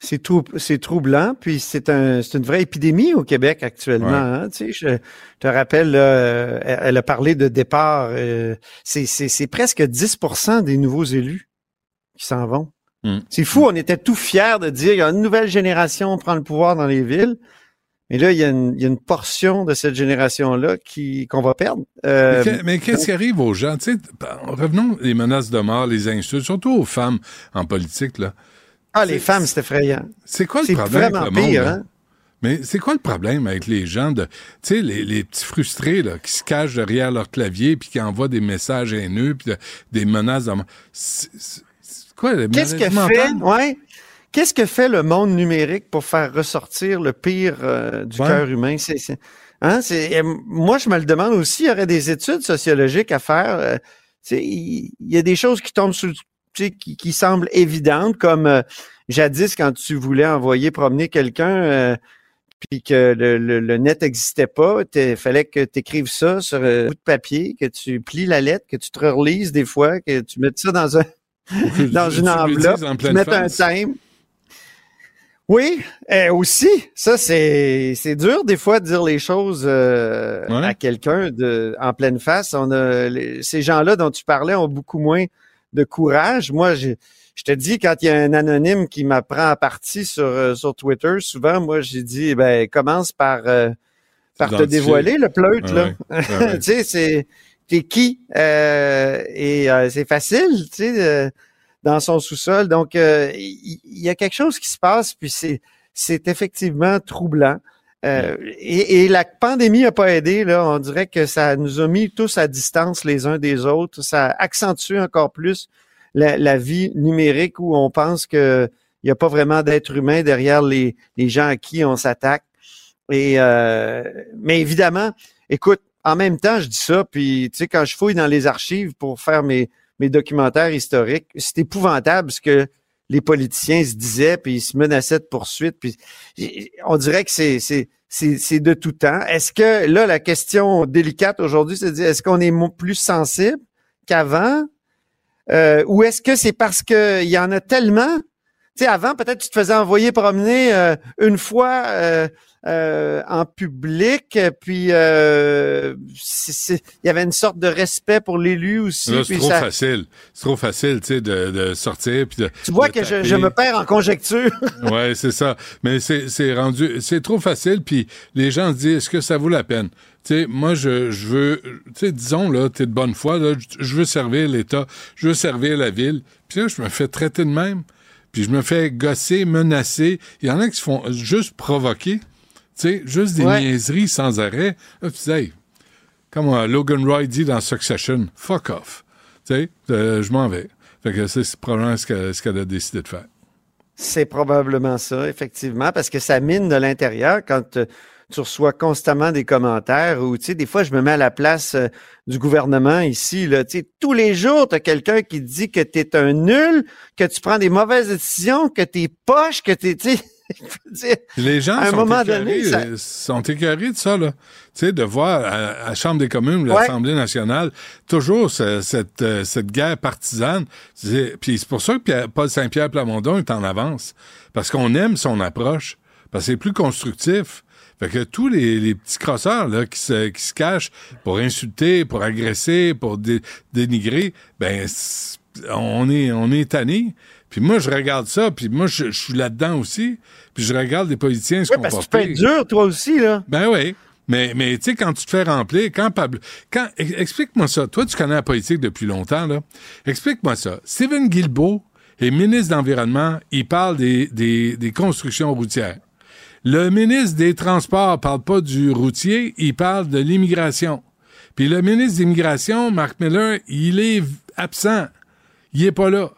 c'est 0.00 0.22
c'est 0.56 0.78
troublant, 0.78 1.34
puis 1.38 1.60
c'est 1.60 1.88
un, 1.88 2.20
une 2.20 2.42
vraie 2.42 2.62
épidémie 2.62 3.14
au 3.14 3.24
Québec 3.24 3.62
actuellement. 3.62 4.08
Hein, 4.08 4.48
tu 4.48 4.72
sais, 4.72 4.72
je 4.72 4.98
te 5.40 5.48
rappelle, 5.48 5.94
elle 5.94 6.96
a 6.96 7.02
parlé 7.02 7.34
de 7.34 7.48
départ. 7.48 8.10
Euh, 8.12 8.54
c'est 8.84 9.46
presque 9.48 9.80
10% 9.80 10.62
des 10.62 10.76
nouveaux 10.76 11.04
élus 11.04 11.48
qui 12.18 12.26
s'en 12.26 12.46
vont. 12.46 12.72
Hmm. 13.04 13.18
C'est 13.30 13.44
fou, 13.44 13.64
on 13.64 13.74
était 13.74 13.96
tout 13.96 14.16
fiers 14.16 14.58
de 14.60 14.70
dire 14.70 14.92
il 14.92 14.98
y 14.98 15.02
a 15.02 15.08
une 15.08 15.22
nouvelle 15.22 15.48
génération 15.48 16.16
prend 16.18 16.34
le 16.34 16.42
pouvoir 16.42 16.74
dans 16.74 16.86
les 16.86 17.02
villes. 17.02 17.36
Mais 18.10 18.16
là, 18.16 18.32
il 18.32 18.38
y, 18.38 18.44
a 18.44 18.48
une, 18.48 18.98
portion 18.98 19.64
de 19.66 19.74
cette 19.74 19.94
génération-là 19.94 20.78
qui 20.78 21.26
qu'on 21.26 21.42
va 21.42 21.54
perdre. 21.54 21.84
Euh, 22.06 22.42
mais 22.64 22.78
qu'est-ce 22.78 23.04
qui 23.04 23.12
arrive 23.12 23.38
aux 23.38 23.52
gens? 23.52 23.76
Revenons 24.44 24.96
les 25.02 25.12
menaces 25.12 25.50
de 25.50 25.60
mort, 25.60 25.86
les 25.86 26.08
insultes, 26.08 26.44
surtout 26.44 26.74
aux 26.74 26.86
femmes 26.86 27.18
en 27.52 27.66
politique. 27.66 28.16
Là. 28.16 28.32
Ah, 28.94 29.04
les 29.04 29.18
femmes, 29.18 29.46
c'est 29.46 29.60
effrayant. 29.60 30.06
C'est 30.24 30.46
quoi 30.46 30.62
le 30.66 30.74
problème? 30.74 31.10
C'est 31.12 31.18
vraiment 31.18 31.30
pire, 31.30 31.68
hein? 31.68 31.82
Mais 32.42 32.60
c'est 32.62 32.78
quoi 32.78 32.92
le 32.92 33.00
problème 33.00 33.46
avec 33.48 33.66
les 33.66 33.84
gens 33.84 34.12
de, 34.12 34.24
tu 34.62 34.76
sais, 34.76 34.82
les, 34.82 35.24
petits 35.24 35.44
frustrés 35.44 36.02
là, 36.02 36.18
qui 36.18 36.30
se 36.30 36.44
cachent 36.44 36.76
derrière 36.76 37.10
leur 37.10 37.30
clavier 37.30 37.76
puis 37.76 37.88
qui 37.88 38.00
envoient 38.00 38.28
des 38.28 38.40
messages 38.40 38.92
haineux 38.92 39.34
puis 39.34 39.54
des 39.90 40.04
menaces 40.04 40.44
de 40.44 40.52
mort? 40.52 40.66
C'est 40.92 41.32
quoi 42.14 42.34
le 42.34 42.46
Qu'est-ce 42.46 42.76
que 42.76 42.88
fait, 42.88 43.32
ouais, 43.42 43.76
Qu'est-ce 44.32 44.52
que 44.52 44.66
fait 44.66 44.88
le 44.88 45.02
monde 45.02 45.30
numérique 45.30 45.90
pour 45.90 46.04
faire 46.04 46.32
ressortir 46.32 47.00
le 47.00 47.12
pire 47.12 47.58
euh, 47.62 48.04
du 48.04 48.18
cœur 48.18 48.48
humain? 48.48 48.76
C'est, 48.76 48.98
hein, 49.62 49.80
c'est, 49.80 50.22
moi, 50.22 50.78
je 50.78 50.90
me 50.90 50.98
le 50.98 51.06
demande 51.06 51.32
aussi. 51.32 51.64
Il 51.64 51.66
y 51.68 51.70
aurait 51.70 51.86
des 51.86 52.10
études 52.10 52.42
sociologiques 52.42 53.10
à 53.10 53.18
faire. 53.18 53.58
Euh, 53.58 53.76
il 54.30 54.90
y, 55.00 55.16
a 55.16 55.22
des 55.22 55.36
choses 55.36 55.62
qui 55.62 55.72
tombent 55.72 55.94
sur, 55.94 56.12
qui, 56.52 56.76
qui 56.76 57.12
semblent 57.12 57.48
évidentes, 57.52 58.18
comme 58.18 58.46
euh, 58.46 58.60
jadis 59.08 59.56
quand 59.56 59.72
tu 59.72 59.94
voulais 59.94 60.26
envoyer 60.26 60.70
promener 60.70 61.08
quelqu'un. 61.08 61.96
puis 62.68 62.82
que 62.82 63.14
le, 63.16 63.76
net 63.78 64.02
n'existait 64.02 64.46
pas, 64.46 64.82
il 64.94 65.16
fallait 65.16 65.46
que 65.46 65.64
tu 65.64 65.78
écrives 65.78 66.08
ça 66.08 66.42
sur 66.42 66.62
un 66.62 66.88
bout 66.88 66.94
de 66.94 67.00
papier, 67.02 67.56
que 67.58 67.66
tu 67.66 68.02
plies 68.02 68.26
la 68.26 68.42
lettre, 68.42 68.66
que 68.68 68.76
tu 68.76 68.90
te 68.90 68.98
relises 68.98 69.52
des 69.52 69.64
fois, 69.64 70.00
que 70.00 70.20
tu 70.20 70.40
mettes 70.40 70.58
ça 70.58 70.72
dans 70.72 70.98
un 70.98 71.04
dans 71.92 72.10
une 72.10 72.28
enveloppe, 72.28 72.98
tu 72.98 73.12
mettes 73.12 73.28
un 73.28 73.48
thème. 73.48 73.94
Oui, 75.48 75.80
euh, 76.10 76.30
aussi, 76.30 76.68
ça 76.94 77.16
c'est 77.16 77.94
c'est 77.96 78.16
dur 78.16 78.44
des 78.44 78.58
fois 78.58 78.80
de 78.80 78.84
dire 78.84 79.02
les 79.02 79.18
choses 79.18 79.64
euh, 79.66 80.46
à 80.46 80.74
quelqu'un 80.74 81.30
de 81.30 81.74
en 81.80 81.94
pleine 81.94 82.18
face. 82.18 82.52
On 82.52 82.70
a 82.70 83.08
ces 83.40 83.62
gens-là 83.62 83.96
dont 83.96 84.10
tu 84.10 84.26
parlais 84.26 84.54
ont 84.54 84.68
beaucoup 84.68 84.98
moins 84.98 85.24
de 85.72 85.84
courage. 85.84 86.52
Moi, 86.52 86.74
je, 86.74 86.90
je 87.34 87.44
te 87.44 87.52
dis 87.52 87.78
quand 87.78 87.94
il 88.02 88.06
y 88.06 88.08
a 88.10 88.16
un 88.16 88.34
anonyme 88.34 88.88
qui 88.88 89.04
m'apprend 89.04 89.48
à 89.48 89.56
partie 89.56 90.04
sur 90.04 90.26
euh, 90.26 90.54
sur 90.54 90.74
Twitter, 90.74 91.16
souvent 91.20 91.62
moi 91.62 91.80
j'ai 91.80 92.02
dit 92.02 92.34
ben 92.34 92.68
commence 92.68 93.12
par 93.12 93.40
par 94.36 94.50
te 94.50 94.64
dévoiler 94.64 95.16
le 95.16 95.30
pleut 95.30 95.60
là. 95.72 95.92
tu 96.56 96.60
sais 96.60 96.84
c'est 96.84 97.26
t'es 97.66 97.84
qui 97.84 98.20
et 98.34 99.68
c'est 99.88 100.06
facile, 100.06 100.68
tu 100.70 100.94
sais 100.94 101.32
dans 101.82 102.00
son 102.00 102.18
sous-sol. 102.18 102.68
Donc, 102.68 102.94
il 102.94 103.78
y, 103.84 104.08
a 104.08 104.14
quelque 104.14 104.34
chose 104.34 104.58
qui 104.58 104.68
se 104.68 104.78
passe, 104.78 105.14
puis 105.14 105.30
c'est, 105.30 105.60
c'est 105.94 106.28
effectivement 106.28 107.00
troublant. 107.00 107.58
Euh, 108.04 108.36
et, 108.58 109.04
et, 109.04 109.08
la 109.08 109.24
pandémie 109.24 109.82
n'a 109.82 109.92
pas 109.92 110.14
aidé. 110.14 110.44
Là, 110.44 110.64
on 110.64 110.78
dirait 110.78 111.08
que 111.08 111.26
ça 111.26 111.56
nous 111.56 111.80
a 111.80 111.88
mis 111.88 112.10
tous 112.10 112.38
à 112.38 112.46
distance 112.46 113.04
les 113.04 113.26
uns 113.26 113.38
des 113.38 113.66
autres. 113.66 114.02
Ça 114.02 114.28
accentue 114.38 114.98
encore 114.98 115.32
plus 115.32 115.68
la, 116.14 116.38
la 116.38 116.56
vie 116.56 116.92
numérique 116.94 117.58
où 117.58 117.74
on 117.74 117.90
pense 117.90 118.26
que 118.26 118.70
il 119.02 119.06
n'y 119.06 119.10
a 119.10 119.16
pas 119.16 119.28
vraiment 119.28 119.62
d'être 119.62 119.96
humain 119.96 120.22
derrière 120.22 120.60
les, 120.60 120.96
les, 121.16 121.28
gens 121.28 121.46
à 121.46 121.56
qui 121.56 121.84
on 121.84 121.96
s'attaque. 121.96 122.44
Et 123.10 123.38
euh, 123.38 124.02
mais 124.36 124.60
évidemment, 124.60 125.12
écoute, 125.48 125.80
en 126.04 126.16
même 126.16 126.38
temps, 126.38 126.60
je 126.60 126.66
dis 126.66 126.76
ça, 126.76 127.04
puis 127.04 127.48
tu 127.52 127.58
sais, 127.58 127.68
quand 127.68 127.84
je 127.84 127.96
fouille 127.96 128.14
dans 128.14 128.26
les 128.26 128.46
archives 128.46 128.94
pour 128.94 129.20
faire 129.20 129.42
mes, 129.42 129.70
mes 129.98 130.10
documentaires 130.10 130.72
historiques, 130.72 131.28
c'est 131.36 131.58
épouvantable 131.58 132.30
ce 132.30 132.40
que 132.40 132.66
les 133.10 133.20
politiciens 133.20 133.82
se 133.84 133.94
disaient, 133.94 134.36
puis 134.36 134.56
ils 134.56 134.60
se 134.60 134.76
menaçaient 134.76 135.18
de 135.18 135.24
poursuites. 135.24 135.78
Puis 135.80 135.96
on 136.84 136.96
dirait 136.96 137.24
que 137.24 137.30
c'est 137.30 137.58
c'est 138.08 138.60
de 138.60 138.74
tout 138.74 138.92
temps. 138.92 139.20
Est-ce 139.26 139.52
que 139.52 139.86
là 139.86 140.06
la 140.06 140.18
question 140.18 140.86
délicate 140.86 141.40
aujourd'hui, 141.40 141.76
c'est 141.76 141.86
de 141.86 141.90
dire 141.96 142.06
est-ce 142.06 142.22
qu'on 142.22 142.40
est 142.40 142.52
plus 142.76 142.94
sensible 142.94 143.58
qu'avant, 144.06 144.64
euh, 145.50 145.84
ou 145.86 146.02
est-ce 146.02 146.22
que 146.22 146.36
c'est 146.36 146.52
parce 146.52 146.82
qu'il 146.82 147.28
y 147.28 147.38
en 147.38 147.50
a 147.52 147.60
tellement? 147.60 148.18
Tu 148.76 148.84
sais, 148.84 148.86
avant, 148.86 149.14
peut-être 149.14 149.38
tu 149.38 149.48
te 149.48 149.58
faisais 149.58 149.74
envoyer 149.74 150.12
promener 150.12 150.72
euh, 150.72 150.94
une 151.18 151.36
fois 151.36 151.84
euh, 151.86 152.28
euh, 152.66 153.22
en 153.28 153.44
public, 153.44 154.38
puis 154.60 154.86
il 154.86 154.88
y 154.88 157.08
avait 157.08 157.22
une 157.22 157.32
sorte 157.32 157.58
de 157.58 157.68
respect 157.68 158.20
pour 158.20 158.38
l'élu 158.38 158.80
aussi. 158.80 159.12
C'est 159.24 159.38
trop 159.38 159.50
facile. 159.50 160.06
C'est 160.34 160.42
trop 160.42 160.56
facile, 160.56 161.00
tu 161.00 161.06
sais, 161.06 161.20
de, 161.20 161.50
de, 161.50 161.74
sortir. 161.74 162.26
Puis 162.26 162.42
de, 162.42 162.50
tu 162.64 162.72
vois 162.72 162.88
que 162.88 163.04
je, 163.04 163.22
je, 163.22 163.36
me 163.36 163.50
perds 163.50 163.76
en 163.76 163.84
conjecture. 163.84 164.50
ouais, 164.90 165.14
c'est 165.14 165.30
ça. 165.30 165.56
Mais 165.82 166.00
c'est 166.00 166.54
rendu... 166.54 167.00
C'est 167.00 167.20
trop 167.20 167.38
facile, 167.38 167.82
puis 167.82 168.06
les 168.34 168.50
gens 168.50 168.72
se 168.72 168.78
disent, 168.78 168.96
est-ce 168.96 169.10
que 169.10 169.20
ça 169.20 169.36
vaut 169.36 169.48
la 169.48 169.64
peine? 169.64 169.90
Moi, 170.48 170.74
je, 170.74 171.10
je 171.10 171.26
veux... 171.26 171.62
Tu 171.86 171.92
sais, 171.94 172.12
disons, 172.12 172.50
là, 172.50 172.68
t'es 172.68 172.86
de 172.86 172.92
bonne 172.92 173.14
foi, 173.14 173.38
là, 173.38 173.54
je 173.78 173.94
veux 173.94 174.04
servir 174.04 174.48
l'État, 174.48 174.86
je 175.14 175.28
veux 175.28 175.34
servir 175.34 175.78
la 175.78 175.90
ville. 175.90 176.22
Puis 176.48 176.60
là, 176.60 176.68
je 176.68 176.82
me 176.82 176.88
fais 176.88 177.08
traiter 177.08 177.44
de 177.44 177.50
même 177.50 177.84
puis 178.32 178.44
je 178.44 178.50
me 178.50 178.62
fais 178.62 178.90
gosser, 178.90 179.44
menacer. 179.44 180.20
Il 180.42 180.48
y 180.48 180.50
en 180.50 180.60
a 180.60 180.68
qui 180.68 180.76
se 180.76 180.82
font 180.82 181.02
juste 181.10 181.56
provoquer, 181.56 182.20
sais, 182.80 183.02
juste 183.04 183.36
des 183.36 183.44
niaiseries 183.44 184.08
sans 184.08 184.40
arrêt. 184.40 184.76
Là, 185.02 185.10
tu 185.10 185.16
sais, 185.16 185.52
comme 186.30 186.48
euh, 186.48 186.66
Logan 186.66 187.04
Roy 187.04 187.26
dit 187.26 187.44
dans 187.44 187.60
Succession, 187.60 188.28
fuck 188.34 188.70
off. 188.70 189.04
Tu 189.46 189.54
sais, 189.54 189.68
euh, 189.90 190.22
je 190.22 190.32
m'en 190.32 190.48
vais. 190.48 190.68
Fait 191.02 191.12
que 191.12 191.26
c'est 191.26 191.56
probablement 191.56 191.96
ce 191.96 192.42
qu'elle 192.42 192.58
a 192.58 192.64
décidé 192.64 193.02
de 193.02 193.08
faire. 193.08 193.26
C'est 193.94 194.26
probablement 194.26 194.98
ça, 194.98 195.28
effectivement, 195.28 195.90
parce 195.90 196.10
que 196.10 196.18
ça 196.18 196.38
mine 196.38 196.68
de 196.68 196.76
l'intérieur 196.76 197.40
quand 197.46 197.76
euh, 197.76 197.86
tu 198.32 198.40
reçois 198.40 198.72
constamment 198.72 199.32
des 199.32 199.44
commentaires 199.44 200.22
ou, 200.22 200.36
tu 200.36 200.44
sais, 200.44 200.54
des 200.54 200.66
fois, 200.66 200.84
je 200.84 200.92
me 200.92 201.02
mets 201.02 201.12
à 201.12 201.16
la 201.16 201.30
place 201.30 201.74
euh, 201.74 201.88
du 202.26 202.38
gouvernement 202.38 203.00
ici, 203.00 203.46
là, 203.46 203.64
tu 203.64 203.78
sais, 203.78 203.88
tous 203.98 204.12
les 204.12 204.34
jours, 204.34 204.68
tu 204.68 204.76
as 204.76 204.80
quelqu'un 204.80 205.22
qui 205.22 205.40
dit 205.40 205.70
que 205.70 205.80
tu 205.80 205.98
es 205.98 206.14
un 206.14 206.32
nul, 206.32 206.84
que 207.16 207.24
tu 207.24 207.40
prends 207.40 207.58
des 207.58 207.70
mauvaises 207.70 208.08
décisions, 208.08 208.68
que 208.68 208.82
tu 208.82 209.02
es 209.02 209.08
poche, 209.08 209.62
que 209.62 209.72
tu 209.72 209.96
tu 209.96 210.10
les 211.36 211.60
gens 211.60 211.76
à 211.76 211.86
un 211.86 211.90
sont, 211.90 211.96
moment 211.96 212.24
donné, 212.24 212.64
ça... 212.64 212.80
Euh, 212.80 212.96
sont 212.96 213.42
écœurés 213.42 213.92
de 213.92 213.96
ça, 213.96 214.16
là. 214.16 214.32
Tu 214.74 214.86
sais, 214.86 214.92
de 214.92 215.02
voir 215.02 215.44
à, 215.44 215.88
la 215.88 215.94
Chambre 215.94 216.18
des 216.20 216.28
communes, 216.28 216.66
l'Assemblée 216.66 217.14
nationale, 217.14 217.70
toujours 218.06 218.50
cette, 218.50 219.22
euh, 219.22 219.44
cette 219.44 219.70
guerre 219.70 219.98
partisane. 219.98 220.64
Puis 221.40 221.58
c'est 221.58 221.68
pour 221.68 221.82
ça 221.82 221.98
que 221.98 222.26
Paul 222.26 222.48
Saint-Pierre 222.48 222.90
Plamondon 222.90 223.38
est 223.38 223.50
en 223.50 223.64
avance. 223.64 224.14
Parce 224.52 224.70
qu'on 224.70 224.94
aime 224.94 225.16
son 225.16 225.40
approche. 225.40 225.98
Parce 226.30 226.46
que 226.46 226.52
c'est 226.52 226.56
plus 226.56 226.72
constructif. 226.72 227.64
Fait 227.98 228.08
que 228.08 228.22
tous 228.22 228.48
les, 228.48 228.94
petits 228.94 229.18
crosseurs 229.18 229.66
là, 229.68 229.84
qui, 229.84 229.98
se, 229.98 230.28
qui 230.28 230.42
se 230.42 230.54
cachent 230.54 230.90
pour 231.24 231.38
insulter, 231.38 232.04
pour 232.04 232.22
agresser, 232.22 232.94
pour 232.94 233.18
dénigrer, 233.72 234.34
ben 234.60 234.86
on 235.70 236.08
est 236.08 236.30
on 236.30 236.52
est 236.52 236.70
tanné. 236.70 237.14
Puis 237.50 237.60
moi, 237.60 237.78
je 237.78 237.90
regarde 237.90 238.26
ça, 238.26 238.50
puis 238.50 238.68
moi, 238.68 238.86
je, 238.86 239.10
suis 239.10 239.32
là-dedans 239.32 239.78
aussi. 239.78 240.18
Puis 240.54 240.64
je 240.64 240.74
regarde 240.74 241.08
les 241.08 241.16
politiciens 241.16 241.64
se 241.64 241.72
oui, 241.72 241.78
Parce 241.82 241.96
que 241.96 242.02
tu 242.02 242.08
peux 242.08 242.18
être 242.18 242.34
dur, 242.34 242.66
toi 242.66 242.84
aussi, 242.84 243.18
là. 243.18 243.42
Ben 243.48 243.68
oui. 243.68 243.94
Mais, 244.26 244.52
mais 244.54 244.76
tu 244.76 244.90
sais, 244.90 244.94
quand 244.94 245.14
tu 245.14 245.24
te 245.24 245.30
fais 245.30 245.44
remplir, 245.44 245.84
quand 245.86 246.10
Pablo... 246.10 246.38
Quand, 246.70 246.88
explique-moi 246.98 247.66
ça. 247.66 247.86
Toi, 247.86 248.04
tu 248.04 248.14
connais 248.14 248.34
la 248.34 248.42
politique 248.42 248.80
depuis 248.80 249.06
longtemps, 249.06 249.46
là. 249.46 249.60
Explique-moi 250.04 250.54
ça. 250.56 250.80
Stephen 250.84 251.28
Guilbeault 251.28 251.82
est 252.20 252.30
ministre 252.30 252.74
d'Environnement. 252.74 253.38
Il 253.50 253.66
parle 253.66 253.96
des, 253.96 254.26
des, 254.26 254.76
des 254.76 254.92
constructions 254.92 255.54
routières. 255.54 255.98
Le 256.64 256.90
ministre 256.90 257.36
des 257.36 257.54
Transports 257.54 258.20
parle 258.20 258.42
pas 258.42 258.60
du 258.60 258.90
routier, 258.90 259.54
il 259.56 259.74
parle 259.74 260.08
de 260.08 260.18
l'immigration. 260.18 261.02
Puis 261.54 261.68
le 261.68 261.82
ministre 261.82 262.18
de 262.18 262.24
l'Immigration, 262.24 262.90
Marc 262.90 263.18
Miller, 263.18 263.58
il 263.66 263.98
est 263.98 264.22
absent. 264.56 265.06
Il 265.72 265.84
est 265.84 265.92
pas 265.92 266.10
là. 266.10 266.30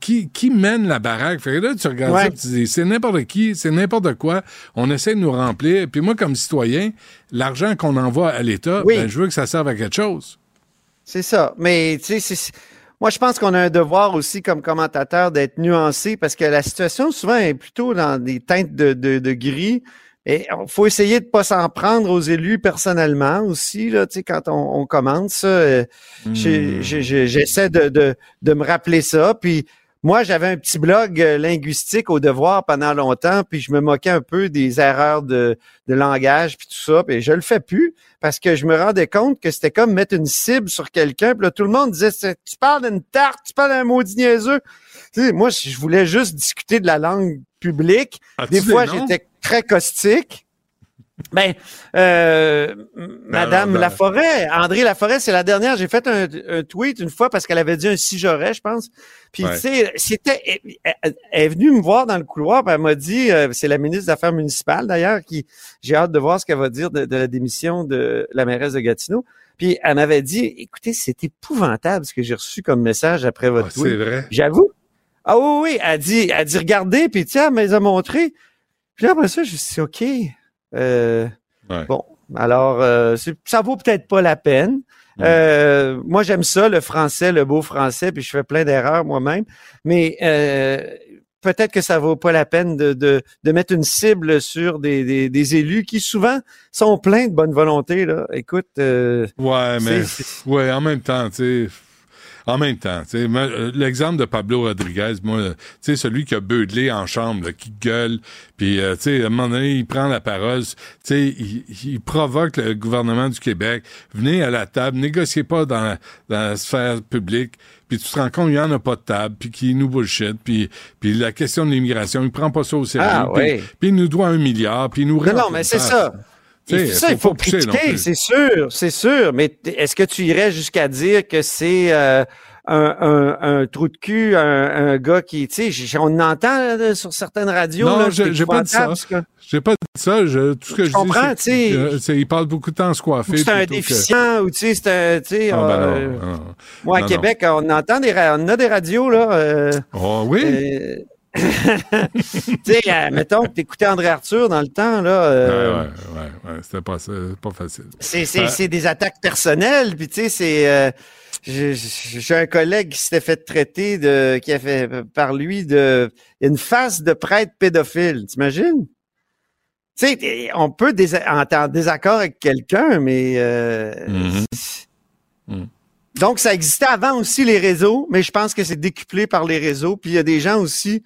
Qui, 0.00 0.28
qui 0.28 0.50
mène 0.50 0.88
la 0.88 0.98
baraque? 0.98 1.40
Fait 1.40 1.60
là, 1.60 1.74
tu 1.74 1.88
regardes 1.88 2.18
ça, 2.18 2.30
tu 2.30 2.46
dis, 2.48 2.66
c'est 2.66 2.84
n'importe 2.84 3.24
qui, 3.24 3.54
c'est 3.54 3.70
n'importe 3.70 4.14
quoi. 4.14 4.42
On 4.74 4.90
essaie 4.90 5.14
de 5.14 5.20
nous 5.20 5.32
remplir. 5.32 5.88
Puis 5.90 6.00
moi, 6.00 6.14
comme 6.14 6.34
citoyen, 6.34 6.90
l'argent 7.30 7.76
qu'on 7.76 7.96
envoie 7.96 8.30
à 8.30 8.42
l'État, 8.42 8.82
ben, 8.86 9.08
je 9.08 9.18
veux 9.18 9.26
que 9.26 9.34
ça 9.34 9.46
serve 9.46 9.68
à 9.68 9.74
quelque 9.74 9.96
chose. 9.96 10.38
C'est 11.04 11.22
ça. 11.22 11.54
Mais, 11.58 12.00
tu 12.02 12.18
sais, 12.20 12.52
moi, 13.00 13.10
je 13.10 13.18
pense 13.18 13.38
qu'on 13.38 13.52
a 13.52 13.60
un 13.60 13.70
devoir 13.70 14.14
aussi 14.14 14.40
comme 14.40 14.62
commentateur 14.62 15.30
d'être 15.30 15.58
nuancé 15.58 16.16
parce 16.16 16.36
que 16.36 16.44
la 16.44 16.62
situation 16.62 17.10
souvent 17.10 17.36
est 17.36 17.54
plutôt 17.54 17.92
dans 17.92 18.22
des 18.22 18.40
teintes 18.40 18.74
de, 18.74 18.94
de, 18.94 19.32
gris. 19.32 19.82
Et 20.26 20.46
il 20.50 20.68
faut 20.68 20.86
essayer 20.86 21.20
de 21.20 21.26
pas 21.26 21.44
s'en 21.44 21.68
prendre 21.68 22.10
aux 22.10 22.20
élus 22.20 22.58
personnellement 22.58 23.40
aussi, 23.40 23.90
là, 23.90 24.06
tu 24.06 24.14
sais, 24.14 24.22
quand 24.22 24.48
on, 24.48 24.80
on 24.80 24.86
commence. 24.86 25.42
Euh, 25.44 25.84
hmm. 26.24 26.34
J'essaie 26.34 27.68
de, 27.68 27.88
de, 27.90 28.14
de, 28.40 28.54
me 28.54 28.64
rappeler 28.64 29.02
ça. 29.02 29.34
Puis 29.34 29.66
moi, 30.02 30.22
j'avais 30.22 30.48
un 30.48 30.56
petit 30.56 30.78
blog 30.78 31.20
euh, 31.20 31.36
linguistique 31.36 32.08
au 32.08 32.20
devoir 32.20 32.64
pendant 32.64 32.92
longtemps, 32.92 33.42
puis 33.42 33.60
je 33.60 33.72
me 33.72 33.80
moquais 33.80 34.10
un 34.10 34.22
peu 34.22 34.48
des 34.50 34.80
erreurs 34.80 35.22
de, 35.22 35.58
de 35.88 35.94
langage, 35.94 36.56
puis 36.56 36.66
tout 36.68 36.92
ça, 36.92 37.02
puis 37.04 37.22
je 37.22 37.32
le 37.32 37.40
fais 37.40 37.60
plus 37.60 37.94
parce 38.20 38.38
que 38.38 38.54
je 38.54 38.66
me 38.66 38.76
rendais 38.76 39.06
compte 39.06 39.40
que 39.40 39.50
c'était 39.50 39.70
comme 39.70 39.92
mettre 39.92 40.14
une 40.14 40.26
cible 40.26 40.68
sur 40.68 40.90
quelqu'un, 40.90 41.34
puis 41.34 41.44
là, 41.44 41.50
tout 41.50 41.64
le 41.64 41.70
monde 41.70 41.90
disait 41.90 42.10
«Tu 42.44 42.56
parles 42.58 42.82
d'une 42.82 43.02
tarte, 43.02 43.40
tu 43.46 43.54
parles 43.54 43.70
d'un 43.70 43.84
maudit 43.84 44.16
niaiseux!» 44.16 44.60
Moi, 45.16 45.50
je 45.50 45.76
voulais 45.78 46.04
juste 46.06 46.34
discuter 46.34 46.80
de 46.80 46.86
la 46.86 46.98
langue 46.98 47.40
publique. 47.64 48.20
Des 48.50 48.60
fois, 48.60 48.86
j'étais 48.86 49.26
très 49.40 49.62
caustique. 49.62 50.46
Ben, 51.32 51.54
euh, 51.94 52.74
Madame 52.96 53.76
Laforêt, 53.76 54.48
André 54.50 54.82
Laforêt, 54.82 55.20
c'est 55.20 55.30
la 55.30 55.44
dernière. 55.44 55.76
J'ai 55.76 55.86
fait 55.86 56.06
un, 56.08 56.62
tweet 56.64 56.98
une 56.98 57.08
fois 57.08 57.30
parce 57.30 57.46
qu'elle 57.46 57.58
avait 57.58 57.76
dit 57.76 57.86
un 57.86 57.96
si 57.96 58.18
j'aurais, 58.18 58.52
je 58.52 58.60
pense. 58.60 58.90
Puis 59.30 59.44
tu 59.44 59.56
sais, 59.58 59.92
c'était, 59.94 60.60
elle, 61.02 61.14
est 61.30 61.48
venue 61.48 61.70
me 61.70 61.80
voir 61.80 62.06
dans 62.06 62.18
le 62.18 62.24
couloir, 62.24 62.64
puis 62.64 62.74
elle 62.74 62.80
m'a 62.80 62.96
dit, 62.96 63.30
euh, 63.30 63.48
c'est 63.52 63.68
la 63.68 63.78
ministre 63.78 64.06
des 64.06 64.10
Affaires 64.10 64.32
municipales 64.32 64.88
d'ailleurs, 64.88 65.20
qui, 65.22 65.46
j'ai 65.82 65.94
hâte 65.94 66.10
de 66.10 66.18
voir 66.18 66.40
ce 66.40 66.46
qu'elle 66.46 66.58
va 66.58 66.68
dire 66.68 66.90
de, 66.90 67.06
la 67.08 67.26
démission 67.28 67.84
de 67.84 68.26
la 68.32 68.44
mairesse 68.44 68.72
de 68.72 68.80
Gatineau. 68.80 69.24
Puis 69.56 69.78
elle 69.84 69.94
m'avait 69.94 70.22
dit, 70.22 70.52
écoutez, 70.58 70.92
c'est 70.92 71.22
épouvantable 71.22 72.04
ce 72.04 72.12
que 72.12 72.22
j'ai 72.22 72.34
reçu 72.34 72.60
comme 72.62 72.82
message 72.82 73.24
après 73.24 73.50
votre 73.50 73.68
ah, 73.70 73.72
tweet. 73.72 73.92
C'est 73.92 73.96
vrai. 74.04 74.26
J'avoue. 74.32 74.72
Ah 75.24 75.38
oui, 75.38 75.60
oui, 75.62 75.78
elle 75.82 75.98
dit, 75.98 76.30
elle 76.34 76.44
dit, 76.44 76.58
regardez, 76.58 77.08
puis 77.08 77.24
tiens, 77.24 77.54
elle 77.56 77.70
m'a 77.70 77.80
montré. 77.80 78.34
Puis 78.94 79.06
après 79.06 79.28
ça, 79.28 79.42
je 79.42 79.52
me 79.52 79.56
suis 79.56 79.74
dit, 79.74 79.80
OK. 79.80 80.04
Euh, 80.74 81.28
bon, 81.88 82.04
alors, 82.36 82.82
euh, 82.82 83.16
ça 83.44 83.62
vaut 83.62 83.76
peut-être 83.76 84.06
pas 84.06 84.20
la 84.20 84.36
peine. 84.36 84.80
Euh, 85.20 86.00
moi, 86.04 86.24
j'aime 86.24 86.42
ça, 86.42 86.68
le 86.68 86.80
français, 86.80 87.32
le 87.32 87.44
beau 87.44 87.62
français, 87.62 88.12
puis 88.12 88.22
je 88.22 88.30
fais 88.30 88.42
plein 88.42 88.64
d'erreurs 88.64 89.04
moi-même. 89.04 89.44
Mais 89.84 90.16
peut-être 91.40 91.72
que 91.72 91.80
ça 91.80 91.98
vaut 91.98 92.16
pas 92.16 92.32
la 92.32 92.44
peine 92.44 92.76
de, 92.76 92.92
de, 92.92 93.22
de 93.44 93.52
mettre 93.52 93.72
une 93.72 93.84
cible 93.84 94.40
sur 94.40 94.78
des, 94.78 95.04
des, 95.04 95.28
des, 95.30 95.56
élus 95.56 95.84
qui 95.84 96.00
souvent 96.00 96.40
sont 96.72 96.98
pleins 96.98 97.28
de 97.28 97.32
bonne 97.34 97.52
volonté. 97.52 98.06
Là. 98.06 98.26
Écoute. 98.32 98.68
ouais, 98.76 99.78
mais 99.80 100.02
ouais, 100.46 100.72
en 100.72 100.80
même 100.80 101.00
temps, 101.00 101.30
tu 101.30 101.68
sais 101.68 101.83
en 102.46 102.58
même 102.58 102.76
temps, 102.76 103.02
euh, 103.14 103.72
l'exemple 103.74 104.18
de 104.18 104.26
Pablo 104.26 104.62
Rodriguez, 104.62 105.14
moi, 105.22 105.50
tu 105.50 105.54
sais, 105.80 105.96
celui 105.96 106.24
qui 106.24 106.34
a 106.34 106.40
beuglé 106.40 106.92
en 106.92 107.06
chambre, 107.06 107.50
qui 107.52 107.72
gueule, 107.80 108.18
puis 108.56 108.80
euh, 108.80 108.96
tu 108.96 109.02
sais, 109.02 109.22
à 109.22 109.26
un 109.26 109.30
moment 109.30 109.48
donné, 109.48 109.72
il 109.76 109.86
prend 109.86 110.08
la 110.08 110.20
parole, 110.20 110.62
tu 110.62 110.74
sais, 111.02 111.34
il, 111.84 112.00
provoque 112.00 112.58
le 112.58 112.74
gouvernement 112.74 113.30
du 113.30 113.40
Québec. 113.40 113.84
Venez 114.12 114.42
à 114.42 114.50
la 114.50 114.66
table, 114.66 114.98
négociez 114.98 115.42
pas 115.42 115.64
dans 115.64 115.96
la, 116.28 116.56
sphère 116.56 117.00
publique 117.02 117.54
puis 117.88 117.98
tu 117.98 118.10
te 118.10 118.18
rends 118.18 118.30
compte 118.30 118.46
qu'il 118.46 118.54
n'y 118.54 118.58
en 118.58 118.70
a 118.72 118.78
pas 118.78 118.96
de 118.96 119.02
table, 119.02 119.36
puis 119.38 119.50
qu'il 119.50 119.76
nous 119.76 119.88
bullshit, 119.88 120.36
puis, 120.42 120.70
puis 121.00 121.14
la 121.14 121.32
question 121.32 121.66
de 121.66 121.70
l'immigration, 121.70 122.22
il 122.22 122.30
prend 122.30 122.50
pas 122.50 122.64
ça 122.64 122.76
au 122.76 122.84
sérieux, 122.84 123.06
ah, 123.08 123.28
puis, 123.34 123.60
il 123.82 123.94
nous 123.94 124.08
doit 124.08 124.28
un 124.28 124.38
milliard, 124.38 124.88
puis 124.88 125.02
il 125.02 125.08
nous... 125.08 125.22
Non, 125.22 125.34
non, 125.34 125.50
mais 125.52 125.64
c'est 125.64 125.78
ça. 125.78 126.12
C'est 126.66 126.86
ça, 126.86 127.10
il 127.10 127.18
faut, 127.18 127.34
critiquer, 127.34 127.96
c'est 127.98 128.14
sûr, 128.14 128.70
c'est 128.70 128.90
sûr. 128.90 129.32
Mais 129.34 129.56
est-ce 129.66 129.94
que 129.94 130.02
tu 130.02 130.22
irais 130.24 130.50
jusqu'à 130.50 130.88
dire 130.88 131.26
que 131.28 131.42
c'est 131.42 131.92
euh, 131.92 132.24
un, 132.66 132.96
un, 133.00 133.60
un 133.60 133.66
trou 133.66 133.88
de 133.88 133.96
cul, 133.98 134.34
un, 134.34 134.40
un 134.92 134.96
gars 134.96 135.20
qui, 135.20 135.46
tu 135.46 135.70
sais, 135.70 135.98
on 135.98 136.18
entend 136.20 136.76
là, 136.78 136.94
sur 136.94 137.12
certaines 137.12 137.50
radios. 137.50 137.86
Non, 137.86 138.08
j'ai 138.08 138.46
pas 138.46 138.62
dit 138.62 138.70
ça. 138.70 138.88
J'ai 139.46 139.60
pas 139.60 139.72
dit 139.72 140.00
ça. 140.00 140.24
Je, 140.24 140.54
tout 140.54 140.70
ce 140.70 140.74
que 140.74 140.84
je, 140.84 140.88
dis, 140.88 140.94
comprends, 140.94 141.34
tu 141.34 141.42
sais. 141.42 141.98
c'est- 142.00 142.16
il 142.16 142.26
passe 142.26 142.46
beaucoup 142.46 142.70
de 142.70 142.76
temps 142.76 142.88
à 142.88 142.94
se 142.94 143.02
coiffer. 143.02 143.32
ou 143.32 143.36
c'est 143.36 143.50
un 143.50 143.64
que- 143.66 143.70
déficient, 143.70 144.40
ou 144.40 144.50
tu 144.50 144.58
sais, 144.60 144.74
c'est 144.74 144.88
un, 145.16 145.20
tu 145.20 145.36
sais, 145.36 145.50
Ah, 145.52 145.56
ben 145.68 145.80
euh, 145.82 146.08
non. 146.08 146.40
moi, 146.84 146.96
à 146.96 147.00
Non, 147.02 147.06
Québec, 147.06 147.40
on 147.42 147.68
entend 147.68 148.00
des, 148.00 148.14
on 148.14 148.48
a 148.48 148.56
des 148.56 148.68
radios, 148.68 149.10
là. 149.10 149.32
euh, 149.32 149.72
Oh 149.92 150.24
oui? 150.26 150.40
tu 151.34 152.20
sais, 152.64 152.80
euh, 152.88 153.10
mettons 153.10 153.42
que 153.42 153.48
t'écoutais 153.48 153.86
André 153.86 154.06
Arthur 154.06 154.48
dans 154.48 154.60
le 154.60 154.68
temps, 154.68 155.00
là. 155.00 155.24
euh, 155.24 155.82
Ouais, 155.82 155.88
ouais, 155.88 156.20
ouais, 156.44 156.52
ouais, 156.52 156.60
c'était 156.62 156.80
pas, 156.80 156.96
pas 157.42 157.50
facile. 157.50 157.86
C'est, 157.98 158.24
Euh, 158.38 158.48
c'est 158.48 158.68
des 158.68 158.86
attaques 158.86 159.20
personnelles, 159.20 159.96
puis 159.96 160.08
tu 160.08 160.14
sais, 160.14 160.28
c'est... 160.28 160.68
euh, 160.68 160.90
j'ai, 161.42 161.74
un 162.36 162.46
collègue 162.46 162.90
qui 162.90 162.98
s'était 162.98 163.20
fait 163.20 163.36
traiter 163.44 163.98
de... 163.98 164.38
qui 164.38 164.52
a 164.52 164.58
fait 164.58 164.88
par 165.12 165.34
lui 165.34 165.66
de... 165.66 166.10
une 166.40 166.56
face 166.56 167.02
de 167.02 167.12
prêtre 167.12 167.52
pédophile, 167.58 168.26
t'imagines? 168.26 168.86
Tu 169.98 170.06
sais, 170.06 170.50
on 170.54 170.70
peut 170.70 170.92
dés- 170.92 171.14
être 171.16 171.52
en 171.52 171.68
désaccord 171.68 172.18
avec 172.20 172.38
quelqu'un, 172.38 173.00
mais... 173.00 173.34
Mhm. 174.08 174.44
Mhm. 175.48 175.68
Donc, 176.20 176.38
ça 176.38 176.54
existait 176.54 176.86
avant 176.86 177.18
aussi, 177.18 177.44
les 177.44 177.58
réseaux, 177.58 178.06
mais 178.10 178.22
je 178.22 178.30
pense 178.30 178.54
que 178.54 178.62
c'est 178.62 178.78
décuplé 178.78 179.26
par 179.26 179.44
les 179.44 179.58
réseaux. 179.58 179.96
Puis 179.96 180.10
il 180.12 180.14
y 180.14 180.18
a 180.18 180.22
des 180.22 180.38
gens 180.38 180.58
aussi 180.60 181.02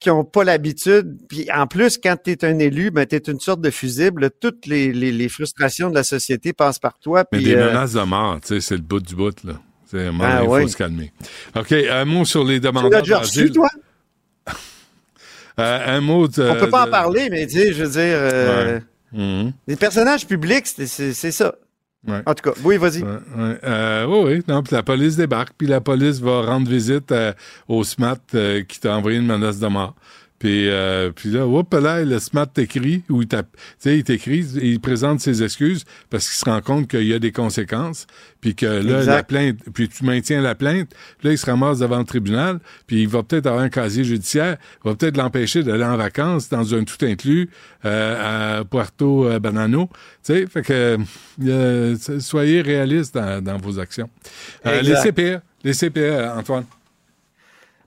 qui 0.00 0.10
ont 0.10 0.24
pas 0.24 0.42
l'habitude. 0.44 1.18
Puis 1.28 1.46
en 1.52 1.66
plus, 1.66 1.98
quand 1.98 2.16
tu 2.24 2.30
es 2.32 2.44
un 2.44 2.58
élu, 2.58 2.90
ben, 2.90 3.06
tu 3.06 3.14
es 3.16 3.18
une 3.18 3.38
sorte 3.38 3.60
de 3.60 3.70
fusible. 3.70 4.30
Toutes 4.40 4.66
les, 4.66 4.92
les, 4.92 5.12
les 5.12 5.28
frustrations 5.28 5.90
de 5.90 5.94
la 5.94 6.02
société 6.04 6.52
passent 6.52 6.78
par 6.78 6.98
toi. 6.98 7.24
Mais 7.32 7.38
puis, 7.38 7.44
des 7.48 7.54
euh, 7.56 7.68
menaces 7.68 7.92
de 7.92 8.00
mort, 8.02 8.40
tu 8.40 8.48
sais, 8.48 8.60
c'est 8.60 8.76
le 8.76 8.82
bout 8.82 9.00
du 9.00 9.14
bout, 9.14 9.44
là. 9.44 9.52
Un 9.92 10.12
moment 10.12 10.24
Ah, 10.24 10.38
il 10.42 10.46
faut 10.46 10.54
oui. 10.56 10.68
se 10.70 10.76
calmer. 10.76 11.12
OK, 11.56 11.72
un 11.72 12.04
mot 12.04 12.24
sur 12.24 12.44
les 12.44 12.60
demandeurs 12.60 13.02
d'asile. 13.02 13.52
toi? 13.52 13.68
Euh, 15.58 15.96
un 15.96 16.00
mot 16.00 16.26
de... 16.26 16.42
On 16.48 16.54
peut 16.56 16.70
pas 16.70 16.86
en 16.86 16.90
parler, 16.90 17.28
mais 17.28 17.46
tu 17.46 17.58
sais, 17.58 17.72
je 17.74 17.84
veux 17.84 17.90
dire, 17.90 18.16
euh, 18.18 18.76
Ouais. 18.76 18.82
Mhm. 19.12 19.52
les 19.66 19.76
personnages 19.76 20.26
publics, 20.26 20.66
c'est 20.66 21.12
ça. 21.32 21.54
Ouais. 22.06 22.22
En 22.24 22.34
tout 22.34 22.50
cas, 22.50 22.58
oui, 22.64 22.78
vas-y. 22.78 23.02
Ouais, 23.02 23.08
ouais. 23.36 23.58
Euh, 23.62 24.06
oui, 24.06 24.20
oui. 24.24 24.42
Non, 24.48 24.62
puis 24.62 24.74
la 24.74 24.82
police 24.82 25.16
débarque, 25.16 25.52
puis 25.58 25.66
la 25.66 25.82
police 25.82 26.18
va 26.20 26.42
rendre 26.42 26.68
visite 26.68 27.12
euh, 27.12 27.32
au 27.68 27.84
SMAT 27.84 28.16
euh, 28.34 28.62
qui 28.62 28.80
t'a 28.80 28.96
envoyé 28.96 29.18
une 29.18 29.26
menace 29.26 29.58
de 29.58 29.66
mort. 29.66 29.94
Puis, 30.40 30.70
euh, 30.70 31.10
puis 31.14 31.28
là, 31.28 31.46
hop 31.46 31.74
là, 31.74 32.02
le 32.02 32.18
SMAT 32.18 32.46
t'écrit, 32.46 33.04
ou 33.10 33.20
il 33.20 33.28
il 33.84 34.04
t'écrit, 34.04 34.40
il 34.62 34.80
présente 34.80 35.20
ses 35.20 35.42
excuses 35.42 35.84
parce 36.08 36.26
qu'il 36.30 36.38
se 36.38 36.44
rend 36.46 36.62
compte 36.62 36.88
qu'il 36.88 37.06
y 37.06 37.12
a 37.12 37.18
des 37.18 37.30
conséquences, 37.30 38.06
puis 38.40 38.54
que 38.54 38.64
là, 38.64 39.00
Exact. 39.00 39.06
la 39.14 39.22
plainte, 39.22 39.58
puis 39.74 39.90
tu 39.90 40.02
maintiens 40.02 40.40
la 40.40 40.54
plainte, 40.54 40.92
là, 41.22 41.32
il 41.32 41.36
se 41.36 41.44
ramasse 41.44 41.80
devant 41.80 41.98
le 41.98 42.04
tribunal, 42.06 42.58
puis 42.86 43.02
il 43.02 43.08
va 43.08 43.22
peut-être 43.22 43.46
avoir 43.48 43.62
un 43.62 43.68
casier 43.68 44.02
judiciaire, 44.02 44.56
va 44.82 44.94
peut-être 44.94 45.18
l'empêcher 45.18 45.62
d'aller 45.62 45.84
en 45.84 45.98
vacances 45.98 46.48
dans 46.48 46.74
un 46.74 46.84
tout 46.84 47.04
inclus 47.04 47.50
euh, 47.84 48.60
à 48.60 48.64
Puerto 48.64 49.26
euh, 49.26 49.38
Banano. 49.38 49.90
Tu 50.24 50.32
sais, 50.34 50.46
fait 50.46 50.62
que 50.62 50.96
euh, 51.46 51.96
soyez 52.18 52.62
réalistes 52.62 53.14
dans, 53.14 53.44
dans 53.44 53.58
vos 53.58 53.78
actions. 53.78 54.08
Euh, 54.64 54.80
les 54.80 54.90
Exact. 54.92 55.12
CPE, 55.14 55.40
les 55.64 55.74
CPE, 55.74 56.30
Antoine. 56.34 56.64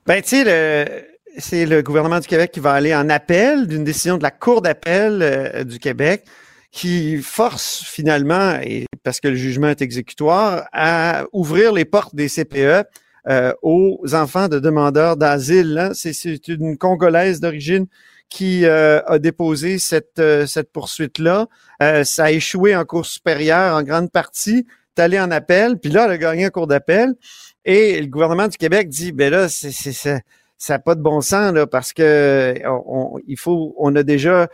Ben, 0.06 0.22
tu 0.22 0.28
sais, 0.28 0.44
le- 0.44 1.13
c'est 1.38 1.66
le 1.66 1.82
gouvernement 1.82 2.20
du 2.20 2.26
Québec 2.26 2.50
qui 2.52 2.60
va 2.60 2.72
aller 2.72 2.94
en 2.94 3.08
appel 3.08 3.66
d'une 3.66 3.84
décision 3.84 4.16
de 4.18 4.22
la 4.22 4.30
Cour 4.30 4.62
d'appel 4.62 5.20
euh, 5.22 5.64
du 5.64 5.78
Québec 5.78 6.24
qui 6.70 7.18
force 7.18 7.82
finalement, 7.84 8.58
et 8.62 8.86
parce 9.04 9.20
que 9.20 9.28
le 9.28 9.36
jugement 9.36 9.68
est 9.68 9.80
exécutoire, 9.82 10.66
à 10.72 11.24
ouvrir 11.32 11.72
les 11.72 11.84
portes 11.84 12.14
des 12.16 12.28
CPE 12.28 12.84
euh, 13.28 13.52
aux 13.62 14.00
enfants 14.12 14.48
de 14.48 14.58
demandeurs 14.58 15.16
d'asile. 15.16 15.78
hein. 15.78 15.90
C'est, 15.94 16.48
une 16.48 16.76
Congolaise 16.76 17.40
d'origine 17.40 17.86
qui 18.28 18.64
euh, 18.64 19.00
a 19.06 19.18
déposé 19.20 19.78
cette, 19.78 20.20
cette 20.46 20.72
poursuite-là. 20.72 21.46
Ça 22.02 22.24
a 22.24 22.30
échoué 22.32 22.74
en 22.74 22.84
cours 22.84 23.06
supérieure 23.06 23.76
en 23.76 23.82
grande 23.84 24.10
partie. 24.10 24.66
C'est 24.96 25.02
allé 25.02 25.20
en 25.20 25.30
appel, 25.30 25.78
puis 25.78 25.92
là, 25.92 26.06
elle 26.06 26.12
a 26.12 26.18
gagné 26.18 26.44
un 26.46 26.50
cours 26.50 26.66
d'appel. 26.66 27.14
Et 27.64 28.00
le 28.00 28.06
gouvernement 28.08 28.48
du 28.48 28.56
Québec 28.56 28.88
dit, 28.88 29.12
ben 29.12 29.30
là, 29.30 29.48
c'est- 29.48 30.22
ça 30.64 30.74
n'a 30.74 30.78
pas 30.78 30.94
de 30.94 31.02
bon 31.02 31.20
sens 31.20 31.52
là, 31.52 31.66
parce 31.66 31.92
que 31.92 32.54
on, 32.66 33.16
on- 33.16 33.18
il 33.26 33.38
faut, 33.38 33.74
on 33.78 33.94
a 33.96 34.02
déjà 34.02 34.48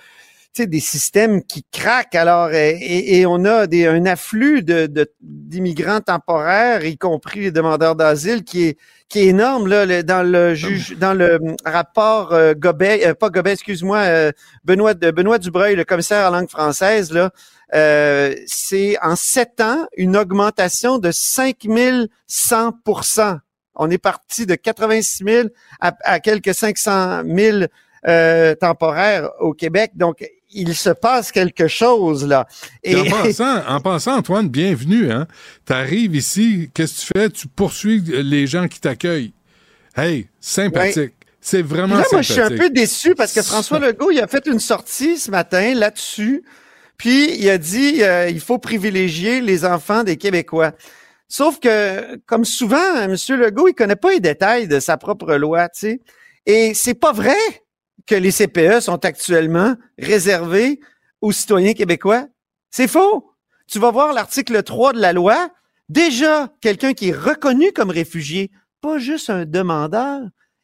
des 0.58 0.80
systèmes 0.80 1.42
qui 1.44 1.64
craquent. 1.72 2.14
Alors 2.16 2.52
et, 2.52 2.76
et- 3.20 3.26
on 3.26 3.44
a 3.44 3.66
des, 3.66 3.86
un 3.86 4.04
afflux 4.06 4.62
de, 4.62 4.86
d'immigrants 5.22 6.00
temporaires, 6.00 6.84
y 6.84 6.98
compris 6.98 7.40
les 7.40 7.50
demandeurs 7.52 7.96
d'asile, 7.96 8.44
qui 8.44 8.64
est 8.68 8.78
qui 9.08 9.20
est 9.20 9.26
énorme 9.28 9.66
là 9.68 10.02
dans 10.04 10.22
le 10.22 10.54
juge 10.54 10.96
dans 10.98 11.14
le 11.14 11.38
rapport 11.64 12.32
euh, 12.32 12.54
Gobet, 12.54 13.06
euh, 13.06 13.14
pas 13.14 13.30
Gobet, 13.30 13.52
excuse-moi, 13.54 13.98
euh, 13.98 14.32
Benoît 14.64 14.94
Benoît 14.94 15.38
Dubreuil, 15.38 15.74
le 15.76 15.84
commissaire 15.84 16.28
en 16.28 16.30
langue 16.30 16.48
française 16.50 17.12
là, 17.12 17.30
euh, 17.74 18.34
c'est 18.46 18.96
en 19.02 19.16
sept 19.16 19.60
ans 19.60 19.86
une 19.96 20.16
augmentation 20.16 20.98
de 20.98 21.10
5100 21.10 22.72
On 23.74 23.90
est 23.90 23.98
parti 23.98 24.46
de 24.46 24.54
86 24.54 25.24
000 25.24 25.48
à, 25.80 25.94
à 26.04 26.20
quelques 26.20 26.54
500 26.54 27.22
000 27.24 27.64
euh, 28.08 28.54
temporaires 28.54 29.30
au 29.40 29.52
Québec. 29.52 29.92
Donc, 29.94 30.24
il 30.52 30.74
se 30.74 30.90
passe 30.90 31.32
quelque 31.32 31.68
chose 31.68 32.26
là. 32.26 32.46
Et... 32.82 32.96
En, 32.96 33.04
passant, 33.04 33.66
en 33.66 33.80
passant, 33.80 34.16
Antoine, 34.16 34.48
bienvenue. 34.48 35.12
Hein? 35.12 35.26
Tu 35.66 35.72
arrives 35.72 36.16
ici, 36.16 36.70
qu'est-ce 36.74 36.94
que 36.94 37.00
tu 37.00 37.18
fais? 37.18 37.30
Tu 37.30 37.48
poursuis 37.48 38.00
les 38.00 38.46
gens 38.46 38.68
qui 38.68 38.80
t'accueillent. 38.80 39.32
Hey, 39.96 40.28
sympathique. 40.40 40.96
Ouais. 40.96 41.12
C'est 41.40 41.62
vraiment 41.62 41.96
là, 41.96 42.04
sympathique. 42.04 42.12
moi, 42.12 42.22
je 42.22 42.32
suis 42.32 42.42
un 42.42 42.56
peu 42.56 42.70
déçu 42.70 43.14
parce 43.14 43.32
que 43.32 43.42
François 43.42 43.78
Legault, 43.86 44.10
il 44.10 44.20
a 44.20 44.26
fait 44.26 44.46
une 44.46 44.60
sortie 44.60 45.18
ce 45.18 45.30
matin 45.30 45.74
là-dessus. 45.74 46.42
Puis, 46.96 47.34
il 47.38 47.48
a 47.48 47.58
dit 47.58 48.02
euh, 48.02 48.28
il 48.28 48.40
faut 48.40 48.58
privilégier 48.58 49.40
les 49.40 49.64
enfants 49.64 50.04
des 50.04 50.16
Québécois. 50.16 50.72
Sauf 51.30 51.60
que, 51.60 52.16
comme 52.26 52.44
souvent, 52.44 52.96
M. 52.96 53.14
Legault, 53.28 53.68
il 53.68 53.74
connaît 53.74 53.94
pas 53.94 54.10
les 54.10 54.20
détails 54.20 54.66
de 54.66 54.80
sa 54.80 54.96
propre 54.96 55.36
loi, 55.36 55.68
tu 55.68 55.80
sais. 55.80 56.00
Et 56.44 56.74
c'est 56.74 56.94
pas 56.94 57.12
vrai 57.12 57.36
que 58.04 58.16
les 58.16 58.32
CPE 58.32 58.80
sont 58.80 59.04
actuellement 59.04 59.76
réservés 59.96 60.80
aux 61.20 61.30
citoyens 61.30 61.72
québécois. 61.72 62.26
C'est 62.68 62.88
faux. 62.88 63.30
Tu 63.68 63.78
vas 63.78 63.92
voir 63.92 64.12
l'article 64.12 64.60
3 64.60 64.94
de 64.94 64.98
la 64.98 65.12
loi. 65.12 65.50
Déjà, 65.88 66.52
quelqu'un 66.60 66.94
qui 66.94 67.10
est 67.10 67.16
reconnu 67.16 67.70
comme 67.72 67.90
réfugié, 67.90 68.50
pas 68.80 68.98
juste 68.98 69.30
un 69.30 69.44
demandeur, 69.44 70.22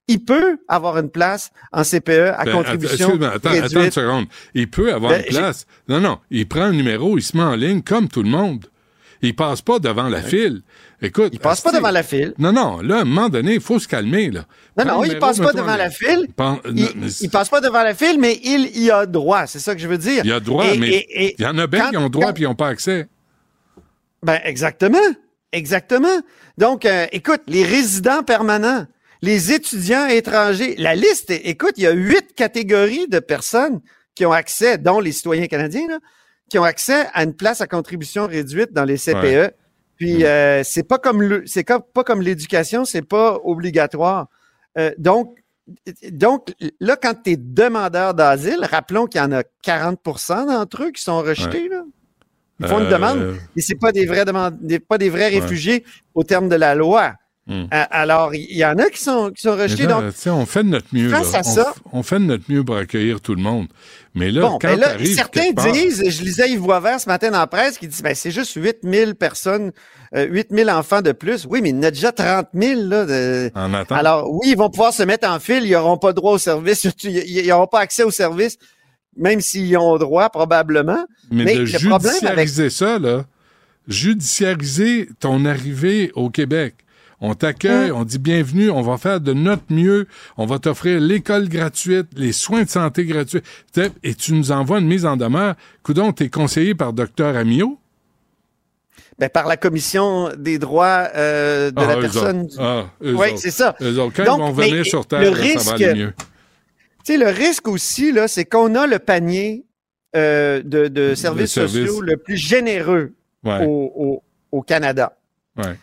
il 0.08 0.24
peut 0.24 0.58
avoir 0.66 0.98
une 0.98 1.10
place 1.10 1.52
en 1.70 1.84
CPE 1.84 2.34
à 2.36 2.44
ben, 2.44 2.52
contribution 2.52 3.10
attends, 3.10 3.50
attends, 3.50 3.50
attends 3.50 3.84
une 3.84 3.90
seconde. 3.92 4.26
Il 4.54 4.68
peut 4.68 4.92
avoir 4.92 5.12
ben, 5.12 5.22
une 5.22 5.28
place. 5.28 5.66
Non, 5.88 6.00
non. 6.00 6.18
Il 6.30 6.48
prend 6.48 6.62
un 6.62 6.72
numéro, 6.72 7.18
il 7.18 7.22
se 7.22 7.36
met 7.36 7.44
en 7.44 7.54
ligne 7.54 7.82
comme 7.82 8.08
tout 8.08 8.24
le 8.24 8.30
monde. 8.30 8.66
Il 9.22 9.34
passe 9.34 9.62
pas 9.62 9.78
devant 9.78 10.08
la 10.08 10.22
file. 10.22 10.62
Écoute. 11.00 11.30
Il 11.32 11.40
passe 11.40 11.60
pas 11.60 11.72
devant 11.72 11.90
la 11.90 12.02
file. 12.02 12.34
Non, 12.38 12.52
non. 12.52 12.80
Là, 12.80 12.98
à 12.98 13.00
un 13.00 13.04
moment 13.04 13.28
donné, 13.28 13.54
il 13.54 13.60
faut 13.60 13.78
se 13.78 13.88
calmer, 13.88 14.30
là. 14.30 14.46
Non, 14.78 14.84
non, 14.84 15.04
il 15.04 15.18
passe 15.18 15.38
pas 15.38 15.52
devant 15.52 15.76
la 15.76 15.90
file. 15.90 16.26
Il, 16.74 16.88
il, 17.20 17.30
passe 17.30 17.48
pas 17.48 17.60
devant 17.60 17.82
la 17.82 17.94
file, 17.94 18.18
mais 18.18 18.38
il 18.42 18.78
y 18.78 18.90
a 18.90 19.06
droit. 19.06 19.46
C'est 19.46 19.58
ça 19.58 19.74
que 19.74 19.80
je 19.80 19.88
veux 19.88 19.98
dire. 19.98 20.22
Il 20.24 20.30
y 20.30 20.32
a 20.32 20.40
droit, 20.40 20.66
et, 20.66 20.78
mais 20.78 21.06
il 21.38 21.42
y 21.42 21.46
en 21.46 21.58
a 21.58 21.66
bien 21.66 21.90
qui 21.90 21.96
ont 21.96 22.08
droit 22.08 22.32
puis 22.32 22.44
ils 22.44 22.46
n'ont 22.46 22.54
pas 22.54 22.68
accès. 22.68 23.08
Ben, 24.22 24.40
exactement. 24.44 24.98
Exactement. 25.52 26.20
Donc, 26.58 26.84
euh, 26.84 27.06
écoute, 27.12 27.42
les 27.46 27.64
résidents 27.64 28.22
permanents, 28.22 28.86
les 29.22 29.52
étudiants 29.52 30.06
étrangers, 30.06 30.74
la 30.78 30.94
liste, 30.94 31.30
écoute, 31.30 31.74
il 31.76 31.84
y 31.84 31.86
a 31.86 31.92
huit 31.92 32.34
catégories 32.34 33.08
de 33.08 33.18
personnes 33.18 33.80
qui 34.14 34.26
ont 34.26 34.32
accès, 34.32 34.78
dont 34.78 35.00
les 35.00 35.12
citoyens 35.12 35.46
canadiens, 35.46 35.86
là, 35.88 35.98
qui 36.50 36.58
ont 36.58 36.64
accès 36.64 37.06
à 37.12 37.24
une 37.24 37.34
place 37.34 37.60
à 37.60 37.66
contribution 37.66 38.26
réduite 38.26 38.72
dans 38.72 38.84
les 38.84 38.96
CPE. 38.96 39.14
Ouais. 39.14 39.54
Puis 39.96 40.18
mmh. 40.18 40.24
euh, 40.24 40.62
c'est 40.64 40.82
pas 40.82 40.98
comme 40.98 41.22
le, 41.22 41.42
c'est 41.46 41.64
pas 41.64 42.04
comme 42.04 42.22
l'éducation, 42.22 42.84
c'est 42.84 43.02
pas 43.02 43.38
obligatoire. 43.44 44.28
Euh, 44.78 44.92
donc 44.98 45.36
donc 46.12 46.52
là 46.78 46.96
quand 47.00 47.14
tu 47.24 47.32
es 47.32 47.36
demandeur 47.36 48.14
d'asile, 48.14 48.58
rappelons 48.62 49.06
qu'il 49.06 49.20
y 49.20 49.24
en 49.24 49.32
a 49.32 49.42
40% 49.64 50.46
d'entre 50.46 50.84
eux 50.84 50.90
qui 50.92 51.02
sont 51.02 51.18
rejetés 51.18 51.62
ouais. 51.62 51.68
là. 51.68 51.82
Ils 52.60 52.66
font 52.68 52.80
une 52.80 52.88
demande, 52.88 53.18
Euh. 53.18 53.34
mais 53.54 53.62
c'est 53.62 53.74
pas 53.74 53.92
des 53.92 54.06
vrais 54.06 54.24
demande, 54.24 54.58
pas 54.88 54.96
des 54.98 55.10
vrais 55.10 55.28
réfugiés 55.28 55.84
au 56.14 56.22
terme 56.22 56.48
de 56.48 56.56
la 56.56 56.74
loi. 56.74 57.14
Mmh. 57.48 57.66
Alors, 57.70 58.34
il 58.34 58.56
y 58.56 58.64
en 58.64 58.76
a 58.78 58.90
qui 58.90 59.00
sont, 59.00 59.30
qui 59.30 59.42
sont 59.42 59.56
rejetés. 59.56 59.84
Là, 59.84 60.00
donc, 60.00 60.14
on 60.26 60.46
fait 60.46 60.64
de 60.64 60.68
notre 60.68 60.88
mieux. 60.92 61.10
Face 61.10 61.32
là. 61.32 61.38
à 61.38 61.42
ça, 61.44 61.74
on, 61.92 62.00
on, 62.00 62.02
fait 62.02 62.18
de 62.18 62.24
notre 62.24 62.42
mieux 62.48 62.64
pour 62.64 62.76
accueillir 62.76 63.20
tout 63.20 63.36
le 63.36 63.42
monde. 63.42 63.68
Mais 64.16 64.32
là, 64.32 64.40
bon, 64.40 64.58
quand 64.58 64.68
ben 64.68 64.80
là, 64.80 65.04
certains 65.14 65.52
part... 65.52 65.70
disent, 65.70 66.02
je 66.08 66.22
lisais 66.22 66.50
Yves 66.50 66.62
Boisvert 66.62 66.98
ce 66.98 67.08
matin 67.08 67.30
dans 67.30 67.38
la 67.38 67.46
presse, 67.46 67.78
qui 67.78 67.86
dit, 67.86 68.02
ben, 68.02 68.16
c'est 68.16 68.32
juste 68.32 68.54
8000 68.54 69.14
personnes, 69.14 69.70
euh, 70.16 70.26
8000 70.28 70.70
enfants 70.70 71.02
de 71.02 71.12
plus. 71.12 71.46
Oui, 71.48 71.60
mais 71.62 71.70
il 71.70 71.76
y 71.76 71.78
en 71.78 71.82
a 71.84 71.90
déjà 71.92 72.10
30 72.10 72.48
000, 72.52 72.80
là. 72.88 73.04
De... 73.04 73.52
En. 73.54 73.72
Alors, 73.94 74.28
oui, 74.28 74.48
ils 74.50 74.56
vont 74.56 74.70
pouvoir 74.70 74.92
se 74.92 75.04
mettre 75.04 75.28
en 75.28 75.38
file, 75.38 75.64
ils 75.64 75.72
n'auront 75.72 75.98
pas 75.98 76.12
droit 76.12 76.32
au 76.32 76.38
service, 76.38 76.88
ils 77.04 77.46
n'auront 77.46 77.68
pas 77.68 77.78
accès 77.78 78.02
au 78.02 78.10
service, 78.10 78.58
même 79.16 79.40
s'ils 79.40 79.76
ont 79.76 79.98
droit, 79.98 80.30
probablement. 80.30 81.06
Mais, 81.30 81.44
mais 81.44 81.54
de 81.54 81.60
le 81.60 81.66
judiciariser 81.66 82.26
avec... 82.26 82.72
ça, 82.72 82.98
là, 82.98 83.24
judiciariser 83.86 85.10
ton 85.20 85.44
arrivée 85.44 86.10
au 86.16 86.28
Québec. 86.28 86.74
On 87.20 87.34
t'accueille, 87.34 87.92
on 87.92 88.04
dit 88.04 88.18
bienvenue, 88.18 88.68
on 88.70 88.82
va 88.82 88.98
faire 88.98 89.20
de 89.20 89.32
notre 89.32 89.62
mieux, 89.70 90.06
on 90.36 90.44
va 90.44 90.58
t'offrir 90.58 91.00
l'école 91.00 91.48
gratuite, 91.48 92.08
les 92.14 92.32
soins 92.32 92.64
de 92.64 92.68
santé 92.68 93.06
gratuits. 93.06 93.40
Et 94.02 94.14
tu 94.14 94.34
nous 94.34 94.52
envoies 94.52 94.80
une 94.80 94.86
mise 94.86 95.06
en 95.06 95.16
demeure. 95.16 95.54
Coudon, 95.82 96.12
t'es 96.12 96.28
conseillé 96.28 96.74
par 96.74 96.92
docteur 96.92 97.34
Amio? 97.36 97.78
Ben, 99.18 99.30
par 99.30 99.46
la 99.46 99.56
commission 99.56 100.30
des 100.36 100.58
droits 100.58 101.08
euh, 101.14 101.70
de 101.70 101.80
Ah, 101.80 101.86
la 101.86 101.96
personne. 101.96 102.48
Ah, 102.58 102.84
oui, 103.00 103.28
c'est 103.36 103.50
ça. 103.50 103.74
Eux 103.80 103.98
autres. 103.98 104.14
Quand 104.16 104.24
Donc, 104.24 104.36
ils 104.36 104.42
vont 104.42 104.52
venir 104.52 104.74
mais 104.74 104.84
sur 104.84 105.06
Terre, 105.06 105.20
le 105.20 105.30
là, 105.30 105.36
ça 105.36 105.42
risque, 105.42 105.66
va 105.68 105.72
aller 105.74 105.94
mieux. 105.94 106.12
Le 107.08 107.30
risque 107.30 107.68
aussi, 107.68 108.12
là, 108.12 108.28
c'est 108.28 108.44
qu'on 108.44 108.74
a 108.74 108.86
le 108.86 108.98
panier 108.98 109.64
euh, 110.14 110.60
de, 110.62 110.88
de 110.88 111.14
services 111.14 111.52
sociaux 111.52 112.02
le 112.02 112.18
plus 112.18 112.36
généreux 112.36 113.14
Ouais. 113.44 113.64
au, 113.64 113.92
au- 113.96 114.22
au 114.52 114.60
Canada. 114.62 115.16
Ouais. 115.56 115.78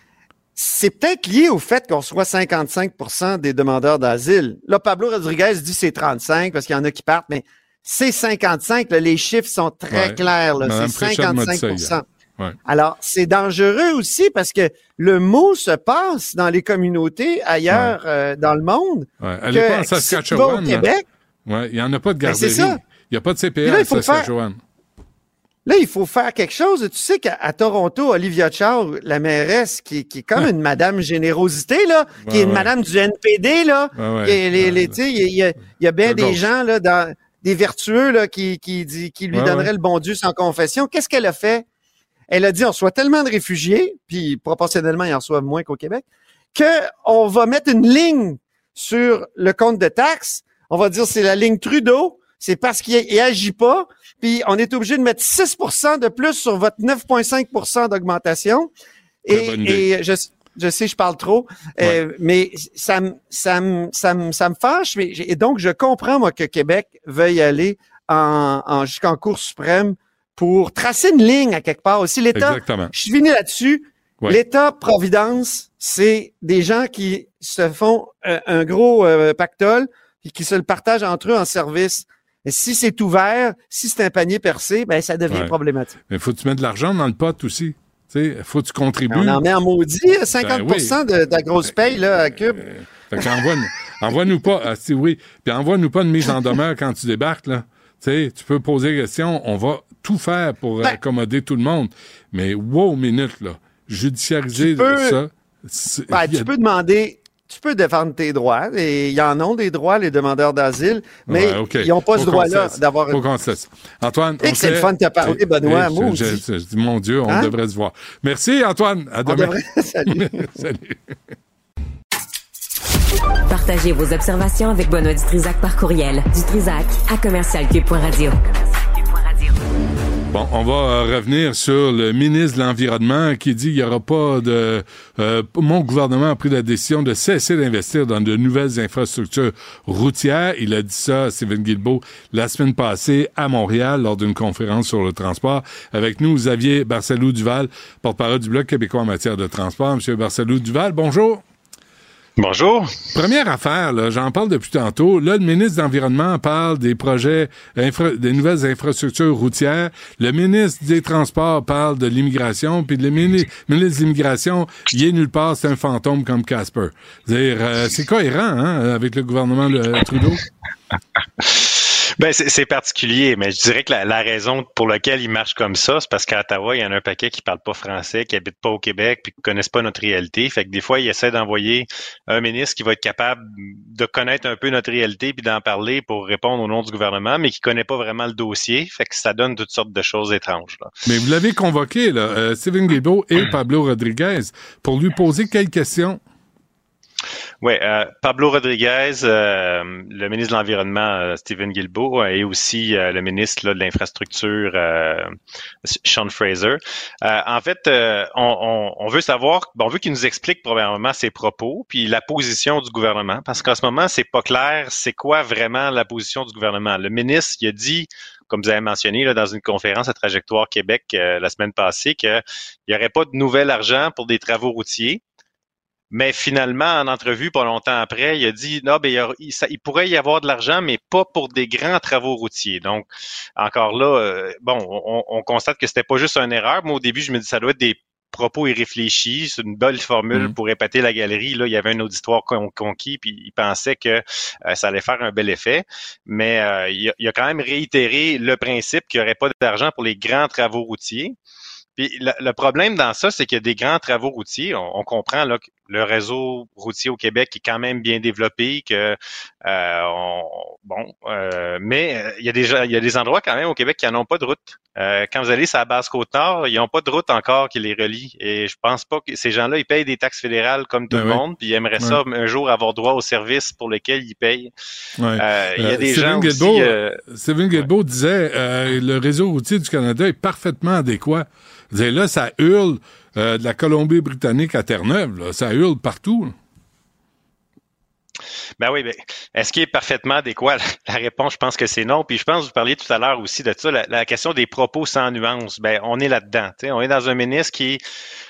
C'est 0.56 0.92
peut-être 0.92 1.28
lié 1.28 1.50
au 1.50 1.58
fait 1.60 1.88
qu'on 1.88 2.02
soit 2.02 2.26
55% 2.26 3.40
des 3.40 3.54
demandeurs 3.54 3.98
d'asile. 4.00 4.58
Là, 4.68 4.80
Pablo 4.80 5.10
Rodriguez 5.10 5.54
dit 5.64 5.74
c'est 5.74 5.92
35 5.92 6.54
parce 6.54 6.66
qu'il 6.68 6.76
y 6.76 6.80
en 6.80 6.84
a 6.84 6.92
qui 6.92 7.02
partent, 7.04 7.26
mais 7.30 7.44
c'est 7.82 8.12
55. 8.12 8.92
là, 8.92 9.00
les 9.00 9.18
chiffres 9.18 9.50
sont 9.50 9.72
très 9.72 10.10
Ouais. 10.10 10.16
clairs. 10.16 10.58
C'est 10.70 10.92
Fréchette 10.92 11.34
m'a 11.34 11.46
dit 11.46 11.58
ça 11.58 11.68
55 11.68 11.80
hier. 11.80 12.04
Ouais. 12.40 12.52
alors, 12.66 12.98
c'est 13.00 13.26
dangereux 13.28 13.94
aussi 13.96 14.30
parce 14.34 14.52
que 14.54 14.70
le 14.98 15.20
mot 15.20 15.54
se 15.54 15.72
passe 15.72 16.36
dans 16.36 16.50
les 16.50 16.62
communautés 16.64 17.44
ailleurs 17.44 18.04
euh, 18.06 18.36
dans 18.36 18.56
le 18.56 18.64
monde. 18.64 19.06
Ouais. 19.22 19.38
Allez 19.42 19.62
pas 19.62 19.78
en 19.78 19.82
que 19.82 19.88
si 19.88 19.96
Saskatchewan. 19.96 20.64
au. 20.64 20.68
Québec, 20.68 21.06
il 21.46 21.70
n'y 21.74 21.82
en 21.82 21.94
a 21.94 22.00
pas 22.00 22.14
de 22.14 22.20
Ben, 22.20 22.30
garderie. 22.32 22.52
ça. 22.52 22.78
Il 23.12 23.14
n'y 23.14 23.18
a 23.18 23.22
pas 23.22 23.34
de 23.34 23.38
CPA 23.40 23.62
là, 23.62 23.74
à 23.76 23.86
faire- 23.86 24.04
Saskatchewan. 24.04 24.54
Là, 25.66 25.76
il 25.80 25.88
faut 25.88 26.06
faire 26.06 26.34
quelque 26.34 26.54
chose. 26.54 26.88
Tu 26.92 26.98
sais 26.98 27.20
qu'à 27.20 27.54
Toronto, 27.54 28.12
Olivia 28.14 28.50
Chow, 28.52 28.96
la 29.04 29.20
mairesse, 29.20 29.82
qui, 29.82 30.06
qui 30.08 30.20
est 30.20 30.24
comme 30.24 30.46
une 30.48 30.60
madame 30.62 31.00
générosité, 31.02 31.86
là, 31.88 32.06
qui 32.30 32.38
est 32.40 32.44
une 32.44 32.50
ouais. 32.50 32.54
madame 32.56 32.82
du 32.82 32.98
NPD, 32.98 33.64
là, 33.64 33.90
Ouais, 33.98 34.26
les- 34.26 34.72
les- 34.72 34.84
il 34.84 35.34
y 35.36 35.44
a- 35.44 35.54
y, 35.80 35.92
bien 35.92 36.10
De 36.10 36.14
des 36.16 36.24
gauche. 36.24 36.36
gens, 36.36 36.64
là, 36.64 36.80
dans, 36.80 37.14
des 37.44 37.56
vertueux, 37.56 38.12
là, 38.12 38.28
qui, 38.28 38.58
qui, 38.60 38.86
dit- 38.86 39.12
qui 39.12 39.28
lui 39.28 39.38
donneraient 39.44 39.74
le 39.74 39.78
bon 39.78 40.00
Dieu 40.00 40.16
sans 40.16 40.32
confession. 40.32 40.88
Qu'est-ce 40.88 41.10
qu'elle 41.10 41.26
a 41.26 41.34
fait? 41.34 41.66
Elle 42.30 42.46
a 42.46 42.52
dit, 42.54 42.64
on 42.64 42.70
reçoit 42.70 42.92
tellement 42.92 43.22
de 43.24 43.30
réfugiés, 43.30 43.96
puis 44.08 44.38
proportionnellement, 44.38 45.04
ils 45.04 45.14
en 45.14 45.18
reçoivent 45.18 45.44
moins 45.44 45.62
qu'au 45.64 45.76
Québec, 45.76 46.06
qu'on 46.58 47.28
va 47.28 47.46
mettre 47.46 47.70
une 47.70 47.88
ligne 47.88 48.38
sur 48.74 49.28
le 49.36 49.54
compte 49.54 49.78
de 49.78 49.88
taxes. 49.90 50.42
On 50.70 50.78
va 50.78 50.90
dire, 50.90 51.06
c'est 51.06 51.22
la 51.22 51.36
ligne 51.36 51.60
Trudeau. 51.60 52.20
C'est 52.40 52.56
parce 52.56 52.82
qu'il 52.82 52.96
il 53.10 53.20
agit 53.20 53.52
pas. 53.52 53.88
Puis 54.24 54.42
on 54.48 54.58
est 54.58 54.74
obligé 54.74 54.98
de 54.98 55.02
mettre 55.02 55.22
6% 55.22 56.00
de 56.00 56.08
plus 56.08 56.32
sur 56.32 56.56
votre 56.58 56.78
9,5% 56.78 57.90
d'augmentation. 57.90 58.72
Et, 59.26 59.50
et 59.98 60.02
je, 60.02 60.14
je 60.58 60.70
sais, 60.70 60.88
je 60.88 60.96
parle 60.96 61.18
trop, 61.18 61.46
euh, 61.82 62.14
mais 62.20 62.52
ça 62.74 63.02
me, 63.02 63.16
ça 63.30 63.60
me, 63.60 63.90
ça 63.92 64.14
me, 64.14 64.32
ça 64.32 64.48
me 64.48 64.56
fâche. 64.56 64.96
Mais, 64.96 65.12
et 65.18 65.36
donc, 65.36 65.60
je 65.60 65.72
comprends, 65.72 66.20
moi, 66.20 66.32
que 66.32 66.46
Québec 66.46 67.02
veuille 67.06 67.42
aller 67.42 67.78
en, 68.08 68.64
en, 68.66 68.86
jusqu'en 68.86 69.18
Cour 69.18 69.38
suprême 69.38 69.96
pour 70.38 70.72
tracer 70.72 71.10
une 71.10 71.22
ligne 71.22 71.54
à 71.54 71.60
quelque 71.60 71.82
part. 71.82 72.00
Aussi, 72.00 72.22
l'État, 72.22 72.52
Exactement. 72.54 72.88
je 72.94 73.02
suis 73.02 73.12
venu 73.12 73.28
là-dessus. 73.28 73.92
Ouais. 74.22 74.32
L'État-providence, 74.32 75.72
c'est 75.80 76.34
des 76.42 76.62
gens 76.62 76.86
qui 76.90 77.28
se 77.42 77.68
font 77.68 78.08
euh, 78.26 78.40
un 78.48 78.64
gros 78.64 79.06
euh, 79.06 79.34
pactole 79.34 79.90
et 80.24 80.30
qui 80.30 80.46
se 80.46 80.56
le 80.56 80.64
partagent 80.64 81.04
entre 81.04 81.30
eux 81.30 81.38
en 81.38 81.44
service. 81.44 82.06
Si 82.46 82.76
c'est 82.76 83.00
ouvert, 83.02 83.54
si 83.70 83.88
c'est 83.90 84.04
un 84.04 84.10
panier 84.10 84.40
percé, 84.40 84.86
ben 84.86 85.02
ça 85.02 85.16
devient 85.18 85.40
Ouais. 85.42 85.46
problématique. 85.46 86.00
Mais 86.10 86.20
faut 86.20 86.34
que 86.34 86.38
tu 86.40 86.48
mettes 86.48 86.58
de 86.58 86.64
l'argent 86.64 86.94
dans 86.94 87.08
le 87.08 87.14
pot 87.14 87.42
aussi. 87.44 87.74
Tu 88.12 88.20
sais, 88.34 88.38
faut 88.44 88.62
que 88.62 88.68
tu 88.68 88.74
contribues. 88.74 89.16
On 89.18 89.28
en 89.28 89.42
met 89.42 89.54
en 89.54 89.62
maudit, 89.62 90.00
50 90.24 90.60
Ben 90.68 90.76
oui. 90.76 90.82
de, 91.06 91.26
de 91.26 91.32
la 91.32 91.42
grosse 91.42 91.72
paye 91.72 91.98
là, 91.98 92.20
à 92.20 92.30
Cube. 92.30 92.58
Fait 93.10 93.18
qu'envoie- 93.20 93.56
envoie-nous 94.02 94.40
pas, 94.40 94.62
ah, 94.66 94.76
si 94.76 94.94
oui, 94.94 95.18
puis 95.44 95.54
envoie-nous 95.54 95.90
pas 95.90 96.02
une 96.02 96.12
mise 96.12 96.30
en 96.30 96.42
demeure 96.42 96.76
quand 96.76 96.94
tu 96.94 97.06
débarques, 97.08 97.48
là. 97.48 97.66
Tu 98.02 98.12
sais, 98.12 98.32
tu 98.36 98.44
peux 98.44 98.60
poser 98.60 98.92
des 98.96 99.02
questions, 99.02 99.42
on 99.50 99.56
va 99.56 99.80
tout 100.02 100.18
faire 100.18 100.54
pour 100.54 100.80
Ben- 100.80 100.88
accommoder 100.88 101.42
tout 101.42 101.56
le 101.56 101.62
monde. 101.64 101.88
Mais 102.34 102.54
wow, 102.54 102.96
minute, 102.98 103.40
là. 103.40 103.58
Judiciariser 103.88 104.72
Tu 104.72 104.78
peux- 104.78 105.10
ça. 105.10 105.28
Ben, 106.10 106.26
il 106.30 106.36
a- 106.36 106.40
tu 106.40 106.44
peux 106.46 106.58
demander, 106.58 107.22
tu 107.48 107.60
peux 107.60 107.76
défendre 107.76 108.14
tes 108.16 108.34
droits. 108.34 108.70
Et 108.76 109.12
ils 109.12 109.22
en 109.22 109.40
ont 109.42 109.56
des 109.56 109.70
droits, 109.70 110.00
les 110.00 110.10
demandeurs 110.12 110.54
d'asile, 110.54 111.02
mais 111.28 111.46
Ouais, 111.52 111.58
OK. 111.58 111.74
ils 111.76 111.88
n'ont 111.90 112.02
pas 112.02 112.18
ce 112.18 112.26
droit-là 112.26 112.70
d'avoir 112.80 113.10
Faut 113.10 113.22
qu'on 113.22 113.38
cesse. 113.38 113.70
Antoine, 114.02 114.38
Et 114.44 114.56
c'est 114.56 114.72
le 114.72 114.76
fun 114.78 114.94
de 114.94 114.98
te 114.98 115.10
parler, 115.10 115.46
Benoît, 115.46 115.90
maudit. 115.90 116.18
je- 116.18 116.36
je- 116.54 116.60
je 116.60 116.66
dis, 116.66 116.78
mon 116.78 117.00
Dieu, 117.00 117.22
on 117.22 117.30
Hein? 117.30 117.42
devrait 117.44 117.68
se 117.68 117.76
voir. 117.76 117.94
Merci, 118.24 118.64
Antoine. 118.66 119.06
À 119.12 119.20
On 119.20 119.24
demain. 119.24 119.36
devrait- 119.46 119.64
Salut. 119.84 120.30
Salut. 120.56 120.98
Partagez 123.50 123.92
vos 123.92 124.12
observations 124.12 124.70
avec 124.70 124.90
Benoît 124.90 125.14
Dutrisac 125.14 125.56
par 125.62 125.76
courriel. 125.78 126.24
Dutrisac 126.34 126.86
à 127.12 127.18
commercialcube.radio. 127.18 128.32
Bon, 130.34 130.48
on 130.52 130.64
va 130.64 130.74
euh, 130.74 131.16
revenir 131.16 131.54
sur 131.54 131.92
le 131.92 132.12
ministre 132.12 132.58
de 132.58 132.64
l'Environnement 132.64 133.36
qui 133.36 133.54
dit 133.54 133.68
qu'il 133.68 133.76
n'y 133.76 133.84
aura 133.84 134.00
pas 134.00 134.42
de... 134.42 134.82
euh, 135.20 135.44
mon 135.56 135.82
gouvernement 135.82 136.32
a 136.32 136.36
pris 136.36 136.50
la 136.50 136.64
décision 136.64 137.04
de 137.04 137.14
cesser 137.14 137.56
d'investir 137.56 138.08
dans 138.08 138.20
de 138.20 138.36
nouvelles 138.36 138.80
infrastructures 138.80 139.52
routières. 139.86 140.56
Il 140.60 140.74
a 140.74 140.82
dit 140.82 140.92
ça, 140.92 141.30
Stephen 141.30 141.62
Guilbeault, 141.62 142.02
la 142.32 142.48
semaine 142.48 142.74
passée 142.74 143.28
à 143.36 143.48
Montréal 143.48 144.02
lors 144.02 144.18
d'une 144.18 144.34
conférence 144.34 144.88
sur 144.88 145.04
le 145.04 145.14
transport. 145.14 145.62
Avec 145.92 146.20
nous, 146.20 146.34
Xavier 146.34 146.84
Barcelou-Duval, 146.84 147.68
porte-parole 148.02 148.40
du 148.40 148.50
Bloc 148.50 148.66
québécois 148.66 149.02
en 149.02 149.06
matière 149.06 149.38
de 149.38 149.46
transport. 149.46 149.98
Monsieur 149.98 150.16
Barcelou-Duval, 150.16 150.94
bonjour. 150.94 151.44
Bonjour. 152.36 152.90
Première 153.14 153.48
affaire, 153.48 153.94
là, 153.94 154.10
j'en 154.10 154.32
parle 154.32 154.50
depuis 154.50 154.72
tantôt. 154.72 155.20
Là, 155.20 155.38
le 155.38 155.46
ministre 155.46 155.78
de 155.78 155.82
l'Environnement 155.84 156.40
parle 156.40 156.80
des 156.80 156.96
projets, 156.96 157.48
infra- 157.78 158.16
des 158.18 158.34
nouvelles 158.34 158.66
infrastructures 158.66 159.36
routières. 159.36 159.92
Le 160.20 160.32
ministre 160.32 160.84
des 160.84 161.04
Transports 161.04 161.64
parle 161.64 162.00
de 162.00 162.08
l'immigration. 162.08 162.84
Puis 162.84 162.98
le 162.98 163.12
mini- 163.12 163.46
ministre 163.70 164.00
de 164.00 164.06
l'Immigration, 164.06 164.66
il 164.94 165.04
est 165.06 165.12
nulle 165.12 165.30
part, 165.30 165.56
c'est 165.56 165.68
un 165.68 165.76
fantôme 165.76 166.24
comme 166.24 166.44
Casper. 166.44 166.88
C'est-à-dire, 167.28 167.58
euh, 167.60 167.88
c'est 167.88 168.06
cohérent 168.06 168.40
hein, 168.40 168.94
avec 168.96 169.14
le 169.16 169.22
gouvernement 169.24 169.70
de 169.70 170.04
Trudeau? 170.04 170.32
Ben, 172.20 172.32
c'est 172.34 172.66
particulier, 172.66 173.36
mais 173.36 173.52
je 173.52 173.62
dirais 173.62 173.84
que 173.84 173.92
la, 173.92 174.06
la 174.06 174.22
raison 174.22 174.66
pour 174.76 174.88
laquelle 174.88 175.22
il 175.22 175.30
marche 175.30 175.54
comme 175.54 175.76
ça, 175.76 176.00
c'est 176.00 176.10
parce 176.10 176.26
qu'à 176.26 176.42
Ottawa, 176.42 176.76
il 176.76 176.82
y 176.82 176.86
en 176.86 176.92
a 176.92 176.98
un 176.98 177.02
paquet 177.02 177.30
qui 177.30 177.42
parlent 177.42 177.64
pas 177.64 177.74
français, 177.74 178.26
qui 178.26 178.36
habitent 178.36 178.60
pas 178.62 178.70
au 178.70 178.80
Québec, 178.80 179.22
puis 179.24 179.34
qui 179.34 179.42
connaissent 179.42 179.70
pas 179.70 179.82
notre 179.82 180.02
réalité. 180.02 180.50
Fait 180.50 180.66
que 180.66 180.70
des 180.70 180.82
fois, 180.82 181.00
il 181.00 181.08
essaie 181.08 181.32
d'envoyer 181.32 181.86
un 182.28 182.42
ministre 182.42 182.76
qui 182.76 182.84
va 182.84 182.94
être 182.94 183.02
capable 183.02 183.42
de 183.58 184.06
connaître 184.06 184.48
un 184.48 184.56
peu 184.56 184.70
notre 184.70 184.92
réalité 184.92 185.34
puis 185.34 185.44
d'en 185.44 185.62
parler 185.62 186.02
pour 186.02 186.28
répondre 186.28 186.64
au 186.64 186.68
nom 186.68 186.82
du 186.82 186.92
gouvernement, 186.92 187.40
mais 187.40 187.50
qui 187.50 187.60
connaît 187.60 187.84
pas 187.84 187.98
vraiment 187.98 188.26
le 188.26 188.34
dossier. 188.34 188.88
Fait 188.92 189.06
que 189.06 189.16
ça 189.16 189.34
donne 189.34 189.56
toutes 189.56 189.72
sortes 189.72 189.92
de 189.92 190.02
choses 190.02 190.32
étranges. 190.34 190.78
Là. 190.82 190.90
Mais 191.08 191.18
vous 191.18 191.30
l'avez 191.30 191.54
convoqué, 191.54 192.12
là, 192.12 192.22
euh, 192.22 192.56
Stephen 192.56 192.88
Guilbeault 192.88 193.26
et 193.30 193.46
Pablo 193.50 193.84
Rodriguez, 193.84 194.42
pour 194.82 195.00
lui 195.00 195.10
poser 195.10 195.48
quelques 195.48 195.74
questions. 195.74 196.20
Oui, 197.62 197.74
euh, 197.82 198.06
Pablo 198.22 198.52
Rodriguez, 198.52 199.24
euh, 199.24 199.84
le 200.10 200.28
ministre 200.30 200.54
de 200.54 200.58
l'Environnement, 200.58 201.16
euh, 201.20 201.36
Stephen 201.36 201.72
Guilbeault, 201.72 202.26
et 202.26 202.44
aussi 202.44 202.90
le 202.92 203.22
ministre 203.22 203.74
de 203.74 203.80
l'Infrastructure, 203.80 204.74
Sean 206.04 206.30
Fraser. 206.30 206.78
En 207.22 207.60
fait, 207.62 207.90
on, 208.36 209.08
veut 209.10 209.22
savoir, 209.22 209.72
on 209.80 209.88
veut 209.88 210.00
qu'il 210.00 210.12
nous 210.12 210.26
explique 210.26 210.62
probablement 210.64 211.14
ses 211.14 211.32
propos, 211.32 211.86
puis 211.88 212.08
la 212.08 212.22
position 212.22 212.82
du 212.82 212.90
gouvernement, 212.92 213.42
parce 213.44 213.62
qu'en 213.62 213.76
ce 213.76 213.86
moment, 213.86 214.08
c'est 214.08 214.24
pas 214.24 214.42
clair, 214.42 214.88
c'est 214.90 215.14
quoi 215.14 215.44
vraiment 215.44 215.90
la 215.90 216.06
position 216.06 216.46
du 216.46 216.54
gouvernement. 216.54 216.98
Le 216.98 217.10
ministre, 217.10 217.58
il 217.62 217.70
a 217.70 217.72
dit, 217.72 218.08
comme 218.48 218.62
vous 218.62 218.70
avez 218.70 218.82
mentionné 218.82 219.32
dans 219.34 219.46
une 219.46 219.62
conférence 219.62 220.10
à 220.10 220.14
Trajectoire 220.14 220.68
Québec 220.70 221.06
la 221.14 221.50
semaine 221.50 221.74
passée, 221.74 222.16
qu'il 222.16 222.42
n'y 222.88 222.96
aurait 222.96 223.10
pas 223.10 223.26
de 223.26 223.32
nouvel 223.34 223.70
argent 223.70 224.10
pour 224.16 224.28
des 224.28 224.40
travaux 224.40 224.72
routiers. 224.72 225.22
Mais 226.14 226.32
finalement, 226.32 227.02
en 227.02 227.08
entrevue, 227.08 227.50
pas 227.52 227.66
longtemps 227.66 228.00
après, 228.00 228.40
il 228.40 228.46
a 228.46 228.52
dit 228.52 228.82
non, 228.84 228.98
ben, 228.98 229.10
il, 229.10 229.16
y 229.16 229.20
aura- 229.20 229.34
il- 229.40 229.52
ça- 229.52 229.68
il 229.70 229.80
pourrait 229.80 230.08
y 230.08 230.16
avoir 230.16 230.42
de 230.42 230.48
l'argent, 230.48 230.82
mais 230.82 231.00
pas 231.10 231.26
pour 231.26 231.50
des 231.50 231.68
grands 231.68 232.00
travaux 232.00 232.36
routiers. 232.36 232.80
Donc, 232.80 233.06
encore 233.56 233.92
là, 233.98 234.06
euh, 234.20 234.54
bon, 234.62 234.78
on, 234.90 235.24
on 235.28 235.42
constate 235.42 235.78
que 235.80 235.88
c'était 235.88 236.04
pas 236.04 236.18
juste 236.18 236.38
une 236.38 236.54
erreur. 236.54 236.86
Moi, 236.86 236.96
au 236.98 237.00
début, 237.00 237.22
je 237.22 237.32
me 237.32 237.40
dis 237.40 237.46
ça 237.46 237.60
doit 237.60 237.72
être 237.72 237.80
des 237.80 237.96
propos 238.32 238.66
irréfléchis, 238.68 239.50
c'est 239.50 239.62
une 239.64 239.76
belle 239.76 240.00
formule 240.00 240.44
Mhm. 240.48 240.54
pour 240.56 240.70
épater 240.70 241.02
la 241.02 241.14
galerie. 241.14 241.54
Là, 241.56 241.68
il 241.68 241.72
y 241.72 241.78
avait 241.78 241.92
un 241.96 242.00
auditoire 242.00 242.44
con- 242.44 242.72
conquis, 242.76 243.18
puis 243.20 243.36
il 243.46 243.52
pensait 243.52 243.96
que 243.96 244.10
euh, 244.66 244.76
ça 244.76 244.88
allait 244.90 245.02
faire 245.02 245.22
un 245.22 245.32
bel 245.32 245.50
effet. 245.50 245.84
Mais 246.26 246.60
euh, 246.60 246.90
il, 246.90 247.10
a, 247.10 247.14
il 247.20 247.28
a 247.28 247.32
quand 247.32 247.46
même 247.46 247.60
réitéré 247.62 248.38
le 248.40 248.56
principe 248.58 249.08
qu'il 249.08 249.20
n'y 249.20 249.26
aurait 249.26 249.36
pas 249.36 249.50
d'argent 249.62 249.90
pour 249.94 250.04
les 250.04 250.16
grands 250.16 250.48
travaux 250.48 250.84
routiers. 250.84 251.34
Puis 251.96 252.18
le, 252.20 252.32
le 252.40 252.54
problème 252.54 252.96
dans 252.96 253.14
ça, 253.14 253.30
c'est 253.30 253.46
qu'il 253.46 253.56
y 253.58 253.58
a 253.58 253.62
des 253.62 253.76
grands 253.76 254.00
travaux 254.00 254.32
routiers. 254.32 254.74
On, 254.74 254.98
on 254.98 255.04
comprend 255.04 255.46
là, 255.46 255.60
que 255.60 255.68
le 255.88 256.04
réseau 256.04 256.68
routier 256.76 257.10
au 257.10 257.18
Québec 257.18 257.50
est 257.56 257.62
quand 257.64 257.80
même 257.80 258.02
bien 258.02 258.20
développé, 258.20 258.84
que 258.88 259.16
euh, 259.66 260.02
on, 260.06 260.44
bon, 260.84 261.14
euh, 261.28 261.78
mais 261.82 262.16
euh, 262.16 262.32
il 262.40 262.46
y 262.46 262.50
a 262.50 262.52
déjà 262.52 262.86
il 262.86 262.92
y 262.92 262.96
a 262.96 263.00
des 263.00 263.18
endroits 263.18 263.42
quand 263.42 263.56
même 263.56 263.68
au 263.68 263.74
Québec 263.74 263.98
qui 263.98 264.06
n'en 264.06 264.22
ont 264.22 264.26
pas 264.26 264.38
de 264.38 264.46
route. 264.46 264.80
Euh, 264.98 265.26
quand 265.32 265.42
vous 265.42 265.50
allez 265.50 265.66
sur 265.66 265.80
la 265.80 265.86
basse 265.86 266.10
côte 266.10 266.34
nord, 266.34 266.68
ils 266.68 266.76
n'ont 266.76 266.88
pas 266.88 267.02
de 267.02 267.10
route 267.10 267.30
encore 267.30 267.70
qui 267.70 267.80
les 267.80 267.94
relie. 267.94 268.36
Et 268.40 268.68
je 268.68 268.76
pense 268.82 269.06
pas 269.06 269.20
que 269.26 269.36
ces 269.36 269.52
gens-là, 269.52 269.78
ils 269.78 269.86
payent 269.86 270.06
des 270.06 270.18
taxes 270.18 270.40
fédérales 270.40 270.86
comme 270.88 271.08
tout 271.08 271.18
Ben 271.18 271.24
le 271.24 271.32
oui. 271.32 271.38
monde, 271.38 271.58
puis 271.58 271.68
ils 271.70 271.74
aimeraient 271.74 272.00
ça 272.00 272.24
un 272.26 272.46
jour 272.46 272.70
avoir 272.70 272.94
droit 272.94 273.14
aux 273.14 273.22
services 273.22 273.74
pour 273.74 273.90
lesquels 273.90 274.24
ils 274.24 274.36
payent. 274.36 274.72
Il 275.18 275.24
y 275.24 275.28
a 275.28 275.98
des 275.98 276.14
Stephen 276.14 276.30
gens 276.30 276.40
aussi. 276.40 276.60
Guilbeault, 276.60 277.36
Stephen 277.36 277.68
Guilbeault 277.68 278.04
disait 278.04 278.52
le 279.00 279.18
réseau 279.18 279.50
routier 279.50 279.80
du 279.80 279.90
Canada 279.90 280.28
est 280.28 280.34
parfaitement 280.34 280.96
adéquat. 280.96 281.46
Disait, 281.92 282.12
là, 282.12 282.28
ça 282.28 282.52
hurle 282.58 282.98
euh, 283.38 283.58
de 283.58 283.64
la 283.64 283.74
Colombie-Britannique 283.74 284.76
à 284.76 284.84
Terre-Neuve. 284.84 285.52
Ça 285.52 285.74
hurle 285.74 285.98
partout. 285.98 286.54
Ben 288.80 288.92
oui, 288.92 289.04
ben, 289.04 289.14
est-ce 289.54 289.72
qu'il 289.72 289.84
est 289.84 289.88
parfaitement 289.88 290.36
adéquat? 290.36 290.78
La 291.08 291.16
réponse, 291.16 291.54
je 291.54 291.58
pense 291.58 291.78
que 291.78 291.86
c'est 291.86 292.06
non. 292.06 292.24
Puis 292.24 292.38
je 292.38 292.44
pense 292.44 292.62
que 292.62 292.66
vous 292.68 292.74
parliez 292.74 292.96
tout 292.96 293.12
à 293.12 293.20
l'heure 293.20 293.40
aussi 293.40 293.64
de 293.64 293.74
ça, 293.78 293.92
la, 293.92 294.26
question 294.26 294.54
des 294.54 294.66
propos 294.66 295.06
sans 295.06 295.32
nuance. 295.32 295.80
Ben, 295.80 296.00
on 296.04 296.20
est 296.20 296.28
là-dedans. 296.28 296.72
On 296.84 297.02
est 297.02 297.08
dans 297.08 297.30
un 297.30 297.36
ministre 297.36 297.72
qui 297.72 298.00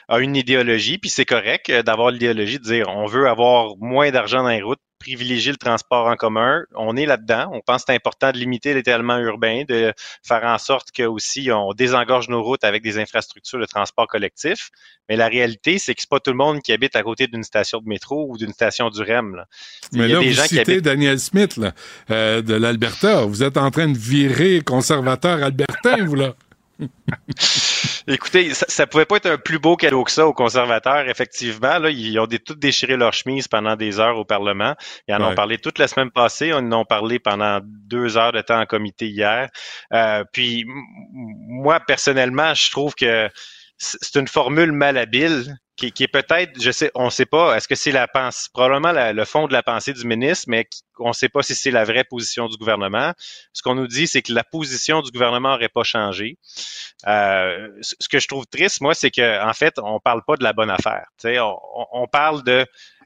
a 0.07 0.19
une 0.19 0.35
idéologie, 0.35 0.97
puis 0.97 1.09
c'est 1.09 1.25
correct 1.25 1.69
euh, 1.69 1.83
d'avoir 1.83 2.11
l'idéologie 2.11 2.59
de 2.59 2.63
dire 2.63 2.87
on 2.89 3.05
veut 3.05 3.27
avoir 3.27 3.75
moins 3.79 4.11
d'argent 4.11 4.43
dans 4.43 4.49
les 4.49 4.61
routes, 4.61 4.79
privilégier 5.03 5.51
le 5.51 5.57
transport 5.57 6.07
en 6.07 6.15
commun. 6.15 6.63
On 6.75 6.95
est 6.95 7.05
là-dedans. 7.05 7.49
On 7.51 7.59
pense 7.59 7.81
que 7.81 7.85
c'est 7.87 7.95
important 7.95 8.31
de 8.31 8.37
limiter 8.37 8.73
l'étalement 8.73 9.17
urbain, 9.17 9.63
de 9.67 9.93
faire 10.25 10.43
en 10.45 10.57
sorte 10.57 10.91
que 10.91 11.03
aussi 11.03 11.51
on 11.51 11.73
désengorge 11.73 12.29
nos 12.29 12.41
routes 12.41 12.63
avec 12.63 12.81
des 12.81 12.97
infrastructures 12.97 13.59
de 13.59 13.65
transport 13.65 14.07
collectif. 14.07 14.69
Mais 15.09 15.17
la 15.17 15.27
réalité, 15.27 15.77
c'est 15.77 15.93
que 15.93 16.01
c'est 16.01 16.09
pas 16.09 16.21
tout 16.21 16.31
le 16.31 16.37
monde 16.37 16.61
qui 16.61 16.71
habite 16.71 16.95
à 16.95 17.03
côté 17.03 17.27
d'une 17.27 17.43
station 17.43 17.79
de 17.79 17.87
métro 17.87 18.27
ou 18.29 18.37
d'une 18.37 18.53
station 18.53 18.89
du 18.89 19.01
REM. 19.01 19.35
Là. 19.35 19.45
Mais 19.91 20.05
Il 20.05 20.09
y 20.09 20.13
a 20.13 20.15
là, 20.15 20.21
des 20.21 20.29
vous 20.29 20.33
gens 20.35 20.43
qui 20.43 20.49
citez 20.49 20.61
habitent 20.61 20.85
Daniel 20.85 21.19
Smith 21.19 21.57
là, 21.57 21.73
euh, 22.09 22.41
de 22.41 22.53
l'Alberta. 22.53 23.25
Vous 23.25 23.43
êtes 23.43 23.57
en 23.57 23.69
train 23.71 23.89
de 23.89 23.97
virer 23.97 24.61
conservateur 24.61 25.43
albertain, 25.43 26.05
vous, 26.05 26.15
là. 26.15 26.35
Écoutez, 28.07 28.53
ça, 28.53 28.65
ça 28.67 28.87
pouvait 28.87 29.05
pas 29.05 29.17
être 29.17 29.25
un 29.27 29.37
plus 29.37 29.59
beau 29.59 29.75
cadeau 29.77 30.03
que 30.03 30.11
ça 30.11 30.27
aux 30.27 30.33
conservateurs, 30.33 31.07
effectivement. 31.09 31.79
Là, 31.79 31.89
ils 31.89 32.19
ont 32.19 32.27
des, 32.27 32.39
tout 32.39 32.55
déchiré 32.55 32.97
leur 32.97 33.13
chemise 33.13 33.47
pendant 33.47 33.75
des 33.75 33.99
heures 33.99 34.17
au 34.17 34.25
Parlement. 34.25 34.75
Ils 35.07 35.15
en 35.15 35.19
Ouais. 35.19 35.25
ont 35.31 35.35
parlé 35.35 35.57
toute 35.57 35.79
la 35.79 35.87
semaine 35.87 36.11
passée. 36.11 36.47
Ils 36.47 36.53
en 36.53 36.71
ont 36.73 36.85
parlé 36.85 37.19
pendant 37.19 37.59
deux 37.63 38.17
heures 38.17 38.33
de 38.33 38.41
temps 38.41 38.59
en 38.59 38.65
comité 38.65 39.07
hier. 39.07 39.49
Euh, 39.93 40.23
puis, 40.33 40.65
moi, 40.67 41.79
personnellement, 41.79 42.53
je 42.53 42.69
trouve 42.71 42.93
que 42.95 43.29
c'est 43.83 44.19
une 44.19 44.27
formule 44.27 44.71
malhabile 44.71 45.57
qui, 45.75 45.91
qui 45.91 46.03
est 46.03 46.07
peut-être, 46.07 46.61
je 46.61 46.69
sais, 46.71 46.91
on 46.95 47.09
sait 47.09 47.25
pas, 47.25 47.55
est-ce 47.57 47.67
que 47.67 47.75
c'est 47.75 47.91
la 47.91 48.07
pensée, 48.07 48.47
probablement 48.53 48.91
le 49.11 49.25
fond 49.25 49.47
de 49.47 49.53
la 49.53 49.63
pensée 49.63 49.91
du 49.93 50.05
ministre, 50.05 50.45
mais 50.47 50.67
on 50.99 51.13
sait 51.13 51.29
pas 51.29 51.41
si 51.41 51.55
c'est 51.55 51.71
la 51.71 51.83
vraie 51.83 52.03
position 52.03 52.47
du 52.47 52.57
gouvernement. 52.57 53.13
Ce 53.53 53.61
qu'on 53.63 53.75
nous 53.75 53.87
dit, 53.87 54.05
c'est 54.07 54.21
que 54.21 54.31
la 54.33 54.43
position 54.43 55.01
du 55.01 55.11
gouvernement 55.11 55.49
n'aurait 55.53 55.69
pas 55.69 55.83
changé. 55.83 56.37
Euh, 57.07 57.69
ce 57.81 58.07
que 58.07 58.19
je 58.19 58.27
trouve 58.27 58.45
triste, 58.45 58.81
moi, 58.81 58.93
c'est 58.93 59.11
que 59.11 59.43
en 59.43 59.53
fait, 59.53 59.75
on 59.79 59.99
parle 59.99 60.21
pas 60.25 60.35
de 60.37 60.43
la 60.43 60.53
bonne 60.53 60.69
affaire. 60.69 61.07
On, 61.25 61.57
on- 61.91 62.07
parle 62.07 62.43
de 62.43 62.65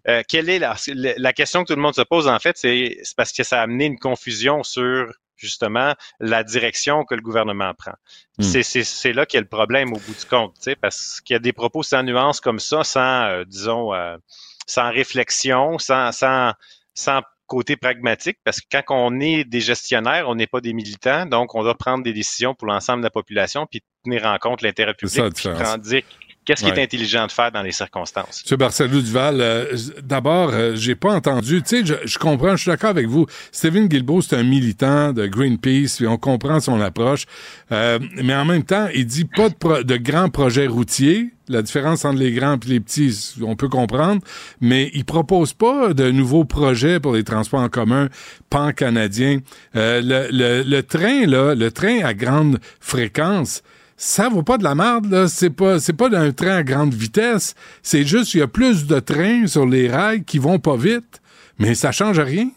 euh, 0.10 0.22
quelle 0.28 0.50
est 0.50 0.60
la, 0.60 0.76
la 0.96 1.34
question 1.34 1.64
que 1.64 1.68
tout 1.74 1.76
le 1.76 1.82
monde 1.82 1.96
se 1.96 2.02
pose, 2.02 2.28
en 2.28 2.40
fait, 2.40 2.58
c'est 2.58 2.98
parce 3.16 3.32
que 3.32 3.44
ça 3.44 3.60
a 3.60 3.64
amené 3.64 3.86
une 3.86 4.00
confusion 4.00 4.64
sur 4.64 5.12
justement 5.38 5.94
la 6.20 6.44
direction 6.44 7.04
que 7.06 7.16
le 7.16 7.22
gouvernement 7.22 7.74
prend. 7.74 7.94
Hmm. 8.38 8.44
C'est- 8.44 8.64
C'est 8.64 8.84
c'est 8.84 9.14
là 9.14 9.26
qu'il 9.26 9.38
y 9.38 9.40
a 9.40 9.42
le 9.42 9.48
problème 9.48 9.94
au 9.94 9.98
bout 10.00 10.14
du 10.20 10.26
compte, 10.26 10.54
tu 10.56 10.64
sais, 10.64 10.76
parce 10.76 11.22
qu'il 11.22 11.34
y 11.34 11.38
a 11.38 11.40
des 11.40 11.54
propos 11.54 11.84
sans 11.84 12.04
nuance 12.04 12.40
comme 12.42 12.60
ça, 12.60 12.84
sans, 12.84 13.24
euh, 13.26 13.44
disons, 13.46 13.94
euh, 13.94 14.18
sans 14.66 14.90
réflexion, 14.92 15.78
sans, 15.80 16.12
sans, 16.12 16.54
sans 16.94 17.22
côté 17.46 17.78
pragmatique, 17.78 18.38
parce 18.44 18.60
que 18.60 18.66
quand 18.70 18.84
on 18.90 19.22
est 19.22 19.46
des 19.46 19.62
gestionnaires, 19.62 20.28
on 20.28 20.36
n'est 20.36 20.48
pas 20.48 20.60
des 20.60 20.74
militants, 20.74 21.26
donc 21.26 21.56
on 21.56 21.64
doit 21.64 21.78
prendre 21.78 22.04
des 22.04 22.12
décisions 22.12 22.54
pour 22.54 22.68
l'ensemble 22.68 23.00
de 23.00 23.06
la 23.06 23.10
population, 23.10 23.66
puis 23.66 23.82
tenir 24.04 24.26
en 24.26 24.38
compte 24.38 24.62
l'intérêt 24.62 24.92
ça, 24.92 24.96
public, 24.96 25.24
puis 25.24 25.32
différence. 25.34 25.62
prendre- 25.62 25.84
dire 25.84 26.02
qu'est-ce 26.48 26.64
qui 26.64 26.72
Ouais. 26.72 26.80
est 26.80 26.84
intelligent 26.84 27.28
de 27.28 27.32
faire 27.32 27.52
dans 27.52 27.62
les 27.62 27.72
circonstances? 27.72 28.42
Monsieur 28.44 28.58
Barcelou 28.58 29.02
Duval, 29.02 29.42
euh, 29.42 29.66
d'abord, 30.02 30.50
euh, 30.54 30.76
j'ai 30.76 30.96
pas 30.96 31.14
entendu, 31.14 31.62
tu 31.62 31.82
sais, 31.82 31.86
je, 31.86 31.94
je 32.06 32.18
comprends, 32.18 32.56
je 32.56 32.62
suis 32.64 32.72
d'accord 32.72 32.90
avec 32.90 33.06
vous. 33.08 33.28
Stephen 33.52 33.88
Guilbeault, 33.88 34.22
c'est 34.22 34.36
un 34.38 34.44
militant 34.44 35.14
de 35.14 35.28
Greenpeace, 35.28 36.02
et 36.02 36.08
on 36.08 36.18
comprend 36.18 36.60
son 36.60 36.82
approche. 36.82 37.26
Euh, 37.72 38.00
mais 38.24 38.34
en 38.34 38.46
même 38.46 38.64
temps, 38.64 38.88
il 38.96 39.06
dit 39.06 39.26
pas 39.26 39.50
de, 39.50 39.56
pro- 39.56 39.84
de 39.84 39.98
grands 39.98 40.30
projets 40.30 40.68
routiers. 40.68 41.32
La 41.50 41.62
différence 41.62 42.04
entre 42.04 42.20
les 42.20 42.34
grands 42.34 42.56
et 42.56 42.68
les 42.68 42.80
petits, 42.82 43.36
on 43.42 43.56
peut 43.56 43.70
comprendre, 43.70 44.22
mais 44.60 44.92
il 44.94 45.06
propose 45.06 45.54
pas 45.54 45.94
de 45.94 46.12
nouveaux 46.12 46.44
projets 46.44 47.00
pour 47.00 47.14
les 47.14 47.24
transports 47.24 47.62
en 47.62 47.70
commun 47.70 48.10
pan-canadiens. 48.50 49.40
Euh, 49.76 50.02
le, 50.04 50.28
le, 50.32 50.64
le 50.64 50.84
train, 50.84 51.26
là, 51.26 51.56
le 51.56 51.72
train 51.72 52.00
à 52.04 52.14
grande 52.14 52.60
fréquence, 52.82 53.64
ça 53.98 54.30
vaut 54.30 54.44
pas 54.44 54.60
de 54.60 54.64
la 54.64 54.76
merde, 54.76 55.10
là. 55.10 55.28
C'est 55.28 55.50
pas, 55.50 55.78
pas 55.98 56.10
d'un 56.10 56.32
train 56.32 56.58
à 56.58 56.64
grande 56.64 56.94
vitesse. 56.94 57.56
C'est 57.82 58.06
juste, 58.06 58.36
il 58.36 58.40
y 58.40 58.44
a 58.44 58.48
plus 58.48 58.86
de 58.86 59.00
trains 59.00 59.48
sur 59.48 59.66
les 59.66 59.90
rails 59.90 60.24
qui 60.24 60.38
vont 60.38 60.60
pas 60.60 60.78
vite. 60.78 61.20
Mais 61.58 61.74
ça 61.74 61.92
change 61.92 62.20
rien. 62.20 62.50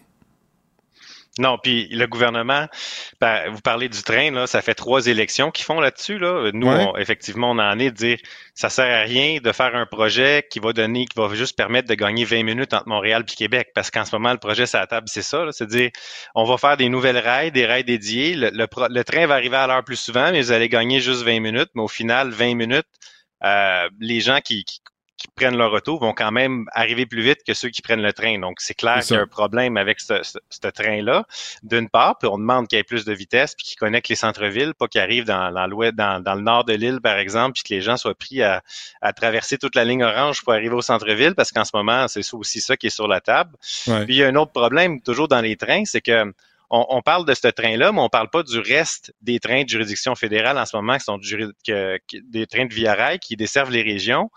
Non, 1.40 1.56
puis 1.56 1.88
le 1.90 2.06
gouvernement, 2.06 2.66
ben, 3.20 3.48
vous 3.50 3.62
parlez 3.62 3.88
du 3.88 4.02
train, 4.02 4.30
là, 4.30 4.46
ça 4.46 4.60
fait 4.60 4.74
trois 4.74 5.06
élections 5.06 5.50
qu'ils 5.50 5.64
font 5.64 5.80
là-dessus. 5.80 6.18
Là. 6.18 6.50
Nous, 6.52 6.66
Ouais. 6.66 6.84
on- 6.84 6.96
effectivement, 6.98 7.50
on 7.52 7.58
en 7.58 7.78
est 7.78 7.90
de 7.90 7.96
dire 7.96 8.18
ça 8.54 8.68
sert 8.68 8.84
à 8.94 9.00
rien 9.04 9.38
de 9.42 9.50
faire 9.52 9.74
un 9.74 9.86
projet 9.86 10.46
qui 10.50 10.58
va 10.58 10.74
donner, 10.74 11.06
qui 11.06 11.18
va 11.18 11.32
juste 11.34 11.56
permettre 11.56 11.88
de 11.88 11.94
gagner 11.94 12.24
20 12.24 12.42
minutes 12.42 12.74
entre 12.74 12.88
Montréal 12.88 13.24
et 13.26 13.34
Québec. 13.34 13.70
Parce 13.74 13.90
qu'en 13.90 14.04
ce 14.04 14.14
moment, 14.14 14.32
le 14.32 14.38
projet 14.38 14.66
sur 14.66 14.78
la 14.78 14.86
table, 14.86 15.06
c'est 15.08 15.22
ça. 15.22 15.44
là, 15.46 15.52
C'est 15.52 15.64
de 15.66 15.70
dire 15.70 15.90
on 16.34 16.44
va 16.44 16.58
faire 16.58 16.76
des 16.76 16.90
nouvelles 16.90 17.18
rails, 17.18 17.50
des 17.52 17.64
rails 17.64 17.84
dédiés. 17.84 18.34
Le, 18.34 18.50
le 18.52 18.66
pro- 18.66 18.88
le 18.90 19.02
train 19.04 19.26
va 19.26 19.34
arriver 19.34 19.56
à 19.56 19.66
l'heure 19.66 19.82
plus 19.82 19.96
souvent, 19.96 20.30
mais 20.32 20.42
vous 20.42 20.52
allez 20.52 20.68
gagner 20.68 21.00
juste 21.00 21.22
20 21.22 21.40
minutes. 21.40 21.70
Mais 21.74 21.82
au 21.82 21.88
final, 21.88 22.30
20 22.30 22.54
minutes, 22.54 22.84
euh, 23.42 23.88
les 23.98 24.20
gens 24.20 24.40
qui, 24.44 24.64
qui, 24.64 24.80
qui 25.20 25.28
prennent 25.36 25.56
leur 25.59 25.70
auto 25.74 25.98
vont 25.98 26.14
quand 26.14 26.32
même 26.32 26.64
arriver 26.72 27.05
plus 27.05 27.20
vite 27.20 27.40
que 27.47 27.52
ceux 27.52 27.68
qui 27.68 27.82
prennent 27.82 28.01
le 28.01 28.14
train. 28.14 28.38
Donc, 28.38 28.60
c'est 28.62 28.72
clair 28.72 28.94
qu'il 29.02 29.16
y 29.16 29.18
a 29.18 29.22
un 29.22 29.26
problème 29.26 29.76
avec 29.76 30.01
ce, 30.01 30.22
ce- 30.22 30.38
ce 30.48 30.68
train-là, 30.68 31.26
d'une 31.62 31.90
part, 31.90 32.16
puis 32.18 32.26
on 32.26 32.38
demande 32.38 32.68
qu'il 32.68 32.78
y 32.78 32.80
ait 32.80 32.84
plus 32.84 33.05
de 33.05 33.12
vitesse, 33.12 33.55
puis 33.55 33.66
qu'il 33.66 33.76
connecte 33.76 34.09
les 34.09 34.16
centres-villes, 34.16 34.72
pas 34.72 34.88
qu'il 34.88 35.02
arrive 35.02 35.24
dans, 35.26 35.52
dans, 35.52 35.66
l'ouest- 35.66 35.94
dans, 35.94 36.22
dans 36.22 36.34
le 36.34 36.40
nord 36.40 36.64
de 36.64 36.72
l'île, 36.72 37.01
par 37.02 37.18
exemple, 37.18 37.52
puis 37.52 37.64
que 37.64 37.74
les 37.74 37.82
gens 37.82 37.98
soient 37.98 38.14
pris 38.14 38.42
à, 38.42 38.62
à 39.02 39.12
traverser 39.12 39.59
toute 39.59 39.74
la 39.74 39.84
ligne 39.84 40.02
orange 40.02 40.42
pour 40.42 40.55
arriver 40.55 40.74
au 40.74 40.80
centre-ville, 40.80 41.34
parce 41.34 41.52
qu'en 41.52 41.64
ce 41.66 41.72
moment, 41.74 42.09
c'est 42.09 42.24
aussi 42.32 42.62
ça 42.62 42.78
qui 42.78 42.86
est 42.86 42.90
sur 42.90 43.06
la 43.06 43.20
table. 43.20 43.55
Ouais. 43.88 44.06
Puis 44.06 44.14
il 44.14 44.18
y 44.18 44.24
a 44.24 44.28
un 44.28 44.36
autre 44.36 44.52
problème, 44.52 45.02
toujours 45.02 45.28
dans 45.28 45.42
les 45.42 45.56
trains, 45.56 45.84
c'est 45.84 46.01
que 46.01 46.32
on, 46.72 46.86
on 46.88 47.02
parle 47.02 47.26
de 47.26 47.34
ce 47.34 47.48
train-là, 47.48 47.90
mais 47.92 48.01
on 48.01 48.09
parle 48.09 48.30
pas 48.30 48.44
du 48.44 48.59
reste 48.60 49.12
des 49.20 49.40
trains 49.40 49.64
de 49.64 49.68
juridiction 49.68 50.14
fédérale 50.14 50.56
en 50.56 50.64
ce 50.64 50.76
moment, 50.76 50.97
qui 50.97 51.05
sont 51.05 51.18
du 51.18 51.28
juri- 51.28 51.52
que- 51.66 51.98
que- 52.10 52.18
des 52.30 52.47
trains 52.47 52.64
de 52.66 52.72
Via 52.72 52.94
Rail 52.94 53.18
qui 53.18 53.34
desservent 53.36 53.72
les 53.72 53.82
régions. 53.82 54.30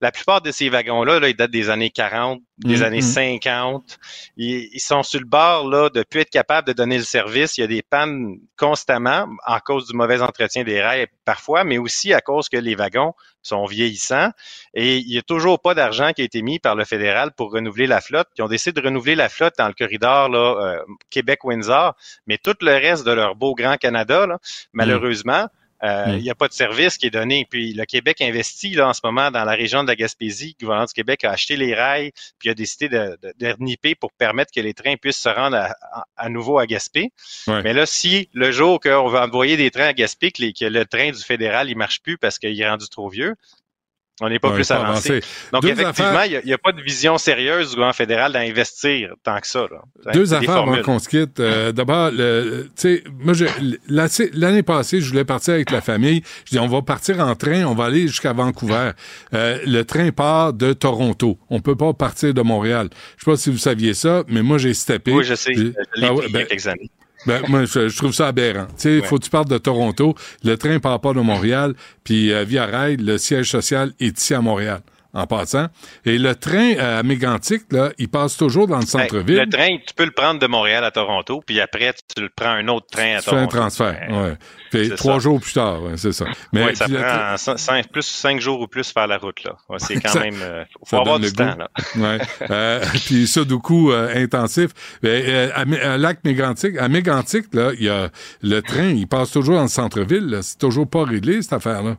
La 0.00 0.10
plupart 0.12 0.40
de 0.40 0.50
ces 0.50 0.70
wagons-là, 0.70 1.20
là, 1.20 1.28
ils 1.28 1.36
datent 1.36 1.50
des 1.50 1.68
années 1.68 1.90
40, 1.90 2.40
des 2.58 2.78
Mhm. 2.78 2.82
années 2.84 3.00
50. 3.02 3.98
Ils, 4.36 4.68
ils 4.72 4.80
sont 4.80 5.02
sur 5.02 5.20
le 5.20 5.26
bord 5.26 5.68
là, 5.68 5.90
de 5.90 6.02
plus 6.02 6.20
être 6.20 6.30
capables 6.30 6.66
de 6.66 6.72
donner 6.72 6.96
le 6.96 7.04
service. 7.04 7.58
Il 7.58 7.60
y 7.62 7.64
a 7.64 7.66
des 7.66 7.82
pannes 7.82 8.36
constamment 8.56 9.28
à 9.44 9.60
cause 9.60 9.86
du 9.86 9.94
mauvais 9.94 10.22
entretien 10.22 10.64
des 10.64 10.80
rails 10.80 11.06
parfois, 11.26 11.64
mais 11.64 11.76
aussi 11.78 12.14
à 12.14 12.20
cause 12.22 12.48
que 12.48 12.56
les 12.56 12.74
wagons 12.74 13.12
sont 13.42 13.64
vieillissants. 13.66 14.30
Et 14.74 14.98
il 14.98 15.06
n'y 15.06 15.18
a 15.18 15.22
toujours 15.22 15.60
pas 15.60 15.74
d'argent 15.74 16.12
qui 16.12 16.22
a 16.22 16.24
été 16.24 16.42
mis 16.42 16.58
par 16.58 16.76
le 16.76 16.84
fédéral 16.84 17.32
pour 17.32 17.52
renouveler 17.52 17.86
la 17.86 18.00
flotte. 18.00 18.28
Ils 18.38 18.42
ont 18.42 18.48
décidé 18.48 18.80
de 18.80 18.86
renouveler 18.86 19.14
la 19.14 19.28
flotte 19.28 19.54
dans 19.58 19.68
le 19.68 19.74
corridor 19.74 20.28
là, 20.28 20.38
euh, 20.38 20.84
Québec-Windsor, 21.10 21.94
mais 22.26 22.38
tout 22.38 22.56
le 22.60 22.72
reste 22.72 23.04
de 23.06 23.12
leur 23.12 23.34
beau 23.36 23.54
Grand 23.54 23.76
Canada, 23.76 24.26
là, 24.26 24.38
malheureusement, 24.72 25.46
euh, 25.82 26.04
il 26.16 26.22
n'y 26.22 26.30
a 26.30 26.34
pas 26.34 26.48
de 26.48 26.52
service 26.52 26.98
qui 26.98 27.06
est 27.06 27.10
donné. 27.10 27.46
Puis 27.48 27.72
le 27.72 27.84
Québec 27.84 28.20
investit 28.20 28.70
là, 28.74 28.88
en 28.88 28.92
ce 28.92 29.00
moment 29.02 29.30
dans 29.30 29.44
la 29.44 29.52
région 29.52 29.82
de 29.82 29.88
la 29.88 29.96
Gaspésie. 29.96 30.54
Le 30.60 30.64
gouvernement 30.66 30.86
du 30.86 30.92
Québec 30.92 31.24
a 31.24 31.30
acheté 31.30 31.56
les 31.56 31.74
rails, 31.74 32.12
puis 32.38 32.50
a 32.50 32.54
décidé 32.54 32.88
de, 32.88 33.18
de, 33.22 33.32
de 33.38 33.94
pour 33.94 34.12
permettre 34.12 34.52
que 34.54 34.60
les 34.60 34.74
trains 34.74 34.96
puissent 34.96 35.18
se 35.20 35.28
rendre 35.28 35.56
à, 35.56 35.74
à- 35.92 36.04
à 36.16 36.28
nouveau 36.28 36.58
à 36.58 36.66
Gaspé. 36.66 37.10
Ouais. 37.46 37.62
Mais 37.62 37.72
là, 37.72 37.86
si 37.86 38.28
le 38.34 38.50
jour 38.52 38.78
qu'on 38.80 39.08
va 39.08 39.24
envoyer 39.24 39.56
des 39.56 39.70
trains 39.70 39.86
à 39.86 39.92
Gaspé, 39.92 40.30
que, 40.32 40.42
les- 40.42 40.52
que 40.52 40.64
le 40.66 40.84
train 40.84 41.10
du 41.10 41.22
fédéral 41.22 41.70
il 41.70 41.76
marche 41.76 42.00
plus 42.02 42.18
parce 42.18 42.38
qu'il 42.38 42.60
est 42.60 42.68
rendu 42.68 42.88
trop 42.88 43.08
vieux, 43.08 43.34
on 44.20 44.28
n'est 44.28 44.38
pas 44.38 44.48
Ouais, 44.48 44.54
plus 44.56 44.70
avancé. 44.70 45.10
avancé. 45.10 45.26
Donc, 45.52 45.62
Deux 45.62 45.68
effectivement, 45.70 46.10
affaires- 46.10 46.40
il 46.42 46.46
n'y 46.46 46.52
a, 46.52 46.58
pas 46.58 46.72
de 46.72 46.80
vision 46.82 47.18
sérieuse 47.18 47.68
du 47.70 47.74
gouvernement 47.76 47.92
fédéral 47.92 48.32
d'investir 48.32 49.14
tant 49.22 49.38
que 49.40 49.46
ça. 49.46 49.66
Là. 49.70 50.12
Deux 50.12 50.34
affaires 50.34 50.56
avant 50.58 50.82
qu'on 50.82 50.98
se 50.98 51.08
quitte. 51.08 51.40
Euh, 51.40 51.72
D'abord, 51.80 52.10
le- 52.10 52.64
tu 52.76 52.82
sais, 52.82 53.04
moi, 53.18 53.34
je- 53.34 53.44
la- 53.88 54.06
l'année 54.34 54.62
passée, 54.62 55.00
je 55.00 55.08
voulais 55.10 55.24
partir 55.24 55.54
avec 55.54 55.70
la 55.70 55.80
famille. 55.80 56.22
Je 56.44 56.50
dis, 56.50 56.58
on 56.58 56.66
va 56.68 56.82
partir 56.82 57.20
en 57.20 57.34
train, 57.34 57.64
on 57.64 57.74
va 57.74 57.84
aller 57.86 58.06
jusqu'à 58.08 58.32
Vancouver. 58.32 58.90
Euh, 59.34 59.58
le 59.66 59.82
train 59.82 60.10
part 60.10 60.52
de 60.52 60.72
Toronto. 60.72 61.38
On 61.48 61.60
peut 61.60 61.76
pas 61.76 61.92
partir 61.92 62.34
de 62.34 62.42
Montréal. 62.42 62.88
Je 63.16 63.24
sais 63.24 63.30
pas 63.30 63.36
si 63.36 63.50
vous 63.50 63.58
saviez 63.58 63.94
ça, 63.94 64.24
mais 64.28 64.42
moi, 64.42 64.58
j'ai 64.58 64.74
steppé. 64.74 65.12
Oui, 65.12 65.24
je 65.24 65.34
sais. 65.34 65.52
Je 65.54 65.62
l'ai 65.62 66.06
Ah 66.06 66.14
ouais, 66.14 66.26
ben, 66.30 66.46
quelques 66.46 66.66
années. 66.66 66.90
Ben, 67.26 67.42
moi, 67.48 67.64
je, 67.64 67.88
je 67.88 67.96
trouve 67.96 68.12
ça 68.12 68.28
aberrant. 68.28 68.66
Tu 68.66 68.72
sais, 68.76 69.00
Ouais. 69.00 69.06
faut 69.06 69.18
que 69.18 69.24
tu 69.24 69.30
partes 69.30 69.48
de 69.48 69.58
Toronto. 69.58 70.14
Le 70.44 70.56
train 70.56 70.78
part 70.80 71.00
pas 71.00 71.12
de 71.12 71.20
Montréal. 71.20 71.74
Puis, 72.04 72.32
euh, 72.32 72.44
Via 72.44 72.66
Rail, 72.66 72.96
le 72.96 73.18
siège 73.18 73.50
social 73.50 73.92
est 74.00 74.18
ici 74.18 74.34
à 74.34 74.40
Montréal. 74.40 74.80
En 75.14 75.26
passant. 75.26 75.66
Et 76.04 76.18
le 76.18 76.34
train 76.34 76.76
à 76.78 77.02
Mégantic, 77.02 77.62
là, 77.72 77.90
il 77.98 78.08
passe 78.08 78.36
toujours 78.36 78.66
dans 78.68 78.78
le 78.78 78.86
centre-ville. 78.86 79.36
le 79.38 79.48
train, 79.48 79.76
tu 79.86 79.94
peux 79.94 80.04
le 80.04 80.10
prendre 80.12 80.38
de 80.40 80.46
Montréal 80.46 80.84
à 80.84 80.90
Toronto, 80.90 81.42
puis 81.44 81.60
après, 81.60 81.92
tu 82.14 82.22
le 82.22 82.28
prends 82.34 82.50
un 82.50 82.68
autre 82.68 82.86
train 82.90 83.16
à 83.16 83.18
tu 83.20 83.26
Toronto. 83.30 83.50
fais 83.50 83.56
un 83.56 83.60
transfert, 83.60 84.08
ouais. 84.10 84.34
Fait 84.70 84.94
trois 84.94 85.14
ça. 85.14 85.18
jours 85.18 85.40
plus 85.40 85.52
tard, 85.52 85.82
ouais, 85.82 85.96
c'est 85.96 86.12
ça. 86.12 86.26
Mais 86.52 86.64
Oui, 86.66 86.76
ça 86.76 86.84
puis 86.84 86.94
prend 86.94 87.34
cin- 87.34 87.56
cinq, 87.56 87.88
plus 87.90 88.06
cinq 88.06 88.40
jours 88.40 88.60
ou 88.60 88.68
plus 88.68 88.92
faire 88.92 89.08
la 89.08 89.18
route. 89.18 89.42
là. 89.42 89.56
Ouais, 89.68 89.78
c'est 89.80 90.00
quand 90.00 90.10
Ça- 90.10 90.20
même... 90.20 90.40
euh, 90.40 90.64
faut 90.86 90.96
avoir 90.98 91.18
du 91.18 91.32
temps. 91.32 91.50
goût. 91.52 91.58
Là. 91.58 91.68
Ouais. 91.96 92.18
Euh, 92.50 92.80
puis 93.06 93.26
sudoku 93.26 93.90
euh, 93.92 94.12
intensif. 94.14 94.70
Ben, 95.02 95.22
euh, 95.26 95.50
à, 95.54 95.64
Mé- 95.64 95.80
à 95.80 95.98
lac 95.98 96.18
Mégantic, 96.24 96.76
à 96.78 96.88
Mégantic, 96.88 97.46
là, 97.52 97.70
il 97.78 97.84
y 97.84 97.88
a 97.88 98.08
le 98.42 98.60
train, 98.60 98.88
il 98.90 99.06
passe 99.06 99.30
toujours 99.32 99.56
dans 99.56 99.62
le 99.62 99.68
centre-ville. 99.68 100.38
C'est 100.42 100.58
toujours 100.58 100.88
pas 100.88 101.04
réglé 101.04 101.42
cette 101.42 101.52
affaire-là. 101.52 101.96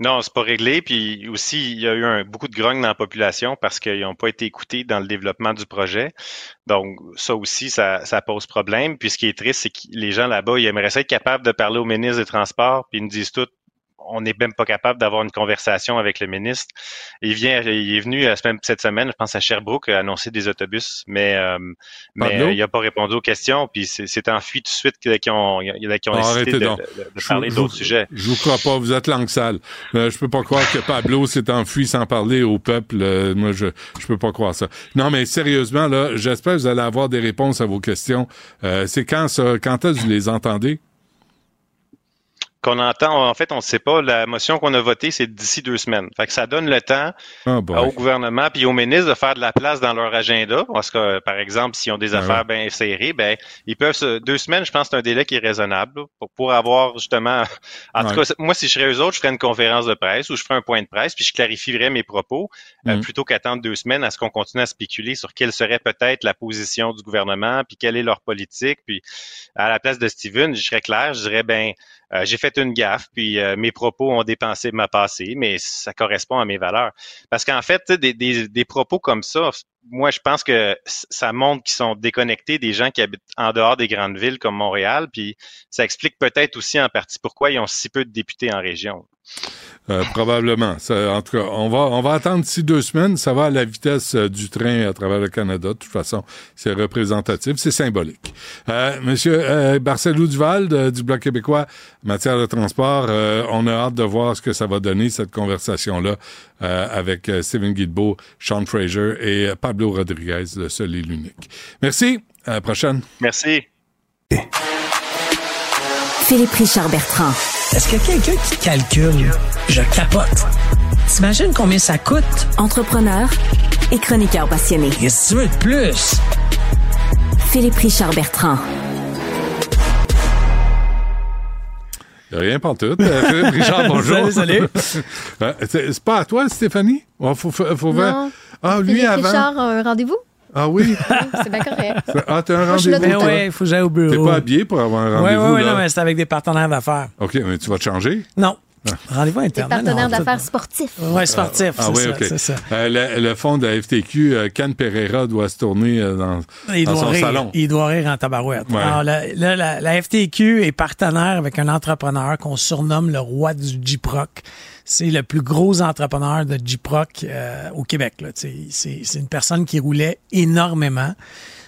Non, 0.00 0.22
c'est 0.22 0.32
pas 0.32 0.42
réglé. 0.42 0.82
Puis 0.82 1.28
aussi, 1.28 1.72
il 1.72 1.80
y 1.80 1.88
a 1.88 1.94
eu 1.94 2.04
un, 2.04 2.24
beaucoup 2.24 2.48
de 2.48 2.54
grogne 2.54 2.80
dans 2.80 2.88
la 2.88 2.94
population 2.94 3.56
parce 3.56 3.78
qu'ils 3.78 4.00
n'ont 4.00 4.16
pas 4.16 4.28
été 4.28 4.44
écoutés 4.44 4.84
dans 4.84 4.98
le 4.98 5.06
développement 5.06 5.54
du 5.54 5.66
projet. 5.66 6.12
Donc, 6.66 6.98
ça 7.16 7.36
aussi, 7.36 7.70
ça, 7.70 8.02
pose 8.26 8.46
problème. 8.46 8.98
Puis 8.98 9.10
ce 9.10 9.18
qui 9.18 9.28
est 9.28 9.38
triste, 9.38 9.62
c'est 9.62 9.70
que 9.70 9.80
les 9.92 10.10
gens 10.12 10.26
là-bas, 10.26 10.58
ils 10.58 10.66
aimeraient 10.66 10.86
être 10.86 11.06
capables 11.06 11.44
de 11.44 11.52
parler 11.52 11.78
au 11.78 11.84
ministre 11.84 12.18
des 12.18 12.26
Transports, 12.26 12.86
puis 12.90 12.98
ils 12.98 13.02
nous 13.02 13.08
disent 13.08 13.32
tout. 13.32 13.46
On 14.08 14.20
n'est 14.20 14.34
même 14.38 14.52
pas 14.54 14.64
capable 14.64 14.98
d'avoir 15.00 15.22
une 15.22 15.30
conversation 15.30 15.98
avec 15.98 16.20
le 16.20 16.26
ministre. 16.26 16.74
Il 17.22 17.34
vient, 17.34 17.62
il 17.62 17.96
est 17.96 18.00
venu 18.00 18.26
euh, 18.26 18.34
cette 18.62 18.80
semaine, 18.80 19.08
je 19.08 19.14
pense 19.18 19.34
à 19.34 19.40
Sherbrooke, 19.40 19.88
à 19.88 19.98
annoncer 20.00 20.30
des 20.30 20.48
autobus, 20.48 21.04
mais, 21.06 21.34
euh, 21.36 21.58
mais 22.14 22.40
euh, 22.40 22.52
il 22.52 22.58
n'a 22.58 22.68
pas 22.68 22.80
répondu 22.80 23.14
aux 23.14 23.20
questions. 23.20 23.68
Puis 23.72 23.86
c'est 23.86 24.28
enfui 24.28 24.62
tout 24.62 24.70
de 24.70 24.74
suite 24.74 24.98
qu'ils 24.98 25.12
ont, 25.32 25.60
qu'ils 25.60 26.10
ont 26.10 26.14
arrêtez 26.14 26.52
de, 26.52 26.58
donc. 26.60 26.78
de- 26.78 26.84
de 27.14 27.26
parler 27.28 27.48
d'autres 27.50 27.74
sujets. 27.74 28.06
Je 28.12 28.28
vous 28.28 28.36
crois 28.36 28.58
pas, 28.58 28.78
vous 28.78 28.92
êtes 28.92 29.06
langue 29.06 29.28
sale. 29.28 29.58
Euh, 29.94 30.10
je 30.10 30.18
peux 30.18 30.28
pas 30.28 30.42
croire 30.42 30.62
que 30.72 30.78
Pablo 30.78 31.26
s'est 31.26 31.50
enfui 31.50 31.86
sans 31.86 32.06
parler 32.06 32.42
au 32.42 32.58
peuple. 32.58 32.96
Euh, 33.00 33.34
moi, 33.34 33.52
je 33.52 33.66
je 34.00 34.06
peux 34.06 34.18
pas 34.18 34.32
croire 34.32 34.54
ça. 34.54 34.68
Non, 34.94 35.10
mais 35.10 35.26
sérieusement, 35.26 35.88
là, 35.88 36.16
j'espère 36.16 36.54
que 36.54 36.58
vous 36.58 36.66
allez 36.66 36.80
avoir 36.80 37.08
des 37.08 37.20
réponses 37.20 37.60
à 37.60 37.66
vos 37.66 37.80
questions. 37.80 38.28
Euh, 38.62 38.86
c'est 38.86 39.04
quand 39.04 39.28
ça? 39.28 39.54
Quand 39.62 39.84
est-ce 39.84 39.98
que 39.98 40.02
vous 40.04 40.10
les 40.10 40.28
entendez? 40.28 40.80
Qu'on 42.64 42.78
entend, 42.78 43.28
en 43.28 43.34
fait, 43.34 43.52
on 43.52 43.56
ne 43.56 43.60
sait 43.60 43.78
pas. 43.78 44.00
La 44.00 44.24
motion 44.26 44.58
qu'on 44.58 44.72
a 44.72 44.80
votée, 44.80 45.10
c'est 45.10 45.26
d'ici 45.26 45.60
deux 45.60 45.76
semaines. 45.76 46.08
Fait 46.16 46.26
que 46.26 46.32
ça 46.32 46.46
donne 46.46 46.68
le 46.68 46.80
temps 46.80 47.12
Ah, 47.44 47.58
au 47.58 47.92
gouvernement 47.92 48.48
puis 48.52 48.64
aux 48.64 48.72
ministres 48.72 49.08
de 49.08 49.14
faire 49.14 49.34
de 49.34 49.40
la 49.40 49.52
place 49.52 49.80
dans 49.80 49.92
leur 49.92 50.14
agenda. 50.14 50.64
Parce 50.72 50.90
que, 50.90 51.20
par 51.20 51.38
exemple, 51.38 51.76
s'ils 51.76 51.92
ont 51.92 51.98
des 51.98 52.14
Ah 52.14 52.18
affaires 52.18 52.44
bien 52.46 52.68
serrées, 52.70 53.12
ben, 53.12 53.36
ils 53.66 53.76
peuvent 53.76 53.94
se, 53.94 54.18
deux 54.18 54.38
semaines, 54.38 54.64
je 54.64 54.72
pense, 54.72 54.88
c'est 54.88 54.96
un 54.96 55.02
délai 55.02 55.26
qui 55.26 55.34
est 55.34 55.40
raisonnable 55.46 56.04
pour, 56.18 56.30
pour 56.30 56.52
avoir 56.52 56.96
justement. 56.98 57.44
En 57.94 58.04
tout 58.08 58.20
cas, 58.20 58.34
moi, 58.38 58.54
si 58.54 58.66
je 58.66 58.72
serais 58.72 58.92
eux 58.92 59.00
autres, 59.00 59.14
je 59.14 59.20
ferais 59.20 59.32
une 59.32 59.38
conférence 59.38 59.86
de 59.86 59.94
presse 59.94 60.28
ou 60.30 60.36
je 60.36 60.42
ferais 60.42 60.54
un 60.54 60.62
point 60.62 60.82
de 60.82 60.86
presse 60.86 61.14
puis 61.14 61.24
je 61.24 61.32
clarifierais 61.32 61.90
mes 61.90 62.02
propos 62.02 62.48
euh, 62.88 62.96
Mm. 62.96 63.00
plutôt 63.00 63.24
qu'attendre 63.24 63.62
deux 63.62 63.74
semaines 63.74 64.04
à 64.04 64.10
ce 64.10 64.18
qu'on 64.18 64.30
continue 64.30 64.62
à 64.62 64.66
spéculer 64.66 65.14
sur 65.14 65.34
quelle 65.34 65.52
serait 65.52 65.78
peut-être 65.78 66.24
la 66.24 66.34
position 66.34 66.92
du 66.92 67.02
gouvernement 67.02 67.62
puis 67.64 67.76
quelle 67.76 67.96
est 67.96 68.02
leur 68.02 68.20
politique. 68.20 68.80
Puis 68.86 69.02
à 69.54 69.68
la 69.68 69.78
place 69.78 69.98
de 69.98 70.08
Steven, 70.08 70.54
je 70.54 70.62
serais 70.62 70.80
clair, 70.80 71.14
je 71.14 71.22
dirais 71.22 71.42
ben 71.42 71.72
euh, 72.12 72.24
j'ai 72.24 72.36
fait 72.36 72.53
une 72.58 72.72
gaffe, 72.72 73.08
puis 73.14 73.38
euh, 73.38 73.56
mes 73.56 73.72
propos 73.72 74.12
ont 74.12 74.24
dépensé 74.24 74.72
ma 74.72 74.88
passé, 74.88 75.34
mais 75.36 75.56
ça 75.58 75.92
correspond 75.92 76.38
à 76.38 76.44
mes 76.44 76.58
valeurs. 76.58 76.92
Parce 77.30 77.44
qu'en 77.44 77.62
fait, 77.62 77.92
des, 77.92 78.14
des, 78.14 78.48
des 78.48 78.64
propos 78.64 78.98
comme 78.98 79.22
ça, 79.22 79.50
moi, 79.90 80.10
je 80.10 80.20
pense 80.20 80.42
que 80.42 80.76
ça 80.84 81.32
montre 81.32 81.64
qu'ils 81.64 81.74
sont 81.74 81.94
déconnectés 81.94 82.58
des 82.58 82.72
gens 82.72 82.90
qui 82.90 83.02
habitent 83.02 83.22
en 83.36 83.52
dehors 83.52 83.76
des 83.76 83.88
grandes 83.88 84.16
villes 84.16 84.38
comme 84.38 84.56
Montréal, 84.56 85.08
puis 85.12 85.36
ça 85.70 85.84
explique 85.84 86.18
peut-être 86.18 86.56
aussi 86.56 86.80
en 86.80 86.88
partie 86.88 87.18
pourquoi 87.18 87.50
ils 87.50 87.58
ont 87.58 87.66
si 87.66 87.88
peu 87.88 88.04
de 88.04 88.10
députés 88.10 88.52
en 88.52 88.60
région. 88.60 89.06
Euh, 89.90 90.02
probablement. 90.14 90.76
Ça, 90.78 91.12
en 91.12 91.20
tout 91.20 91.36
cas, 91.36 91.44
on 91.50 91.68
va, 91.68 91.80
on 91.80 92.00
va 92.00 92.14
attendre 92.14 92.42
d'ici 92.42 92.62
deux 92.62 92.80
semaines. 92.80 93.18
Ça 93.18 93.34
va 93.34 93.44
à 93.46 93.50
la 93.50 93.66
vitesse 93.66 94.14
euh, 94.14 94.30
du 94.30 94.48
train 94.48 94.88
à 94.88 94.94
travers 94.94 95.20
le 95.20 95.28
Canada. 95.28 95.68
De 95.68 95.72
toute 95.74 95.92
façon, 95.92 96.24
c'est 96.56 96.72
représentatif, 96.72 97.56
c'est 97.58 97.70
symbolique. 97.70 98.32
Euh, 98.70 98.98
Monsieur 99.02 99.38
euh, 99.42 99.78
Barcelou 99.78 100.26
Duval 100.26 100.68
de- 100.68 100.88
du 100.88 101.02
Bloc 101.02 101.20
québécois 101.20 101.66
en 102.02 102.08
matière 102.08 102.38
de 102.38 102.46
transport, 102.46 103.08
euh, 103.10 103.44
on 103.50 103.66
a 103.66 103.72
hâte 103.72 103.94
de 103.94 104.04
voir 104.04 104.34
ce 104.34 104.40
que 104.40 104.54
ça 104.54 104.66
va 104.66 104.80
donner, 104.80 105.10
cette 105.10 105.30
conversation-là, 105.30 106.16
euh, 106.62 106.88
avec 106.90 107.28
euh, 107.28 107.42
Stephen 107.42 107.74
Guilbeault, 107.74 108.16
Sean 108.38 108.64
Fraser 108.64 109.16
et 109.20 109.48
euh, 109.50 109.54
Pablo 109.54 109.90
Rodriguez, 109.90 110.44
le 110.56 110.70
seul 110.70 110.94
et 110.94 111.02
l'unique. 111.02 111.50
Merci. 111.82 112.20
À 112.46 112.52
la 112.52 112.60
prochaine. 112.62 113.02
Merci. 113.20 113.60
Philippe 116.26 116.52
Richard 116.52 116.88
Bertrand. 116.88 117.32
Est-ce 117.74 117.88
que 117.88 118.06
quelqu'un 118.06 118.40
qui 118.40 118.56
calcule? 118.58 119.32
Je 119.68 119.82
capote. 119.92 120.46
T'imagines 121.08 121.52
combien 121.52 121.80
ça 121.80 121.98
coûte? 121.98 122.22
Entrepreneur 122.56 123.28
et 123.90 123.98
chroniqueur 123.98 124.48
passionné. 124.48 124.90
Qu'est-ce 124.90 125.34
que 125.34 125.34
tu 125.34 125.40
veux 125.40 125.48
de 125.48 125.56
plus? 125.56 126.14
Philippe 127.50 127.74
Richard 127.74 128.14
Bertrand. 128.14 128.58
Rien 132.30 132.60
pour 132.60 132.78
tout. 132.78 132.94
Euh, 133.00 133.22
Philippe 133.26 133.54
Richard, 133.54 133.84
bonjour. 133.88 134.30
Salut, 134.30 134.32
salut. 134.32 135.04
Euh, 135.42 135.52
c'est 135.68 135.98
pas 136.00 136.18
à 136.18 136.24
toi, 136.24 136.48
Stéphanie? 136.48 137.02
Il 137.20 137.34
faut, 137.34 137.50
faut, 137.50 137.76
faut 137.76 137.92
Non. 137.92 138.30
Ah, 138.62 138.78
lui 138.80 138.94
Philippe 138.94 139.08
avant. 139.08 139.26
Richard, 139.28 139.58
un 139.58 139.82
rendez-vous? 139.82 140.18
Ah 140.54 140.68
oui? 140.68 140.94
C'est 141.42 141.50
bien 141.50 141.60
correct. 141.60 142.12
Ah, 142.28 142.42
t'as 142.42 142.56
un 142.58 142.70
rendez-vous? 142.70 143.00
temps. 143.20 143.28
il 143.44 143.50
faut 143.52 143.64
que 143.64 143.70
j'aille 143.70 143.80
au 143.82 143.90
bureau. 143.90 144.10
T'es 144.24 144.30
pas 144.30 144.36
habillé 144.36 144.64
pour 144.64 144.80
avoir 144.80 145.02
un 145.02 145.08
Oui, 145.10 145.16
rendez-vous? 145.34 145.44
oui, 145.46 145.52
oui, 145.56 145.64
là? 145.64 145.72
non, 145.72 145.78
mais 145.78 145.88
c'est 145.88 146.00
avec 146.00 146.16
des 146.16 146.26
partenaires 146.26 146.68
d'affaires. 146.68 147.08
OK, 147.20 147.34
mais 147.44 147.58
tu 147.58 147.68
vas 147.70 147.78
te 147.78 147.82
changer? 147.84 148.22
Non. 148.36 148.56
Ah. 148.86 149.14
Rendez-vous 149.14 149.40
Des 149.40 149.46
interne. 149.46 149.68
partenaires 149.70 150.08
non, 150.10 150.18
d'affaires 150.18 150.40
sportifs. 150.40 150.92
Oui, 151.00 151.26
sportif, 151.26 151.72
Ah 151.78 151.82
c'est 151.84 151.90
oui, 151.90 152.02
ça, 152.02 152.10
OK. 152.34 152.38
ça. 152.38 152.54
Euh, 152.72 152.88
le, 153.16 153.20
le 153.28 153.34
fond 153.34 153.56
de 153.56 153.66
la 153.66 153.80
FTQ, 153.80 154.34
euh, 154.34 154.48
Can 154.54 154.72
Pereira 154.72 155.26
doit 155.26 155.48
se 155.48 155.58
tourner 155.58 156.00
euh, 156.00 156.16
dans, 156.16 156.40
Il 156.74 156.84
dans 156.84 156.92
doit, 156.92 157.00
son 157.02 157.08
rire, 157.08 157.26
salon. 157.26 157.50
il 157.54 157.68
doit 157.68 157.86
rire 157.86 158.06
en 158.08 158.16
tabarouette. 158.18 158.68
Ouais. 158.70 158.82
Alors, 158.82 159.02
la, 159.02 159.26
la- 159.34 159.56
la- 159.56 159.80
la 159.80 160.02
FTQ 160.02 160.64
est 160.64 160.72
partenaire 160.72 161.38
avec 161.38 161.58
un 161.58 161.68
entrepreneur 161.68 162.36
qu'on 162.38 162.56
surnomme 162.56 163.10
le 163.10 163.20
roi 163.20 163.54
du 163.54 163.78
J-Proc. 163.82 164.42
C'est 164.84 165.06
le 165.10 165.22
plus 165.22 165.40
gros 165.40 165.80
entrepreneur 165.80 166.44
de 166.44 166.58
J-Proc 166.62 167.24
euh, 167.24 167.70
au 167.74 167.84
Québec. 167.84 168.14
c'est 168.34 169.14
une 169.14 169.28
personne 169.28 169.64
qui 169.64 169.78
roulait 169.80 170.18
énormément. 170.30 171.14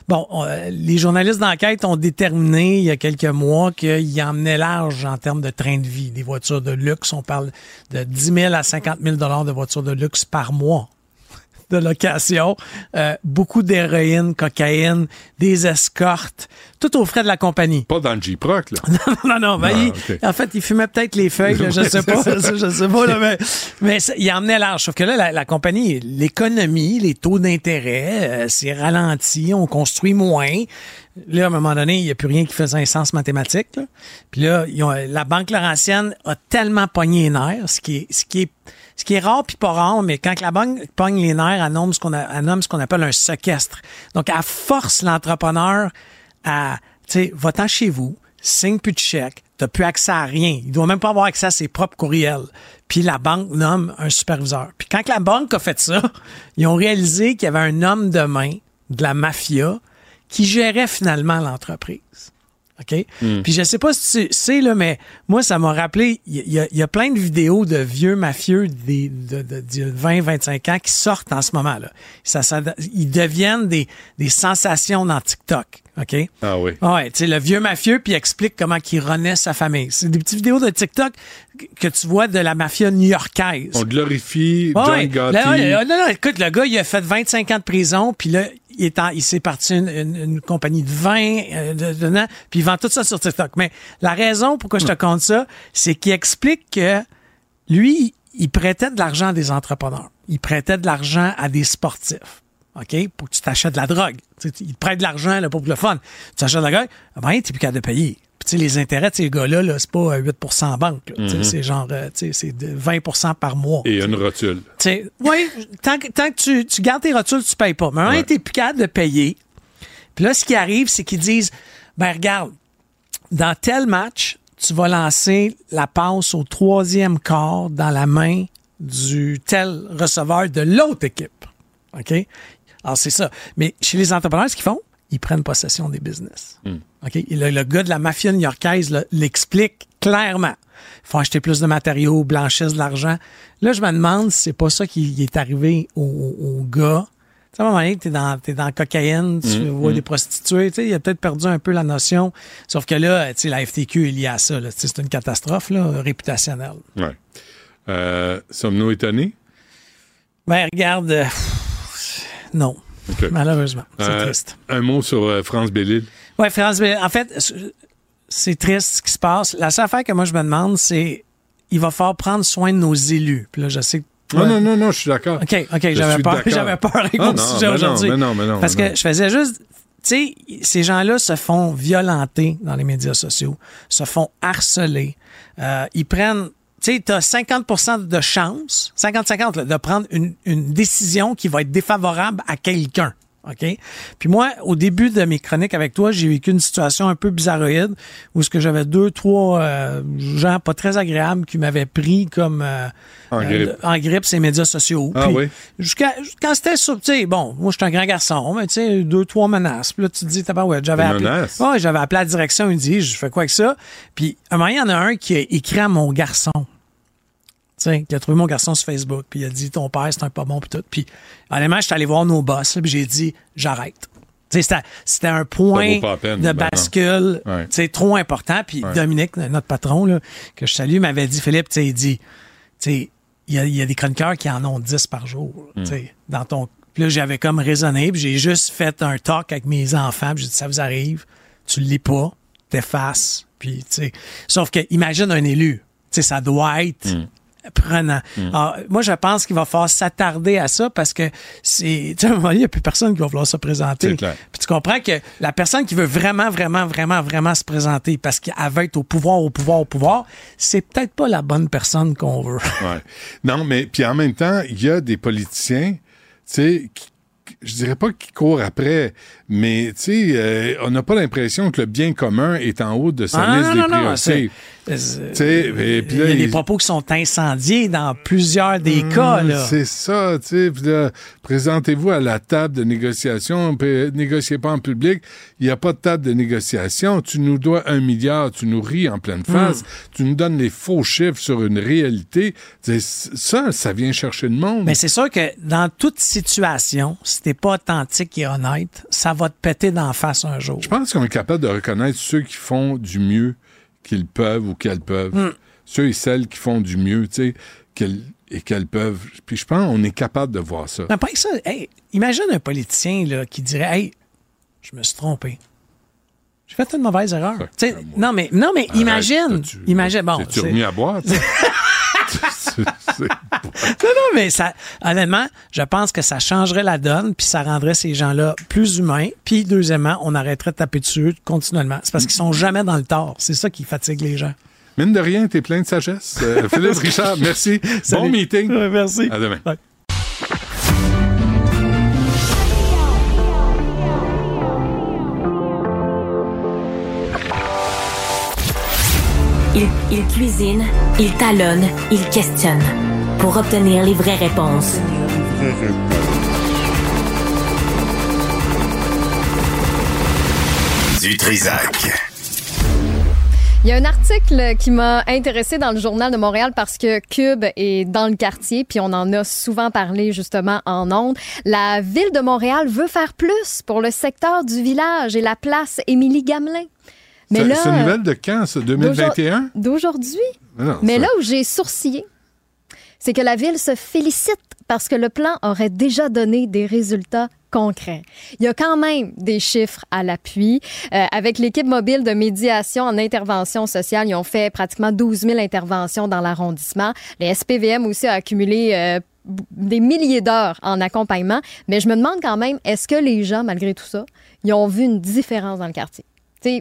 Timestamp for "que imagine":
244.70-245.30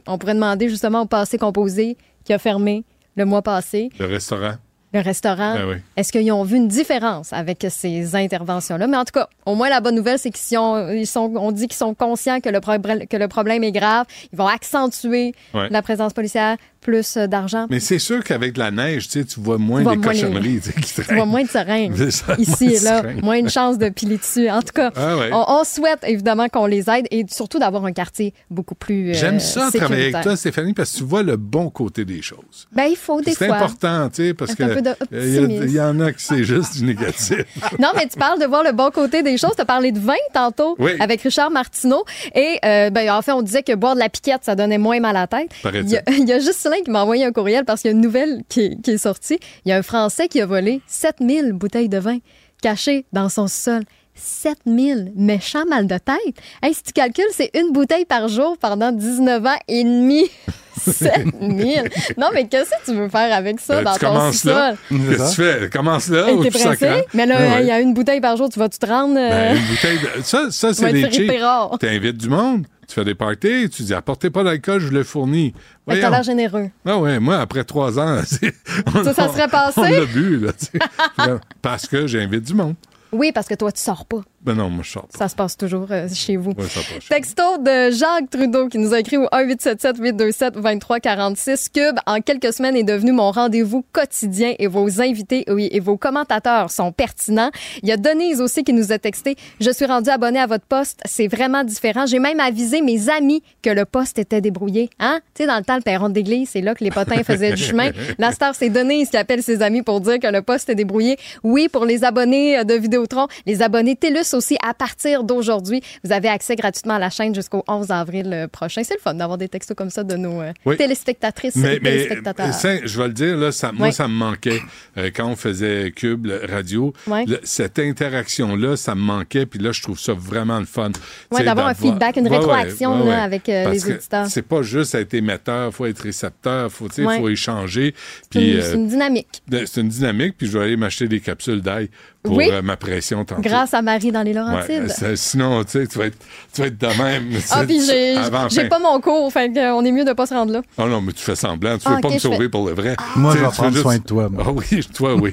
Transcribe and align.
On 0.07 0.17
pourrait 0.17 0.33
demander 0.33 0.69
justement 0.69 1.01
au 1.01 1.05
passé 1.05 1.37
composé 1.37 1.97
qui 2.23 2.33
a 2.33 2.39
fermé 2.39 2.83
le 3.15 3.25
mois 3.25 3.41
passé. 3.41 3.89
Le 3.99 4.05
restaurant 4.05 4.55
le 4.95 5.01
restaurant. 5.01 5.55
Ben 5.55 5.67
oui. 5.67 5.75
Est-ce 5.97 6.11
qu'ils 6.11 6.31
ont 6.31 6.43
vu 6.43 6.55
une 6.57 6.67
différence 6.67 7.33
avec 7.33 7.65
ces 7.69 8.15
interventions-là? 8.15 8.87
Mais 8.87 8.97
en 8.97 9.03
tout 9.03 9.11
cas, 9.13 9.27
au 9.45 9.53
moins, 9.55 9.69
la 9.69 9.81
bonne 9.81 9.95
nouvelle, 9.95 10.17
c'est 10.17 10.31
qu'ils 10.31 10.57
ils 10.97 11.05
sont, 11.07 11.33
on 11.35 11.51
dit 11.51 11.67
qu'ils 11.67 11.75
sont 11.75 11.93
conscients 11.93 12.39
que 12.39 12.49
le, 12.49 12.61
problème, 12.61 13.05
que 13.05 13.17
le 13.17 13.27
problème 13.27 13.63
est 13.63 13.71
grave. 13.73 14.05
Ils 14.31 14.37
vont 14.37 14.47
accentuer 14.47 15.33
Ouais. 15.53 15.67
la 15.69 15.81
présence 15.81 16.13
policière, 16.13 16.57
plus 16.85 17.17
euh, 17.17 17.25
d'argent. 17.27 17.65
Mais 17.71 17.79
c'est 17.79 17.97
sûr 17.99 18.23
qu'avec 18.23 18.53
de 18.53 18.59
la 18.59 18.69
neige, 18.69 19.07
tu 19.07 19.19
sais, 19.19 19.25
tu 19.25 19.39
vois 19.39 19.57
moins 19.57 19.79
Tu 19.79 19.83
vois 19.85 19.95
les 19.95 20.01
cochonneries 20.01 20.59
tu 20.61 20.71
sais, 20.71 20.79
qui 20.81 20.93
Tu 21.07 21.15
vois 21.15 21.25
moins 21.25 21.43
de 21.43 21.49
seringues 21.49 21.93
C'est 21.97 22.11
ça, 22.11 22.35
ici 22.37 22.67
de 22.67 22.71
et 22.73 22.79
là. 22.81 23.01
seringues. 23.01 23.23
Moins 23.23 23.37
une 23.37 23.49
chance 23.49 23.77
de 23.77 23.89
piler 23.89 24.17
dessus. 24.17 24.49
En 24.49 24.61
tout 24.61 24.73
cas, 24.73 24.91
Ah 24.95 25.17
ouais. 25.17 25.29
on, 25.33 25.43
on 25.47 25.63
souhaite 25.63 25.99
évidemment 26.03 26.47
qu'on 26.47 26.67
les 26.67 26.87
aide 26.89 27.07
et 27.09 27.25
surtout 27.29 27.57
d'avoir 27.59 27.83
un 27.85 27.91
quartier 27.91 28.33
beaucoup 28.51 28.75
plus. 28.75 29.09
euh, 29.11 29.13
J'aime 29.13 29.39
ça 29.39 29.69
travailler 29.73 30.13
avec 30.13 30.21
toi, 30.23 30.35
Stéphanie, 30.35 30.73
parce 30.73 30.91
que 30.91 30.97
tu 30.99 31.03
vois 31.03 31.23
le 31.23 31.37
bon 31.37 31.69
côté 31.69 32.05
des 32.05 32.21
choses. 32.21 32.67
Ben, 32.71 32.85
il 32.89 32.95
faut 32.95 33.19
des 33.21 33.33
C'est 33.33 33.47
fois. 33.47 33.55
important, 33.57 34.09
tu 34.09 34.27
sais, 34.27 34.33
parce 34.35 34.53
que 34.55 34.63
il 35.11 35.71
y, 35.71 35.79
en 35.81 35.99
a 35.99 36.11
qui 36.11 36.23
c'est 36.23 36.43
juste 36.43 36.77
du 36.77 36.85
négatif. 36.85 37.43
Non, 37.79 37.89
mais 37.95 38.07
tu 38.07 38.17
parles 38.19 38.39
de 38.39 38.45
voir 38.45 38.63
le 38.63 38.71
bon 38.71 38.91
côté 38.91 39.23
des 39.23 39.37
choses. 39.37 39.51
Tu 39.55 39.61
as 39.61 39.65
parlé 39.65 39.91
de 39.91 39.99
vin 39.99 40.13
tantôt 40.33 40.75
Oui. 40.79 40.91
avec 40.99 41.21
Richard 41.21 41.51
Martineau. 41.51 42.03
Et 42.35 42.59
euh, 42.63 42.89
ben, 42.89 43.09
en 43.09 43.21
fait, 43.21 43.31
on 43.31 43.41
disait 43.41 43.63
que 43.63 43.73
boire 43.73 43.95
de 43.95 43.99
la 43.99 44.09
piquette, 44.09 44.41
ça 44.43 44.55
donnait 44.55 44.77
moins 44.77 44.99
mal 44.99 45.15
à 45.15 45.21
la 45.21 45.27
tête. 45.27 45.49
Il 45.73 45.89
y, 45.89 45.97
a, 45.97 46.01
il 46.09 46.27
y 46.27 46.33
a 46.33 46.39
Qui 46.83 46.91
m'a 46.91 47.03
envoyé 47.03 47.25
un 47.25 47.31
courriel 47.31 47.63
parce 47.65 47.81
qu'il 47.81 47.91
y 47.91 47.93
a 47.93 47.95
une 47.95 48.01
nouvelle 48.03 48.41
qui 48.49 48.61
est, 48.61 48.81
qui 48.81 48.91
est 48.91 48.97
sortie. 48.97 49.39
Il 49.65 49.69
y 49.69 49.71
a 49.71 49.77
un 49.77 49.81
Français 49.83 50.27
qui 50.27 50.41
a 50.41 50.45
volé 50.45 50.81
7000 50.87 51.53
bouteilles 51.53 51.89
de 51.89 51.97
vin 51.97 52.17
cachées 52.61 53.05
dans 53.13 53.29
son 53.29 53.47
sol. 53.47 53.81
7000 54.17 55.11
méchant 55.15 55.65
mal 55.65 55.87
de 55.87 55.97
tête. 55.97 56.35
Hey, 56.63 56.73
si 56.73 56.83
tu 56.83 56.93
calcules, 56.93 57.25
c'est 57.31 57.51
une 57.53 57.71
bouteille 57.73 58.05
par 58.05 58.27
jour 58.29 58.57
pendant 58.57 58.91
19 58.93 59.45
ans 59.45 59.57
et 59.67 59.83
demi. 59.83 60.23
7000. 60.77 61.89
Non, 62.17 62.27
mais 62.33 62.47
qu'est-ce 62.47 62.69
que 62.69 62.85
tu 62.91 62.93
veux 62.97 63.09
faire 63.09 63.33
avec 63.35 63.59
ça 63.59 63.75
Euh, 63.75 63.83
dans 63.83 63.93
tu 63.93 63.99
ton 63.99 64.07
commences 64.07 64.43
là. 64.45 64.75
sous-sol? 64.87 64.99
Qu'est-ce 65.09 65.17
que 65.17 65.29
tu 65.57 65.59
fais? 65.61 65.69
Commence 65.69 66.07
là. 66.09 66.25
T'es 66.41 66.49
pressé? 66.51 66.89
Mais 67.13 67.25
là, 67.25 67.37
ouais. 67.39 67.61
il 67.61 67.67
y 67.67 67.71
a 67.71 67.79
une 67.79 67.93
bouteille 67.93 68.21
par 68.21 68.35
jour, 68.37 68.49
tu 68.49 68.59
vas-tu 68.59 68.77
te 68.79 68.85
rendre? 68.85 69.15
euh, 69.17 69.29
Ben, 69.29 69.57
une 69.57 69.65
bouteille 69.65 69.99
de- 70.17 70.21
Ça, 70.23 70.47
ça 70.51 70.67
va 70.69 70.73
c'est 70.73 70.85
être 70.89 70.93
des 70.93 71.01
cheats. 71.11 71.21
Ripérard. 71.21 71.77
Tu 71.79 71.87
invites 71.87 72.17
du 72.17 72.29
monde, 72.29 72.65
tu 72.87 72.95
fais 72.95 73.05
des 73.05 73.15
parties, 73.15 73.69
tu 73.69 73.83
dis 73.83 73.93
apportez 73.93 74.29
pas 74.29 74.43
d'alcool, 74.43 74.79
je 74.79 74.89
le 74.89 75.03
fournis. 75.03 75.53
Que 75.87 75.99
t'as 75.99 76.09
l'air 76.09 76.23
généreux. 76.23 76.69
Ah 76.85 76.97
ouais, 76.99 77.19
moi, 77.19 77.37
après 77.39 77.63
trois 77.63 77.99
ans, 77.99 78.21
Ça, 79.03 79.13
ça 79.13 79.27
serait 79.29 79.47
passé? 79.47 79.79
On 79.81 79.83
l'a 79.83 80.05
bu, 80.05 80.39
là. 80.39 81.39
Parce 81.61 81.87
que 81.87 82.07
j'invite 82.07 82.43
du 82.43 82.53
monde. 82.53 82.75
Oui, 83.11 83.31
parce 83.31 83.47
que 83.47 83.53
toi, 83.53 83.71
tu 83.71 83.81
sors 83.81 84.05
pas. 84.05 84.21
Ben 84.45 84.53
non, 84.53 84.69
moi, 84.69 84.83
je 84.83 84.91
sors 84.91 85.07
pas. 85.07 85.17
Ça 85.17 85.27
se 85.27 85.35
passe 85.35 85.57
toujours 85.57 85.87
euh, 85.89 86.07
chez 86.13 86.35
vous. 86.35 86.51
Ouais, 86.51 86.67
ça. 86.67 86.81
Texto 87.09 87.41
de 87.57 87.89
Jacques 87.89 88.29
Trudeau 88.29 88.67
qui 88.67 88.77
nous 88.77 88.93
a 88.93 88.99
écrit 88.99 89.17
au 89.17 89.25
1-877-827-2346. 89.25 91.69
Cube, 91.73 91.95
en 92.05 92.21
quelques 92.21 92.53
semaines, 92.53 92.75
est 92.75 92.83
devenu 92.83 93.11
mon 93.11 93.31
rendez-vous 93.31 93.83
quotidien 93.91 94.53
et 94.59 94.67
vos 94.67 95.01
invités 95.01 95.45
oui, 95.47 95.67
et 95.71 95.79
vos 95.79 95.97
commentateurs 95.97 96.69
sont 96.69 96.91
pertinents. 96.91 97.49
Il 97.81 97.89
y 97.89 97.91
a 97.91 97.97
Denise 97.97 98.39
aussi 98.39 98.63
qui 98.63 98.73
nous 98.73 98.91
a 98.91 98.99
texté. 98.99 99.35
Je 99.59 99.71
suis 99.71 99.85
rendu 99.85 100.11
abonné 100.11 100.37
à 100.39 100.45
votre 100.45 100.65
poste. 100.65 100.99
C'est 101.05 101.27
vraiment 101.27 101.63
différent. 101.63 102.05
J'ai 102.05 102.19
même 102.19 102.39
avisé 102.39 102.81
mes 102.81 103.09
amis 103.09 103.41
que 103.63 103.71
le 103.71 103.85
poste 103.85 104.19
était 104.19 104.41
débrouillé. 104.41 104.91
Hein? 104.99 105.21
Tu 105.33 105.41
sais, 105.41 105.47
dans 105.47 105.57
le 105.57 105.63
temps, 105.63 105.77
le 105.77 105.81
perron 105.81 106.09
d'église, 106.09 106.49
c'est 106.51 106.61
là 106.61 106.75
que 106.75 106.83
les 106.83 106.91
potins 106.91 107.23
faisaient 107.23 107.53
du 107.53 107.63
chemin. 107.63 107.89
La 108.19 108.31
star, 108.31 108.53
c'est 108.53 108.69
Denise 108.69 109.09
qui 109.09 109.17
appelle 109.17 109.41
ses 109.41 109.63
amis 109.63 109.81
pour 109.81 110.01
dire 110.01 110.19
que 110.19 110.27
le 110.27 110.43
poste 110.43 110.69
est 110.69 110.75
débrouillé. 110.75 111.17
Oui, 111.43 111.67
pour 111.67 111.85
les 111.85 112.03
abonnés 112.03 112.63
de 112.63 112.75
Vidéotron, 112.75 113.25
les 113.47 113.63
abonnés 113.63 113.95
TELUS 113.95 114.34
aussi, 114.35 114.57
à 114.63 114.73
partir 114.73 115.23
d'aujourd'hui, 115.23 115.81
vous 116.03 116.11
avez 116.11 116.27
accès 116.27 116.55
gratuitement 116.55 116.95
à 116.95 116.99
la 116.99 117.09
chaîne 117.09 117.33
jusqu'au 117.33 117.63
11 117.67 117.91
avril 117.91 118.31
euh, 118.33 118.47
prochain. 118.47 118.83
C'est 118.83 118.95
le 118.95 118.99
fun 118.99 119.13
d'avoir 119.13 119.37
des 119.37 119.47
textos 119.49 119.75
comme 119.75 119.89
ça 119.89 120.03
de 120.03 120.15
nos 120.15 120.41
euh, 120.41 120.51
Oui. 120.65 120.77
téléspectatrices 120.77 121.55
Mais, 121.55 121.75
et 121.75 121.79
mais 121.79 121.91
téléspectateurs. 121.91 122.53
ça, 122.53 122.85
je 122.85 122.97
vais 123.01 123.07
le 123.07 123.13
dire, 123.13 123.37
là, 123.37 123.51
ça, 123.51 123.71
moi, 123.71 123.91
ça 123.91 124.07
me 124.07 124.13
manquait 124.13 124.61
euh, 124.97 125.09
quand 125.15 125.27
on 125.27 125.35
faisait 125.35 125.91
Cube 125.95 126.27
Radio. 126.49 126.93
Le- 127.07 127.39
cette 127.43 127.79
interaction-là, 127.79 128.75
ça 128.77 128.95
me 128.95 129.01
manquait. 129.01 129.45
Puis 129.45 129.59
là, 129.59 129.71
je 129.71 129.81
trouve 129.81 129.99
ça 129.99 130.13
vraiment 130.13 130.59
le 130.59 130.65
fun. 130.65 130.91
Sais, 131.31 131.43
d'avoir 131.43 131.67
un 131.67 131.73
feedback, 131.73 132.17
une 132.17 132.27
ouais, 132.27 132.37
rétroaction, 132.37 132.91
ouais, 133.01 133.05
là, 133.05 133.05
ouais. 133.17 133.21
avec, 133.21 133.49
euh, 133.49 133.69
les 133.69 133.85
auditeurs. 133.89 134.27
C'est 134.27 134.41
pas 134.41 134.61
juste 134.61 134.95
être 134.95 135.13
émetteur, 135.13 135.73
faut 135.73 135.85
être 135.85 135.99
récepteur, 136.01 136.71
faut, 136.71 136.87
Ouais. 136.97 137.17
faut 137.19 137.29
échanger. 137.29 137.93
C'est 138.31 138.41
une, 138.41 138.59
euh, 138.85 138.87
dynamique. 138.87 139.41
c'est 139.49 139.81
une 139.81 139.89
dynamique. 139.89 140.35
Puis 140.37 140.47
je 140.47 140.57
vais 140.57 140.63
aller 140.65 140.77
m'acheter 140.77 141.07
des 141.07 141.19
capsules 141.19 141.61
d'ail 141.61 141.89
pour 142.25 142.37
Oui. 142.37 142.49
euh, 142.51 142.61
ma 142.61 142.75
pression 142.77 143.23
tantôt. 143.25 143.41
Grâce 143.41 143.73
à 143.73 143.81
Marie 143.81 144.11
dans 144.11 144.23
les 144.23 144.33
Laurentides. 144.33 144.89
ça- 144.89 145.15
sinon, 145.15 145.63
tu 145.63 145.71
sais, 145.71 145.87
tu 145.87 145.97
vas 145.97 146.05
être, 146.07 146.17
tu 146.53 146.61
vas 146.61 146.67
être 146.67 146.77
de 146.77 146.87
même. 147.01 147.29
ah, 147.51 147.63
puis 147.65 147.79
j'ai 147.85 148.65
pas 148.69 148.79
mon 148.79 148.99
cours, 148.99 149.31
fait 149.31 149.51
euh, 149.57 149.71
on 149.73 149.83
est 149.85 149.91
mieux 149.91 150.05
de 150.05 150.13
pas 150.13 150.25
se 150.25 150.33
rendre 150.33 150.53
là. 150.53 150.61
Oh 150.77 150.85
non, 150.87 151.01
mais 151.01 151.13
tu 151.13 151.23
fais 151.23 151.35
semblant. 151.35 151.77
Tu 151.77 151.83
Ah, 151.85 151.95
veux 151.95 152.01
pas 152.01 152.09
me 152.09 152.19
sauver 152.19 152.37
fais- 152.37 152.49
pour 152.49 152.67
le 152.67 152.73
vrai. 152.73 152.95
Moi, 153.15 153.31
Tu 153.33 153.39
je 153.39 153.43
vais 153.45 153.51
prendre 153.51 153.77
soin 153.77 153.97
de 153.97 154.03
toi, 154.03 154.29
moi. 154.29 154.43
Ah 154.47 154.51
oui, 154.51 154.81
toi, 154.93 155.15
oui. 155.15 155.31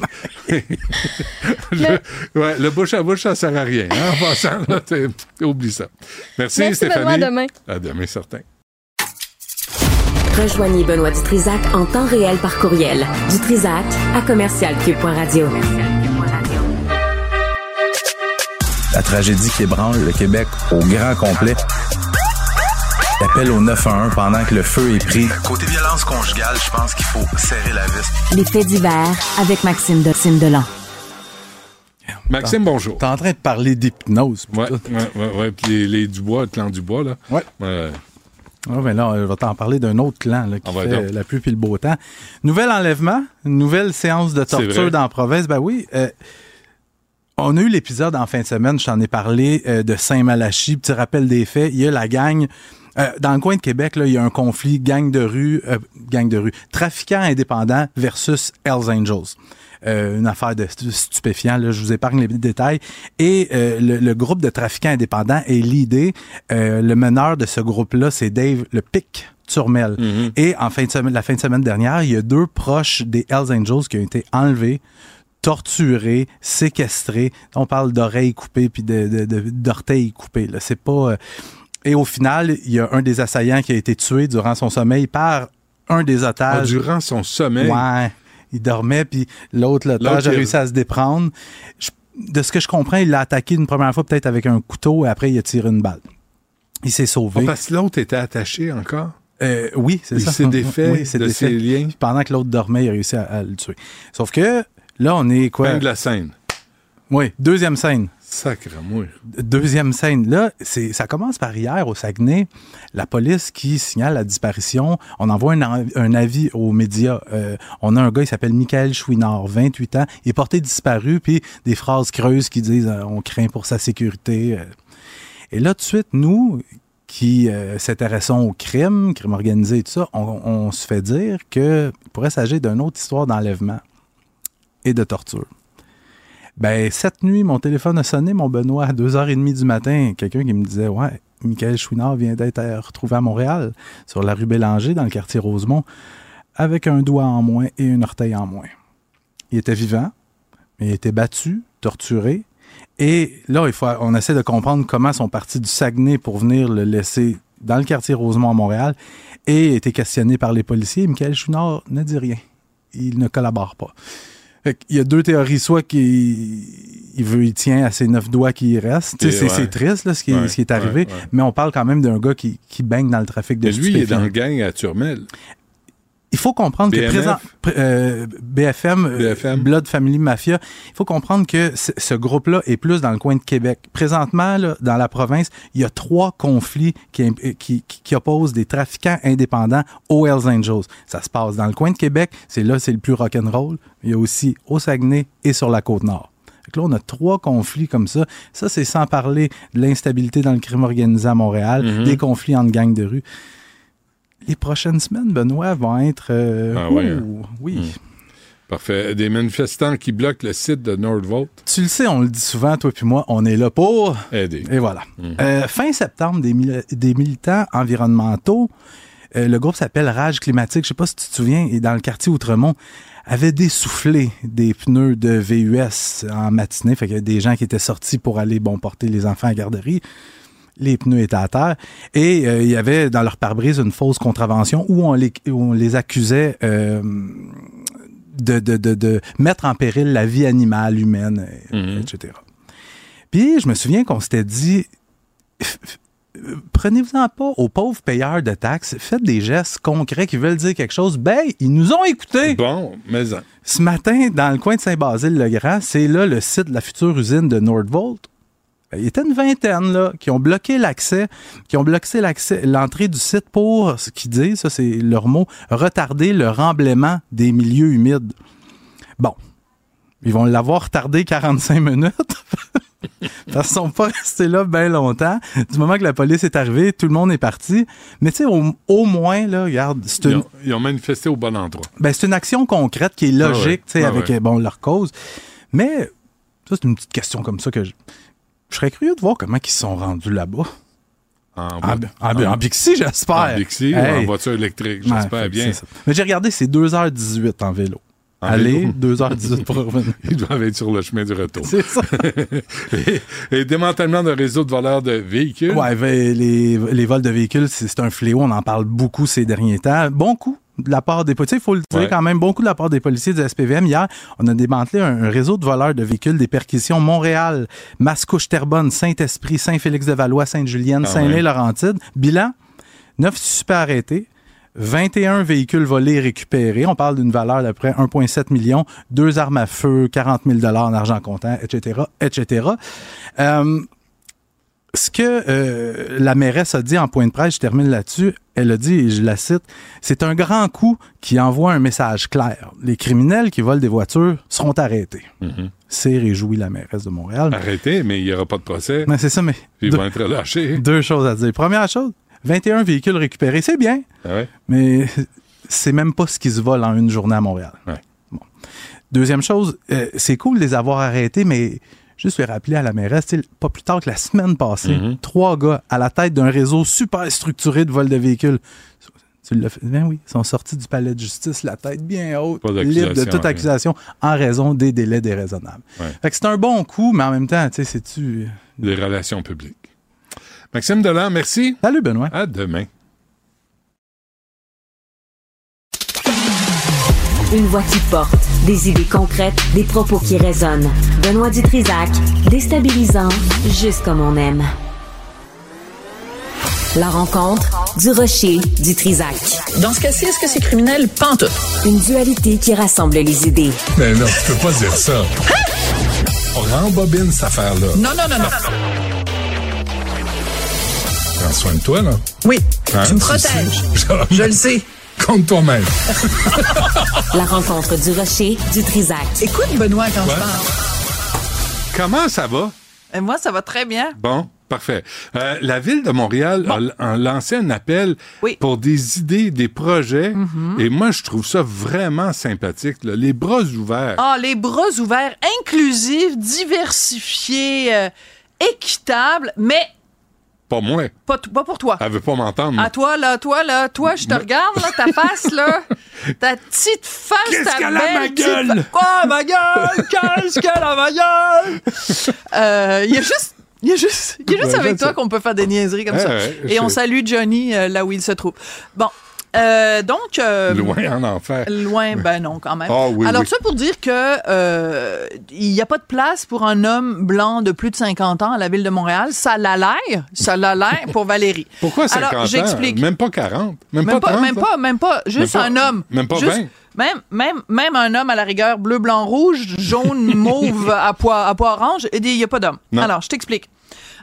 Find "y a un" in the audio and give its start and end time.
54.13-54.31, 82.73-83.03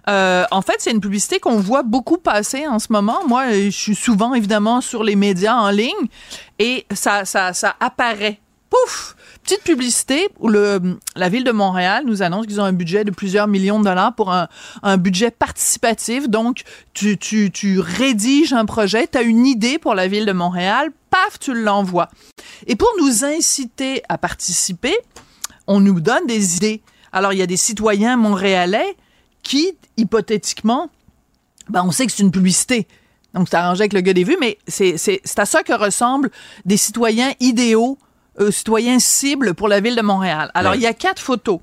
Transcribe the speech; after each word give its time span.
Euh, 0.08 0.46
en 0.52 0.62
fait, 0.62 0.76
c'est 0.80 0.92
une 0.92 1.02
publicité 1.02 1.40
qu'on 1.40 1.60
voit 1.60 1.84
beaucoup 1.84 2.18
passer 2.18 2.68
en 2.68 2.80
ce 2.80 2.88
moment. 2.92 3.20
Moi, 3.28 3.52
je 3.52 3.70
suis 3.70 3.96
souvent, 3.96 4.34
évidemment, 4.34 4.82
sur 4.82 5.04
les 5.04 5.16
médias 5.16 5.56
en 5.56 5.70
ligne 5.70 6.08
et 6.58 6.86
ça, 6.94 7.26
ça, 7.26 7.54
ça 7.54 7.76
apparaît. 7.80 8.40
Pouf! 8.70 9.16
Petite 9.44 9.64
publicité 9.64 10.30
où 10.40 10.48
la 10.48 11.30
ville 11.30 11.44
de 11.44 11.52
Montréal 11.52 12.04
nous 12.06 12.22
annonce 12.22 12.46
qu'ils 12.46 12.62
ont 12.62 12.66
un 12.66 12.74
budget 12.74 13.04
de 13.04 13.10
plusieurs 13.10 13.48
millions 13.48 13.80
de 13.80 13.86
dollars 13.86 14.14
pour 14.14 14.32
un, 14.32 14.48
un 14.84 14.98
budget 14.98 15.32
participatif. 15.32 16.30
Donc, 16.30 16.62
tu, 16.94 17.18
tu, 17.18 17.50
tu 17.50 17.80
rédiges 17.80 18.54
un 18.54 18.66
projet, 18.66 19.08
tu 19.08 19.18
as 19.18 19.24
une 19.24 19.48
idée 19.48 19.80
pour 19.80 19.96
la 19.96 20.08
ville 20.08 20.28
de 20.28 20.34
Montréal, 20.34 20.92
paf, 21.10 21.40
tu 21.40 21.56
l'envoies. 21.56 22.10
Et 22.68 22.76
pour 22.76 22.90
nous 23.02 23.26
inciter 23.26 24.04
à 24.08 24.20
participer, 24.20 24.96
on 25.66 25.80
nous 25.80 26.00
donne 26.00 26.28
des 26.28 26.58
idées. 26.58 26.84
Alors, 27.12 27.34
il 27.34 27.40
y 27.40 27.42
a 27.42 27.48
des 27.48 27.58
citoyens 27.58 28.18
montréalais 28.18 28.96
qui, 29.50 29.74
hypothétiquement, 29.98 30.90
ben, 31.70 31.84
on 31.84 31.92
sait 31.92 32.06
que 32.06 32.12
c'est 32.12 32.22
une 32.24 32.32
publicité. 32.32 32.88
Donc, 33.34 33.48
c'est 33.50 33.58
arrangé 33.58 33.82
avec 33.82 33.94
le 33.94 34.02
gars 34.02 34.14
des 34.14 34.24
vues, 34.24 34.38
mais 34.40 34.58
c'est 34.68 34.96
à 35.38 35.46
ça 35.46 35.64
que 35.64 35.74
ressemblent 35.74 36.30
des 36.66 36.78
citoyens 36.78 37.32
idéaux, 37.40 37.98
euh, 38.40 38.52
citoyens 38.52 39.00
cibles 39.00 39.54
pour 39.56 39.68
la 39.68 39.80
ville 39.80 39.96
de 39.96 40.02
Montréal. 40.02 40.52
Alors, 40.54 40.72
Ouais. 40.74 40.78
il 40.78 40.82
y 40.82 40.88
a 40.88 40.94
quatre 40.94 41.20
photos. 41.22 41.60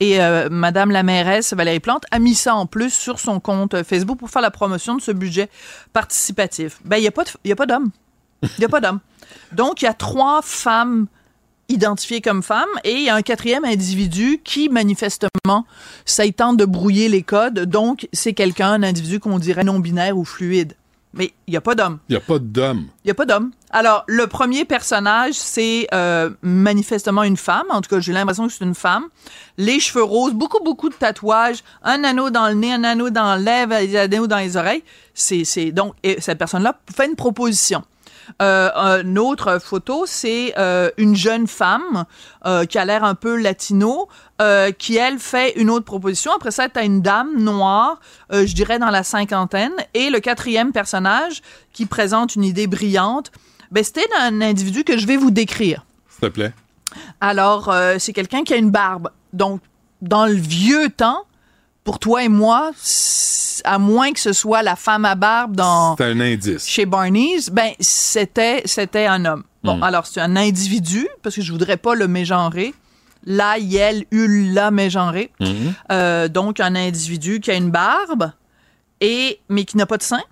Et 0.00 0.20
euh, 0.20 0.48
Madame 0.50 0.90
la 0.90 1.02
mairesse 1.02 1.54
Valérie 1.54 1.80
Plante 1.80 2.04
a 2.10 2.18
mis 2.18 2.34
ça 2.34 2.54
en 2.54 2.66
plus 2.66 2.90
sur 2.92 3.18
son 3.18 3.40
compte 3.40 3.72
euh, 3.74 3.82
Facebook 3.84 4.18
pour 4.18 4.28
faire 4.30 4.42
la 4.42 4.50
promotion 4.50 4.94
de 4.94 5.00
ce 5.00 5.10
budget 5.12 5.48
participatif. 5.94 6.78
Ben, 6.84 6.96
il 6.98 7.00
n'y 7.02 7.06
a 7.08 7.12
pas 7.12 7.24
de- 7.24 7.30
il 7.44 7.48
y 7.48 7.52
a 7.52 7.56
pas 7.56 7.66
d'hommes. 7.66 7.90
Il 8.42 8.50
n'y 8.58 8.64
a 8.66 8.68
pas 8.68 8.80
d'hommes. 8.80 9.00
Donc, 9.52 9.80
il 9.82 9.86
y 9.86 9.88
a 9.88 9.94
trois 9.94 10.40
femmes 10.42 11.06
identifiées 11.68 12.20
comme 12.20 12.42
femmes 12.42 12.64
et 12.84 12.92
il 12.92 13.02
y 13.02 13.08
a 13.08 13.14
un 13.14 13.22
quatrième 13.22 13.64
individu 13.64 14.40
qui, 14.44 14.68
manifestement, 14.68 15.66
ça 16.04 16.24
y 16.24 16.32
tente 16.32 16.56
de 16.56 16.64
brouiller 16.64 17.08
les 17.08 17.22
codes. 17.22 17.60
Donc, 17.60 18.08
c'est 18.12 18.32
quelqu'un, 18.32 18.72
un 18.72 18.82
individu 18.82 19.20
qu'on 19.20 19.38
dirait 19.38 19.64
non-binaire 19.64 20.16
ou 20.16 20.24
fluide. 20.24 20.74
Mais 21.16 21.32
il 21.46 21.52
n'y 21.52 21.56
a 21.56 21.62
pas 21.62 21.74
d'homme. 21.74 21.98
Il 22.08 22.12
n'y 22.12 22.16
a 22.16 22.20
pas 22.20 22.38
d'homme. 22.38 22.86
Il 23.02 23.06
n'y 23.06 23.10
a 23.10 23.14
pas 23.14 23.24
d'homme. 23.24 23.50
Alors, 23.70 24.04
le 24.06 24.26
premier 24.26 24.66
personnage, 24.66 25.32
c'est 25.32 25.86
euh, 25.94 26.30
manifestement 26.42 27.22
une 27.22 27.38
femme. 27.38 27.64
En 27.70 27.80
tout 27.80 27.88
cas, 27.88 28.00
j'ai 28.00 28.12
l'impression 28.12 28.46
que 28.46 28.52
c'est 28.52 28.64
une 28.64 28.74
femme. 28.74 29.04
Les 29.56 29.80
cheveux 29.80 30.02
roses, 30.02 30.34
beaucoup, 30.34 30.62
beaucoup 30.62 30.90
de 30.90 30.94
tatouages, 30.94 31.64
un 31.82 32.04
anneau 32.04 32.28
dans 32.28 32.48
le 32.48 32.54
nez, 32.54 32.72
un 32.72 32.84
anneau 32.84 33.08
dans 33.08 33.34
lèvre, 33.36 33.72
un 33.72 33.94
anneau 33.94 34.26
dans 34.26 34.36
les 34.36 34.58
oreilles. 34.58 34.82
C'est, 35.14 35.44
c'est 35.44 35.72
donc, 35.72 35.94
et 36.02 36.20
cette 36.20 36.38
personne-là 36.38 36.78
fait 36.94 37.06
une 37.06 37.16
proposition. 37.16 37.82
Euh, 38.42 39.02
une 39.02 39.18
autre 39.18 39.58
photo, 39.60 40.04
c'est 40.06 40.54
euh, 40.58 40.90
une 40.96 41.16
jeune 41.16 41.46
femme 41.46 42.04
euh, 42.44 42.64
qui 42.64 42.78
a 42.78 42.84
l'air 42.84 43.04
un 43.04 43.14
peu 43.14 43.36
latino, 43.36 44.08
euh, 44.40 44.70
qui 44.72 44.96
elle 44.96 45.18
fait 45.18 45.52
une 45.60 45.70
autre 45.70 45.84
proposition. 45.84 46.32
Après 46.34 46.50
ça, 46.50 46.68
tu 46.68 46.78
as 46.78 46.84
une 46.84 47.02
dame 47.02 47.38
noire, 47.38 48.00
je 48.30 48.52
dirais 48.54 48.78
dans 48.78 48.90
la 48.90 49.02
cinquantaine, 49.02 49.72
et 49.94 50.10
le 50.10 50.20
quatrième 50.20 50.72
personnage 50.72 51.42
qui 51.72 51.86
présente 51.86 52.34
une 52.36 52.44
idée 52.44 52.66
brillante. 52.66 53.30
Ben, 53.70 53.82
c'était 53.82 54.06
un 54.20 54.40
individu 54.40 54.84
que 54.84 54.98
je 54.98 55.06
vais 55.06 55.16
vous 55.16 55.30
décrire. 55.30 55.84
S'il 56.08 56.20
te 56.20 56.26
plaît. 56.26 56.52
Alors, 57.20 57.74
c'est 57.98 58.12
quelqu'un 58.12 58.44
qui 58.44 58.54
a 58.54 58.56
une 58.56 58.70
barbe. 58.70 59.10
Donc, 59.32 59.60
dans 60.02 60.26
le 60.26 60.34
vieux 60.34 60.88
temps, 60.90 61.24
pour 61.86 61.98
toi 62.00 62.24
et 62.24 62.28
moi, 62.28 62.72
à 63.64 63.78
moins 63.78 64.12
que 64.12 64.20
ce 64.20 64.32
soit 64.32 64.62
la 64.62 64.74
femme 64.76 65.04
à 65.04 65.14
barbe 65.14 65.54
dans 65.56 65.96
un 66.00 66.20
indice. 66.20 66.66
chez 66.66 66.84
Barney's, 66.84 67.48
ben 67.48 67.70
c'était 67.80 68.60
c'était 68.66 69.06
un 69.06 69.24
homme. 69.24 69.44
Bon, 69.62 69.76
Mm. 69.76 69.82
alors 69.84 70.06
c'est 70.06 70.20
un 70.20 70.36
individu 70.36 71.08
parce 71.22 71.36
que 71.36 71.42
je 71.42 71.52
voudrais 71.52 71.76
pas 71.76 71.94
le 71.94 72.08
mégenrer. 72.08 72.74
Là, 73.24 73.58
yel, 73.58 74.04
ul, 74.12 74.52
la 74.52 74.70
mégenrer. 74.70 75.30
Mhm. 75.40 75.74
Euh, 75.90 76.28
donc 76.28 76.60
un 76.60 76.74
individu 76.76 77.40
qui 77.40 77.50
a 77.50 77.54
une 77.54 77.70
barbe 77.70 78.30
et 79.00 79.40
mais 79.48 79.64
qui 79.64 79.76
n'a 79.76 79.86
pas 79.86 79.96
de 79.96 80.02
sein 80.02 80.22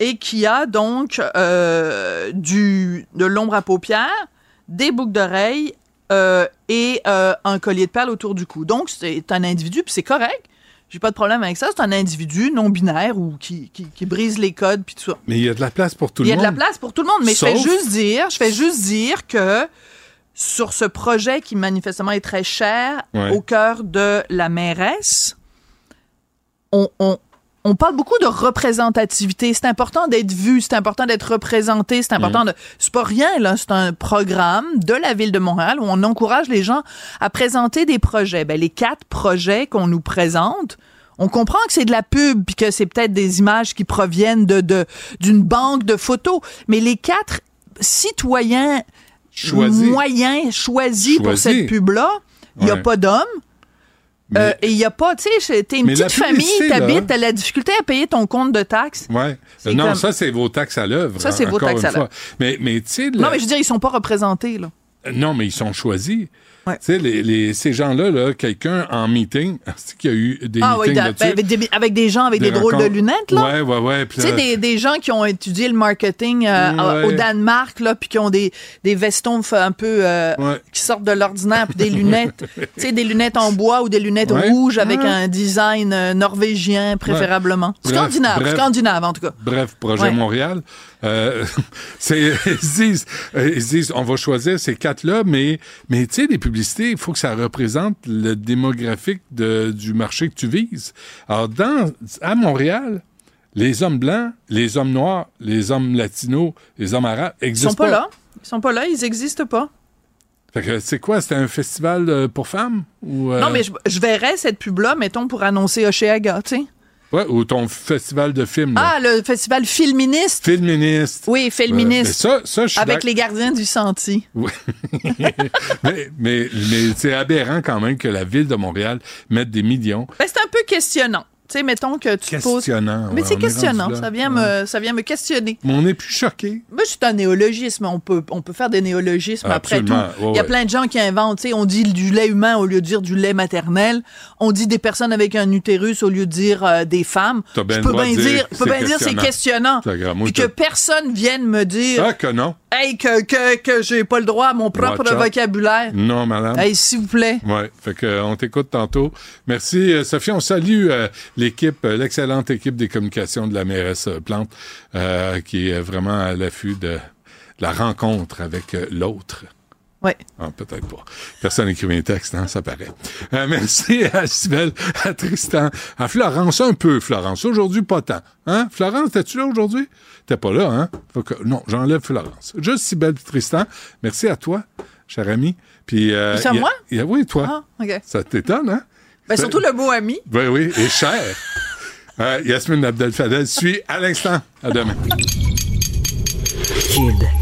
et 0.00 0.16
qui 0.16 0.44
a 0.46 0.66
donc 0.66 1.20
euh, 1.36 2.30
du 2.34 3.06
de 3.14 3.24
l'ombre 3.26 3.54
à 3.54 3.62
paupières, 3.62 4.26
des 4.68 4.90
boucles 4.92 5.12
d'oreilles 5.12 5.74
euh, 6.12 6.46
et 6.68 7.00
euh, 7.06 7.34
un 7.44 7.58
collier 7.60 7.86
de 7.86 7.90
perles 7.92 8.10
autour 8.10 8.34
du 8.34 8.44
cou. 8.46 8.64
Donc 8.64 8.90
c'est 8.90 9.30
un 9.32 9.44
individu 9.44 9.82
puis 9.84 9.92
c'est 9.92 10.02
correct. 10.02 10.46
J'ai 10.90 10.98
pas 10.98 11.10
de 11.10 11.14
problème 11.14 11.42
avec 11.42 11.56
ça. 11.56 11.68
C'est 11.74 11.80
un 11.82 11.92
individu 11.92 12.50
non 12.52 12.68
binaire 12.68 13.16
ou 13.16 13.36
qui, 13.38 13.70
qui, 13.72 13.86
qui 13.86 14.06
brise 14.06 14.38
les 14.38 14.52
codes 14.52 14.82
puis 14.84 14.94
tout 14.96 15.12
ça. 15.12 15.18
Mais 15.28 15.38
il 15.38 15.44
y 15.44 15.48
a 15.48 15.54
de 15.54 15.60
la 15.60 15.70
place 15.70 15.94
pour 15.94 16.10
tout 16.12 16.22
Il 16.24 16.28
y 16.28 16.32
le 16.32 16.34
a 16.34 16.36
monde. 16.42 16.54
de 16.54 16.58
la 16.60 16.66
place 16.66 16.78
pour 16.78 16.92
tout 16.92 17.02
le 17.02 17.06
monde, 17.08 17.22
mais 17.24 17.32
je 17.34 17.38
fais 17.46 17.56
juste 17.56 17.88
dire, 17.90 18.28
je 18.28 18.36
fais 18.36 18.52
juste 18.52 18.82
dire 18.82 19.26
que 19.28 19.66
sur 20.34 20.72
ce 20.72 20.84
projet 20.84 21.40
qui 21.40 21.54
manifestement 21.56 22.10
est 22.10 22.20
très 22.20 22.42
cher 22.44 23.02
Ouais. 23.14 23.30
au 23.30 23.40
cœur 23.40 23.84
de 23.84 24.22
la 24.30 24.48
mairesse, 24.48 25.36
on, 26.72 26.88
on, 26.98 27.18
on 27.64 27.74
parle 27.74 27.94
beaucoup 27.94 28.18
de 28.20 28.26
représentativité. 28.26 29.52
C'est 29.52 29.66
important 29.66 30.08
d'être 30.08 30.32
vu, 30.32 30.60
c'est 30.60 30.72
important 30.74 31.04
d'être 31.06 31.32
représenté, 31.32 32.02
c'est 32.02 32.14
important 32.14 32.44
de. 32.46 32.54
C'est 32.78 32.92
pas 32.92 33.02
rien, 33.04 33.38
là. 33.38 33.56
C'est 33.56 33.70
un 33.70 33.92
programme 33.92 34.64
de 34.76 34.94
la 34.94 35.12
ville 35.14 35.30
de 35.32 35.38
Montréal 35.38 35.78
où 35.80 35.84
on 35.84 36.02
encourage 36.02 36.48
les 36.48 36.62
gens 36.62 36.82
à 37.20 37.28
présenter 37.30 37.84
des 37.84 37.98
projets. 37.98 38.44
Ben, 38.44 38.58
les 38.58 38.70
quatre 38.70 39.04
projets 39.04 39.66
qu'on 39.66 39.86
nous 39.86 40.00
présente, 40.00 40.78
on 41.18 41.28
comprend 41.28 41.58
que 41.66 41.72
c'est 41.74 41.84
de 41.84 41.92
la 41.92 42.02
pub 42.02 42.44
puis 42.46 42.54
que 42.54 42.70
c'est 42.70 42.86
peut-être 42.86 43.12
des 43.12 43.40
images 43.40 43.74
qui 43.74 43.84
proviennent 43.84 44.46
de 44.46 44.62
de- 44.62 44.86
d'une 45.20 45.42
banque 45.42 45.84
de 45.84 45.96
photos, 45.96 46.40
mais 46.66 46.80
les 46.80 46.96
quatre 46.96 47.40
citoyens 47.80 48.82
Choisis. 49.32 49.84
moyens 49.88 50.54
choisis 50.54 51.18
pour 51.18 51.36
cette 51.36 51.66
pub-là, 51.66 52.08
il 52.58 52.64
n'y 52.64 52.70
a 52.70 52.76
pas 52.76 52.96
Euh, 54.36 54.52
et 54.62 54.70
il 54.70 54.76
n'y 54.76 54.84
a 54.84 54.90
pas, 54.92 55.16
tu 55.16 55.28
sais, 55.40 55.62
t'es 55.64 55.80
une 55.80 55.86
Mais 55.86 55.94
petite 55.94 56.12
famille, 56.12 56.68
là- 56.68 56.78
t'habites, 56.78 57.06
t'as 57.08 57.16
la 57.16 57.32
difficulté 57.32 57.72
à 57.78 57.82
payer 57.82 58.06
ton 58.06 58.26
compte 58.26 58.52
de 58.52 58.62
taxes. 58.62 59.08
Ouais. 59.10 59.36
Non, 59.66 59.86
comme- 59.86 59.94
ça, 59.96 60.12
c'est 60.12 60.30
vos 60.30 60.48
taxes 60.48 60.78
à 60.78 60.86
l'œuvre. 60.86 61.20
Ça, 61.20 61.32
c'est 61.32 61.46
vos 61.46 61.58
taxes 61.58 61.84
à 61.84 61.90
l'œuvre. 61.90 62.08
Mais, 62.38 62.56
mais 62.60 62.80
tu 62.80 62.86
sais, 62.86 63.10
Non, 63.10 63.22
la- 63.22 63.30
mais 63.30 63.36
je 63.38 63.42
veux 63.42 63.48
dire, 63.48 63.56
ils 63.58 63.64
sont 63.64 63.80
pas 63.80 63.88
représentés, 63.88 64.58
là. 64.58 64.70
non, 65.12 65.34
mais 65.34 65.46
ils 65.46 65.52
sont 65.52 65.72
choisis. 65.72 66.26
Tu 66.66 66.72
sais, 66.80 66.98
les, 66.98 67.22
les- 67.22 67.54
ces 67.54 67.72
gens-là, 67.72 68.10
là, 68.10 68.32
quelqu'un 68.34 68.86
en 68.90 69.08
meeting, 69.08 69.58
c'est 69.76 69.96
qu'il 69.96 70.10
y 70.10 70.14
a 70.14 70.16
eu 70.16 70.38
des 70.48 70.60
Ah 70.62 70.76
oui, 70.78 70.88
meetings 70.90 71.02
ben, 71.18 71.28
avec, 71.32 71.46
des, 71.46 71.68
avec 71.72 71.92
des 71.94 72.08
gens 72.10 72.24
avec 72.24 72.40
des, 72.40 72.50
drôles 72.50 72.76
de 72.76 72.84
lunettes, 72.84 73.30
là. 73.30 73.42
Ouais, 73.42 73.60
ouais, 73.60 73.78
ouais. 73.78 74.06
Tu 74.06 74.20
sais, 74.20 74.32
des, 74.32 74.56
des 74.56 74.78
gens 74.78 74.94
qui 75.00 75.10
ont 75.10 75.24
étudié 75.24 75.68
le 75.68 75.74
marketing 75.74 76.46
euh, 76.46 76.70
Ouais. 77.00 77.04
au 77.08 77.12
Danemark, 77.12 77.80
là, 77.80 77.94
puis 77.94 78.08
qui 78.08 78.18
ont 78.18 78.30
des, 78.30 78.52
des 78.84 78.94
vestons 78.94 79.40
un 79.52 79.72
peu 79.72 79.86
euh, 80.04 80.34
qui 80.72 80.80
sortent 80.82 81.02
de 81.04 81.12
l'ordinaire, 81.12 81.66
puis 81.66 81.76
des 81.76 81.90
lunettes, 81.96 82.44
tu 82.56 82.66
sais, 82.76 82.92
des 82.92 83.04
lunettes 83.04 83.36
en 83.36 83.52
bois 83.52 83.82
ou 83.82 83.88
des 83.88 84.00
lunettes 84.00 84.30
Ouais. 84.30 84.48
rouges 84.48 84.78
avec 84.78 85.00
Ouais. 85.00 85.08
un 85.08 85.28
design 85.28 85.92
euh, 85.92 86.14
norvégien, 86.14 86.96
préférablement. 86.96 87.74
Bref, 87.84 87.96
Scandinave, 87.96 88.40
bref. 88.40 88.54
scandinave, 88.54 89.04
en 89.04 89.12
tout 89.12 89.20
cas. 89.22 89.32
Bref, 89.42 89.76
projet 89.80 90.02
Ouais. 90.02 90.10
Montréal. 90.12 90.62
Euh, 91.02 91.44
c'est, 91.98 92.20
ils, 92.46 92.58
se 92.58 92.74
disent, 92.82 93.06
ils 93.34 93.62
se 93.62 93.68
disent, 93.68 93.92
on 93.94 94.02
va 94.02 94.16
choisir 94.16 94.60
ces 94.60 94.76
quatre-là, 94.76 95.22
mais, 95.24 95.58
mais 95.88 96.06
tu 96.06 96.14
sais, 96.16 96.26
les 96.30 96.36
il 96.78 96.96
faut 96.98 97.12
que 97.12 97.18
ça 97.18 97.34
représente 97.34 97.96
le 98.06 98.34
démographique 98.34 99.22
de, 99.30 99.72
du 99.72 99.94
marché 99.94 100.28
que 100.28 100.34
tu 100.34 100.46
vises. 100.48 100.92
Alors, 101.28 101.48
dans, 101.48 101.92
à 102.20 102.34
Montréal, 102.34 103.02
les 103.54 103.82
hommes 103.82 103.98
blancs, 103.98 104.32
les 104.48 104.76
hommes 104.76 104.92
noirs, 104.92 105.28
les 105.40 105.70
hommes 105.70 105.94
latinos, 105.94 106.52
les 106.78 106.94
hommes 106.94 107.04
arabes 107.06 107.34
Ils 107.42 107.48
existent 107.48 107.70
sont 107.70 107.76
pas, 107.76 107.90
là. 107.90 108.08
Ils 108.42 108.46
sont 108.46 108.60
pas 108.60 108.72
là, 108.72 108.86
ils 108.86 109.04
existent 109.04 109.46
pas. 109.46 109.68
Fait 110.52 110.62
que 110.62 110.80
c'est 110.80 110.98
quoi? 110.98 111.20
C'était 111.20 111.36
un 111.36 111.48
festival 111.48 112.08
euh, 112.08 112.28
pour 112.28 112.48
femmes? 112.48 112.84
Ou, 113.02 113.32
euh, 113.32 113.40
Non, 113.40 113.50
mais 113.50 113.62
je, 113.62 113.72
je 113.86 114.00
verrais 114.00 114.36
cette 114.36 114.58
pub-là, 114.58 114.96
mettons, 114.96 115.28
pour 115.28 115.42
annoncer 115.42 115.86
Oceaga, 115.86 116.42
tu 116.42 116.56
sais. 116.56 116.64
Ouais, 117.12 117.26
ou 117.28 117.44
ton 117.44 117.66
festival 117.66 118.32
de 118.32 118.44
films. 118.44 118.74
là. 118.74 118.92
Ah, 118.94 119.00
le 119.00 119.22
festival 119.22 119.64
féministe. 119.64 120.44
Féministe. 120.44 121.24
Oui, 121.26 121.50
féministe. 121.50 122.24
Ouais, 122.24 122.30
mais 122.30 122.44
ça, 122.44 122.62
ça, 122.62 122.66
je 122.68 122.78
Avec 122.78 123.02
les 123.02 123.14
gardiens 123.14 123.50
du 123.50 123.64
sentier. 123.64 124.22
Oui. 124.34 124.52
mais 125.82 126.10
mais, 126.18 126.48
mais 126.70 126.94
c'est 126.96 127.12
aberrant 127.12 127.62
quand 127.62 127.80
même 127.80 127.98
que 127.98 128.08
la 128.08 128.22
ville 128.22 128.46
de 128.46 128.54
Montréal 128.54 129.00
mette 129.28 129.50
des 129.50 129.62
millions. 129.64 130.06
Ben, 130.18 130.26
c'est 130.28 130.38
un 130.38 130.48
peu 130.50 130.60
questionnant. 130.66 131.24
Tu 131.50 131.58
sais, 131.58 131.64
mettons 131.64 131.98
que 131.98 132.14
tu 132.14 132.36
te 132.36 132.42
poses. 132.42 132.54
Questionnant, 132.64 133.08
Mais 133.12 133.22
ouais, 133.22 133.26
c'est 133.28 133.34
on 133.34 133.38
est 133.38 133.40
questionnant. 133.40 133.94
Ça 133.94 134.10
vient, 134.10 134.30
me, 134.30 134.66
ça 134.66 134.78
vient 134.78 134.92
me 134.92 135.02
questionner. 135.02 135.58
Mais 135.64 135.72
on 135.74 135.84
est 135.86 135.94
plus 135.94 136.12
choqué. 136.12 136.62
Moi, 136.70 136.82
c'est 136.86 137.02
un 137.02 137.12
néologisme. 137.12 137.86
On 137.86 137.98
peut, 137.98 138.22
on 138.30 138.40
peut 138.40 138.52
faire 138.52 138.70
des 138.70 138.80
néologismes 138.80 139.50
après 139.50 139.82
tout. 139.82 139.92
Ouais, 139.92 139.98
Il 140.20 140.24
y 140.36 140.38
a 140.38 140.42
ouais. 140.42 140.44
plein 140.44 140.64
de 140.64 140.70
gens 140.70 140.84
qui 140.86 141.00
inventent. 141.00 141.44
On 141.52 141.64
dit 141.64 141.82
du 141.82 142.10
lait 142.12 142.28
humain 142.28 142.56
au 142.56 142.66
lieu 142.66 142.80
de 142.80 142.86
dire 142.86 143.02
du 143.02 143.16
lait 143.16 143.34
maternel. 143.34 144.02
On 144.38 144.52
dit 144.52 144.66
des 144.68 144.78
personnes 144.78 145.12
avec 145.12 145.34
un 145.34 145.50
utérus 145.50 146.02
au 146.04 146.08
lieu 146.08 146.24
de 146.26 146.30
dire 146.30 146.64
euh, 146.64 146.84
des 146.84 147.02
femmes. 147.04 147.42
Je 147.56 147.60
peux 147.62 147.64
bien 147.64 147.80
dire 148.14 148.46
je 148.52 148.56
peux 148.56 148.64
c'est 148.64 148.78
bien 148.78 148.86
dire 148.86 148.96
c'est 149.00 149.14
questionnant. 149.16 149.80
questionnant. 149.80 150.14
Puis 150.24 150.32
que 150.32 150.42
je- 150.42 150.46
personne 150.46 151.12
vienne 151.12 151.44
me 151.46 151.64
dire 151.64 152.04
Ah, 152.06 152.12
que 152.12 152.28
non. 152.28 152.54
hey, 152.72 152.96
que, 152.96 153.22
que, 153.22 153.56
que 153.56 153.82
j'ai 153.82 154.04
pas 154.04 154.20
le 154.20 154.24
droit 154.24 154.46
à 154.46 154.54
mon 154.54 154.70
propre 154.70 154.98
Watch 155.04 155.12
vocabulaire. 155.14 155.90
Non, 155.94 156.26
madame. 156.26 156.58
Hey, 156.58 156.74
s'il 156.76 157.00
vous 157.00 157.06
plaît. 157.08 157.38
Oui, 157.44 157.62
fait 157.82 157.94
que, 157.94 158.06
euh, 158.06 158.22
on 158.24 158.36
t'écoute 158.36 158.68
tantôt. 158.70 159.12
Merci, 159.48 159.92
euh, 159.92 160.04
Sophie. 160.04 160.30
On 160.30 160.40
salue 160.40 160.88
euh, 160.90 161.08
l'équipe, 161.40 161.84
euh, 161.84 161.96
l'excellente 161.96 162.50
équipe 162.50 162.76
des 162.76 162.88
communications 162.88 163.46
de 163.46 163.54
la 163.54 163.64
mairesse 163.64 164.06
euh, 164.06 164.20
Plante, 164.20 164.50
euh, 164.94 165.40
qui 165.40 165.70
est 165.70 165.80
vraiment 165.80 166.20
à 166.20 166.34
l'affût 166.34 166.74
de, 166.74 166.98
la 167.60 167.72
rencontre 167.72 168.40
avec 168.40 168.76
l'autre. 168.90 169.44
Ouais. 170.02 170.16
Ah, 170.38 170.50
peut-être 170.50 170.86
pas. 170.86 171.04
Personne 171.42 171.66
n'écrivait 171.66 171.98
un 171.98 172.02
texte, 172.02 172.34
hein, 172.34 172.46
ça 172.46 172.62
paraît. 172.62 172.88
Euh, 173.34 173.46
merci 173.46 174.02
à 174.14 174.26
Sybelle, 174.26 174.72
à 175.04 175.12
Tristan, 175.12 175.68
à 175.98 176.08
Florence, 176.08 176.62
un 176.62 176.72
peu, 176.72 177.00
Florence. 177.00 177.44
Aujourd'hui, 177.44 177.82
pas 177.82 178.00
tant. 178.00 178.20
Hein? 178.46 178.68
Florence, 178.70 179.10
t'es-tu 179.10 179.36
là 179.36 179.44
aujourd'hui? 179.44 179.88
T'es 180.24 180.38
pas 180.38 180.52
là, 180.52 180.70
hein? 180.70 180.88
Faut 181.12 181.22
que- 181.22 181.42
non, 181.44 181.62
j'enlève 181.68 182.00
Florence. 182.00 182.54
Juste 182.56 182.84
Sybelle 182.84 183.14
et 183.20 183.22
Tristan. 183.22 183.64
Merci 184.02 184.28
à 184.28 184.36
toi, 184.36 184.64
cher 185.06 185.28
ami. 185.28 185.54
Puis, 185.84 186.14
euh, 186.14 186.38
C'est 186.38 186.48
à 186.48 186.52
moi? 186.54 186.70
a- 186.90 187.04
oui, 187.04 187.26
toi. 187.26 187.46
Ah, 187.78 187.84
OK. 187.84 188.00
Ça 188.02 188.24
t'étonne, 188.24 188.70
hein? 188.70 188.82
Ben, 189.30 189.36
surtout 189.36 189.60
le 189.60 189.72
mot 189.72 189.90
ami. 189.92 190.18
Oui, 190.32 190.46
oui, 190.48 190.72
et 190.76 190.88
cher. 190.88 191.22
Euh, 192.18 192.42
Yasmine 192.44 192.84
Abdel-Fadel 192.84 193.46
suit 193.46 193.80
à 193.86 194.00
l'instant. 194.00 194.42
À 194.60 194.70
demain. 194.72 194.96
Cube. 196.92 197.39